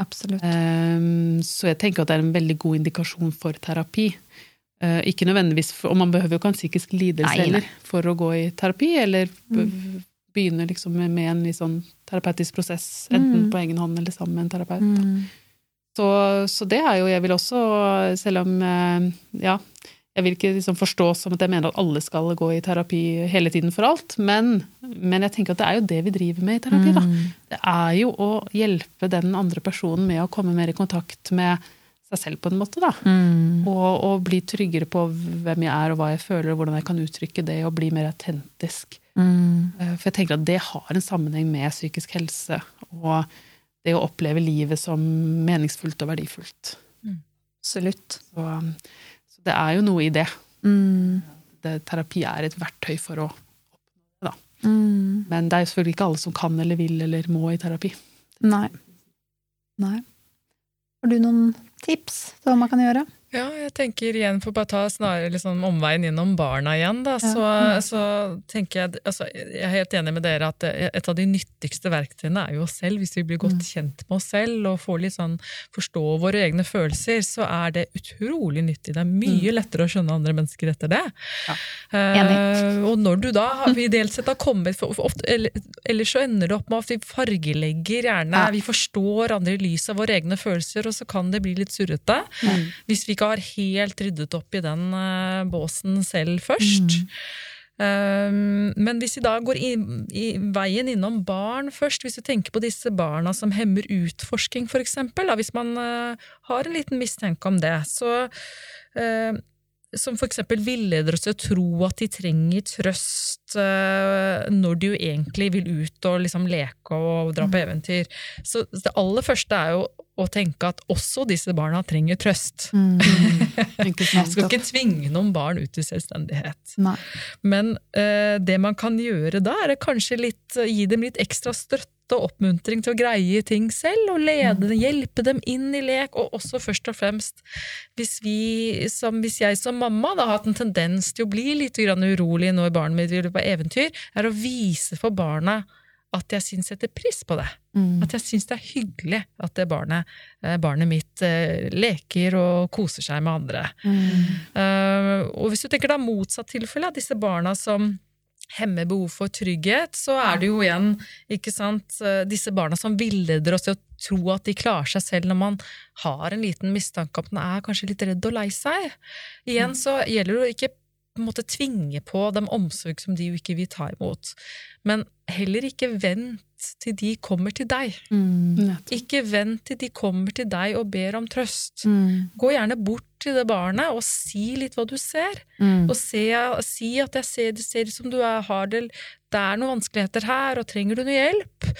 Absolutt. 0.01 0.41
Um, 0.41 1.41
så 1.43 1.67
jeg 1.69 1.77
tenker 1.83 2.01
at 2.01 2.09
det 2.09 2.15
er 2.17 2.23
en 2.23 2.33
veldig 2.33 2.55
god 2.63 2.79
indikasjon 2.79 3.33
for 3.35 3.59
terapi. 3.61 4.07
Uh, 4.81 5.01
ikke 5.05 5.27
nødvendigvis, 5.27 5.73
for, 5.75 5.91
Og 5.91 5.99
man 5.99 6.13
behøver 6.13 6.33
jo 6.37 6.39
ikke 6.41 6.53
en 6.53 6.57
psykisk 6.57 6.95
lidelse 6.95 7.35
heller 7.37 7.67
for 7.85 8.07
å 8.07 8.15
gå 8.17 8.31
i 8.39 8.45
terapi, 8.57 8.93
eller 9.03 9.29
b- 9.51 9.67
begynne 10.33 10.67
liksom 10.69 10.93
med, 10.95 11.11
med 11.11 11.31
en 11.31 11.53
sånn 11.53 11.77
terapeutisk 12.09 12.55
prosess, 12.57 13.07
enten 13.11 13.45
Mm. 13.45 13.51
på 13.51 13.57
egen 13.61 13.77
hånd 13.77 13.97
eller 13.99 14.11
sammen 14.11 14.35
med 14.35 14.43
en 14.45 14.53
terapeut. 14.57 14.81
Mm. 14.81 15.23
Så, 15.97 16.05
så 16.47 16.65
det 16.71 16.79
er 16.79 17.01
jo 17.01 17.07
Jeg 17.11 17.21
vil 17.21 17.31
også, 17.35 17.61
selv 18.15 18.45
om 18.45 18.61
eh, 18.63 19.09
Ja, 19.43 19.57
jeg 20.15 20.23
vil 20.23 20.35
ikke 20.35 20.53
liksom 20.55 20.75
forstå 20.79 21.09
som 21.15 21.33
at 21.35 21.41
jeg 21.43 21.51
mener 21.51 21.67
at 21.71 21.77
alle 21.79 22.01
skal 22.03 22.33
gå 22.35 22.47
i 22.55 22.61
terapi 22.63 23.27
hele 23.31 23.51
tiden 23.51 23.71
for 23.71 23.87
alt, 23.87 24.17
men, 24.19 24.63
men 24.83 25.23
jeg 25.23 25.31
tenker 25.37 25.55
at 25.55 25.59
det 25.61 25.67
er 25.67 25.77
jo 25.79 25.85
det 25.87 25.99
vi 26.07 26.13
driver 26.17 26.47
med 26.47 26.59
i 26.59 26.63
terapi, 26.65 26.91
da. 26.97 27.03
Mm. 27.07 27.19
Det 27.53 27.59
er 27.71 27.93
jo 28.01 28.09
å 28.19 28.31
hjelpe 28.55 29.07
den 29.11 29.35
andre 29.39 29.63
personen 29.63 30.07
med 30.07 30.19
å 30.23 30.27
komme 30.31 30.51
mer 30.55 30.67
i 30.71 30.75
kontakt 30.75 31.31
med 31.31 31.63
seg 32.11 32.19
selv 32.19 32.41
på 32.43 32.51
en 32.51 32.59
måte, 32.59 32.83
da. 32.83 32.91
Mm. 33.07 33.63
Og, 33.71 33.87
og 34.03 34.25
bli 34.27 34.41
tryggere 34.43 34.87
på 34.91 35.05
hvem 35.15 35.63
jeg 35.63 35.71
er 35.75 35.93
og 35.95 36.01
hva 36.01 36.09
jeg 36.11 36.23
føler, 36.25 36.51
og 36.51 36.59
hvordan 36.59 36.75
jeg 36.81 36.87
kan 36.91 36.99
uttrykke 37.07 37.47
det, 37.47 37.59
og 37.67 37.75
bli 37.79 37.91
mer 37.95 38.11
autentisk. 38.11 38.99
Mm. 39.19 39.71
Eh, 39.79 39.93
For 39.95 40.09
jeg 40.09 40.17
tenker 40.19 40.37
at 40.37 40.45
det 40.47 40.59
har 40.71 40.93
en 40.93 41.03
sammenheng 41.03 41.49
med 41.51 41.73
psykisk 41.73 42.13
helse 42.15 42.61
og 43.01 43.25
det 43.81 43.95
å 43.97 44.03
oppleve 44.05 44.41
livet 44.43 44.77
som 44.79 45.01
meningsfullt 45.47 46.03
og 46.05 46.11
verdifullt. 46.13 46.75
Absolutt. 47.61 48.19
Så, 48.29 48.45
så 49.29 49.45
det 49.47 49.53
er 49.57 49.77
jo 49.77 49.85
noe 49.85 50.05
i 50.05 50.11
det. 50.13 50.27
Mm. 50.65 51.21
det. 51.65 51.79
Terapi 51.89 52.23
er 52.29 52.45
et 52.45 52.59
verktøy 52.61 52.97
for 53.01 53.25
å 53.25 53.31
Mm. 54.61 55.25
Men 55.29 55.49
det 55.49 55.57
er 55.57 55.63
jo 55.63 55.71
selvfølgelig 55.71 55.95
ikke 55.95 56.07
alle 56.07 56.21
som 56.21 56.33
kan 56.37 56.59
eller 56.61 56.77
vil 56.79 57.01
eller 57.01 57.29
må 57.33 57.51
i 57.51 57.59
terapi. 57.61 57.91
Nei. 58.45 58.67
Nei. 59.81 59.97
Har 61.01 61.09
du 61.09 61.17
noen 61.21 61.55
tips 61.81 62.19
til 62.41 62.51
hva 62.51 62.59
man 62.61 62.69
kan 62.69 62.83
gjøre? 62.83 63.05
Ja, 63.31 63.45
jeg 63.55 63.71
tenker 63.77 64.17
igjen, 64.19 64.41
for 64.43 64.51
bare 64.51 64.67
ta 64.67 64.79
snarere 64.91 65.29
liksom 65.31 65.61
omveien 65.63 66.03
innom 66.09 66.33
barna 66.35 66.73
igjen, 66.75 66.97
da, 67.05 67.13
så, 67.15 67.45
så 67.79 68.01
tenker 68.51 68.81
jeg 68.81 68.99
altså, 69.07 69.23
Jeg 69.31 69.61
er 69.63 69.71
helt 69.71 69.93
enig 69.95 70.11
med 70.17 70.25
dere 70.25 70.49
at 70.51 70.65
et 70.67 71.07
av 71.07 71.15
de 71.15 71.23
nyttigste 71.29 71.87
verktøyene 71.93 72.43
er 72.49 72.57
jo 72.57 72.65
oss 72.65 72.75
selv. 72.81 72.99
Hvis 72.99 73.15
vi 73.15 73.23
blir 73.29 73.39
godt 73.39 73.63
kjent 73.63 74.03
med 74.09 74.17
oss 74.17 74.27
selv 74.33 74.67
og 74.73 74.81
får 74.83 74.99
litt 75.05 75.15
sånn 75.15 75.37
forstå 75.77 76.03
våre 76.19 76.41
egne 76.43 76.65
følelser, 76.67 77.21
så 77.23 77.47
er 77.47 77.71
det 77.77 77.85
utrolig 77.95 78.65
nyttig. 78.67 78.97
Det 78.97 79.05
er 79.05 79.07
mye 79.07 79.55
lettere 79.55 79.87
å 79.87 79.93
skjønne 79.95 80.17
andre 80.19 80.35
mennesker 80.35 80.73
etter 80.73 80.91
det. 80.91 81.01
Ja. 81.47 81.55
Uh, 81.95 82.83
og 82.91 82.99
når 82.99 83.23
du 83.23 83.29
da 83.35 83.47
ideelt 83.71 84.11
sett 84.11 84.27
har 84.27 84.35
kommet 84.43 84.75
for, 84.79 84.91
for 84.97 85.07
ofte, 85.07 85.23
eller, 85.31 85.55
eller 85.87 86.07
så 86.11 86.25
ender 86.25 86.51
det 86.51 86.57
opp 86.59 86.67
med 86.71 86.83
at 86.83 86.91
vi 86.91 86.99
fargelegger 87.13 88.09
gjerne, 88.11 88.43
Ja. 88.43 88.51
vi 88.51 88.59
forstår 88.65 89.37
andre 89.39 89.55
i 89.55 89.63
lys 89.63 89.87
av 89.91 90.03
våre 90.03 90.19
egne 90.19 90.35
følelser, 90.39 90.87
og 90.91 90.99
så 90.99 91.07
kan 91.07 91.31
det 91.31 91.39
bli 91.47 91.55
litt 91.63 91.71
surrete. 91.71 92.19
Hvis 92.91 93.07
vi 93.07 93.15
ikke 93.21 93.31
har 93.35 93.47
helt 93.53 94.01
ryddet 94.01 94.33
opp 94.37 94.57
i 94.57 94.63
den 94.65 94.89
uh, 94.97 95.45
båsen 95.49 96.01
selv 96.05 96.41
først. 96.41 96.97
Um, 97.81 98.73
men 98.77 98.99
hvis 99.01 99.15
vi 99.17 99.23
da 99.25 99.35
går 99.41 99.57
i, 99.57 99.71
i 100.13 100.25
veien 100.53 100.89
innom 100.91 101.21
barn 101.25 101.71
først, 101.73 102.03
hvis 102.05 102.19
vi 102.19 102.25
tenker 102.27 102.53
på 102.53 102.61
disse 102.61 102.91
barna 102.93 103.33
som 103.33 103.53
hemmer 103.55 103.87
utforsking 103.89 104.67
for 104.69 104.83
eksempel, 104.83 105.31
hvis 105.37 105.53
man 105.57 105.73
uh, 105.77 106.27
har 106.49 106.67
en 106.67 106.77
liten 106.77 107.01
mistenke 107.01 107.49
om 107.49 107.61
det, 107.61 107.73
så 107.89 108.27
eh, 108.97 109.37
som 109.97 110.15
for 110.19 110.29
eksempel 110.29 110.61
villeder 110.63 111.15
oss 111.15 111.25
til 111.25 111.33
å 111.33 111.39
tro 111.39 111.65
at 111.87 111.97
de 111.99 112.07
trenger 112.11 112.63
trøst 112.67 113.57
uh, 113.59 114.47
når 114.51 114.77
de 114.79 114.91
jo 114.91 114.99
egentlig 114.99 115.49
vil 115.57 115.67
ut 115.81 116.07
og 116.07 116.21
liksom 116.25 116.47
leke 116.51 116.95
og 116.95 117.33
dra 117.35 117.49
på 117.51 117.59
eventyr. 117.59 118.07
Så 118.43 118.63
det 118.71 118.93
aller 118.95 119.25
første 119.25 119.57
er 119.57 119.75
jo 119.75 119.83
å 120.21 120.27
tenke 120.31 120.69
at 120.69 120.81
også 120.91 121.25
disse 121.27 121.53
barna 121.57 121.81
trenger 121.87 122.19
trøst. 122.19 122.69
Mm. 122.75 122.99
Skal 124.31 124.45
ikke 124.45 124.61
tvinge 124.63 125.11
noen 125.11 125.31
barn 125.35 125.59
ut 125.59 125.79
i 125.79 125.85
selvstendighet. 125.85 126.75
Nei. 126.83 126.97
Men 127.43 127.73
uh, 127.97 128.37
det 128.39 128.59
man 128.63 128.77
kan 128.79 128.99
gjøre 129.01 129.43
da, 129.43 129.55
er 129.65 129.75
kanskje 129.81 130.19
litt, 130.19 130.45
gi 130.55 130.87
dem 130.91 131.07
litt 131.07 131.19
ekstra 131.21 131.55
støtte 131.55 132.00
og 132.15 132.29
oppmuntring 132.29 132.83
til 132.83 132.93
å 132.93 132.97
greie 132.97 133.41
ting 133.47 133.69
selv, 133.73 134.13
og 134.15 134.23
lede 134.23 134.67
dem, 134.67 134.77
hjelpe 134.77 135.25
dem 135.25 135.41
inn 135.49 135.69
i 135.77 135.83
lek, 135.85 136.15
og 136.19 136.35
også 136.37 136.61
først 136.61 136.91
og 136.91 136.97
fremst 136.97 137.43
hvis, 137.99 138.19
vi, 138.25 138.87
som, 138.91 139.21
hvis 139.23 139.41
jeg 139.43 139.59
som 139.59 139.79
mamma 139.81 140.15
da, 140.17 140.27
har 140.27 140.39
hatt 140.39 140.49
en 140.51 140.57
tendens 140.57 141.11
til 141.15 141.27
å 141.27 141.31
bli 141.31 141.53
litt 141.63 141.79
grann 141.81 142.05
urolig 142.05 142.53
når 142.55 142.73
barnet 142.75 142.99
mitt 142.99 143.13
vil 143.13 143.31
på 143.31 143.43
eventyr, 143.43 143.91
er 144.15 144.27
å 144.27 144.33
vise 144.35 144.99
for 144.99 145.13
barna 145.15 145.61
at 146.11 146.33
jeg 146.35 146.43
syns 146.43 146.71
setter 146.73 146.91
pris 146.91 147.21
på 147.27 147.37
det. 147.39 147.47
Mm. 147.77 148.01
At 148.03 148.13
jeg 148.17 148.23
syns 148.25 148.47
det 148.49 148.57
er 148.57 148.65
hyggelig 148.65 149.21
at 149.45 149.53
det 149.55 149.65
barnet, 149.71 150.09
eh, 150.43 150.57
barnet 150.59 150.89
mitt 150.89 151.23
eh, 151.23 151.69
leker 151.71 152.35
og 152.35 152.71
koser 152.75 153.05
seg 153.05 153.23
med 153.23 153.37
andre. 153.39 153.63
Eh, 153.87 155.21
og 155.31 155.53
hvis 155.53 155.63
du 155.63 155.69
tenker 155.71 155.93
da 155.93 155.99
motsatt 156.01 156.51
tilfelle, 156.51 156.91
av 156.91 156.97
disse 156.97 157.15
barna 157.15 157.55
som 157.55 157.93
hemmer 158.57 158.87
behov 158.89 159.13
for 159.13 159.31
trygghet, 159.31 159.95
så 159.97 160.17
er 160.19 160.41
det 160.41 160.49
jo 160.51 160.59
igjen 160.63 160.93
ikke 161.31 161.53
sant, 161.53 161.97
eh, 162.03 162.23
disse 162.29 162.53
barna 162.55 162.79
som 162.79 162.97
villeder 162.99 163.55
oss 163.55 163.67
til 163.67 163.77
å 163.77 163.81
tro 164.01 164.19
at 164.33 164.47
de 164.49 164.57
klarer 164.57 164.89
seg 164.95 165.05
selv 165.05 165.29
når 165.29 165.39
man 165.39 165.57
har 166.03 166.33
en 166.33 166.43
liten 166.43 166.73
mistanke 166.73 167.21
om 167.21 167.29
at 167.29 167.35
man 167.37 167.57
er 167.57 167.65
kanskje 167.65 167.91
litt 167.91 168.05
redd 168.09 168.27
og 168.27 168.35
lei 168.35 168.47
seg. 168.53 168.91
Igjen 169.49 169.77
så 169.77 170.01
gjelder 170.09 170.33
det 170.33 170.45
å 170.45 170.53
ikke 170.55 170.73
på 171.11 171.21
en 171.21 171.27
måte 171.27 171.43
tvinge 171.43 171.99
på 172.07 172.29
dem 172.35 172.47
omsorg 172.55 173.01
som 173.03 173.17
de 173.17 173.31
jo 173.31 173.39
ikke 173.39 173.57
vil 173.57 173.67
ta 173.71 173.89
imot. 173.91 174.31
Men 174.87 175.03
heller 175.31 175.65
ikke 175.67 175.91
vent 176.01 176.43
til 176.81 176.93
de 176.97 177.15
kommer 177.23 177.53
til 177.55 177.65
deg. 177.69 177.95
Mm, 178.13 178.77
Ikke 178.93 179.23
vent 179.25 179.63
til 179.65 179.79
de 179.81 179.89
kommer 179.89 180.31
til 180.35 180.47
deg 180.49 180.75
og 180.77 180.91
ber 180.93 181.17
om 181.17 181.27
trøst. 181.27 181.85
Mm. 181.89 182.29
Gå 182.37 182.51
gjerne 182.53 182.77
bort 182.77 183.07
til 183.21 183.37
det 183.37 183.47
barnet 183.49 183.89
og 183.91 184.03
si 184.05 184.53
litt 184.59 184.77
hva 184.77 184.85
du 184.87 184.95
ser. 185.01 185.41
Mm. 185.57 185.89
Og 185.89 185.95
se, 185.97 186.23
si 186.67 186.93
at 187.01 187.17
jeg 187.17 187.27
ser, 187.27 187.51
det 187.57 187.65
ser 187.65 187.89
ut 187.89 187.97
som 187.97 188.11
du 188.13 188.19
er, 188.21 188.45
har 188.45 188.71
det, 188.71 188.87
det 189.33 189.41
er 189.41 189.59
noen 189.59 189.79
vanskeligheter 189.79 190.27
her, 190.29 190.61
og 190.61 190.69
trenger 190.69 190.99
du 190.99 191.05
noe 191.07 191.17
hjelp? 191.17 191.71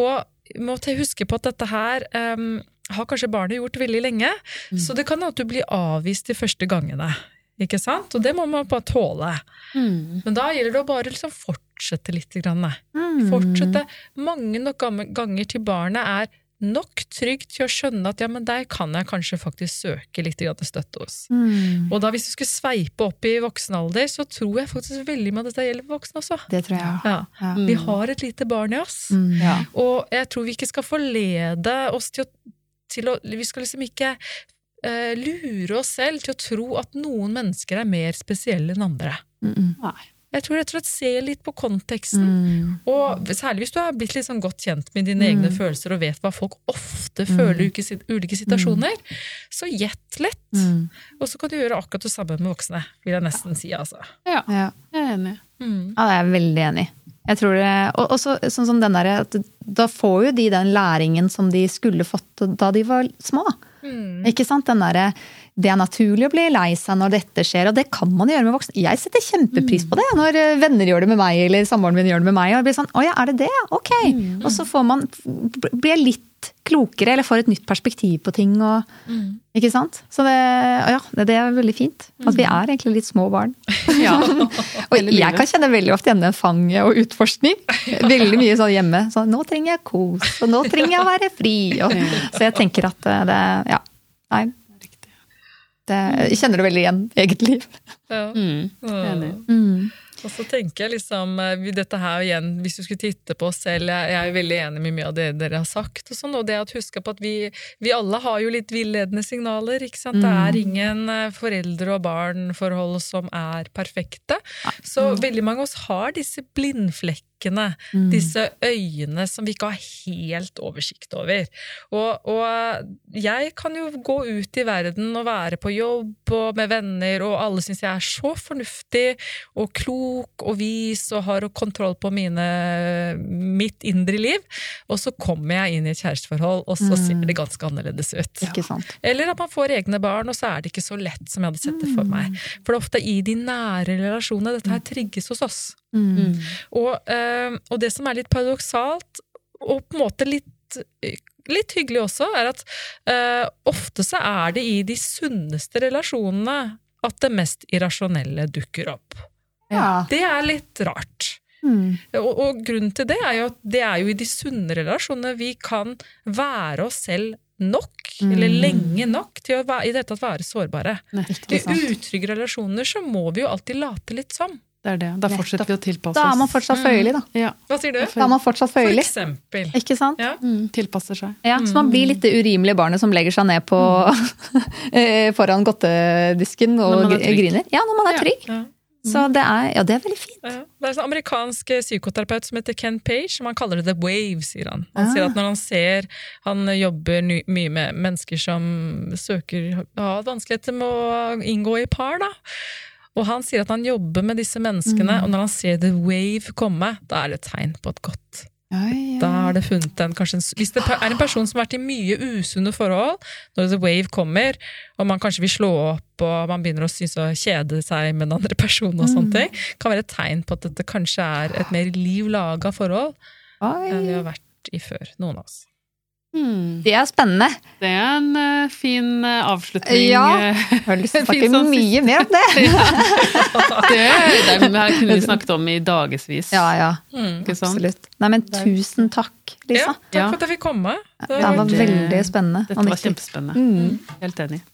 Og 0.00 0.62
må 0.64 0.76
huske 0.98 1.28
på 1.28 1.38
at 1.38 1.48
dette 1.48 1.68
her 1.70 2.08
um, 2.36 2.60
har 2.92 3.06
kanskje 3.08 3.30
barnet 3.32 3.60
gjort 3.60 3.78
veldig 3.80 4.00
lenge, 4.04 4.32
så 4.76 4.96
det 4.96 5.06
kan 5.08 5.22
at 5.24 5.38
du 5.38 5.46
blir 5.48 5.64
avvist 5.72 6.28
de 6.28 6.36
første 6.36 6.66
gangene. 6.68 7.12
Ikke 7.60 7.78
sant? 7.78 8.14
Og 8.16 8.22
det 8.24 8.32
må 8.34 8.46
man 8.48 8.66
bare 8.66 8.84
tåle. 8.88 9.32
Mm. 9.76 10.22
Men 10.24 10.34
da 10.34 10.48
gjelder 10.54 10.72
det 10.78 10.80
å 10.82 10.88
bare 10.88 11.10
liksom 11.12 11.30
fortsette 11.34 12.14
litt. 12.14 12.32
Grann. 12.42 12.64
Mm. 12.96 13.26
Fortsette 13.30 13.84
mange 14.16 14.58
nok 14.62 14.86
ganger 15.14 15.44
til 15.44 15.60
barnet 15.60 16.02
er 16.06 16.30
nok 16.62 17.02
trygt 17.10 17.50
til 17.56 17.64
å 17.66 17.70
skjønne 17.70 18.06
at 18.12 18.20
ja, 18.22 18.28
men 18.30 18.44
der 18.46 18.62
kan 18.70 18.92
jeg 18.94 19.08
kanskje 19.10 19.38
faktisk 19.42 19.82
søke 19.82 20.22
litt 20.22 20.38
støtte 20.62 21.02
hos. 21.02 21.16
Mm. 21.28 21.88
Og 21.90 21.98
da 22.04 22.12
hvis 22.14 22.28
du 22.28 22.30
skulle 22.36 22.52
sveipe 22.52 23.08
opp 23.08 23.26
i 23.26 23.32
voksen 23.42 23.74
alder, 23.74 24.06
så 24.06 24.22
tror 24.30 24.60
jeg 24.60 24.70
faktisk 24.70 25.02
veldig 25.08 25.32
mye 25.34 25.42
at 25.42 25.50
dette 25.50 25.66
gjelder 25.66 25.86
for 25.88 25.96
voksne 25.98 26.22
også. 26.22 26.38
Det 26.54 26.62
tror 26.68 26.78
jeg. 26.78 27.00
Ja. 27.10 27.16
Ja. 27.42 27.52
Vi 27.66 27.74
har 27.82 28.14
et 28.14 28.22
lite 28.22 28.46
barn 28.46 28.72
i 28.76 28.78
oss, 28.78 29.10
Mm. 29.10 29.34
Ja. 29.42 29.56
og 29.74 30.06
jeg 30.14 30.28
tror 30.30 30.44
vi 30.46 30.54
ikke 30.54 30.70
skal 30.70 30.86
forlede 30.86 31.74
oss 31.92 32.10
til 32.14 32.24
å, 32.24 32.30
til 32.88 33.08
å 33.10 33.18
Vi 33.24 33.44
skal 33.44 33.62
liksom 33.66 33.82
ikke 33.82 34.16
eh, 34.86 35.12
lure 35.18 35.78
oss 35.80 35.94
selv 35.98 36.22
til 36.24 36.34
å 36.34 36.40
tro 36.40 36.66
at 36.80 36.94
noen 36.98 37.32
mennesker 37.38 37.82
er 37.82 37.88
mer 37.88 38.12
spesielle 38.18 38.74
enn 38.76 38.86
andre. 38.90 39.14
Mm. 39.44 39.76
Nei. 39.82 40.00
Jeg 40.32 40.46
tror 40.46 40.56
rett 40.56 40.70
og 40.70 40.76
slett 40.78 40.88
se 40.88 41.08
litt 41.20 41.42
på 41.44 41.52
konteksten. 41.52 42.22
Mm. 42.24 42.68
Og 42.88 43.32
særlig 43.36 43.66
hvis 43.66 43.74
du 43.74 43.80
har 43.82 43.92
blitt 43.92 44.14
litt 44.16 44.24
sånn 44.24 44.40
godt 44.40 44.64
kjent 44.64 44.88
med 44.94 45.04
dine 45.04 45.26
egne 45.28 45.50
følelser 45.52 45.92
og 45.92 46.00
vet 46.00 46.22
hva 46.24 46.30
folk 46.32 46.54
ofte 46.72 47.26
føler 47.28 47.66
i 47.66 47.68
ulike, 47.68 48.38
situasjoner, 48.40 48.96
så 49.52 49.68
gjett 49.68 50.16
lett. 50.24 50.40
Mm. 50.56 50.86
Og 51.20 51.28
så 51.28 51.36
kan 51.36 51.52
du 51.52 51.58
gjøre 51.58 51.76
akkurat 51.76 52.06
det 52.08 52.14
samme 52.14 52.38
med 52.40 52.48
voksne, 52.48 52.80
vil 53.04 53.12
jeg 53.18 53.26
nesten 53.26 53.58
si. 53.60 53.74
altså. 53.76 54.00
Ja, 54.24 54.40
Ja. 54.48 54.70
jeg 54.94 55.02
er 55.04 55.12
enig. 55.18 55.34
Mm. 55.60 55.92
Ja, 55.98 56.06
det 56.08 56.14
er 56.16 56.22
jeg 56.22 56.32
veldig 56.32 56.64
enig. 56.70 56.86
Jeg 57.28 57.38
tror 57.38 57.54
det, 57.54 57.74
og 58.00 58.16
også 58.16 58.38
sånn 58.50 58.66
som 58.66 58.80
den 58.80 58.96
der, 58.96 59.10
at 59.20 59.36
Da 59.62 59.86
får 59.86 60.24
jo 60.24 60.32
de 60.32 60.48
den 60.50 60.72
læringen 60.74 61.28
som 61.30 61.50
de 61.52 61.66
skulle 61.68 62.04
fått 62.08 62.40
da 62.56 62.72
de 62.72 62.82
var 62.88 63.04
små. 63.22 63.44
Mm. 63.82 64.26
Ikke 64.30 64.46
sant? 64.46 64.66
Den 64.68 64.82
derre 64.84 65.10
det 65.52 65.68
er 65.68 65.76
naturlig 65.76 66.26
å 66.28 66.32
bli 66.32 66.46
lei 66.48 66.70
seg 66.80 66.96
når 66.96 67.12
dette 67.12 67.44
skjer, 67.44 67.68
og 67.68 67.76
det 67.76 67.90
kan 67.92 68.08
man 68.16 68.30
gjøre 68.32 68.46
med 68.46 68.54
voksne. 68.56 68.76
Jeg 68.80 69.00
setter 69.02 69.24
kjempepris 69.24 69.84
på 69.88 69.98
det 70.00 70.08
når 70.16 70.38
eh, 70.40 70.58
venner 70.62 70.88
gjør 70.88 71.04
det 71.04 71.12
med 71.12 71.20
meg, 71.20 71.44
eller 71.44 71.68
samboeren 71.68 71.98
min 71.98 72.08
gjør 72.08 72.22
det 72.22 72.30
med 72.30 72.38
meg. 72.38 72.54
Og 72.54 72.60
jeg 72.60 72.68
blir 72.68 72.78
sånn, 72.78 72.92
å 72.96 73.04
ja, 73.04 73.12
er 73.20 73.32
det 73.32 73.42
det? 73.44 73.54
Ok. 73.76 73.92
Og 74.40 74.48
så 74.54 74.64
får 74.68 74.86
man, 74.88 75.04
blir 75.74 75.92
jeg 75.92 76.04
litt 76.06 76.28
klokere, 76.66 77.12
eller 77.12 77.26
får 77.26 77.42
et 77.42 77.50
nytt 77.52 77.66
perspektiv 77.68 78.22
på 78.24 78.32
ting. 78.34 78.54
Og, 78.64 78.88
Ikke 79.54 79.68
sant? 79.70 80.00
Så 80.10 80.24
det, 80.24 80.32
ja, 80.32 80.98
det, 81.20 81.36
er 81.36 81.52
veldig 81.54 81.74
fint. 81.76 82.08
At 82.24 82.38
vi 82.38 82.46
er 82.48 82.72
egentlig 82.72 82.96
litt 82.96 83.10
små 83.10 83.28
barn. 83.32 83.52
Ja. 84.02 84.16
Og 84.90 84.96
jeg 85.12 85.36
kan 85.36 85.46
kjenne 85.46 85.68
veldig 85.70 85.92
ofte 85.94 86.10
igjen 86.10 86.34
fanget 86.34 86.86
og 86.86 86.96
utforskning. 86.98 87.58
Veldig 88.12 88.38
mye 88.40 88.56
sånn 88.58 88.72
hjemme. 88.72 89.02
Så 89.12 89.22
nå 89.28 89.42
trenger 89.48 89.74
jeg 89.74 89.82
kos, 89.86 90.40
og 90.42 90.50
nå 90.50 90.62
trenger 90.72 90.96
jeg 90.96 91.02
å 91.02 91.06
være 91.06 91.28
fri. 91.36 91.54
Og, 91.84 91.94
så 92.32 92.46
jeg 92.48 92.56
tenker 92.56 92.88
at 92.88 93.08
eh, 93.12 93.22
det 93.28 93.40
Ja. 93.74 93.82
Nei. 94.32 94.46
Det, 95.88 95.98
jeg 96.30 96.38
kjenner 96.38 96.60
det 96.60 96.68
veldig 96.68 96.82
igjen 96.84 97.02
i 97.10 97.20
eget 97.24 97.42
liv. 97.42 97.66
Ja. 98.12 98.24
Mm. 98.36 98.70
Enig. 98.86 99.32
Mm. 99.48 99.90
Og 100.22 100.30
så 100.30 100.44
tenker 100.46 100.84
jeg 100.84 100.94
liksom, 100.94 101.34
eh, 101.42 101.70
dette 101.74 101.98
her 101.98 102.22
igjen, 102.22 102.50
Hvis 102.62 102.76
du 102.78 102.82
skulle 102.84 103.00
titte 103.00 103.34
på 103.34 103.48
oss 103.50 103.62
selv, 103.64 103.90
jeg, 103.90 104.12
er 104.14 104.28
er 104.28 104.34
veldig 104.36 104.58
enig 104.68 104.82
med 104.84 104.94
mye 104.94 105.08
av 105.08 105.14
det 105.16 105.28
dere 105.40 105.62
har 105.62 105.66
sagt. 105.66 106.10
og 106.10 106.16
sånn, 106.16 106.36
og 106.38 106.46
det 106.46 106.58
at 106.60 106.74
huske 106.76 107.02
på 107.02 107.10
at 107.10 107.20
vi, 107.20 107.50
vi 107.80 107.92
alle 107.92 108.20
har 108.22 108.38
jo 108.40 108.52
litt 108.54 108.70
villedende 108.70 109.24
signaler. 109.26 109.82
ikke 109.82 109.98
sant? 109.98 110.22
Det 110.22 110.30
er 110.30 110.60
ingen 110.60 111.08
eh, 111.08 111.30
foreldre- 111.34 111.96
og 111.96 112.02
barn-forhold 112.06 113.00
som 113.02 113.28
er 113.32 113.66
perfekte. 113.74 114.38
Så 114.84 115.14
veldig 115.18 115.42
mange 115.42 115.62
av 115.62 115.68
oss 115.70 115.88
har 115.88 116.12
disse 116.12 116.42
blindflekkene, 116.54 117.26
disse 118.12 118.46
øyene 118.62 119.26
som 119.26 119.46
vi 119.46 119.54
ikke 119.56 119.72
har 119.72 119.80
helt 119.80 120.62
oversikt 120.62 121.14
over. 121.18 121.48
Og, 121.90 122.28
og 122.30 123.16
jeg 123.16 123.52
kan 123.58 123.76
jo 123.76 123.88
gå 124.04 124.18
ut 124.28 124.60
i 124.60 124.66
verden 124.66 125.10
og 125.18 125.26
være 125.26 125.58
på 125.60 125.72
jobb 125.74 126.32
og 126.32 126.56
med 126.58 126.70
venner, 126.72 127.24
og 127.26 127.38
alle 127.40 127.64
syns 127.64 127.82
jeg 127.82 127.90
er 127.90 128.06
så 128.06 128.34
fornuftig 128.38 129.06
og 129.58 129.72
klok 129.76 130.46
og 130.46 130.58
vis 130.60 131.04
og 131.16 131.26
har 131.28 131.48
kontroll 131.56 131.96
på 131.98 132.12
mine, 132.14 132.46
mitt 133.18 133.84
indre 133.88 134.20
liv. 134.20 134.46
Og 134.88 135.00
så 135.02 135.12
kommer 135.16 135.62
jeg 135.62 135.78
inn 135.78 135.88
i 135.88 135.92
et 135.94 136.02
kjæresteforhold, 136.02 136.64
og 136.66 136.80
så 136.80 136.96
ser 136.98 137.20
det 137.26 137.36
ganske 137.38 137.68
annerledes 137.68 138.12
ut. 138.16 138.44
Ikke 138.46 138.64
sant. 138.66 138.96
Eller 139.04 139.32
at 139.32 139.40
man 139.40 139.52
får 139.52 139.76
egne 139.78 140.00
barn, 140.02 140.30
og 140.30 140.38
så 140.38 140.54
er 140.54 140.62
det 140.62 140.72
ikke 140.72 140.84
så 140.84 140.98
lett 141.00 141.24
som 141.30 141.42
jeg 141.42 141.52
hadde 141.52 141.62
sett 141.62 141.82
det 141.82 141.92
for 141.94 142.08
meg. 142.08 142.34
For 142.62 142.72
det 142.72 142.78
er 142.78 142.82
ofte 142.82 143.02
i 143.12 143.20
de 143.26 143.36
nære 143.38 143.98
relasjonene 144.00 144.56
dette 144.58 144.72
her 144.72 144.84
trigges 144.86 145.30
hos 145.32 145.44
oss. 145.44 145.62
Mm. 145.92 146.38
Og, 146.80 146.92
eh, 147.04 147.31
og 147.70 147.82
det 147.82 147.92
som 147.94 148.08
er 148.08 148.20
litt 148.20 148.30
paradoksalt, 148.32 149.22
og 149.62 149.84
på 149.86 149.98
en 149.98 150.02
måte 150.02 150.26
litt, 150.28 150.78
litt 151.50 151.74
hyggelig 151.76 152.04
også, 152.06 152.28
er 152.38 152.50
at 152.52 152.64
uh, 153.10 153.44
ofte 153.70 154.04
så 154.06 154.20
er 154.22 154.56
det 154.56 154.64
i 154.66 154.80
de 154.86 154.96
sunneste 154.98 155.82
relasjonene 155.84 156.58
at 157.02 157.20
det 157.22 157.32
mest 157.34 157.66
irrasjonelle 157.72 158.46
dukker 158.50 158.92
opp. 158.94 159.18
Ja. 159.72 160.04
Det 160.10 160.20
er 160.22 160.42
litt 160.46 160.82
rart. 160.86 161.36
Mm. 161.62 161.94
Og, 162.18 162.28
og 162.30 162.60
grunnen 162.66 162.90
til 162.94 163.06
det 163.10 163.18
er 163.22 163.36
jo 163.38 163.46
at 163.52 163.58
det 163.74 163.82
er 163.86 164.02
jo 164.02 164.10
i 164.10 164.18
de 164.18 164.26
sunne 164.26 164.74
relasjonene 164.74 165.36
vi 165.38 165.52
kan 165.54 165.94
være 166.26 166.88
oss 166.88 167.04
selv 167.06 167.38
nok 167.62 168.02
eller 168.26 168.50
lenge 168.50 169.06
nok, 169.06 169.40
til 169.44 169.60
å 169.60 169.66
være, 169.66 169.86
i 169.86 169.92
det 169.92 170.02
hele 170.02 170.08
tatt 170.10 170.22
være 170.22 170.46
sårbare. 170.46 170.96
I 171.14 171.60
utrygge 171.94 172.30
relasjoner 172.32 172.86
så 172.88 173.02
må 173.04 173.28
vi 173.34 173.44
jo 173.44 173.50
alltid 173.50 173.78
late 173.78 174.16
litt 174.18 174.34
som. 174.34 174.56
Det 174.82 174.90
er 174.90 174.98
det. 174.98 175.08
Da 175.22 175.28
fortsetter 175.30 175.68
vi 175.68 175.74
å 175.76 175.80
tilpasse 175.82 176.18
Da 176.18 176.24
er 176.32 176.38
man 176.40 176.48
fortsatt 176.50 176.80
føyelig, 176.82 177.12
da. 177.14 177.20
Ja. 177.38 177.52
Hva 177.70 177.78
sier 177.78 177.94
du? 177.94 178.00
Da 178.02 178.24
er 178.24 178.30
man 178.32 178.42
fortsatt 178.42 178.72
For 178.72 178.90
eksempel. 178.90 179.70
Ikke 179.78 179.94
sant? 179.98 180.18
Ja. 180.22 180.32
Mm, 180.42 180.66
tilpasser 180.74 181.18
seg. 181.18 181.36
Ja, 181.46 181.60
Så 181.62 181.76
man 181.76 181.92
blir 181.92 182.10
litt 182.10 182.22
det 182.24 182.32
urimelige 182.34 182.74
barnet 182.80 183.02
som 183.02 183.14
legger 183.14 183.34
seg 183.34 183.46
ned 183.46 183.62
på 183.70 183.78
eh, 184.98 185.30
foran 185.38 185.62
godtedisken 185.68 186.78
og 186.82 187.14
er 187.14 187.38
griner. 187.38 187.66
Ja, 187.70 187.84
når 187.86 188.00
man 188.00 188.10
er 188.10 188.22
trygg. 188.24 188.48
Ja. 188.50 188.62
Så 189.06 189.24
det 189.34 189.42
er, 189.42 189.64
ja, 189.74 189.82
det 189.86 189.96
er 189.96 190.02
veldig 190.04 190.18
fint. 190.18 190.44
Ja. 190.46 190.60
Det 190.62 190.86
er 190.86 190.92
en 190.92 190.96
sånn 190.98 191.08
amerikansk 191.08 191.72
psykoterapeut 191.82 192.46
som 192.46 192.58
heter 192.60 192.76
Ken 192.78 193.00
Page, 193.02 193.32
som 193.34 193.48
han 193.50 193.56
kaller 193.58 193.80
det 193.80 193.88
the 193.90 193.96
wave, 193.98 194.44
sier 194.46 194.70
han. 194.70 194.84
Han 194.98 195.10
sier 195.10 195.26
at 195.26 195.34
når 195.38 195.48
han 195.48 195.58
ser 195.58 196.06
Han 196.46 196.70
jobber 196.70 197.22
ny, 197.26 197.40
mye 197.50 197.72
med 197.74 197.98
mennesker 197.98 198.38
som 198.38 198.62
søker 199.18 199.82
har 199.98 200.22
vanskeligheter 200.26 200.74
med 200.74 200.86
å 200.86 201.50
inngå 201.54 201.80
i 201.82 201.88
par, 201.90 202.22
da. 202.22 202.30
Og 203.18 203.26
han 203.28 203.44
sier 203.44 203.64
at 203.64 203.72
han 203.72 203.84
jobber 203.84 204.24
med 204.24 204.38
disse 204.40 204.60
menneskene, 204.62 205.18
og 205.24 205.28
når 205.32 205.44
han 205.44 205.52
ser 205.52 205.76
the 205.82 205.92
wave 205.92 206.54
komme, 206.56 206.94
da 207.10 207.24
er 207.24 207.34
det 207.34 207.42
et 207.42 207.50
tegn 207.50 207.76
på 207.82 207.92
et 207.92 208.02
godt. 208.08 208.46
Da 209.20 209.28
har 209.28 209.52
det 209.52 209.66
funnet 209.66 210.00
en, 210.00 210.14
kanskje 210.16 210.38
en, 210.38 210.44
Hvis 210.56 210.70
det 210.72 210.80
er 210.88 211.02
en 211.04 211.18
person 211.20 211.44
som 211.44 211.58
har 211.58 211.66
vært 211.66 211.74
i 211.76 211.80
mye 211.82 212.16
usunne 212.38 212.72
forhold, 212.72 213.20
når 213.58 213.68
the 213.68 213.78
wave 213.82 214.08
kommer, 214.08 214.56
og 214.96 215.10
man 215.10 215.20
kanskje 215.20 215.44
vil 215.44 215.52
slå 215.52 215.70
opp 215.90 216.24
og 216.24 216.48
man 216.48 216.64
begynner 216.64 216.86
å 216.86 216.88
synes 216.88 217.18
å 217.20 217.26
kjede 217.36 217.82
seg 217.84 218.14
med 218.14 218.30
den 218.30 218.38
andre 218.38 218.56
personen, 218.56 219.02
og 219.04 219.12
sånne 219.12 219.34
ting, 219.34 219.60
kan 219.82 219.92
være 219.92 220.06
et 220.06 220.14
tegn 220.14 220.40
på 220.46 220.56
at 220.56 220.64
dette 220.70 220.88
kanskje 220.88 221.26
er 221.44 221.58
et 221.60 221.74
mer 221.74 221.92
liv 221.98 222.32
laga 222.32 222.72
forhold 222.72 223.12
enn 223.62 224.06
vi 224.08 224.16
har 224.16 224.24
vært 224.24 224.72
i 224.72 224.80
før, 224.80 225.04
noen 225.20 225.42
av 225.42 225.44
oss. 225.44 225.66
Mm. 226.32 226.80
Det 226.84 226.94
er 226.96 227.04
spennende. 227.04 227.48
Det 227.82 227.88
er 227.92 228.14
en 228.16 228.28
uh, 228.36 228.70
fin 228.72 229.08
uh, 229.24 229.50
avslutning. 229.52 230.04
Ja. 230.08 230.22
eh. 230.38 230.62
Jeg 230.72 230.84
har 230.86 231.00
lyst 231.00 231.16
til 231.16 231.24
å 231.24 231.26
snakke 231.28 231.50
sånn 231.52 231.68
mye 231.72 232.02
mer 232.06 232.24
om 232.24 232.32
det. 232.32 232.44
det, 233.92 234.06
det 234.64 234.70
her 234.72 234.96
kunne 234.96 235.18
vi 235.18 235.24
snakket 235.26 235.52
om 235.56 235.68
i 235.68 235.76
dagevis. 235.84 236.52
Ja, 236.56 236.64
ja. 236.78 236.90
Mm. 237.12 237.42
Absolutt. 237.44 238.08
Nei, 238.22 238.32
men 238.36 238.46
tusen 238.48 239.12
takk, 239.12 239.56
Ja, 239.66 239.74
Lisa. 239.74 239.96
takk 240.08 240.22
for 240.22 240.38
at 240.38 240.46
jeg 240.46 240.54
fikk 240.56 240.64
komme. 240.70 240.96
Det 241.22 241.36
Det 241.36 241.42
var 241.44 241.74
veldig 241.76 242.24
spennende. 242.26 242.64
Dette 242.70 242.88
var 242.88 243.04
kjempespennende. 243.04 243.58
Mm. 243.60 244.16
Helt 244.24 244.46
enig. 244.46 244.64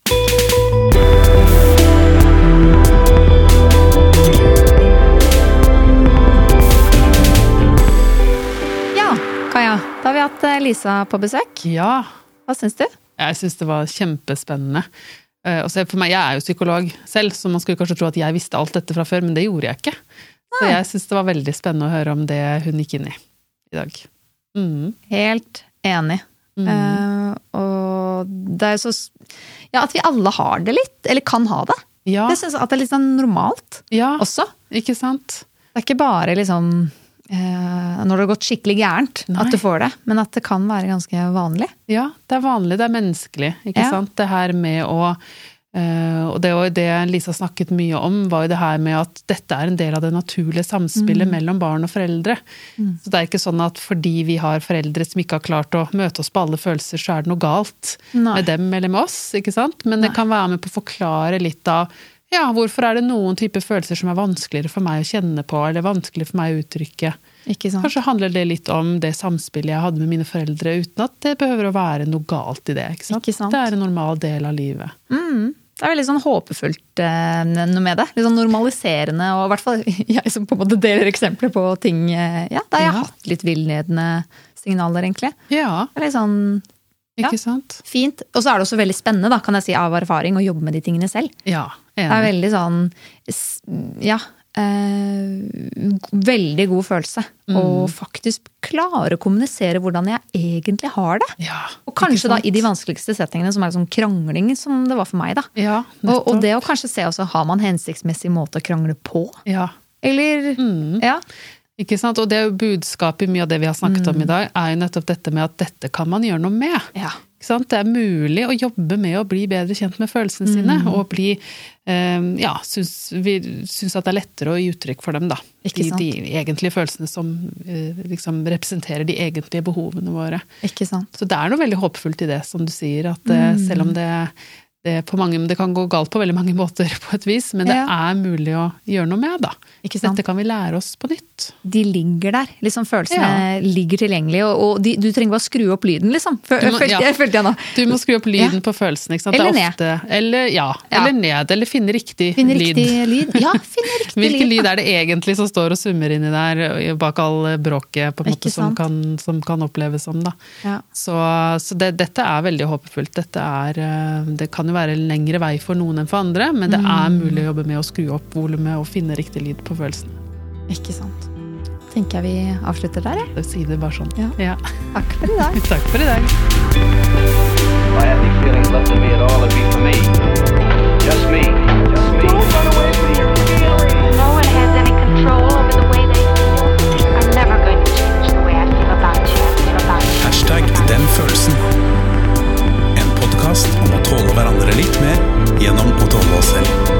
Da 9.99 10.09
har 10.09 10.13
vi 10.15 10.21
hatt 10.23 10.43
eh, 10.47 10.59
Lisa 10.63 11.01
på 11.11 11.19
besøk. 11.21 11.63
Ja, 11.67 12.01
Hva 12.47 12.55
syns 12.57 12.77
du? 12.79 12.85
jeg 13.19 13.35
syns 13.35 13.57
det 13.59 13.65
var 13.67 13.89
kjempespennende. 13.91 14.85
Eh, 15.45 15.59
og 15.65 15.67
så 15.71 15.83
for 15.87 15.99
meg, 15.99 16.13
Jeg 16.13 16.21
er 16.21 16.37
jo 16.39 16.43
psykolog 16.45 16.87
selv, 17.09 17.35
så 17.35 17.51
man 17.51 17.59
skulle 17.59 17.79
kanskje 17.79 17.97
tro 17.99 18.07
at 18.07 18.19
jeg 18.19 18.35
visste 18.35 18.57
alt 18.59 18.71
dette 18.77 18.95
fra 18.95 19.03
før, 19.07 19.25
men 19.27 19.35
det 19.35 19.43
gjorde 19.47 19.67
jeg 19.67 19.81
ikke. 19.81 19.95
Så 20.55 20.69
jeg 20.71 20.85
syns 20.89 21.07
det 21.09 21.17
var 21.19 21.27
veldig 21.27 21.53
spennende 21.53 21.89
å 21.89 21.93
høre 21.93 22.13
om 22.15 22.23
det 22.29 22.39
hun 22.65 22.79
gikk 22.81 22.95
inn 22.97 23.09
i 23.11 23.15
i 23.69 23.77
dag. 23.77 23.99
Mm. 24.57 24.93
Helt 25.11 25.59
enig. 25.85 26.17
Mm. 26.57 26.69
Uh, 26.71 27.35
og 27.59 28.31
det 28.59 28.71
er 28.71 28.73
jo 28.79 28.89
så 28.89 28.93
Ja, 29.71 29.83
at 29.83 29.93
vi 29.93 30.01
alle 30.03 30.31
har 30.33 30.63
det 30.65 30.73
litt. 30.73 30.97
Eller 31.05 31.21
kan 31.21 31.45
ha 31.51 31.61
det. 31.69 31.75
Ja, 32.09 32.25
Det 32.31 32.39
synes 32.39 32.55
jeg 32.55 32.63
at 32.63 32.71
det 32.71 32.79
er 32.79 32.81
litt 32.81 32.91
sånn 32.95 33.11
normalt 33.19 33.83
ja, 33.93 34.15
også. 34.23 34.47
ikke 34.73 34.95
sant? 34.97 35.43
Det 35.69 35.83
er 35.83 35.85
ikke 35.85 35.99
bare 36.01 36.33
liksom 36.39 36.71
når 37.29 38.09
det 38.15 38.23
har 38.25 38.31
gått 38.33 38.47
skikkelig 38.47 38.77
gærent 38.79 39.23
Nei. 39.29 39.41
at 39.43 39.51
du 39.53 39.57
får 39.61 39.79
det, 39.85 39.91
men 40.09 40.17
at 40.19 40.31
det 40.33 40.41
kan 40.43 40.65
være 40.67 40.87
ganske 40.89 41.27
vanlig. 41.35 41.67
Ja, 41.87 42.09
det 42.27 42.39
er 42.39 42.41
vanlig, 42.41 42.77
det 42.79 42.87
er 42.87 42.95
menneskelig. 42.95 43.51
ikke 43.69 43.83
Ja. 43.85 43.89
sant? 43.91 44.15
Det 44.15 44.27
her 44.27 44.53
med 44.53 44.83
å 44.85 45.15
eh, 45.75 46.25
Og 46.29 46.41
det 46.41 46.51
var 46.53 46.69
det 46.73 47.09
Lisa 47.11 47.31
snakket 47.31 47.69
mye 47.69 47.93
om, 48.01 48.27
var 48.29 48.43
jo 48.47 48.49
det 48.49 48.57
her 48.57 48.77
med 48.81 48.95
at 48.97 49.21
dette 49.29 49.51
er 49.55 49.67
en 49.69 49.75
del 49.77 49.93
av 49.93 50.01
det 50.01 50.11
naturlige 50.11 50.65
samspillet 50.65 51.27
Mm. 51.27 51.31
mellom 51.31 51.59
barn 51.59 51.83
og 51.83 51.89
foreldre. 51.91 52.37
Så 52.77 53.09
det 53.09 53.13
er 53.13 53.27
ikke 53.27 53.37
sånn 53.41 53.61
at 53.61 53.75
fordi 53.77 54.23
vi 54.25 54.37
har 54.37 54.59
foreldre 54.59 55.05
som 55.05 55.21
ikke 55.21 55.37
har 55.37 55.45
klart 55.45 55.71
å 55.77 55.87
møte 55.93 56.19
oss 56.21 56.29
på 56.31 56.41
alle 56.41 56.57
følelser, 56.57 56.97
så 56.97 57.17
er 57.17 57.21
det 57.23 57.29
noe 57.29 57.37
galt 57.37 57.97
Nei. 58.13 58.33
med 58.35 58.45
dem 58.45 58.73
eller 58.73 58.89
med 58.89 59.01
oss. 59.03 59.33
ikke 59.35 59.53
sant? 59.53 59.85
Men 59.85 60.01
det 60.01 60.13
kan 60.15 60.27
være 60.27 60.49
med 60.49 60.61
på 60.61 60.69
å 60.69 60.81
forklare 60.81 61.39
litt 61.39 61.67
av 61.67 61.87
ja, 62.33 62.43
hvorfor 62.53 62.85
er 62.85 62.99
det 62.99 63.05
noen 63.07 63.35
typer 63.39 63.63
følelser 63.65 63.97
som 63.97 64.09
er 64.11 64.17
vanskeligere 64.19 64.69
for 64.69 64.85
meg 64.85 65.01
å 65.01 65.07
kjenne 65.09 65.43
på, 65.49 65.61
eller 65.69 65.85
vanskeligere 65.85 66.29
for 66.29 66.37
meg 66.41 66.53
å 66.55 66.59
uttrykke. 66.63 67.13
Ikke 67.49 67.71
sant? 67.73 67.81
Kanskje 67.85 68.03
handler 68.05 68.33
det 68.35 68.43
litt 68.45 68.69
om 68.73 68.99
det 69.01 69.13
samspillet 69.17 69.73
jeg 69.73 69.81
hadde 69.85 70.03
med 70.03 70.11
mine 70.11 70.27
foreldre, 70.29 70.75
uten 70.83 71.05
at 71.07 71.15
det 71.25 71.37
behøver 71.41 71.69
å 71.69 71.73
være 71.75 72.05
noe 72.09 72.25
galt 72.29 72.69
i 72.69 72.75
det. 72.77 72.85
Ikke 72.97 73.07
sant? 73.09 73.23
Ikke 73.25 73.37
sant. 73.39 73.55
Det 73.55 73.63
er 73.65 73.77
en 73.77 73.83
normal 73.87 74.19
del 74.21 74.45
av 74.45 74.53
livet. 74.57 74.93
Mm. 75.09 75.55
Det 75.79 75.87
er 75.87 75.93
veldig 75.93 76.05
sånn 76.09 76.19
håpefullt 76.25 76.99
eh, 77.01 77.43
noe 77.47 77.81
med 77.85 77.97
det. 78.01 78.05
Litt 78.17 78.25
sånn 78.27 78.35
normaliserende, 78.35 79.29
og 79.39 79.45
i 79.45 79.51
hvert 79.53 79.63
fall 79.63 79.83
jeg 80.19 80.33
som 80.33 80.45
på 80.45 80.57
en 80.57 80.61
måte 80.65 80.77
deler 80.83 81.07
eksempler 81.09 81.53
på 81.55 81.63
ting 81.81 82.01
eh, 82.11 82.43
ja, 82.51 82.61
der 82.67 82.83
jeg 82.83 82.91
har 82.91 82.99
Ja. 82.99 83.05
hatt 83.07 83.29
litt 83.31 83.45
villedende 83.47 84.07
signaler, 84.59 85.07
egentlig. 85.07 85.31
Ja, 85.55 85.87
Det 85.95 86.01
er 86.01 86.05
litt 86.09 86.17
sånn 86.17 86.35
ikke 87.23 87.37
Ja. 87.37 87.43
sant? 87.43 87.81
fint. 87.85 88.21
Og 88.33 88.41
så 88.43 88.49
er 88.53 88.59
det 88.59 88.67
også 88.67 88.77
veldig 88.79 88.95
spennende, 88.95 89.29
da, 89.29 89.39
kan 89.39 89.53
jeg 89.59 89.63
si, 89.69 89.75
av 89.75 89.91
erfaring, 89.93 90.35
å 90.39 90.43
jobbe 90.43 90.61
med 90.63 90.73
de 90.73 90.81
tingene 90.81 91.09
selv. 91.09 91.29
Ja, 91.45 91.67
Det 91.95 92.05
er 92.09 92.23
veldig 92.31 92.51
sånn 92.51 92.91
Ja. 94.01 94.19
Eh, 94.57 95.43
veldig 96.11 96.65
god 96.71 96.85
følelse. 96.87 97.23
Å 97.49 97.61
faktisk 97.91 98.47
klare 98.65 99.15
å 99.15 99.21
kommunisere 99.21 99.79
hvordan 99.81 100.07
jeg 100.09 100.19
egentlig 100.35 100.89
har 100.95 101.19
det. 101.21 101.29
Ja, 101.45 101.61
Og 101.87 101.95
kanskje 101.95 102.29
da 102.29 102.39
i 102.43 102.51
de 102.51 102.61
vanskeligste 102.65 103.15
settingene, 103.17 103.51
som 103.53 103.63
er 103.63 103.71
sånn 103.75 103.87
krangling, 103.89 104.55
som 104.57 104.85
det 104.89 104.97
var 104.97 105.05
for 105.09 105.17
meg. 105.21 105.35
da. 105.35 105.43
Ja, 105.55 105.83
Og, 106.03 106.27
og 106.27 106.41
det 106.41 106.55
å 106.57 106.61
kanskje 106.65 106.89
se 106.89 107.01
også, 107.07 107.27
har 107.27 107.45
man 107.45 107.59
hensiktsmessig 107.59 108.31
måte 108.33 108.59
å 108.59 108.63
krangle 108.65 108.95
på? 108.95 109.27
Ja, 109.45 109.69
Eller 110.01 110.55
Mm. 110.55 111.01
Ja. 111.03 111.19
Ikke 111.79 111.97
sant? 111.99 112.19
Og 112.19 112.27
det 112.29 112.37
er 112.37 112.45
jo 112.49 112.57
budskapet 112.59 113.27
i 113.27 113.31
mye 113.31 113.45
av 113.45 113.49
det 113.49 113.59
vi 113.63 113.69
har 113.69 113.77
snakket 113.77 114.05
Mm. 114.05 114.15
om 114.15 114.21
i 114.21 114.25
dag, 114.29 114.51
er 114.55 114.69
jo 114.75 114.79
nettopp 114.83 115.05
dette 115.05 115.31
med 115.31 115.43
at 115.43 115.57
dette 115.57 115.91
kan 115.91 116.09
man 116.09 116.21
gjøre 116.27 116.41
noe 116.41 116.51
med. 116.51 116.79
ja. 116.95 117.09
Ikke 117.39 117.45
sant? 117.55 117.69
Det 117.71 117.77
er 117.79 117.85
mulig 117.87 118.43
å 118.43 118.51
jobbe 118.59 118.97
med 118.99 119.15
å 119.15 119.23
bli 119.23 119.45
bedre 119.47 119.71
kjent 119.73 119.97
med 119.97 120.09
følelsene 120.11 120.49
sine, 120.51 120.75
Mm. 120.83 120.87
og 120.91 121.07
bli 121.07 121.39
eh, 121.87 122.19
Ja, 122.37 122.57
syns, 122.67 123.13
vi 123.15 123.39
syns 123.63 123.95
at 123.95 124.03
det 124.03 124.11
er 124.11 124.19
lettere 124.19 124.51
å 124.51 124.59
gi 124.59 124.67
uttrykk 124.73 125.01
for 125.01 125.13
dem, 125.13 125.29
da. 125.29 125.37
Ikke 125.63 125.83
De, 125.83 125.89
sant? 125.89 125.99
de 125.99 126.35
egentlige 126.35 126.73
følelsene 126.75 127.07
som 127.07 127.49
eh, 127.65 127.93
liksom 128.11 128.43
representerer 128.45 129.05
de 129.07 129.15
egentlige 129.15 129.63
behovene 129.63 130.11
våre. 130.11 130.41
Ikke 130.67 130.85
sant. 130.85 131.07
Så 131.15 131.25
det 131.25 131.31
er 131.39 131.47
noe 131.49 131.57
veldig 131.63 131.79
håpfullt 131.79 132.21
i 132.23 132.27
det, 132.27 132.45
som 132.45 132.65
du 132.65 132.71
sier. 132.73 133.05
At 133.09 133.23
Mm. 133.23 133.67
selv 133.67 133.81
om 133.87 133.93
det, 133.93 134.29
det, 134.83 135.01
på 135.05 135.17
mange, 135.19 135.35
det 135.47 135.57
kan 135.59 135.73
gå 135.75 135.83
galt 135.91 136.09
på 136.13 136.19
veldig 136.21 136.35
mange 136.37 136.53
måter, 136.61 136.87
på 137.03 137.15
et 137.17 137.25
vis, 137.27 137.51
men 137.53 137.67
det 137.67 137.75
Ja. 137.75 137.85
er 138.09 138.15
mulig 138.15 138.53
å 138.55 138.69
gjøre 138.87 139.09
noe 139.11 139.19
med, 139.19 139.41
da. 139.43 139.51
Ikke 139.83 139.99
sant? 139.99 140.15
Dette 140.15 140.25
kan 140.27 140.37
vi 140.39 140.45
lære 140.47 140.77
oss 140.79 140.93
på 140.99 141.09
nytt. 141.11 141.49
De 141.63 141.81
ligger 141.83 142.31
der. 142.35 142.47
liksom 142.63 142.85
Følelsene 142.87 143.59
ligger 143.63 143.99
tilgjengelig, 144.05 144.41
og, 144.47 144.61
og 144.63 144.81
de, 144.83 144.93
du 144.99 145.09
trenger 145.15 145.35
bare 145.35 145.43
skru 145.43 145.65
opp 145.75 145.83
lyden, 145.87 146.11
liksom. 146.15 146.39
Fø, 146.47 146.55
må- 146.63 146.79
følte, 146.79 146.89
ja. 146.93 147.01
jeg, 147.03 147.15
følte 147.17 147.39
jeg 147.41 147.47
nå. 147.47 147.53
Du 147.75 147.81
må 147.91 147.99
skru 147.99 148.15
opp 148.17 148.27
lyden 148.31 148.63
på 148.63 148.73
følelsen. 148.75 149.15
ikke 149.17 149.25
sant? 149.27 149.35
Eller 149.39 149.55
det 149.55 149.63
er 149.65 149.73
ofte, 149.73 149.91
Eller, 150.19 150.47
ja, 150.51 150.69
Ja. 150.91 151.01
eller 151.03 151.15
ned, 151.19 151.51
eller 151.57 151.65
finne 151.69 151.95
riktig 151.95 152.31
Finne 152.39 152.55
lyd. 152.59 152.75
riktig 152.79 153.07
lyd. 153.11 153.35
Ja, 153.43 153.51
finne 153.75 153.99
riktig 154.03 154.15
Hvilken 154.23 154.47
lyd. 154.47 154.55
lyd 154.63 154.71
er 154.71 154.79
det 154.81 154.87
egentlig 154.95 155.35
som 155.39 155.47
står 155.51 155.75
og 155.75 155.79
summer 155.79 156.15
inni 156.15 156.31
der, 156.31 156.95
bak 156.99 157.19
all 157.19 157.57
bråket 157.59 158.15
på 158.15 158.23
en 158.27 158.31
måte, 158.35 158.51
som 158.55 158.75
kan, 158.79 159.17
som 159.19 159.39
kan 159.43 159.63
oppleves 159.67 160.07
som? 160.07 160.23
da. 160.23 160.31
Ja. 160.63 160.79
Så, 160.95 161.15
så 161.63 161.75
det, 161.79 161.93
dette 161.99 162.23
er 162.23 162.43
veldig 162.47 162.67
håpefullt. 162.71 163.13
Dette 163.19 163.43
er, 163.43 163.79
eh, 163.83 164.33
det 164.39 164.49
kan 164.55 164.68
jo 164.69 164.75
være 164.77 164.93
en 164.95 165.07
lengre 165.09 165.39
vei 165.41 165.57
for 165.61 165.75
noen 165.79 165.99
enn 166.03 166.07
for 166.09 166.19
andre, 166.23 166.51
men 166.53 166.69
det 166.71 166.79
er 166.79 167.09
Mm. 167.09 167.19
mulig 167.19 167.41
å 167.43 167.47
jobbe 167.53 167.65
med 167.67 167.77
å 167.77 167.83
skru 167.83 168.09
opp 168.15 168.33
volumet 168.33 168.77
og 168.77 168.85
finne 168.87 169.15
riktig 169.17 169.41
lyd 169.45 169.57
på 169.65 169.75
følelsene. 169.75 170.13
Ikke 170.69 170.93
sant. 170.93 171.29
Tenker 171.93 172.21
jeg 172.21 172.23
vi 172.23 172.57
avslutter 172.69 173.01
der, 173.01 173.15
jeg. 173.17 173.27
Da 173.35 173.41
sier 173.41 173.65
det 173.67 173.79
bare 173.81 173.91
sånn. 173.91 174.11
Ja. 174.15 174.29
Ja. 174.37 174.55
Takk 174.93 175.09
for 175.17 175.25
i 175.25 175.35
dag. 175.35 175.53
Takk 175.73 175.81
for 175.89 175.97
i 175.97 176.05
dag. 176.05 176.23
podkast 193.49 193.79
om 193.81 193.95
å 193.97 194.01
tåle 194.05 194.33
hverandre 194.35 194.77
litt 194.77 195.01
mer 195.01 195.17
gjennom 195.61 195.89
å 195.97 196.09
tåle 196.11 196.37
oss 196.37 196.53
selv. 196.53 196.98